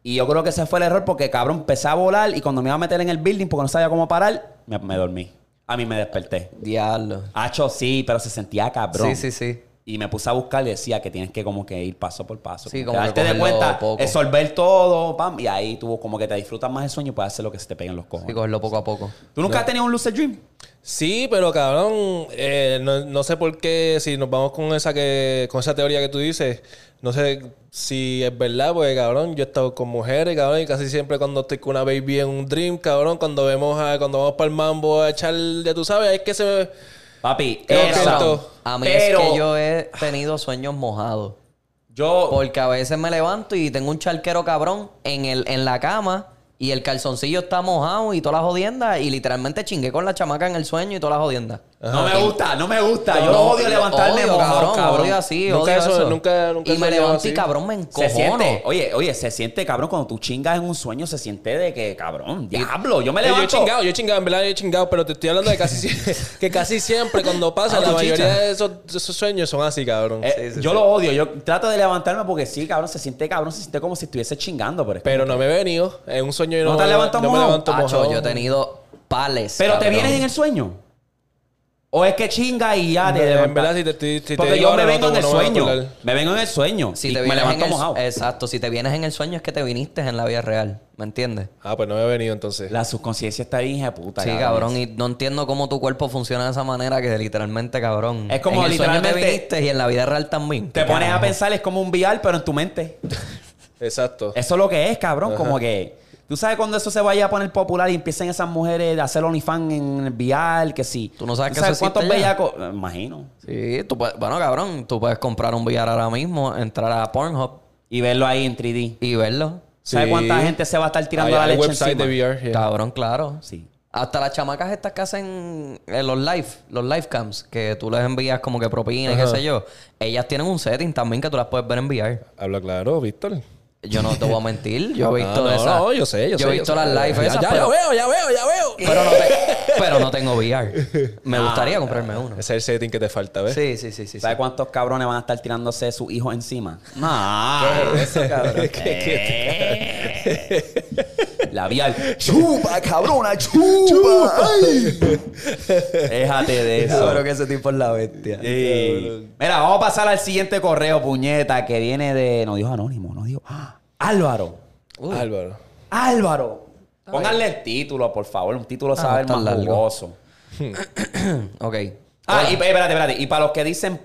Y 0.03 0.15
yo 0.15 0.27
creo 0.27 0.43
que 0.43 0.49
ese 0.49 0.65
fue 0.65 0.79
el 0.79 0.83
error 0.83 1.05
porque, 1.05 1.29
cabrón, 1.29 1.59
empecé 1.59 1.87
a 1.87 1.93
volar 1.93 2.35
y 2.35 2.41
cuando 2.41 2.61
me 2.61 2.67
iba 2.67 2.75
a 2.75 2.79
meter 2.79 2.99
en 2.99 3.07
el 3.07 3.19
building 3.19 3.47
porque 3.47 3.61
no 3.61 3.69
sabía 3.69 3.87
cómo 3.87 4.09
parar, 4.09 4.57
me, 4.65 4.77
me 4.77 4.97
dormí. 4.97 5.31
A 5.67 5.77
mí 5.77 5.85
me 5.85 5.95
desperté. 5.95 6.49
Diablo. 6.59 7.23
Hacho, 7.33 7.69
sí, 7.69 8.03
pero 8.05 8.19
se 8.19 8.29
sentía 8.29 8.69
cabrón. 8.71 9.15
Sí, 9.15 9.31
sí, 9.31 9.31
sí. 9.31 9.61
Y 9.89 9.97
me 9.97 10.07
puse 10.07 10.29
a 10.29 10.33
buscar 10.33 10.65
y 10.67 10.69
decía 10.69 11.01
que 11.01 11.09
tienes 11.09 11.31
que 11.31 11.43
como 11.43 11.65
que 11.65 11.83
ir 11.83 11.95
paso 11.97 12.27
por 12.27 12.37
paso. 12.39 12.69
Sí, 12.69 12.85
como 12.85 12.97
como 12.99 13.11
que 13.11 13.19
darte 13.19 13.33
de 13.33 13.39
cuenta, 13.39 13.79
poco. 13.79 14.01
absorber 14.03 14.53
todo, 14.53 15.17
pam. 15.17 15.39
Y 15.39 15.47
ahí 15.47 15.77
tú 15.77 15.99
como 15.99 16.19
que 16.19 16.27
te 16.27 16.35
disfrutas 16.35 16.69
más 16.69 16.83
el 16.83 16.89
sueño 16.91 17.09
y 17.09 17.15
puedes 17.15 17.33
hacer 17.33 17.43
lo 17.43 17.51
que 17.51 17.57
se 17.57 17.65
te 17.65 17.75
peguen 17.75 17.95
los 17.95 18.05
Y 18.05 18.07
cojones. 18.09 18.35
cogerlo 18.35 18.61
poco 18.61 18.77
a 18.77 18.83
poco. 18.83 19.11
¿Tú 19.33 19.41
nunca 19.41 19.59
has 19.61 19.65
tenido 19.65 19.83
un 19.85 19.91
lucid 19.91 20.13
dream? 20.13 20.37
Sí, 20.81 21.27
pero 21.29 21.51
cabrón, 21.51 22.27
eh, 22.31 22.79
no, 22.81 23.03
no 23.05 23.23
sé 23.23 23.35
por 23.35 23.57
qué, 23.57 23.97
si 23.99 24.15
nos 24.15 24.29
vamos 24.29 24.51
con 24.51 24.73
esa 24.73 24.93
que, 24.93 25.47
con 25.51 25.59
esa 25.59 25.73
teoría 25.75 25.99
que 25.99 26.09
tú 26.09 26.19
dices, 26.19 26.61
no 27.01 27.11
sé 27.11 27.41
si 27.69 28.23
es 28.23 28.37
verdad, 28.37 28.73
porque 28.73 28.95
cabrón, 28.95 29.35
yo 29.35 29.43
he 29.43 29.47
estado 29.47 29.73
con 29.75 29.89
mujeres, 29.89 30.35
cabrón, 30.35 30.61
y 30.61 30.65
casi 30.65 30.87
siempre 30.89 31.17
cuando 31.17 31.41
estoy 31.41 31.57
con 31.57 31.71
una 31.71 31.83
baby 31.83 32.19
en 32.19 32.27
un 32.27 32.45
dream, 32.45 32.77
cabrón, 32.77 33.17
cuando 33.17 33.45
vemos 33.45 33.79
a, 33.79 33.97
cuando 33.97 34.19
vamos 34.19 34.33
para 34.33 34.49
el 34.49 34.55
mambo 34.55 35.01
a 35.01 35.09
echar, 35.09 35.33
ya 35.65 35.73
tú 35.73 35.83
sabes, 35.83 36.11
es 36.13 36.21
que 36.21 36.33
se 36.33 36.43
me... 36.43 36.69
Papi, 37.21 37.65
esto- 37.67 38.51
A 38.63 38.77
mí 38.77 38.87
pero 38.87 39.19
es 39.21 39.27
que 39.31 39.37
yo 39.37 39.57
he 39.57 39.91
tenido 39.99 40.37
sueños 40.37 40.73
mojados. 40.73 41.33
yo... 41.93 42.27
Porque 42.31 42.59
a 42.59 42.67
veces 42.67 42.97
me 42.97 43.09
levanto 43.11 43.55
y 43.55 43.71
tengo 43.71 43.89
un 43.91 43.99
charquero 43.99 44.45
cabrón 44.45 44.89
en, 45.03 45.25
el, 45.25 45.43
en 45.47 45.65
la 45.65 45.79
cama 45.79 46.27
y 46.57 46.71
el 46.71 46.83
calzoncillo 46.83 47.39
está 47.39 47.61
mojado 47.61 48.13
y 48.13 48.21
todas 48.21 48.41
las 48.41 48.49
jodiendas 48.49 48.99
y 49.01 49.09
literalmente 49.09 49.63
chingué 49.65 49.91
con 49.91 50.05
la 50.05 50.13
chamaca 50.13 50.47
en 50.47 50.55
el 50.55 50.65
sueño 50.65 50.97
y 50.97 50.99
todas 50.99 51.17
las 51.17 51.23
jodiendas. 51.23 51.61
No 51.81 52.03
me 52.03 52.13
gusta, 52.21 52.55
no 52.57 52.67
me 52.67 52.81
gusta. 52.81 53.23
Yo 53.23 53.31
No, 53.31 53.39
odio 53.51 53.69
levantarme 53.69 54.25
odio, 54.25 54.33
mojado, 54.33 54.53
cabrón, 54.53 54.75
cabrón. 54.75 55.01
odio 55.01 55.15
así, 55.15 55.47
Nunca 55.47 55.63
odio 55.63 55.73
eso- 55.77 55.89
eso. 55.91 56.09
nunca- 56.09 56.51
nunca 56.51 56.73
y 56.73 56.77
me 56.77 56.91
levanto 56.91 57.25
y 57.25 57.33
cabrón 57.33 57.65
me 57.67 57.75
Se 57.75 57.79
encojono. 57.83 58.09
siente, 58.13 58.61
oye, 58.65 58.93
oye, 58.93 59.13
se 59.13 59.31
siente, 59.31 59.65
cabrón, 59.65 59.87
cuando 59.89 60.05
tú 60.05 60.19
chingas 60.19 60.57
en 60.57 60.63
un 60.65 60.75
sueño, 60.75 61.07
se 61.07 61.17
siente 61.17 61.57
de 61.57 61.73
que, 61.73 61.95
cabrón, 61.95 62.49
diablo, 62.49 63.01
yo 63.01 63.13
me 63.13 63.21
Yo, 63.21 63.27
yo 63.27 63.33
he 63.33 63.35
levanto. 63.37 63.57
chingado, 63.57 63.83
yo 63.83 63.89
he 63.91 63.93
chingado, 63.93 64.17
en 64.19 64.25
verdad 64.25 64.39
yo 64.41 64.45
he 64.47 64.53
chingado, 64.55 64.89
pero 64.89 65.05
te 65.05 65.13
estoy 65.13 65.29
hablando 65.29 65.51
de 65.51 65.57
casi 65.57 65.87
que 66.41 66.51
casi 66.51 66.81
siempre 66.81 67.23
cuando 67.23 67.55
pasa, 67.55 67.77
Ah, 67.77 67.79
la 67.79 67.91
mayoría 67.93 68.15
chicha. 68.25 68.39
de 68.39 68.51
esos, 68.51 69.15
sueños 69.15 69.49
son 69.49 69.61
así, 69.61 69.85
cabrón. 69.85 70.21
Eh, 70.21 70.33
Sí, 70.49 70.55
sí, 70.55 70.61
yo 70.61 70.71
sí. 70.71 70.75
lo 70.75 70.83
odio, 70.83 71.13
yo 71.13 71.29
trato 71.45 71.69
de 71.69 71.77
levantarme 71.77 72.25
porque 72.25 72.45
sí, 72.45 72.67
cabrón, 72.67 72.89
se 72.89 72.99
siente, 72.99 73.29
cabrón, 73.29 73.53
se 73.53 73.59
siente 73.61 73.79
como 73.79 73.95
si 73.95 74.03
estuviese 74.03 74.37
chingando, 74.37 74.85
pero 74.85 74.99
pero 75.01 75.25
no 75.25 75.37
me 75.37 75.45
he 75.45 75.47
venido. 75.47 76.01
En 76.07 76.25
un 76.25 76.33
sueño 76.33 76.57
yo 76.57 76.65
¿No 76.65 76.71
no, 76.71 76.75
te 76.77 76.83
has 76.83 76.89
me- 76.89 76.93
levantado 76.95 77.23
no 77.23 77.29
me 77.29 77.35
mojado? 77.37 77.51
levanto 77.51 77.71
Acho, 77.71 77.81
mojado. 77.83 78.11
yo 78.11 78.17
he 78.19 78.21
tenido 78.21 78.79
pales. 79.07 79.55
Pero 79.57 79.77
te 79.79 79.89
vienes 79.89 80.11
en 80.11 80.23
el 80.23 80.29
sueño. 80.29 80.73
O 81.91 82.05
es 82.05 82.13
que 82.13 82.29
chinga 82.29 82.77
y 82.77 82.93
ya 82.93 83.11
te 83.11 83.33
En 83.33 83.51
verdad, 83.51 83.75
si 83.75 83.83
te- 83.83 83.93
si 83.93 84.21
te 84.21 84.37
Porque 84.37 84.53
digo 84.53 84.63
yo 84.65 84.69
ahora, 84.69 84.85
me 84.85 84.91
no 84.99 84.99
vengo 84.99 85.07
en 85.07 85.13
te- 85.13 85.19
el 85.19 85.23
no 85.23 85.29
me 85.29 85.33
voy 85.33 85.43
a 85.43 85.47
sueño. 85.47 85.63
acordar. 85.65 85.87
Me 86.03 86.13
vengo 86.13 86.31
en 86.33 86.37
el 86.39 86.47
sueño. 86.47 86.91
Si 86.95 87.07
y 87.07 87.13
te 87.13 87.19
me 87.21 87.25
vienes 87.25 87.41
en 87.41 87.47
levanto 87.49 87.65
el, 87.65 87.71
mojado. 87.71 87.97
Exacto, 87.97 88.45
si 88.47 88.59
te 88.59 88.69
vienes 88.69 88.93
en 88.93 89.03
el 89.05 89.11
sueño 89.11 89.37
es 89.37 89.41
que 89.41 89.51
te 89.51 89.63
viniste 89.63 90.01
en 90.01 90.15
la 90.15 90.25
vida 90.25 90.41
real, 90.43 90.81
¿me 90.97 91.05
entiendes? 91.05 91.47
Ah, 91.63 91.75
pues 91.75 91.89
no 91.89 91.95
me 91.95 92.03
he 92.03 92.05
venido 92.05 92.31
entonces. 92.33 92.71
La 92.71 92.85
subconsciencia 92.85 93.41
está 93.41 93.57
bien 93.59 93.77
hija 93.77 93.95
puta. 93.95 94.21
Sí, 94.23 94.29
cabrón, 94.37 94.77
y 94.77 94.85
no 94.85 95.07
entiendo 95.07 95.47
cómo 95.47 95.67
tu 95.67 95.79
cuerpo 95.79 96.09
funciona 96.09 96.45
de 96.45 96.51
esa 96.51 96.63
manera 96.63 97.01
que 97.01 97.17
literalmente, 97.17 97.81
cabrón. 97.81 98.29
Es 98.29 98.39
como 98.41 98.63
en 98.63 98.71
el 98.71 98.77
sueño 98.77 98.93
literalmente- 98.93 99.21
te 99.25 99.31
viniste 99.31 99.61
y 99.63 99.69
en 99.69 99.77
la 99.79 99.87
vida 99.87 100.05
real 100.05 100.29
también. 100.29 100.71
Te 100.71 100.81
¿Qué 100.81 100.85
pones 100.85 101.09
a 101.11 101.19
pensar, 101.19 101.51
es 101.53 101.61
como 101.61 101.81
un 101.81 101.89
VR, 101.89 102.19
pero 102.21 102.37
en 102.37 102.43
tu 102.45 102.53
mente. 102.53 102.99
Exacto. 103.79 104.31
Eso 104.35 104.53
es 104.55 104.59
lo 104.59 104.69
que 104.69 104.91
es, 104.91 104.97
cabrón. 104.99 105.33
Como 105.35 105.57
que. 105.57 105.97
Tú 106.29 106.37
sabes 106.37 106.57
cuando 106.57 106.77
eso 106.77 106.91
se 106.91 107.01
vaya 107.01 107.25
a 107.25 107.29
poner 107.29 107.51
popular 107.51 107.89
y 107.89 107.95
empiecen 107.95 108.29
esas 108.29 108.47
mujeres 108.47 108.97
a 108.99 109.03
hacer 109.05 109.23
OnlyFans 109.23 109.73
en 109.73 110.05
el 110.05 110.13
VR, 110.13 110.73
que 110.75 110.83
sí. 110.83 111.11
Tú 111.17 111.25
no 111.25 111.35
sabes 111.35 111.53
que 111.53 111.59
eso 111.67 111.79
cuántos 111.79 112.07
bellacos? 112.07 112.53
Me 112.55 112.69
imagino. 112.69 113.25
Sí, 113.45 113.83
tú 113.89 113.97
puedes, 113.97 114.15
bueno, 114.19 114.37
cabrón, 114.37 114.85
tú 114.85 114.99
puedes 114.99 115.17
comprar 115.17 115.55
un 115.55 115.63
VR 115.65 115.89
ahora 115.89 116.09
mismo, 116.11 116.55
entrar 116.55 116.91
a 116.91 117.11
Pornhub 117.11 117.59
Y 117.89 118.01
verlo 118.01 118.27
ahí 118.27 118.45
en 118.45 118.55
3D. 118.55 118.97
y 119.01 119.15
verlo. 119.15 119.59
¿Sabes 119.81 120.05
Sí. 120.05 120.11
cuánta 120.11 120.39
gente 120.41 120.63
se 120.65 120.77
va 120.77 120.83
a 120.85 120.87
estar 120.87 121.07
tirando 121.09 121.35
Hay, 121.35 121.39
la 121.41 121.47
leche 121.47 121.61
website 121.67 121.93
encima? 121.93 122.05
de 122.05 122.19
VR. 122.21 122.41
yeah. 122.43 122.51
Cabrón, 122.51 122.91
claro. 122.91 123.37
Sí. 123.41 123.67
Hasta 123.91 124.19
las 124.19 124.31
chamacas 124.33 124.71
estas 124.71 124.91
que 124.91 125.01
hacen 125.01 125.81
eh, 125.87 126.03
los 126.03 126.15
live, 126.19 126.45
los 126.69 126.83
live 126.83 127.07
cams, 127.09 127.41
que 127.49 127.75
tú 127.79 127.89
les 127.89 128.01
envías 128.01 128.39
como 128.39 128.59
que 128.59 128.69
propina 128.69 129.13
y 129.13 129.15
qué 129.15 129.25
sé 129.25 129.41
yo. 129.41 129.65
Ellas 129.99 130.27
tienen 130.27 130.45
un 130.45 130.59
setting 130.59 130.93
también 130.93 131.23
que 131.23 131.29
tú 131.31 131.37
las 131.37 131.47
puedes 131.47 131.67
ver 131.67 131.79
en 131.79 131.87
VR. 131.87 132.21
Habla 132.37 132.61
claro, 132.61 133.01
Víctor. 133.01 133.41
Yo 133.83 134.03
no 134.03 134.13
te 134.17 134.25
voy 134.25 134.35
a 134.35 134.43
mentir. 134.43 134.93
Yo 134.93 135.15
he 135.15 135.23
Ah, 135.23 135.25
visto 135.27 135.43
no, 135.43 135.65
no, 135.65 135.93
yo 135.93 136.05
sé, 136.05 136.29
yo, 136.29 136.37
sé. 136.37 136.43
he 136.47 136.51
visto 136.51 136.73
yo 136.73 136.75
las 136.75 136.87
live 136.89 137.15
Ya, 137.21 137.27
esas, 137.27 137.41
ya, 137.41 137.49
pero, 137.49 137.71
ya 137.73 137.79
veo, 137.79 137.93
ya 137.93 138.07
veo, 138.07 138.29
ya 138.35 138.45
veo. 138.45 138.75
pero 138.77 139.03
no 139.05 139.11
te- 139.11 139.57
pero 139.79 139.99
no 139.99 140.11
tengo 140.11 140.33
VR. 140.35 141.17
Me 141.23 141.39
gustaría 141.39 141.79
comprarme 141.79 142.17
uno. 142.17 142.35
Ese 142.37 142.57
es 142.57 142.67
el 142.67 142.73
setting 142.73 142.89
que 142.91 142.99
te 142.99 143.07
falta, 143.07 143.41
¿ves? 143.41 143.55
Sí, 143.55 143.77
sí, 143.77 143.91
sí, 143.91 144.03
sí. 144.05 144.07
sí. 144.07 144.19
¿Sabes 144.19 144.35
cuántos 144.37 144.67
cabrones 144.67 145.07
van 145.07 145.15
a 145.15 145.19
estar 145.19 145.39
tirándose 145.39 145.91
sus 145.93 146.11
hijos 146.11 146.33
encima? 146.33 146.79
No. 146.97 147.61
¿Qué 147.93 148.01
es 148.03 148.15
eso, 148.17 148.27
cabrón? 148.27 148.69
Labial. 151.51 151.95
¡Chupa, 152.17 152.79
cabrona! 152.81 153.35
¡Chupa! 153.37 154.33
Ay. 154.63 154.99
Déjate 156.09 156.63
de 156.63 156.85
eso. 156.85 156.99
Cabrón, 157.05 157.23
que 157.23 157.29
ese 157.31 157.45
tipo 157.47 157.69
es 157.69 157.75
la 157.75 157.91
bestia. 157.91 158.39
Sí. 158.41 159.29
Mira, 159.39 159.59
vamos 159.59 159.77
a 159.77 159.79
pasar 159.79 160.07
al 160.07 160.19
siguiente 160.19 160.59
correo, 160.61 161.01
puñeta, 161.01 161.65
que 161.65 161.79
viene 161.79 162.13
de. 162.13 162.45
No 162.45 162.55
dijo 162.55 162.69
anónimo, 162.73 163.13
no 163.13 163.23
dijo. 163.23 163.41
¡Ah! 163.45 163.79
Álvaro. 163.99 164.57
Álvaro. 165.01 165.57
Álvaro. 165.89 166.65
Pónganle 167.09 167.45
el 167.47 167.63
título, 167.63 168.11
por 168.13 168.25
favor. 168.25 168.55
Un 168.55 168.65
título 168.65 168.93
Ah, 168.93 168.97
sabe 168.97 169.13
no 169.17 169.21
está 169.21 169.35
más 169.37 169.43
largo. 169.45 169.75
jugoso. 169.75 170.13
Ok. 171.59 171.75
Ah, 172.27 172.43
y 172.49 172.53
espérate, 172.53 172.93
espérate. 172.93 173.21
Y 173.21 173.27
para 173.27 173.45
los 173.45 173.51
que 173.51 173.63
dicen. 173.63 173.99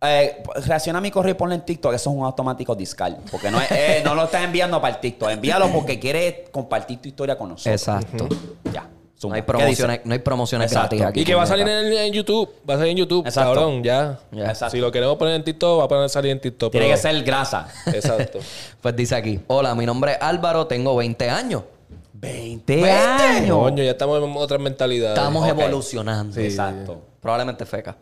Eh, 0.00 0.42
reacciona 0.64 1.00
a 1.00 1.02
mi 1.02 1.10
correo 1.10 1.32
y 1.32 1.34
ponle 1.34 1.56
en 1.56 1.62
TikTok, 1.64 1.92
eso 1.94 2.10
es 2.10 2.16
un 2.16 2.24
automático 2.24 2.74
discal. 2.76 3.18
Porque 3.30 3.50
no, 3.50 3.60
es- 3.60 3.70
eh, 3.72 4.02
no 4.04 4.14
lo 4.14 4.24
estás 4.24 4.44
enviando 4.44 4.80
para 4.80 4.94
el 4.94 5.00
TikTok. 5.00 5.30
Envíalo 5.30 5.68
porque 5.72 5.98
quiere 5.98 6.44
compartir 6.52 7.00
tu 7.00 7.08
historia 7.08 7.36
con 7.36 7.48
nosotros. 7.48 7.74
Exacto. 7.74 8.28
Ya. 8.72 8.88
No 9.24 9.34
hay 9.34 9.40
¿Qué 9.40 9.46
promociones, 9.48 10.00
no 10.04 10.12
hay 10.12 10.20
promociones 10.20 10.70
Exacto. 10.70 10.94
gratis 10.94 11.10
aquí. 11.10 11.20
Y 11.22 11.24
que 11.24 11.34
va 11.34 11.42
a 11.42 11.46
salir 11.46 11.66
en, 11.66 11.92
en 11.92 12.12
YouTube. 12.12 12.48
Va 12.70 12.74
a 12.74 12.76
salir 12.76 12.92
en 12.92 12.98
YouTube, 12.98 13.26
Exacto. 13.26 13.52
cabrón, 13.54 13.82
ya. 13.82 14.20
Exacto. 14.30 14.70
Si 14.70 14.78
lo 14.78 14.92
queremos 14.92 15.16
poner 15.16 15.34
en 15.34 15.42
TikTok, 15.42 15.80
va 15.80 15.84
a 15.86 15.88
poner 15.88 16.08
salir 16.08 16.30
en 16.30 16.40
TikTok. 16.40 16.70
Tiene 16.70 16.86
pero- 16.86 16.96
que 16.96 17.02
ser 17.02 17.24
grasa. 17.24 17.66
Exacto. 17.86 18.38
Pues 18.80 18.94
dice 18.94 19.16
aquí: 19.16 19.40
Hola, 19.48 19.74
mi 19.74 19.84
nombre 19.84 20.12
es 20.12 20.18
Álvaro, 20.20 20.68
tengo 20.68 20.94
20 20.94 21.28
años. 21.28 21.64
20 22.12 22.88
años. 22.92 23.58
Coño, 23.58 23.82
ya 23.82 23.90
estamos 23.90 24.22
en 24.22 24.32
otra 24.36 24.58
mentalidad. 24.58 25.10
Estamos 25.14 25.48
evolucionando. 25.48 26.34
Sí. 26.36 26.42
Exacto. 26.42 27.00
Probablemente 27.20 27.66
feca. 27.66 27.96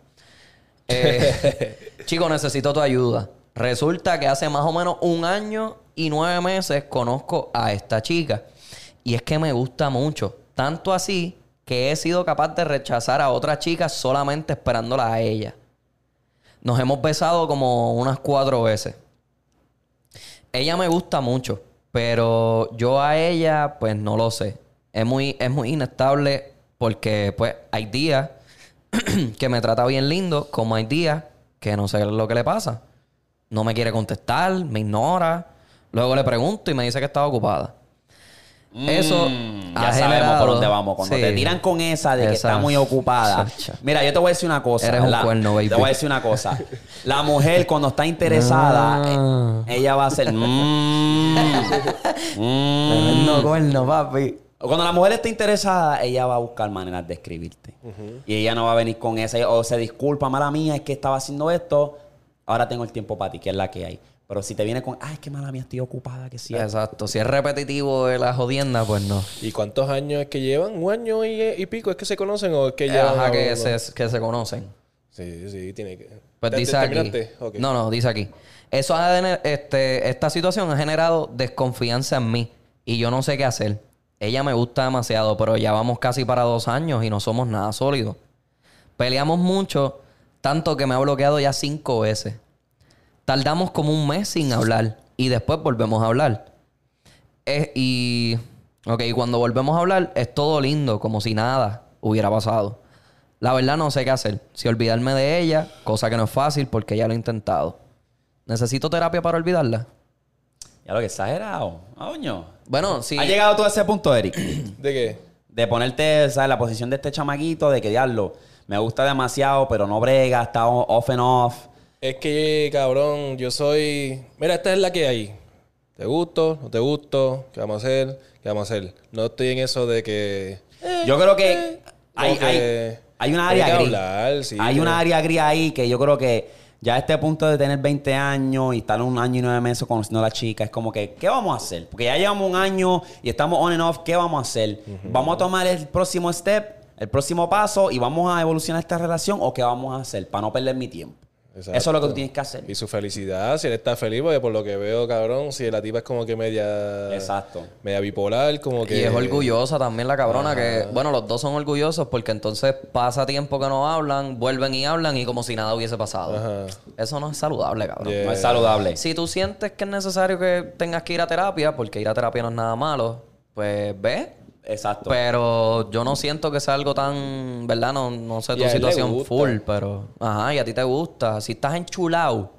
Eh, 0.89 1.93
chico, 2.05 2.29
necesito 2.29 2.73
tu 2.73 2.81
ayuda. 2.81 3.29
Resulta 3.55 4.21
que 4.21 4.29
hace 4.29 4.49
más 4.49 4.65
o 4.65 4.73
menos 4.73 4.99
un 5.01 5.25
año 5.25 5.77
y 5.95 6.11
nueve 6.11 6.41
meses 6.41 6.85
conozco 6.85 7.51
a 7.55 7.73
esta 7.73 8.03
chica. 8.03 8.45
Y 9.03 9.15
es 9.15 9.23
que 9.23 9.39
me 9.39 9.53
gusta 9.53 9.89
mucho. 9.89 10.37
Tanto 10.55 10.93
así 10.93 11.39
que 11.65 11.91
he 11.91 11.97
sido 11.97 12.25
capaz 12.25 12.49
de 12.55 12.65
rechazar 12.65 13.21
a 13.21 13.31
otra 13.31 13.59
chica 13.59 13.89
solamente 13.89 14.53
esperándola 14.53 15.13
a 15.13 15.21
ella. 15.21 15.55
Nos 16.63 16.79
hemos 16.79 17.01
besado 17.01 17.49
como 17.49 17.95
unas 17.95 18.19
cuatro 18.19 18.63
veces. 18.63 18.95
Ella 20.53 20.77
me 20.77 20.89
gusta 20.89 21.21
mucho, 21.21 21.61
pero 21.93 22.77
yo 22.77 23.01
a 23.01 23.17
ella, 23.17 23.77
pues 23.79 23.97
no 23.97 24.17
lo 24.17 24.31
sé. 24.31 24.59
Es 24.93 25.05
muy, 25.05 25.37
es 25.39 25.51
muy 25.51 25.71
inestable 25.71 26.53
porque, 26.79 27.35
pues, 27.37 27.55
hay 27.71 27.87
días 27.87 28.31
que 29.39 29.49
me 29.49 29.61
trata 29.61 29.85
bien 29.87 30.09
lindo, 30.09 30.49
como 30.51 30.75
hay 30.75 30.85
días 30.85 31.25
que 31.61 31.77
no 31.77 31.89
sé 31.89 32.05
lo 32.05 32.29
que 32.29 32.35
le 32.35 32.45
pasa. 32.45 32.83
No 33.51 33.65
me 33.65 33.75
quiere 33.75 33.93
contestar, 33.93 34.53
me 34.65 34.81
ignora. 34.81 35.47
Luego 35.93 36.15
le 36.17 36.25
pregunto 36.25 36.71
y 36.71 36.75
me 36.75 36.85
dice 36.85 36.99
que 36.99 37.05
estaba 37.07 37.27
ocupada. 37.27 37.75
Eso 38.75 39.31
Mm, 39.31 39.75
ha 39.75 39.85
ya 39.85 39.93
sabemos 39.95 40.39
por 40.39 40.51
dónde 40.51 40.67
vamos. 40.67 40.97
Cuando 40.97 41.17
Sí. 41.17 41.23
te 41.23 41.33
tiran 41.33 41.61
con 41.61 41.81
esa 41.81 42.15
de 42.15 42.27
que 42.27 42.35
Esa- 42.35 42.49
está 42.49 42.59
muy 42.61 42.77
ocupada. 42.77 43.47
Mira, 43.83 44.05
yo 44.05 44.13
te 44.13 44.19
voy 44.19 44.27
a 44.27 44.33
decir 44.33 44.47
una 44.51 44.63
cosa. 44.63 44.89
Eres 44.89 45.01
un 45.01 45.07
¿verdad? 45.07 45.23
cuerno, 45.25 45.55
baby. 45.55 45.69
Te 45.71 45.75
voy 45.77 45.85
a 45.85 45.89
decir 45.89 46.07
una 46.07 46.21
cosa. 46.21 46.59
La 47.05 47.23
mujer, 47.23 47.67
cuando 47.67 47.89
está 47.89 48.05
interesada, 48.05 49.03
Ah. 49.03 49.63
ella 49.67 49.97
va 49.97 50.05
a 50.05 50.09
hacer. 50.09 50.31
mm, 50.31 50.37
mm. 52.37 53.27
No 53.27 53.43
cuerno, 53.43 53.87
papi. 53.87 54.37
Cuando 54.67 54.85
la 54.85 54.93
mujer 54.93 55.13
está 55.13 55.29
interesada, 55.29 56.03
ella 56.03 56.27
va 56.27 56.37
a 56.37 56.39
buscar 56.39 56.71
maneras 56.71 57.07
de 57.07 57.15
escribirte. 57.15 57.75
Y 58.27 58.35
ella 58.37 58.55
no 58.55 58.65
va 58.67 58.73
a 58.73 58.75
venir 58.77 58.99
con 58.99 59.19
esa. 59.19 59.49
O 59.49 59.63
se 59.65 59.77
disculpa, 59.77 60.29
mala 60.29 60.51
mía, 60.51 60.77
es 60.77 60.81
que 60.83 60.93
estaba 60.93 61.17
haciendo 61.17 61.51
esto. 61.51 61.99
Ahora 62.47 62.69
tengo 62.69 62.85
el 62.85 62.93
tiempo 62.93 63.17
para 63.19 63.33
ti, 63.33 63.39
que 63.39 63.51
es 63.51 63.57
la 63.57 63.71
que 63.71 63.85
hay. 63.87 64.01
Pero 64.29 64.43
si 64.43 64.55
te 64.57 64.65
viene 64.65 64.83
con, 64.83 64.99
ay, 65.01 65.15
es 65.15 65.19
que 65.21 65.31
mala 65.31 65.53
mía, 65.53 65.63
estoy 65.63 65.79
ocupada, 65.81 66.29
que 66.29 66.39
sí. 66.39 66.55
Exacto. 66.57 67.07
Si 67.07 67.19
es 67.19 67.27
repetitivo 67.27 68.07
de 68.07 68.19
la 68.19 68.35
jodienda, 68.35 68.85
pues 68.85 69.03
no. 69.03 69.23
¿Y 69.41 69.53
cuántos 69.53 69.89
años 69.89 70.23
es 70.23 70.27
que 70.29 70.41
llevan? 70.41 70.83
¿Un 70.83 70.93
año 70.93 71.25
y, 71.25 71.41
y 71.57 71.67
pico? 71.67 71.91
¿Es 71.91 71.97
que 71.97 72.05
se 72.05 72.17
conocen 72.17 72.53
o 72.53 72.69
es 72.69 72.73
que 72.75 72.89
llevan? 72.89 73.15
Ajá, 73.19 73.31
que, 73.31 73.51
no? 73.51 73.57
se, 73.57 73.93
que 73.95 74.09
se 74.09 74.19
conocen. 74.21 74.67
Sí, 75.11 75.49
sí, 75.49 75.73
tiene 75.73 75.97
que. 75.97 76.11
Pues 76.41 76.51
¿Te- 76.53 76.59
dice 76.59 76.73
te- 76.73 76.79
aquí. 76.79 76.95
terminaste? 76.95 77.33
Ok. 77.41 77.55
No, 77.59 77.73
no, 77.73 77.89
dice 77.89 78.09
aquí. 78.09 78.29
Eso 78.71 78.97
ha 78.97 79.17
este, 79.45 80.09
esta 80.09 80.29
situación 80.29 80.71
ha 80.73 80.77
generado 80.77 81.31
desconfianza 81.33 82.17
en 82.17 82.31
mí 82.33 82.51
y 82.85 82.99
yo 82.99 83.13
no 83.13 83.23
sé 83.23 83.37
qué 83.39 83.45
hacer. 83.45 83.81
Ella 84.19 84.43
me 84.43 84.53
gusta 84.55 84.85
demasiado, 84.85 85.37
pero 85.37 85.57
ya 85.57 85.73
vamos 85.73 85.99
casi 85.99 86.25
para 86.25 86.43
dos 86.43 86.69
años 86.69 87.05
y 87.05 87.11
no 87.11 87.21
somos 87.21 87.47
nada 87.47 87.73
sólidos. 87.73 88.17
Peleamos 88.97 89.39
mucho, 89.39 90.01
tanto 90.41 90.77
que 90.77 90.87
me 90.87 90.95
ha 90.95 90.99
bloqueado 90.99 91.39
ya 91.39 91.53
cinco 91.53 92.01
veces. 92.01 92.37
Tardamos 93.25 93.73
como 93.73 93.93
un 93.93 94.09
mes 94.09 94.29
sin 94.29 94.53
hablar 94.53 94.99
y 95.17 95.29
después 95.29 95.61
volvemos 95.63 96.03
a 96.03 96.07
hablar. 96.07 96.55
Es- 97.45 97.71
y, 97.75 98.39
ok, 98.87 99.03
cuando 99.15 99.39
volvemos 99.39 99.77
a 99.77 99.81
hablar 99.81 100.13
es 100.15 100.33
todo 100.35 100.61
lindo, 100.61 100.99
como 101.01 101.21
si 101.21 101.35
nada 101.35 101.83
hubiera 102.01 102.31
pasado. 102.31 102.81
La 103.41 103.53
verdad 103.53 103.77
no 103.77 103.91
sé 103.91 104.05
qué 104.05 104.11
hacer. 104.11 104.41
Si 104.55 104.67
olvidarme 104.67 105.13
de 105.13 105.41
ella, 105.41 105.69
cosa 105.85 106.09
que 106.09 106.17
no 106.17 106.25
es 106.25 106.31
fácil 106.31 106.67
porque 106.69 106.97
ya 106.97 107.07
lo 107.07 107.13
he 107.13 107.17
intentado. 107.17 107.79
¿Necesito 108.47 108.89
terapia 108.89 109.21
para 109.21 109.37
olvidarla? 109.37 109.87
Ya 110.87 110.95
lo 110.95 111.01
que 111.01 111.07
exagerado. 111.07 111.81
Coño. 111.99 112.56
Bueno, 112.69 113.03
sí. 113.03 113.17
¿Has 113.19 113.27
llegado 113.27 113.57
tú 113.57 113.65
a 113.65 113.69
ese 113.69 113.85
punto, 113.85 114.15
Eric? 114.15 114.37
¿De 114.79 114.93
qué? 114.93 115.27
de 115.57 115.67
ponerte, 115.67 116.29
¿sabes? 116.29 116.51
La 116.51 116.59
posición 116.59 116.91
de 116.91 116.97
este 116.97 117.11
chamaquito, 117.11 117.71
de 117.71 117.81
que 117.81 117.89
diablo, 117.89 118.35
me 118.67 118.77
gusta 118.77 119.07
demasiado, 119.07 119.67
pero 119.69 119.87
no 119.87 119.99
brega, 120.01 120.43
está 120.43 120.67
off 120.69 121.09
and 121.09 121.21
off. 121.21 121.55
Es 121.99 122.17
que, 122.17 122.69
cabrón, 122.71 123.39
yo 123.39 123.51
soy. 123.51 124.23
Mira, 124.37 124.57
esta 124.57 124.75
es 124.75 124.79
la 124.79 124.93
que 124.93 125.09
hay. 125.09 125.35
¿Te 125.97 126.05
gusto? 126.05 126.59
¿No 126.63 126.71
te 126.71 126.79
gusto? 126.79 127.47
¿Qué 127.55 127.61
vamos 127.61 127.83
a 127.83 127.87
hacer? 127.87 128.21
¿Qué 128.43 128.51
vamos 128.51 128.71
a 128.71 128.75
hacer? 128.75 128.95
No 129.13 129.25
estoy 129.25 129.49
en 129.49 129.59
eso 129.61 129.87
de 129.87 130.03
que. 130.03 130.59
Yo 131.07 131.19
creo 131.19 131.35
que 131.37 131.81
hay, 132.15 132.29
como 132.29 132.39
que 132.39 132.45
hay, 132.45 132.99
hay 133.19 133.33
una 133.33 133.49
hay 133.49 133.61
área 133.61 133.67
que 133.67 133.85
gris. 133.85 133.95
hablar, 133.95 134.45
sí, 134.45 134.57
hay 134.61 134.79
una 134.79 134.99
área 134.99 135.23
gris 135.23 135.41
ahí 135.41 135.71
que 135.71 135.89
yo 135.89 135.99
creo 135.99 136.19
que 136.19 136.51
ya 136.87 136.95
a 136.95 136.99
este 136.99 137.19
punto 137.19 137.49
de 137.49 137.59
tener 137.59 137.81
20 137.81 138.15
años 138.15 138.73
y 138.73 138.79
estar 138.79 139.03
un 139.03 139.19
año 139.19 139.41
y 139.41 139.43
nueve 139.43 139.61
meses 139.61 139.89
conociendo 139.89 140.21
a 140.21 140.23
la 140.23 140.31
chica, 140.31 140.63
es 140.63 140.71
como 140.71 140.93
que, 140.93 141.15
¿qué 141.15 141.29
vamos 141.29 141.53
a 141.53 141.57
hacer? 141.57 141.89
Porque 141.89 142.05
ya 142.05 142.17
llevamos 142.17 142.49
un 142.49 142.55
año 142.55 143.03
y 143.25 143.29
estamos 143.29 143.59
on 143.61 143.73
and 143.73 143.83
off, 143.83 143.99
¿qué 144.05 144.15
vamos 144.15 144.39
a 144.39 144.43
hacer? 144.43 144.85
¿Vamos 145.03 145.35
a 145.35 145.39
tomar 145.39 145.67
el 145.67 145.89
próximo 145.89 146.33
step, 146.33 146.77
el 146.97 147.09
próximo 147.09 147.51
paso 147.51 147.91
y 147.91 147.99
vamos 147.99 148.33
a 148.33 148.41
evolucionar 148.41 148.79
esta 148.79 148.99
relación 148.99 149.39
o 149.43 149.53
qué 149.53 149.65
vamos 149.65 149.99
a 149.99 150.03
hacer 150.03 150.31
para 150.31 150.43
no 150.43 150.53
perder 150.53 150.77
mi 150.77 150.87
tiempo? 150.87 151.26
Exacto. 151.57 151.79
Eso 151.79 151.91
es 151.91 151.95
lo 151.95 152.01
que 152.03 152.09
tú 152.09 152.15
tienes 152.15 152.33
que 152.33 152.41
hacer. 152.41 152.65
Y 152.69 152.75
su 152.75 152.87
felicidad, 152.87 153.57
si 153.59 153.67
él 153.67 153.73
está 153.73 153.97
feliz, 153.97 154.21
porque 154.23 154.41
por 154.41 154.53
lo 154.53 154.63
que 154.63 154.77
veo, 154.77 155.09
cabrón, 155.09 155.53
si 155.53 155.71
la 155.71 155.81
tipa 155.81 155.99
es 155.99 156.05
como 156.05 156.27
que 156.27 156.37
media. 156.37 157.15
Exacto. 157.15 157.65
Media 157.83 158.01
bipolar, 158.01 158.61
como 158.61 158.85
que. 158.85 158.99
Y 158.99 159.01
es 159.05 159.15
orgullosa 159.15 159.79
también 159.79 160.07
la 160.07 160.17
cabrona 160.17 160.55
que... 160.55 160.87
Bueno, 160.93 161.11
los 161.11 161.27
dos 161.27 161.41
son 161.41 161.55
orgullosos 161.55 162.09
porque 162.09 162.33
entonces 162.33 162.75
pasa 162.93 163.25
tiempo 163.25 163.59
que 163.59 163.69
no 163.69 163.89
hablan, 163.89 164.39
vuelven 164.39 164.75
y 164.75 164.85
hablan 164.85 165.17
y 165.17 165.25
como 165.25 165.43
si 165.43 165.57
nada 165.57 165.75
hubiese 165.75 165.97
pasado. 165.97 166.37
Ajá. 166.37 166.67
Eso 166.97 167.21
no 167.21 167.31
es 167.31 167.37
saludable, 167.37 167.87
cabrón. 167.87 168.13
Yeah. 168.13 168.25
No 168.27 168.33
es 168.33 168.41
saludable. 168.41 168.97
Si 168.97 169.15
tú 169.15 169.27
sientes 169.27 169.73
que 169.73 169.85
es 169.85 169.91
necesario 169.91 170.39
que 170.39 170.75
tengas 170.77 171.03
que 171.05 171.15
ir 171.15 171.21
a 171.21 171.27
terapia, 171.27 171.75
porque 171.75 172.01
ir 172.01 172.09
a 172.09 172.15
terapia 172.15 172.43
no 172.43 172.49
es 172.51 172.55
nada 172.55 172.77
malo, 172.77 173.23
pues 173.55 173.99
ve. 174.01 174.33
Exacto. 174.67 175.11
Pero 175.11 175.91
yo 175.91 176.03
no 176.03 176.17
siento 176.17 176.51
que 176.51 176.61
sea 176.61 176.75
algo 176.75 176.93
tan, 176.93 177.67
¿verdad? 177.67 177.93
No, 177.93 178.11
no 178.11 178.43
sé 178.43 178.55
Y 178.55 178.63
tu 178.63 178.69
situación 178.69 179.25
full, 179.25 179.59
pero... 179.65 180.09
Ajá, 180.19 180.55
y 180.55 180.59
a 180.59 180.65
ti 180.65 180.75
te 180.75 180.83
gusta. 180.83 181.41
Si 181.41 181.53
estás 181.53 181.77
enchulado, 181.77 182.51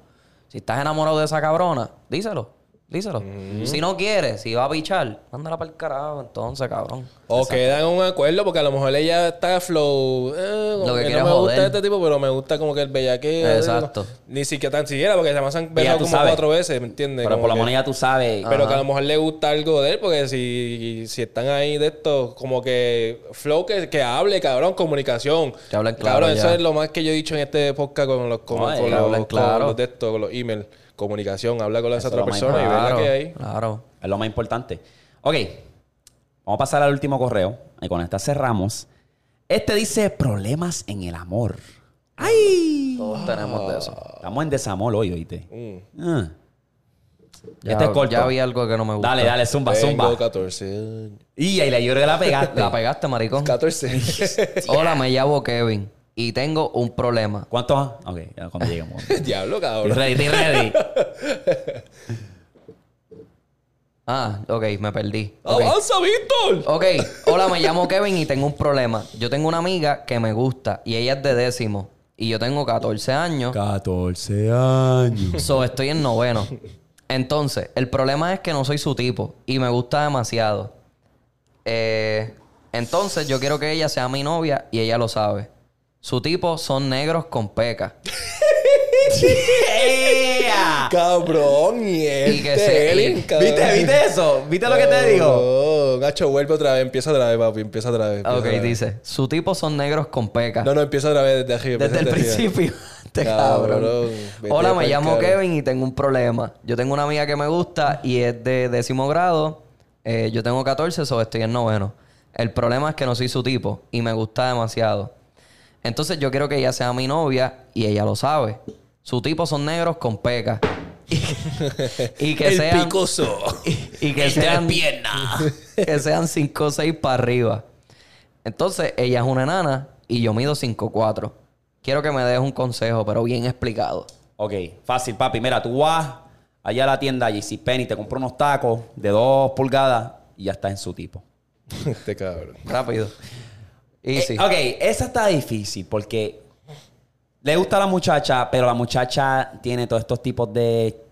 si 0.48 0.58
estás 0.58 0.80
enamorado 0.80 1.18
de 1.18 1.26
esa 1.26 1.40
cabrona, 1.40 1.90
díselo. 2.08 2.57
Díselo. 2.90 3.22
Si 3.64 3.82
no 3.82 3.98
quieres, 3.98 4.40
si 4.40 4.54
va 4.54 4.64
a 4.64 4.70
pichar, 4.70 5.20
mándala 5.30 5.58
para 5.58 5.70
el 5.70 5.76
carajo, 5.76 6.22
entonces, 6.22 6.66
cabrón. 6.68 7.06
O 7.26 7.46
quedan 7.46 7.80
en 7.80 7.86
un 7.86 8.02
acuerdo, 8.02 8.42
porque 8.44 8.60
a 8.60 8.62
lo 8.62 8.72
mejor 8.72 8.96
ella 8.96 9.28
está 9.28 9.60
flow. 9.60 10.32
Eh, 10.34 10.74
Lo 10.86 10.94
que 10.94 11.00
que 11.02 11.06
quiere 11.08 11.20
no 11.20 11.26
me 11.26 11.32
joder. 11.32 11.42
gusta 11.56 11.66
este 11.66 11.82
tipo, 11.82 12.02
pero 12.02 12.18
me 12.18 12.30
gusta 12.30 12.58
como 12.58 12.74
que 12.74 12.80
el 12.80 12.88
bellaqueo. 12.88 13.56
Exacto. 13.56 14.06
Ni 14.26 14.42
siquiera 14.46 14.78
tan 14.78 14.86
siquiera, 14.86 15.16
porque 15.16 15.34
se 15.34 15.38
me 15.38 15.46
han 15.46 15.74
tú 15.98 16.04
como 16.04 16.06
sabes. 16.10 16.28
cuatro 16.30 16.48
veces, 16.48 16.80
¿me 16.80 16.86
entiendes? 16.86 17.26
Pero 17.26 17.36
Como 17.36 17.46
por 17.46 17.50
lo 17.50 17.56
menos 17.56 17.72
ya 17.72 17.84
tú 17.84 17.92
sabes. 17.92 18.46
Pero 18.48 18.66
que 18.66 18.72
a 18.72 18.78
lo 18.78 18.84
mejor 18.84 19.02
le 19.02 19.18
gusta 19.18 19.50
algo 19.50 19.82
de 19.82 19.90
él, 19.90 19.98
porque 19.98 20.26
si, 20.26 21.04
si 21.08 21.20
están 21.20 21.46
ahí 21.48 21.76
de 21.76 21.88
esto, 21.88 22.34
como 22.38 22.62
que 22.62 23.20
flow 23.32 23.66
que, 23.66 23.90
que 23.90 24.02
hable, 24.02 24.40
cabrón, 24.40 24.72
comunicación. 24.72 25.52
Que 25.68 25.76
hablen 25.76 25.94
claro 25.94 26.20
Cabrón, 26.20 26.38
eso 26.38 26.48
es 26.48 26.60
lo 26.62 26.72
más 26.72 26.88
que 26.88 27.04
yo 27.04 27.10
he 27.10 27.14
dicho 27.14 27.34
en 27.34 27.42
este 27.42 27.74
podcast 27.74 28.08
con 28.08 28.30
los, 28.30 28.38
con, 28.38 28.60
con 28.60 28.90
los, 28.90 29.12
con 29.12 29.24
claro. 29.26 29.66
los 29.66 29.76
de 29.76 29.84
esto, 29.84 30.10
con 30.12 30.22
los 30.22 30.32
emails. 30.32 30.64
Comunicación, 30.98 31.62
habla 31.62 31.80
con 31.80 31.92
esa 31.92 32.08
otra 32.08 32.24
persona 32.24 32.60
y 32.60 32.66
ve 32.66 32.74
la 32.74 32.96
que 32.96 33.08
hay. 33.08 33.32
claro. 33.32 33.84
Es 34.02 34.08
lo 34.08 34.18
más 34.18 34.26
importante. 34.26 34.80
Ok. 35.20 35.34
Vamos 36.44 36.56
a 36.56 36.58
pasar 36.58 36.82
al 36.82 36.92
último 36.92 37.20
correo. 37.20 37.56
Y 37.80 37.88
con 37.88 38.00
esta 38.00 38.18
cerramos. 38.18 38.88
Este 39.48 39.76
dice 39.76 40.10
problemas 40.10 40.82
en 40.88 41.04
el 41.04 41.14
amor. 41.14 41.54
¡Ay! 42.16 42.96
Todos 42.98 43.24
tenemos 43.26 43.72
de 43.72 43.78
eso. 43.78 44.12
Estamos 44.16 44.42
en 44.42 44.50
desamor 44.50 44.96
hoy, 44.96 45.12
oíste. 45.12 45.84
Mm. 45.94 46.02
Ah. 46.02 46.30
Ya, 47.62 47.72
este 47.72 47.84
es 47.84 47.90
corto. 47.90 48.10
ya 48.10 48.26
vi 48.26 48.40
algo 48.40 48.66
que 48.66 48.76
no 48.76 48.84
me 48.84 48.94
gusta. 48.94 49.08
Dale, 49.08 49.22
dale, 49.22 49.46
zumba, 49.46 49.74
Tengo 49.74 49.90
zumba. 49.90 50.16
14. 50.16 51.10
Y 51.36 51.60
ahí 51.60 51.70
creo 51.70 51.94
que 51.94 52.06
la 52.06 52.18
pegaste. 52.18 52.60
La 52.60 52.72
pegaste, 52.72 53.06
maricón. 53.06 53.44
14. 53.44 54.64
Hola, 54.66 54.96
me 54.96 55.10
llamo 55.10 55.44
Kevin 55.44 55.88
y 56.20 56.32
tengo 56.32 56.70
un 56.70 56.90
problema. 56.96 57.46
¿Cuántos? 57.48 57.92
Ok, 58.04 58.18
ya 58.36 58.48
cuando 58.48 58.68
lleguemos. 58.68 59.06
Diablo, 59.22 59.58
Estoy 59.58 59.70
cabrón. 59.70 59.96
ready, 59.96 60.12
estoy 60.14 60.28
ready. 60.28 60.72
Ah, 64.10 64.40
ok, 64.48 64.64
me 64.80 64.90
perdí. 64.90 65.34
¡Avanza, 65.44 65.96
Víctor! 66.00 66.64
Ok, 66.74 66.84
hola, 67.26 67.46
me 67.48 67.60
llamo 67.60 67.86
Kevin 67.86 68.16
y 68.16 68.24
tengo 68.24 68.46
un 68.46 68.54
problema. 68.54 69.04
Yo 69.18 69.28
tengo 69.28 69.46
una 69.48 69.58
amiga 69.58 70.06
que 70.06 70.18
me 70.18 70.32
gusta 70.32 70.80
y 70.86 70.96
ella 70.96 71.12
es 71.12 71.22
de 71.22 71.34
décimo. 71.34 71.90
Y 72.16 72.30
yo 72.30 72.38
tengo 72.38 72.64
14 72.64 73.12
años. 73.12 73.52
14 73.52 74.50
años. 74.50 75.42
So, 75.42 75.62
estoy 75.62 75.90
en 75.90 76.02
noveno. 76.02 76.48
Entonces, 77.06 77.68
el 77.74 77.90
problema 77.90 78.32
es 78.32 78.40
que 78.40 78.54
no 78.54 78.64
soy 78.64 78.78
su 78.78 78.94
tipo 78.94 79.34
y 79.44 79.58
me 79.58 79.68
gusta 79.68 80.04
demasiado. 80.04 80.72
Eh, 81.66 82.34
entonces, 82.72 83.28
yo 83.28 83.38
quiero 83.38 83.58
que 83.58 83.70
ella 83.72 83.90
sea 83.90 84.08
mi 84.08 84.22
novia 84.22 84.68
y 84.70 84.80
ella 84.80 84.96
lo 84.96 85.08
sabe. 85.08 85.50
Su 86.00 86.20
tipo 86.20 86.56
son 86.58 86.88
negros 86.88 87.26
con 87.26 87.48
peca. 87.54 87.96
¡Ea! 89.84 90.88
Cabrón, 90.92 91.86
y 91.86 92.06
Y 92.06 92.42
que 92.42 92.54
este 92.54 92.94
se- 92.94 93.26
cabrón. 93.26 93.46
¿Viste, 93.54 93.72
¿Viste 93.74 94.04
eso? 94.06 94.44
¿Viste 94.48 94.68
lo 94.68 94.76
que 94.76 94.86
te 94.86 95.12
digo? 95.12 95.26
No, 95.94 95.98
Gacho, 95.98 96.28
vuelve 96.30 96.54
otra 96.54 96.74
vez. 96.74 96.82
Empieza 96.82 97.10
otra 97.10 97.28
vez, 97.28 97.38
papi. 97.38 97.60
Empieza 97.60 97.90
otra 97.90 98.08
vez. 98.08 98.16
empieza 98.18 98.32
Ok, 98.38 98.40
otra 98.40 98.52
vez. 98.52 98.62
dice. 98.62 98.96
Su 99.02 99.28
tipo 99.28 99.54
son 99.54 99.76
negros 99.76 100.06
con 100.08 100.28
peca. 100.30 100.62
No, 100.64 100.74
no, 100.74 100.80
empieza 100.80 101.08
otra 101.10 101.22
vez 101.22 101.46
desde 101.46 101.54
arriba. 101.54 101.84
Desde 101.86 102.00
el 102.00 102.08
empieza 102.08 102.34
arriba. 102.34 102.52
principio. 102.52 102.78
Este 103.08 103.24
Cabrón, 103.24 104.10
Hola, 104.50 104.74
me 104.74 104.86
llamo. 104.86 105.18
Kevin 105.18 105.54
y 105.54 105.62
tengo 105.62 105.82
un 105.82 105.94
problema. 105.94 106.52
Yo 106.62 106.76
tengo 106.76 106.92
una 106.92 107.04
amiga 107.04 107.26
que 107.26 107.36
me 107.36 107.46
gusta 107.48 108.00
y 108.04 108.18
es 108.18 108.44
de 108.44 108.68
décimo 108.68 109.08
grado. 109.08 109.62
Eh, 110.04 110.30
yo 110.30 110.42
tengo 110.42 110.62
14, 110.62 111.06
so 111.06 111.20
estoy 111.20 111.40
en 111.42 111.52
noveno. 111.52 111.94
El 112.34 112.52
problema 112.52 112.90
es 112.90 112.94
que 112.96 113.06
no 113.06 113.14
soy 113.14 113.28
su 113.28 113.42
tipo 113.42 113.80
y 113.90 114.02
me 114.02 114.12
gusta 114.12 114.48
demasiado. 114.48 115.14
Entonces 115.82 116.18
yo 116.18 116.30
quiero 116.30 116.48
que 116.48 116.56
ella 116.56 116.72
sea 116.72 116.92
mi 116.92 117.06
novia 117.06 117.64
y 117.74 117.86
ella 117.86 118.04
lo 118.04 118.16
sabe. 118.16 118.58
Su 119.02 119.22
tipo 119.22 119.46
son 119.46 119.64
negros 119.64 119.96
con 119.96 120.18
pecas. 120.18 120.60
y 122.18 122.34
que 122.34 122.48
el 122.48 122.56
sean 122.56 122.84
picoso. 122.84 123.38
y, 123.64 124.08
y 124.08 124.12
que 124.12 124.30
sean 124.30 124.68
que 125.76 125.98
sean 125.98 126.28
5 126.28 126.64
o 126.64 126.70
6 126.70 126.94
para 127.00 127.14
arriba. 127.14 127.64
Entonces, 128.44 128.94
ella 128.96 129.20
es 129.20 129.26
una 129.26 129.44
enana 129.44 129.88
y 130.06 130.20
yo 130.20 130.34
mido 130.34 130.54
5'4". 130.54 131.32
Quiero 131.82 132.02
que 132.02 132.10
me 132.12 132.22
des 132.22 132.38
un 132.38 132.52
consejo, 132.52 133.04
pero 133.06 133.22
bien 133.22 133.46
explicado. 133.46 134.06
Ok, 134.36 134.52
fácil, 134.84 135.14
papi. 135.14 135.40
Mira, 135.40 135.62
tú 135.62 135.78
vas 135.78 136.16
allá 136.62 136.84
a 136.84 136.86
la 136.86 136.98
tienda 136.98 137.30
JC 137.30 137.58
Penny, 137.58 137.86
te 137.86 137.96
compras 137.96 138.18
unos 138.18 138.36
tacos 138.36 138.80
de 138.94 139.08
dos 139.08 139.52
pulgadas 139.52 140.12
y 140.36 140.44
ya 140.44 140.52
estás 140.52 140.70
en 140.70 140.76
su 140.76 140.92
tipo. 140.92 141.22
este 141.86 142.14
cabrón. 142.14 142.56
Rápido. 142.64 143.08
Easy. 144.08 144.34
Eh, 144.34 144.40
ok, 144.40 144.52
esa 144.80 145.04
está 145.06 145.26
difícil 145.26 145.86
porque 145.86 146.40
le 147.42 147.56
gusta 147.56 147.76
a 147.76 147.80
la 147.80 147.86
muchacha, 147.86 148.50
pero 148.50 148.66
la 148.66 148.74
muchacha 148.74 149.52
tiene 149.62 149.86
todos 149.86 150.00
estos 150.00 150.22
tipos 150.22 150.52
de. 150.52 151.04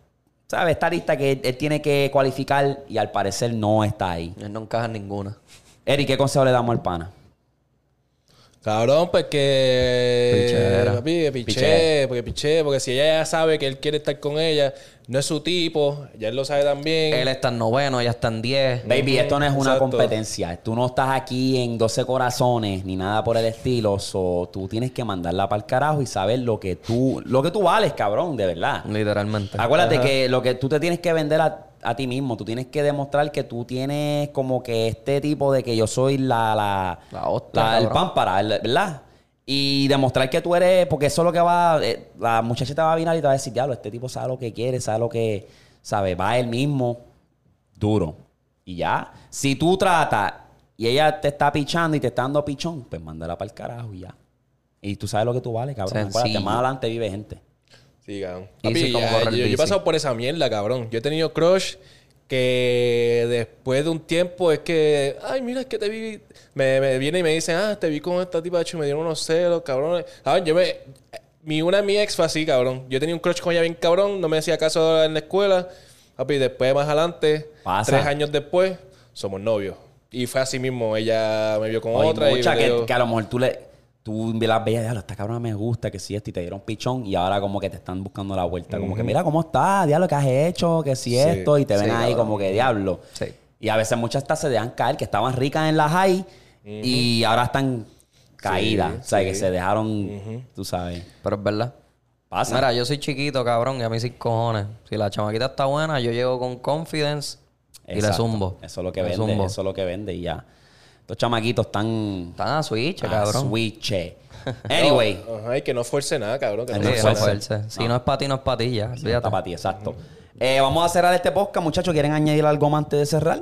¿Sabes? 0.47 0.73
Esta 0.75 0.89
lista 0.89 1.17
que 1.17 1.33
él, 1.33 1.41
él 1.43 1.57
tiene 1.57 1.83
que 1.83 2.09
cualificar 2.13 2.85
y 2.89 2.99
al 2.99 3.11
parecer 3.11 3.53
no 3.53 3.83
está 3.85 4.13
ahí. 4.13 4.35
Él 4.41 4.53
no 4.53 4.61
encaja 4.61 4.87
en 4.87 4.93
ninguna. 4.93 5.37
Eric, 5.85 6.07
¿qué 6.07 6.17
consejo 6.17 6.45
le 6.45 6.53
damos 6.53 6.73
al 6.73 6.83
pana? 6.83 7.11
Cabrón, 8.67 9.11
pues 9.13 9.27
que. 9.27 10.83
Papi, 10.93 11.31
piché, 11.31 11.45
Piché. 11.45 12.09
porque 12.09 12.23
piché, 12.25 12.65
porque 12.65 12.81
si 12.81 12.91
ella 12.95 13.19
ya 13.19 13.25
sabe 13.25 13.61
que 13.61 13.69
él 13.69 13.79
quiere 13.79 13.99
estar 13.99 14.19
con 14.19 14.41
ella, 14.41 14.75
no 15.07 15.21
es 15.21 15.25
su 15.25 15.39
tipo, 15.39 16.09
ya 16.19 16.31
él 16.31 16.35
lo 16.35 16.45
sabe 16.45 16.65
también. 16.65 17.15
Él 17.15 17.29
está 17.29 17.51
en 17.51 17.59
noveno, 17.59 18.01
ella 18.01 18.11
está 18.11 18.27
en 18.27 18.43
10. 18.43 18.89
Baby, 18.89 19.19
esto 19.19 19.39
no 19.39 19.45
es 19.47 19.53
una 19.53 19.75
Exacto. 19.75 19.79
competencia. 19.79 20.59
Tú 20.61 20.75
no 20.75 20.87
estás 20.87 21.11
aquí 21.11 21.63
en 21.63 21.79
12 21.79 22.05
corazones 22.07 22.85
ni 22.85 22.97
nada 22.97 23.23
por 23.23 23.37
el 23.37 23.45
estilo. 23.45 24.01
So, 24.01 24.51
tú 24.53 24.67
tienes 24.67 24.91
que 24.91 25.05
mandarla 25.05 25.49
para 25.49 25.61
el 25.61 25.67
carajo 25.67 26.03
y 26.03 26.07
saber 26.07 26.41
lo 26.41 26.59
que 26.59 26.75
tú, 26.75 27.23
lo 27.25 27.45
que 27.45 27.53
tú 27.53 27.63
vales, 27.63 27.93
cabrón, 27.93 28.37
de 28.37 28.47
verdad. 28.47 28.85
Literalmente. 28.87 29.57
Acuérdate 29.61 30.01
que 30.01 30.29
lo 30.29 30.43
que 30.43 30.55
tú 30.55 30.69
te 30.69 30.81
tienes 30.81 30.99
que 30.99 31.13
vender 31.13 31.41
a, 31.41 31.67
a 31.89 31.95
ti 31.97 32.07
mismo, 32.07 32.37
tú 32.37 32.45
tienes 32.45 32.67
que 32.67 32.83
demostrar 32.83 33.31
que 33.31 33.45
tú 33.45 33.65
tienes 33.65 34.31
como 34.31 34.63
que 34.63 34.89
este 34.89 35.21
tipo 35.21 35.53
de 35.53 35.63
que 35.63 35.77
yo 35.77 35.87
soy 35.87 36.19
la, 36.19 36.55
la, 36.55 36.99
La 37.13 37.29
hostia, 37.29 37.63
la- 37.63 37.79
el 37.79 37.89
pámpara, 37.89 38.41
el- 38.41 38.49
¿verdad? 38.49 39.03
Y 39.47 39.87
demostrar 39.89 40.29
que 40.29 40.41
tú 40.41 40.55
eres, 40.57 40.87
porque 40.89 41.07
eso 41.07 41.23
es 41.23 41.25
lo 41.25 41.33
que 41.33 41.39
va, 41.41 41.79
eh, 41.83 42.11
la 42.19 42.43
muchacha 42.43 42.75
te 42.75 42.83
va 42.83 42.93
a 42.93 42.97
vinar 42.97 43.17
y 43.17 43.21
te 43.21 43.27
va 43.27 43.31
a 43.31 43.35
decir, 43.35 43.53
diablo, 43.53 43.73
este 43.75 43.91
tipo 43.91 44.09
sabe 44.09 44.29
lo 44.29 44.39
que 44.39 44.53
quiere, 44.53 44.81
sabe 44.81 44.99
lo 44.99 45.09
que, 45.09 45.49
sabe, 45.83 46.15
va 46.17 46.37
él 46.39 46.49
mismo, 46.49 46.99
duro. 47.77 48.17
Y 48.65 48.77
ya, 48.77 49.13
si 49.31 49.55
tú 49.55 49.77
tratas 49.77 50.33
y 50.77 50.89
ella 50.89 51.21
te 51.21 51.29
está 51.29 51.53
pichando 51.53 51.97
y 51.97 52.01
te 52.01 52.09
está 52.09 52.23
dando 52.23 52.45
pichón, 52.45 52.83
pues 52.91 53.01
mándala 53.01 53.39
para 53.39 53.49
el 53.49 53.55
carajo 53.55 53.95
y 53.95 54.01
ya. 54.01 54.15
Y 54.83 54.97
tú 54.97 55.07
sabes 55.07 55.25
lo 55.25 55.33
que 55.33 55.41
tú 55.41 55.53
vales, 55.53 55.77
cabrón. 55.77 55.93
Acuérdate, 56.09 56.41
más 56.45 56.55
adelante 56.55 56.89
vive 56.89 57.09
gente. 57.11 57.41
Sí, 58.07 58.21
cabrón. 58.21 58.49
Y 58.63 58.69
Papi, 58.69 58.93
ya- 58.93 59.25
yo, 59.25 59.31
yo 59.31 59.47
he 59.47 59.57
pasado 59.57 59.83
por 59.85 59.95
esa 59.97 60.15
mierda, 60.15 60.49
cabrón. 60.49 60.89
Yo 60.91 60.99
he 60.99 61.03
tenido 61.03 61.33
crush 61.33 61.75
que 62.29 63.27
después 63.29 63.85
de 63.85 63.91
un 63.91 64.01
tiempo 64.01 64.51
es 64.53 64.61
que, 64.61 65.17
ay, 65.23 65.43
mira, 65.43 65.61
es 65.61 65.67
que 65.67 65.79
te 65.79 65.89
vi. 65.89 66.21
Me, 66.55 66.81
me 66.81 66.99
viene 66.99 67.19
y 67.21 67.23
me 67.23 67.31
dice, 67.35 67.53
ah, 67.53 67.77
te 67.79 67.89
vi 67.89 68.01
con 68.01 68.21
esta 68.21 68.43
tipa, 68.43 68.57
de 68.59 68.63
hecho, 68.63 68.79
me 68.79 68.85
dieron 68.85 69.03
unos 69.03 69.21
celos, 69.25 69.63
cabrón. 69.63 70.05
Cabrón, 70.25 70.45
yo 70.45 70.55
me. 70.55 70.77
Mi, 71.43 71.63
una 71.63 71.77
de 71.79 71.83
mi 71.85 71.97
ex 71.97 72.17
fue 72.17 72.25
así, 72.25 72.45
cabrón. 72.45 72.85
Yo 72.89 72.99
tenía 72.99 73.15
un 73.15 73.21
crush 73.21 73.41
con 73.41 73.53
ella 73.53 73.61
bien 73.63 73.75
cabrón, 73.75 74.21
no 74.21 74.29
me 74.29 74.39
hacía 74.39 74.59
caso 74.59 75.05
en 75.05 75.13
la 75.15 75.21
escuela. 75.21 75.69
Papi, 76.17 76.39
después, 76.39 76.75
más 76.75 76.87
adelante, 76.87 77.51
Pasa. 77.63 77.93
tres 77.93 78.07
años 78.07 78.33
después, 78.33 78.77
somos 79.13 79.41
novios. 79.41 79.77
Y 80.11 80.27
fue 80.27 80.41
así 80.41 80.59
mismo, 80.59 80.97
ella 80.97 81.59
me 81.61 81.69
vio 81.69 81.81
con 81.81 81.95
otra 81.95 82.31
y 82.33 82.41
que, 82.41 82.85
que 82.87 82.93
a 82.93 82.99
lo 82.99 83.07
mejor 83.07 83.27
tú 83.29 83.39
le 83.39 83.61
tú 84.07 84.33
las 84.41 84.65
veías, 84.65 84.85
diablo, 84.85 85.01
esta 85.01 85.17
cabrona 85.17 85.41
me 85.41 85.53
gusta, 85.53 85.91
que 85.91 85.99
si 85.99 86.15
esto, 86.15 86.31
y 86.31 86.33
te 86.33 86.39
dieron 86.39 86.61
pichón, 86.61 87.05
y 87.05 87.17
ahora 87.17 87.41
como 87.41 87.59
que 87.59 87.69
te 87.69 87.75
están 87.75 88.05
buscando 88.05 88.37
la 88.37 88.45
vuelta. 88.45 88.79
Como 88.79 88.95
que, 88.95 89.03
mira 89.03 89.25
cómo 89.25 89.41
está, 89.41 89.85
diablo, 89.85 90.07
que 90.07 90.15
has 90.15 90.27
hecho, 90.27 90.81
que 90.85 90.95
si 90.95 91.11
Sí, 91.11 91.19
esto, 91.19 91.59
y 91.59 91.65
te 91.65 91.77
ven 91.77 91.87
sí, 91.87 91.91
ahí 91.91 92.15
como 92.15 92.39
que, 92.39 92.53
diablo. 92.53 93.01
Sí. 93.15 93.25
Y 93.59 93.69
a 93.69 93.75
veces 93.75 93.99
muchas 93.99 94.23
hasta 94.23 94.37
se 94.37 94.49
dejan 94.49 94.71
caer, 94.71 94.97
que 94.97 95.03
estaban 95.03 95.33
ricas 95.35 95.69
en 95.69 95.77
la 95.77 95.89
high, 95.89 96.25
y 96.65 97.25
ahora 97.25 97.47
están 97.47 97.85
caídas. 98.37 98.93
o 99.01 99.03
sea, 99.03 99.25
que 99.25 99.35
se 99.35 99.51
dejaron, 99.51 100.45
tú 100.55 100.65
sabes. 100.65 101.03
Pero 101.25 101.35
es 101.35 101.43
verdad. 101.43 101.75
Pasa. 102.29 102.55
Mira, 102.55 102.73
yo 102.73 102.85
soy 102.85 102.99
chiquito, 102.99 103.45
cabrón, 103.45 103.81
y 103.81 103.83
a 103.83 103.89
mí 103.89 103.99
sin 103.99 104.13
cojones. 104.13 104.67
Si 104.89 104.97
la 104.97 105.11
chamaquita 105.11 105.47
está 105.47 105.65
buena, 105.65 105.99
yo 105.99 106.13
llego 106.13 106.39
con 106.39 106.61
confidence 106.61 107.39
y 107.89 108.01
le 108.01 108.13
zumbo. 108.13 108.59
Eso 108.63 108.83
es 108.83 108.85
lo 108.85 108.93
que 108.93 109.03
Le 109.03 109.09
vende, 109.09 109.27
zumbo. 109.27 109.47
eso 109.47 109.61
es 109.63 109.65
lo 109.65 109.75
que 109.75 109.85
vende, 109.85 110.15
y 110.15 110.21
ya. 110.21 110.45
Estos 111.07 111.19
chamaquitos 111.19 111.67
están... 111.67 112.31
Están 112.33 112.49
a 112.49 112.63
switch, 112.65 113.05
a 113.05 113.09
cabrón. 113.09 113.49
switche. 113.49 114.17
Anyway. 114.69 115.23
Ajá, 115.45 115.59
y 115.59 115.63
que 115.63 115.73
no 115.73 115.85
fuerce 115.85 116.19
nada, 116.19 116.37
cabrón. 116.41 116.67
que 116.67 116.73
no 116.73 116.91
Sí, 116.91 116.97
no 117.01 117.11
no 117.11 117.17
fuerza. 117.17 117.71
Si 117.71 117.87
no. 117.87 117.95
es 117.95 118.03
para 118.03 118.19
ti, 118.19 118.27
no 118.27 118.35
es 118.35 118.41
para 118.41 118.57
ti 118.59 118.75
ya. 118.75 118.89
No 118.89 118.95
está 118.95 119.31
para 119.31 119.45
ti, 119.45 119.53
exacto. 119.53 119.95
Eh, 120.41 120.61
vamos 120.61 120.85
a 120.85 120.89
cerrar 120.89 121.15
este 121.15 121.31
podcast, 121.31 121.63
muchachos. 121.63 121.93
¿Quieren 121.93 122.11
añadir 122.11 122.45
algo 122.45 122.69
más 122.69 122.85
antes 122.85 122.99
de 122.99 123.07
cerrar? 123.07 123.41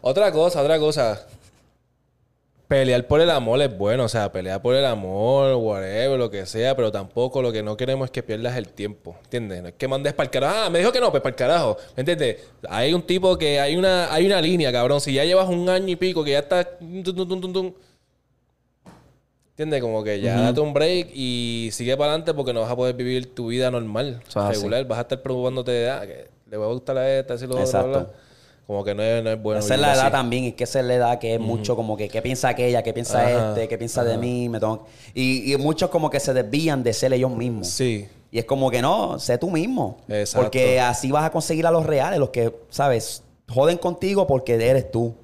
Otra 0.00 0.32
cosa, 0.32 0.60
otra 0.60 0.76
cosa. 0.80 1.24
Pelear 2.72 3.06
por 3.06 3.20
el 3.20 3.28
amor 3.28 3.60
es 3.60 3.76
bueno, 3.76 4.04
o 4.04 4.08
sea, 4.08 4.32
pelear 4.32 4.62
por 4.62 4.74
el 4.74 4.86
amor, 4.86 5.56
whatever, 5.56 6.18
lo 6.18 6.30
que 6.30 6.46
sea, 6.46 6.74
pero 6.74 6.90
tampoco 6.90 7.42
lo 7.42 7.52
que 7.52 7.62
no 7.62 7.76
queremos 7.76 8.06
es 8.06 8.10
que 8.10 8.22
pierdas 8.22 8.56
el 8.56 8.70
tiempo, 8.70 9.14
¿entiendes? 9.24 9.60
No 9.60 9.68
es 9.68 9.74
que 9.74 9.86
mandes 9.86 10.14
para 10.14 10.24
el 10.24 10.30
carajo. 10.30 10.56
Ah, 10.56 10.70
me 10.70 10.78
dijo 10.78 10.90
que 10.90 10.98
no, 10.98 11.10
pues 11.10 11.22
para 11.22 11.32
el 11.32 11.36
carajo, 11.36 11.76
¿me 11.94 12.00
entiendes? 12.00 12.38
Hay 12.70 12.94
un 12.94 13.02
tipo 13.02 13.36
que 13.36 13.60
hay 13.60 13.76
una, 13.76 14.10
hay 14.10 14.24
una 14.24 14.40
línea, 14.40 14.72
cabrón. 14.72 15.02
Si 15.02 15.12
ya 15.12 15.22
llevas 15.22 15.50
un 15.50 15.68
año 15.68 15.86
y 15.86 15.96
pico, 15.96 16.24
que 16.24 16.30
ya 16.30 16.48
tum, 16.48 17.74
¿Entiendes? 19.50 19.82
Como 19.82 20.02
que 20.02 20.22
ya 20.22 20.40
date 20.40 20.60
un 20.62 20.72
break 20.72 21.10
y 21.12 21.68
sigue 21.72 21.94
para 21.98 22.12
adelante 22.12 22.32
porque 22.32 22.54
no 22.54 22.62
vas 22.62 22.70
a 22.70 22.76
poder 22.76 22.94
vivir 22.94 23.34
tu 23.34 23.48
vida 23.48 23.70
normal, 23.70 24.22
así. 24.34 24.54
regular. 24.54 24.86
Vas 24.86 24.98
a 24.98 25.02
estar 25.02 25.20
preocupándote 25.20 25.72
de, 25.72 25.90
ah, 25.90 26.06
que 26.06 26.26
le 26.50 26.56
va 26.56 26.64
a 26.64 26.68
gustar 26.68 26.96
a 26.96 27.18
esta, 27.18 27.36
si 27.36 27.46
lo 27.46 27.58
Exacto. 27.58 27.90
bla, 27.90 27.98
bla. 27.98 28.21
Como 28.72 28.84
que 28.84 28.94
no 28.94 29.02
es, 29.02 29.22
no 29.22 29.28
es 29.30 29.42
bueno. 29.42 29.60
esa 29.60 29.74
es 29.74 29.80
la 29.80 29.92
edad 29.92 30.04
así. 30.06 30.12
también, 30.12 30.44
es 30.44 30.54
que 30.54 30.64
esa 30.64 30.80
es 30.80 30.86
la 30.86 30.94
edad 30.94 31.18
que 31.18 31.34
es 31.34 31.40
mucho 31.40 31.76
como 31.76 31.94
que 31.94 32.08
qué 32.08 32.22
piensa 32.22 32.48
aquella, 32.48 32.82
qué 32.82 32.94
piensa 32.94 33.20
Ajá, 33.20 33.48
este, 33.50 33.68
qué 33.68 33.76
piensa 33.76 34.02
de 34.02 34.16
mí, 34.16 34.48
me 34.48 34.58
tengo- 34.58 34.86
y, 35.12 35.52
y 35.52 35.56
muchos 35.58 35.90
como 35.90 36.08
que 36.08 36.18
se 36.18 36.32
desvían 36.32 36.82
de 36.82 36.94
ser 36.94 37.12
ellos 37.12 37.30
mismos. 37.30 37.68
Sí. 37.68 38.08
Y 38.30 38.38
es 38.38 38.46
como 38.46 38.70
que 38.70 38.80
no, 38.80 39.18
sé 39.18 39.36
tú 39.36 39.50
mismo. 39.50 39.98
Exacto. 40.08 40.44
Porque 40.46 40.80
así 40.80 41.12
vas 41.12 41.24
a 41.26 41.30
conseguir 41.30 41.66
a 41.66 41.70
los 41.70 41.84
reales, 41.84 42.18
los 42.18 42.30
que, 42.30 42.50
¿sabes? 42.70 43.22
Joden 43.46 43.76
contigo 43.76 44.26
porque 44.26 44.54
eres 44.54 44.90
tú. 44.90 45.16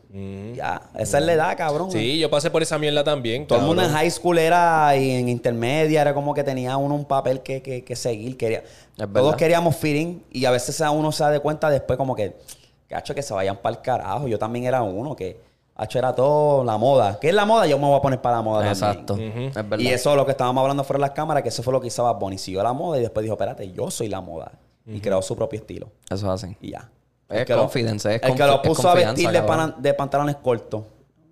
Ya, 0.55 0.83
esa 0.99 1.19
es 1.19 1.25
la 1.25 1.33
edad, 1.33 1.57
cabrón. 1.57 1.91
Sí, 1.91 2.19
yo 2.19 2.29
pasé 2.29 2.51
por 2.51 2.63
esa 2.63 2.79
mierda 2.79 3.05
también. 3.05 3.47
Todo 3.47 3.61
el 3.61 3.65
mundo 3.65 3.83
en 3.83 3.89
cabrón. 3.89 4.03
high 4.03 4.11
school 4.11 4.39
era 4.39 4.97
y 4.97 5.11
en 5.11 5.29
intermedia 5.29 6.01
era 6.03 6.13
como 6.13 6.35
que 6.35 6.43
tenía 6.45 6.77
uno 6.77 6.95
un 6.95 7.05
papel 7.05 7.41
que, 7.41 7.63
que, 7.63 7.85
que 7.85 7.97
seguir. 7.97 8.37
Quería, 8.37 8.63
todos 9.13 9.37
queríamos 9.37 9.77
fitting 9.77 10.23
y 10.31 10.45
a 10.45 10.51
veces 10.51 10.81
a 10.81 10.91
uno 10.91 11.13
se 11.13 11.23
da 11.25 11.31
de 11.31 11.41
cuenta 11.41 11.71
después 11.71 11.97
como 11.97 12.17
que, 12.17 12.37
cacho, 12.89 13.15
que 13.15 13.23
se 13.23 13.35
vayan 13.35 13.57
para 13.59 13.77
el 13.77 13.83
carajo. 13.83 14.27
Yo 14.29 14.39
también 14.39 14.65
era 14.65 14.83
uno 14.83 15.15
que, 15.15 15.41
cacho, 15.77 15.99
era 15.99 16.15
todo 16.15 16.65
la 16.65 16.77
moda. 16.79 17.19
¿Qué 17.21 17.29
es 17.29 17.35
la 17.35 17.45
moda? 17.45 17.67
Yo 17.67 17.79
me 17.79 17.87
voy 17.87 17.97
a 17.97 18.01
poner 18.03 18.21
para 18.21 18.37
la 18.37 18.43
moda 18.43 18.69
Exacto. 18.69 19.15
también. 19.15 19.39
Es 19.49 19.55
verdad. 19.55 19.79
Y 19.79 19.89
eso 19.89 20.11
es 20.11 20.17
lo 20.17 20.25
que 20.25 20.33
estábamos 20.33 20.63
hablando 20.63 20.83
fuera 20.85 20.99
de 20.99 21.03
las 21.03 21.11
cámaras, 21.13 21.43
que 21.43 21.51
eso 21.51 21.63
fue 21.63 21.73
lo 21.73 21.81
que 21.81 21.89
hizo 21.89 22.03
Bad 22.05 22.17
Bunny. 22.19 22.39
Siguió 22.39 22.63
la 22.63 22.73
moda 22.73 22.99
y 22.99 23.03
después 23.03 23.23
dijo, 23.23 23.35
espérate, 23.35 23.71
yo 23.73 23.91
soy 23.91 24.09
la 24.09 24.21
moda. 24.21 24.53
y 24.87 25.01
creó 25.01 25.21
su 25.21 25.37
propio 25.37 25.59
estilo. 25.61 25.89
Eso 26.09 26.33
es 26.35 26.45
así. 26.45 26.57
Y 26.63 26.71
ya. 26.71 26.89
Es 27.29 27.41
El 27.41 27.45
que 27.45 27.53
lo- 27.55 27.61
confidence, 27.61 28.15
es 28.17 28.23
El 28.23 28.35
que 28.35 28.47
lo 28.47 28.63
puso 28.63 28.89
a 28.89 28.95
vestir 28.95 29.29
de, 29.31 29.73
de 29.79 29.95
pantalones 29.95 30.37
cortos. 30.37 30.83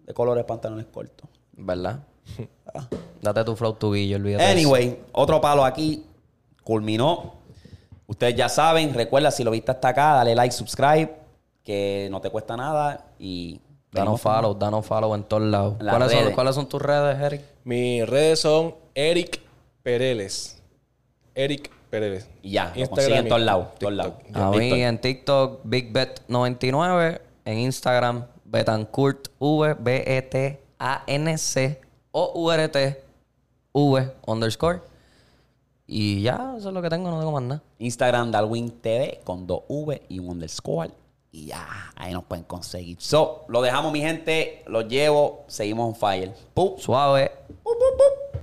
De 0.05 0.12
colores 0.12 0.43
de 0.43 0.47
pantalones 0.47 0.85
cortos. 0.93 1.27
¿Verdad? 1.53 2.01
Date 3.23 3.45
tu 3.45 3.57
flow 3.57 3.73
tu 3.73 3.93
guillo, 3.95 4.16
olvídate. 4.16 4.45
eso. 4.45 4.53
Anyway, 4.53 5.01
otro 5.12 5.41
palo 5.41 5.65
aquí. 5.65 6.05
Culminó. 6.62 7.35
Ustedes 8.07 8.37
ya 8.37 8.49
saben, 8.49 8.93
recuerda, 8.95 9.31
si 9.31 9.43
lo 9.43 9.51
viste 9.51 9.70
hasta 9.73 9.89
acá, 9.89 10.15
dale 10.15 10.35
like, 10.35 10.53
subscribe, 10.55 11.12
que 11.66 12.09
no 12.10 12.22
te 12.22 12.30
cuesta 12.30 12.56
nada. 12.56 13.05
Y 13.18 13.60
Danos 13.93 14.20
follow, 14.20 14.55
danos 14.55 14.86
follow 14.86 15.14
en 15.14 15.24
todos 15.24 15.43
lados. 15.43 15.74
¿Cuáles 15.78 16.12
son. 16.12 16.32
¿Cuáles 16.32 16.55
son 16.55 16.68
tus 16.68 16.80
redes, 16.80 17.20
Eric? 17.20 17.43
Mis 17.64 18.09
redes 18.09 18.40
son 18.40 18.74
Eric 18.94 19.40
Pereles. 19.82 20.62
Eric 21.34 21.70
Pereles. 21.90 22.28
Y 22.43 22.52
ya, 22.52 22.72
lo 22.74 22.88
consiguen 22.88 23.18
en 23.18 23.28
todos 23.28 23.43
lados, 23.43 23.68
todos 23.78 23.94
lados. 23.94 24.14
A 24.34 24.51
mí 24.51 24.82
en 24.82 25.01
TikTok, 25.01 25.64
BigBet99. 25.64 27.20
En 27.44 27.59
Instagram, 27.59 28.26
Betancourt 28.44 29.28
V, 29.38 29.76
B-E-T-A-N-C 29.78 31.80
o 32.10 32.32
U-R-T 32.34 33.05
V 33.72 34.12
underscore. 34.26 34.80
Y 35.86 36.22
ya, 36.22 36.55
eso 36.59 36.68
es 36.68 36.74
lo 36.74 36.82
que 36.82 36.90
tengo, 36.90 37.10
no 37.10 37.20
tengo 37.20 37.30
más 37.30 37.43
nada. 37.43 37.62
Instagram 37.78 38.32
Darwin 38.32 38.70
TV 38.80 39.20
con 39.22 39.47
dos 39.47 39.62
V 39.68 40.02
y 40.09 40.18
un 40.18 40.30
underscore. 40.30 40.90
Y 41.36 41.44
ya, 41.44 41.92
ahí 41.96 42.14
nos 42.14 42.24
pueden 42.24 42.44
conseguir. 42.44 42.96
So, 42.98 43.44
lo 43.48 43.60
dejamos, 43.60 43.92
mi 43.92 44.00
gente. 44.00 44.62
Los 44.68 44.88
llevo. 44.88 45.44
Seguimos 45.48 45.88
on 45.88 45.94
fire. 45.94 46.32
Pup. 46.54 46.80
Suave. 46.80 47.30
Pup, 47.62 47.76
pup. 47.78 48.40